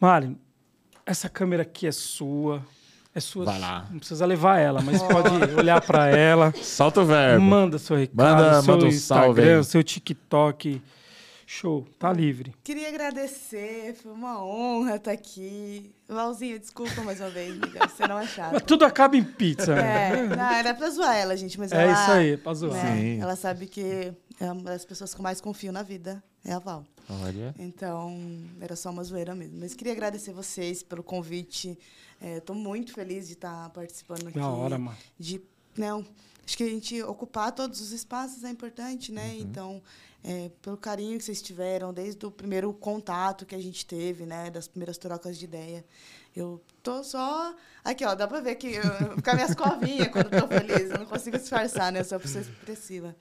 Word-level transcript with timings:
Mari, 0.00 0.36
essa 1.06 1.28
câmera 1.28 1.62
aqui 1.62 1.86
é 1.86 1.92
sua. 1.92 2.62
É 3.14 3.20
sua. 3.20 3.44
Vai 3.44 3.58
lá. 3.60 3.86
Não 3.90 3.98
precisa 3.98 4.24
levar 4.24 4.58
ela, 4.58 4.80
mas 4.80 5.02
pode 5.02 5.28
olhar 5.54 5.80
pra 5.82 6.08
ela. 6.08 6.52
Solta 6.62 7.00
o 7.02 7.04
verbo. 7.04 7.44
Manda 7.44 7.78
seu 7.78 7.96
recado, 7.96 8.16
Manda- 8.16 8.62
seu 8.62 8.72
manda 8.74 8.86
um 8.86 8.90
salve 8.92 9.28
Instagram, 9.30 9.58
aí. 9.58 9.64
seu 9.64 9.82
TikTok. 9.82 10.82
Show, 11.52 11.84
tá 11.98 12.12
livre. 12.12 12.54
Queria 12.62 12.88
agradecer, 12.88 13.96
foi 13.96 14.12
uma 14.12 14.40
honra 14.40 14.94
estar 14.94 15.10
aqui. 15.10 15.92
Valzinha, 16.06 16.56
desculpa 16.56 17.02
mais 17.02 17.18
uma 17.20 17.28
vez, 17.28 17.50
amiga, 17.60 17.88
você 17.88 18.06
não 18.06 18.20
é 18.20 18.28
Mas 18.52 18.62
tudo 18.62 18.84
acaba 18.84 19.16
em 19.16 19.24
pizza. 19.24 19.72
É, 19.74 20.28
né? 20.28 20.36
não, 20.36 20.50
era 20.52 20.72
pra 20.72 20.88
zoar 20.90 21.16
ela, 21.16 21.36
gente, 21.36 21.58
mas 21.58 21.72
É 21.72 21.82
ela... 21.82 21.92
isso 21.92 22.10
aí, 22.12 22.36
pra 22.36 22.54
zoar. 22.54 22.72
né, 22.72 22.96
Sim. 22.96 23.20
Ela 23.20 23.34
sabe 23.34 23.66
que 23.66 24.12
é 24.38 24.52
uma 24.52 24.62
das 24.62 24.84
pessoas 24.84 25.12
que 25.12 25.20
eu 25.20 25.24
mais 25.24 25.40
confio 25.40 25.72
na 25.72 25.82
vida, 25.82 26.22
é 26.44 26.52
a 26.52 26.60
Val. 26.60 26.86
Olha. 27.08 27.52
Então, 27.58 28.16
era 28.60 28.76
só 28.76 28.90
uma 28.90 29.02
zoeira 29.02 29.34
mesmo. 29.34 29.58
Mas 29.58 29.74
queria 29.74 29.92
agradecer 29.92 30.32
vocês 30.32 30.84
pelo 30.84 31.02
convite. 31.02 31.76
Estou 32.22 32.54
muito 32.54 32.92
feliz 32.92 33.26
de 33.26 33.32
estar 33.32 33.70
participando 33.70 34.28
aqui. 34.28 34.38
Da 34.38 34.48
hora, 34.48 34.78
mano. 34.78 34.96
De, 35.18 35.42
não, 35.76 36.06
acho 36.46 36.56
que 36.56 36.62
a 36.62 36.68
gente 36.68 37.02
ocupar 37.02 37.50
todos 37.50 37.80
os 37.80 37.90
espaços 37.90 38.44
é 38.44 38.50
importante, 38.50 39.10
né? 39.10 39.36
Então, 39.36 39.82
é, 40.22 40.50
pelo 40.60 40.76
carinho 40.76 41.18
que 41.18 41.24
vocês 41.24 41.40
tiveram, 41.40 41.92
desde 41.92 42.24
o 42.26 42.30
primeiro 42.30 42.72
contato 42.72 43.46
que 43.46 43.54
a 43.54 43.62
gente 43.62 43.86
teve, 43.86 44.26
né? 44.26 44.50
Das 44.50 44.68
primeiras 44.68 44.98
trocas 44.98 45.38
de 45.38 45.44
ideia. 45.44 45.84
Eu 46.36 46.62
tô 46.82 47.02
só... 47.02 47.54
Aqui, 47.82 48.04
ó, 48.04 48.14
dá 48.14 48.28
pra 48.28 48.40
ver 48.40 48.56
que 48.56 48.74
eu, 48.74 49.16
ficar 49.16 49.34
minhas 49.34 49.54
covinhas 49.54 50.08
quando 50.08 50.32
eu 50.32 50.42
tô 50.42 50.48
feliz. 50.48 50.90
Eu 50.90 50.98
não 50.98 51.06
consigo 51.06 51.38
disfarçar, 51.38 51.90
né? 51.90 52.00
Eu 52.00 52.04
sou 52.04 52.18
uma 52.18 52.22
pessoa 52.22 52.42
expressiva. 52.42 53.16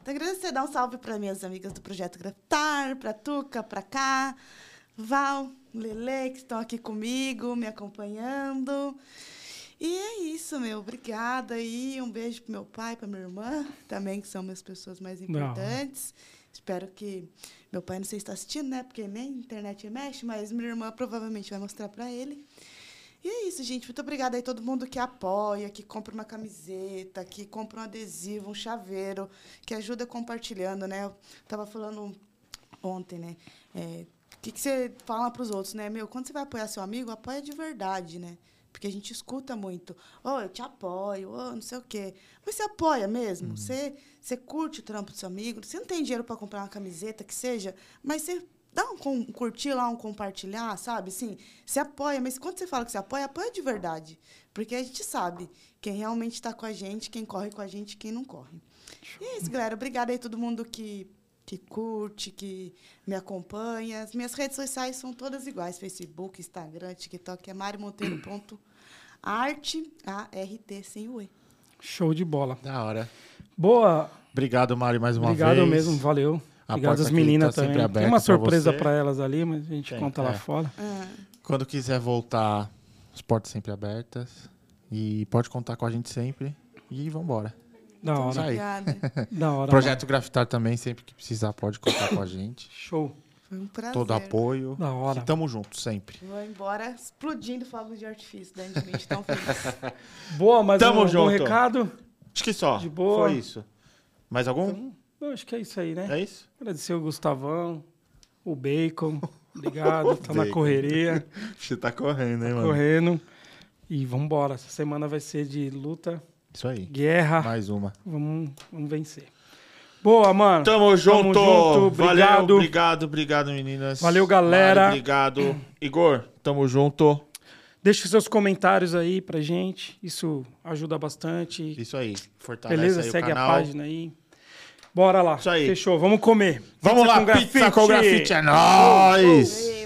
Então, 0.00 0.14
agradecer, 0.14 0.52
dar 0.52 0.64
um 0.64 0.72
salve 0.72 0.98
para 0.98 1.18
minhas 1.18 1.42
amigas 1.44 1.72
do 1.72 1.80
Projeto 1.80 2.18
Grafitar, 2.18 2.96
para 2.96 3.12
Tuca, 3.12 3.62
para 3.62 3.82
cá, 3.82 4.36
Val, 4.96 5.50
Lele, 5.72 6.30
que 6.30 6.38
estão 6.38 6.58
aqui 6.58 6.76
comigo, 6.76 7.56
me 7.56 7.66
acompanhando. 7.66 8.96
E 9.80 9.96
é 9.96 10.22
isso, 10.24 10.60
meu. 10.60 10.78
Obrigada 10.80 11.54
aí. 11.54 12.00
Um 12.00 12.10
beijo 12.10 12.42
pro 12.42 12.52
meu 12.52 12.64
pai, 12.64 12.94
pra 12.94 13.08
minha 13.08 13.22
irmã, 13.22 13.66
também, 13.88 14.20
que 14.20 14.28
são 14.28 14.42
minhas 14.42 14.62
pessoas 14.62 15.00
mais 15.00 15.20
Da 15.20 15.52
hora. 15.52 16.12
Espero 16.52 16.88
que. 16.88 17.28
Meu 17.70 17.80
pai 17.80 17.98
não 17.98 18.04
sei 18.04 18.18
se 18.18 18.24
está 18.24 18.32
assistindo, 18.32 18.68
né? 18.68 18.82
Porque 18.82 19.08
nem 19.08 19.30
internet 19.30 19.88
mexe, 19.88 20.26
mas 20.26 20.52
minha 20.52 20.68
irmã 20.68 20.92
provavelmente 20.92 21.50
vai 21.50 21.58
mostrar 21.58 21.88
para 21.88 22.10
ele. 22.10 22.46
E 23.24 23.28
é 23.28 23.48
isso, 23.48 23.62
gente. 23.62 23.86
Muito 23.86 24.00
obrigada 24.00 24.36
aí 24.36 24.42
todo 24.42 24.60
mundo 24.60 24.86
que 24.86 24.98
apoia, 24.98 25.70
que 25.70 25.82
compra 25.82 26.12
uma 26.12 26.24
camiseta, 26.24 27.24
que 27.24 27.46
compra 27.46 27.80
um 27.80 27.82
adesivo, 27.84 28.50
um 28.50 28.54
chaveiro, 28.54 29.30
que 29.64 29.74
ajuda 29.74 30.04
compartilhando, 30.06 30.86
né? 30.86 31.04
Eu 31.04 31.16
tava 31.48 31.64
falando 31.64 32.14
ontem, 32.82 33.18
né? 33.18 33.36
É, 33.74 34.04
o 34.34 34.40
que, 34.42 34.50
que 34.50 34.60
você 34.60 34.92
fala 35.04 35.30
para 35.30 35.42
os 35.42 35.50
outros, 35.50 35.72
né? 35.72 35.88
Meu, 35.88 36.08
quando 36.08 36.26
você 36.26 36.32
vai 36.32 36.42
apoiar 36.42 36.66
seu 36.66 36.82
amigo, 36.82 37.10
apoia 37.10 37.40
de 37.40 37.52
verdade, 37.52 38.18
né? 38.18 38.36
Porque 38.72 38.86
a 38.86 38.92
gente 38.92 39.12
escuta 39.12 39.54
muito. 39.54 39.94
Oh, 40.24 40.40
eu 40.40 40.48
te 40.48 40.62
apoio, 40.62 41.30
oh, 41.30 41.52
não 41.52 41.62
sei 41.62 41.78
o 41.78 41.82
quê. 41.82 42.14
Mas 42.44 42.54
você 42.54 42.62
apoia 42.62 43.06
mesmo? 43.06 43.56
Você, 43.56 43.94
você 44.20 44.36
curte 44.36 44.80
o 44.80 44.82
trampo 44.82 45.12
do 45.12 45.16
seu 45.16 45.28
amigo? 45.28 45.64
Você 45.64 45.78
não 45.78 45.86
tem 45.86 46.02
dinheiro 46.02 46.24
para 46.24 46.36
comprar 46.36 46.62
uma 46.62 46.68
camiseta, 46.68 47.22
que 47.22 47.34
seja, 47.34 47.74
mas 48.02 48.22
você 48.22 48.42
dá 48.72 48.84
um, 48.90 49.24
curtir 49.26 49.74
lá, 49.74 49.88
um 49.88 49.96
compartilhar, 49.96 50.76
sabe? 50.78 51.10
Sim, 51.10 51.36
você 51.64 51.78
apoia, 51.78 52.20
mas 52.20 52.38
quando 52.38 52.58
você 52.58 52.66
fala 52.66 52.84
que 52.84 52.90
você 52.90 52.98
apoia, 52.98 53.26
apoia 53.26 53.52
de 53.52 53.60
verdade. 53.60 54.18
Porque 54.52 54.74
a 54.74 54.82
gente 54.82 55.04
sabe 55.04 55.50
quem 55.80 55.94
realmente 55.96 56.34
está 56.34 56.52
com 56.52 56.66
a 56.66 56.72
gente, 56.72 57.10
quem 57.10 57.24
corre 57.24 57.50
com 57.50 57.60
a 57.60 57.66
gente 57.66 57.96
quem 57.96 58.12
não 58.12 58.24
corre. 58.24 58.60
E 59.20 59.24
é 59.24 59.38
isso, 59.38 59.50
galera. 59.50 59.74
Obrigada 59.74 60.12
aí 60.12 60.18
todo 60.18 60.38
mundo 60.38 60.64
que, 60.64 61.06
que 61.44 61.58
curte, 61.58 62.30
que 62.30 62.72
me 63.06 63.14
acompanha. 63.14 64.02
As 64.02 64.14
minhas 64.14 64.32
redes 64.34 64.56
sociais 64.56 64.96
são 64.96 65.12
todas 65.12 65.46
iguais: 65.46 65.78
Facebook, 65.78 66.40
Instagram, 66.40 66.94
TikTok. 66.94 67.50
É 67.50 67.54
mariomonteiro.arte, 67.54 69.92
A-R-T, 70.06 70.82
sem 70.82 71.08
o 71.08 71.20
E. 71.20 71.30
Show 71.80 72.14
de 72.14 72.24
bola. 72.24 72.58
Da 72.62 72.82
hora. 72.84 73.08
Boa. 73.56 74.10
Obrigado, 74.32 74.76
Mário, 74.76 75.00
mais 75.00 75.16
uma 75.16 75.26
Obrigado 75.26 75.56
vez. 75.56 75.68
mesmo, 75.68 75.96
valeu. 75.98 76.40
A 76.66 76.74
Obrigado 76.74 77.00
às 77.00 77.06
aqui 77.06 77.14
meninas 77.14 77.54
tá 77.54 77.62
também. 77.62 77.88
Tem 77.88 78.06
uma 78.06 78.20
surpresa 78.20 78.72
pra 78.72 78.92
elas 78.92 79.20
ali, 79.20 79.44
mas 79.44 79.66
a 79.66 79.74
gente 79.74 79.90
Tem, 79.90 80.00
conta 80.00 80.22
é. 80.22 80.24
lá 80.24 80.32
fora. 80.32 80.72
Ah, 80.78 81.06
Quando 81.42 81.66
quiser 81.66 82.00
voltar, 82.00 82.70
as 83.12 83.20
portas 83.20 83.52
sempre 83.52 83.70
abertas. 83.72 84.48
E 84.90 85.26
pode 85.26 85.50
contar 85.50 85.76
com 85.76 85.84
a 85.84 85.90
gente 85.90 86.08
sempre. 86.08 86.56
E 86.90 87.10
vambora. 87.10 87.54
Da 88.02 88.12
Isso 88.14 88.20
hora. 88.22 88.40
aí. 88.42 88.46
obrigada. 88.46 88.96
Da 89.30 89.52
hora. 89.52 89.70
Projeto 89.70 90.06
Grafitar 90.06 90.46
também, 90.46 90.76
sempre 90.76 91.04
que 91.04 91.14
precisar, 91.14 91.52
pode 91.52 91.78
contar 91.78 92.08
com 92.08 92.20
a 92.20 92.26
gente. 92.26 92.68
Show. 92.70 93.16
Foi 93.48 93.58
um 93.58 93.66
prazer. 93.66 93.92
Todo 93.92 94.12
apoio. 94.12 94.76
Da 94.78 94.92
hora. 94.92 95.20
E 95.20 95.22
tamo 95.24 95.46
junto, 95.46 95.78
sempre. 95.78 96.18
Vou 96.22 96.42
embora 96.42 96.90
explodindo 96.90 97.64
fogos 97.66 97.98
de 97.98 98.06
artifício 98.06 98.54
dentro 98.56 98.80
de 98.80 98.86
mim, 98.90 98.96
de 98.96 99.06
tão 99.06 99.22
feliz. 99.22 99.42
Boa, 100.36 100.62
mas 100.62 100.80
Tamo 100.80 101.02
um, 101.04 101.08
junto. 101.08 101.24
um 101.24 101.28
recado. 101.28 101.92
Acho 102.34 102.44
que 102.44 102.52
só. 102.52 102.78
De 102.78 102.88
boa. 102.88 103.28
Foi 103.28 103.38
isso. 103.38 103.62
Mais 104.30 104.48
algum? 104.48 104.70
Então, 104.70 104.92
eu 105.20 105.30
acho 105.34 105.46
que 105.46 105.54
é 105.54 105.58
isso 105.60 105.78
aí, 105.78 105.94
né? 105.94 106.06
É 106.10 106.20
isso? 106.22 106.48
Agradecer 106.58 106.94
o 106.94 107.00
Gustavão, 107.00 107.84
o 108.42 108.56
Bacon. 108.56 109.20
Obrigado, 109.54 110.16
tá 110.26 110.32
na 110.32 110.46
correria, 110.46 111.26
Você 111.58 111.76
tá 111.76 111.92
correndo, 111.92 112.46
hein, 112.46 112.54
mano? 112.54 112.66
correndo. 112.68 113.20
E 113.90 114.06
vambora. 114.06 114.54
Essa 114.54 114.70
semana 114.70 115.06
vai 115.06 115.20
ser 115.20 115.44
de 115.44 115.68
luta, 115.68 116.22
Isso 116.52 116.68
aí. 116.68 116.84
guerra. 116.86 117.42
Mais 117.42 117.68
uma. 117.68 117.92
Vamos, 118.04 118.50
vamos 118.70 118.90
vencer. 118.90 119.24
Boa, 120.02 120.34
mano. 120.34 120.64
Tamo 120.64 120.96
junto. 120.96 121.38
junto, 121.38 121.90
Valeu, 121.90 122.24
obrigado. 122.24 122.54
obrigado, 122.54 123.02
obrigado, 123.04 123.52
meninas. 123.52 124.00
Valeu, 124.00 124.26
galera. 124.26 124.82
Mário, 124.82 124.98
obrigado. 124.98 125.56
Igor, 125.80 126.24
tamo 126.42 126.66
junto. 126.66 127.20
Deixe 127.82 128.06
seus 128.08 128.28
comentários 128.28 128.94
aí 128.94 129.20
pra 129.20 129.40
gente. 129.40 129.98
Isso 130.02 130.44
ajuda 130.64 130.98
bastante. 130.98 131.80
Isso 131.80 131.96
aí. 131.96 132.14
Fortalece 132.38 132.80
Beleza? 132.80 133.00
aí 133.02 133.10
Segue 133.10 133.28
o 133.28 133.32
a 133.32 133.34
página 133.46 133.84
aí. 133.84 134.12
Bora 134.94 135.22
lá. 135.22 135.36
Isso 135.36 135.50
aí. 135.50 135.66
Fechou. 135.66 135.98
Vamos 135.98 136.20
comer. 136.20 136.62
Vamos 136.80 137.02
Pizza 137.02 137.14
lá, 137.14 137.24
com 137.24 137.40
pizza 137.40 137.70
com 137.70 137.86
grafite. 137.86 138.32
É 138.32 138.42
nóis. 138.42 139.81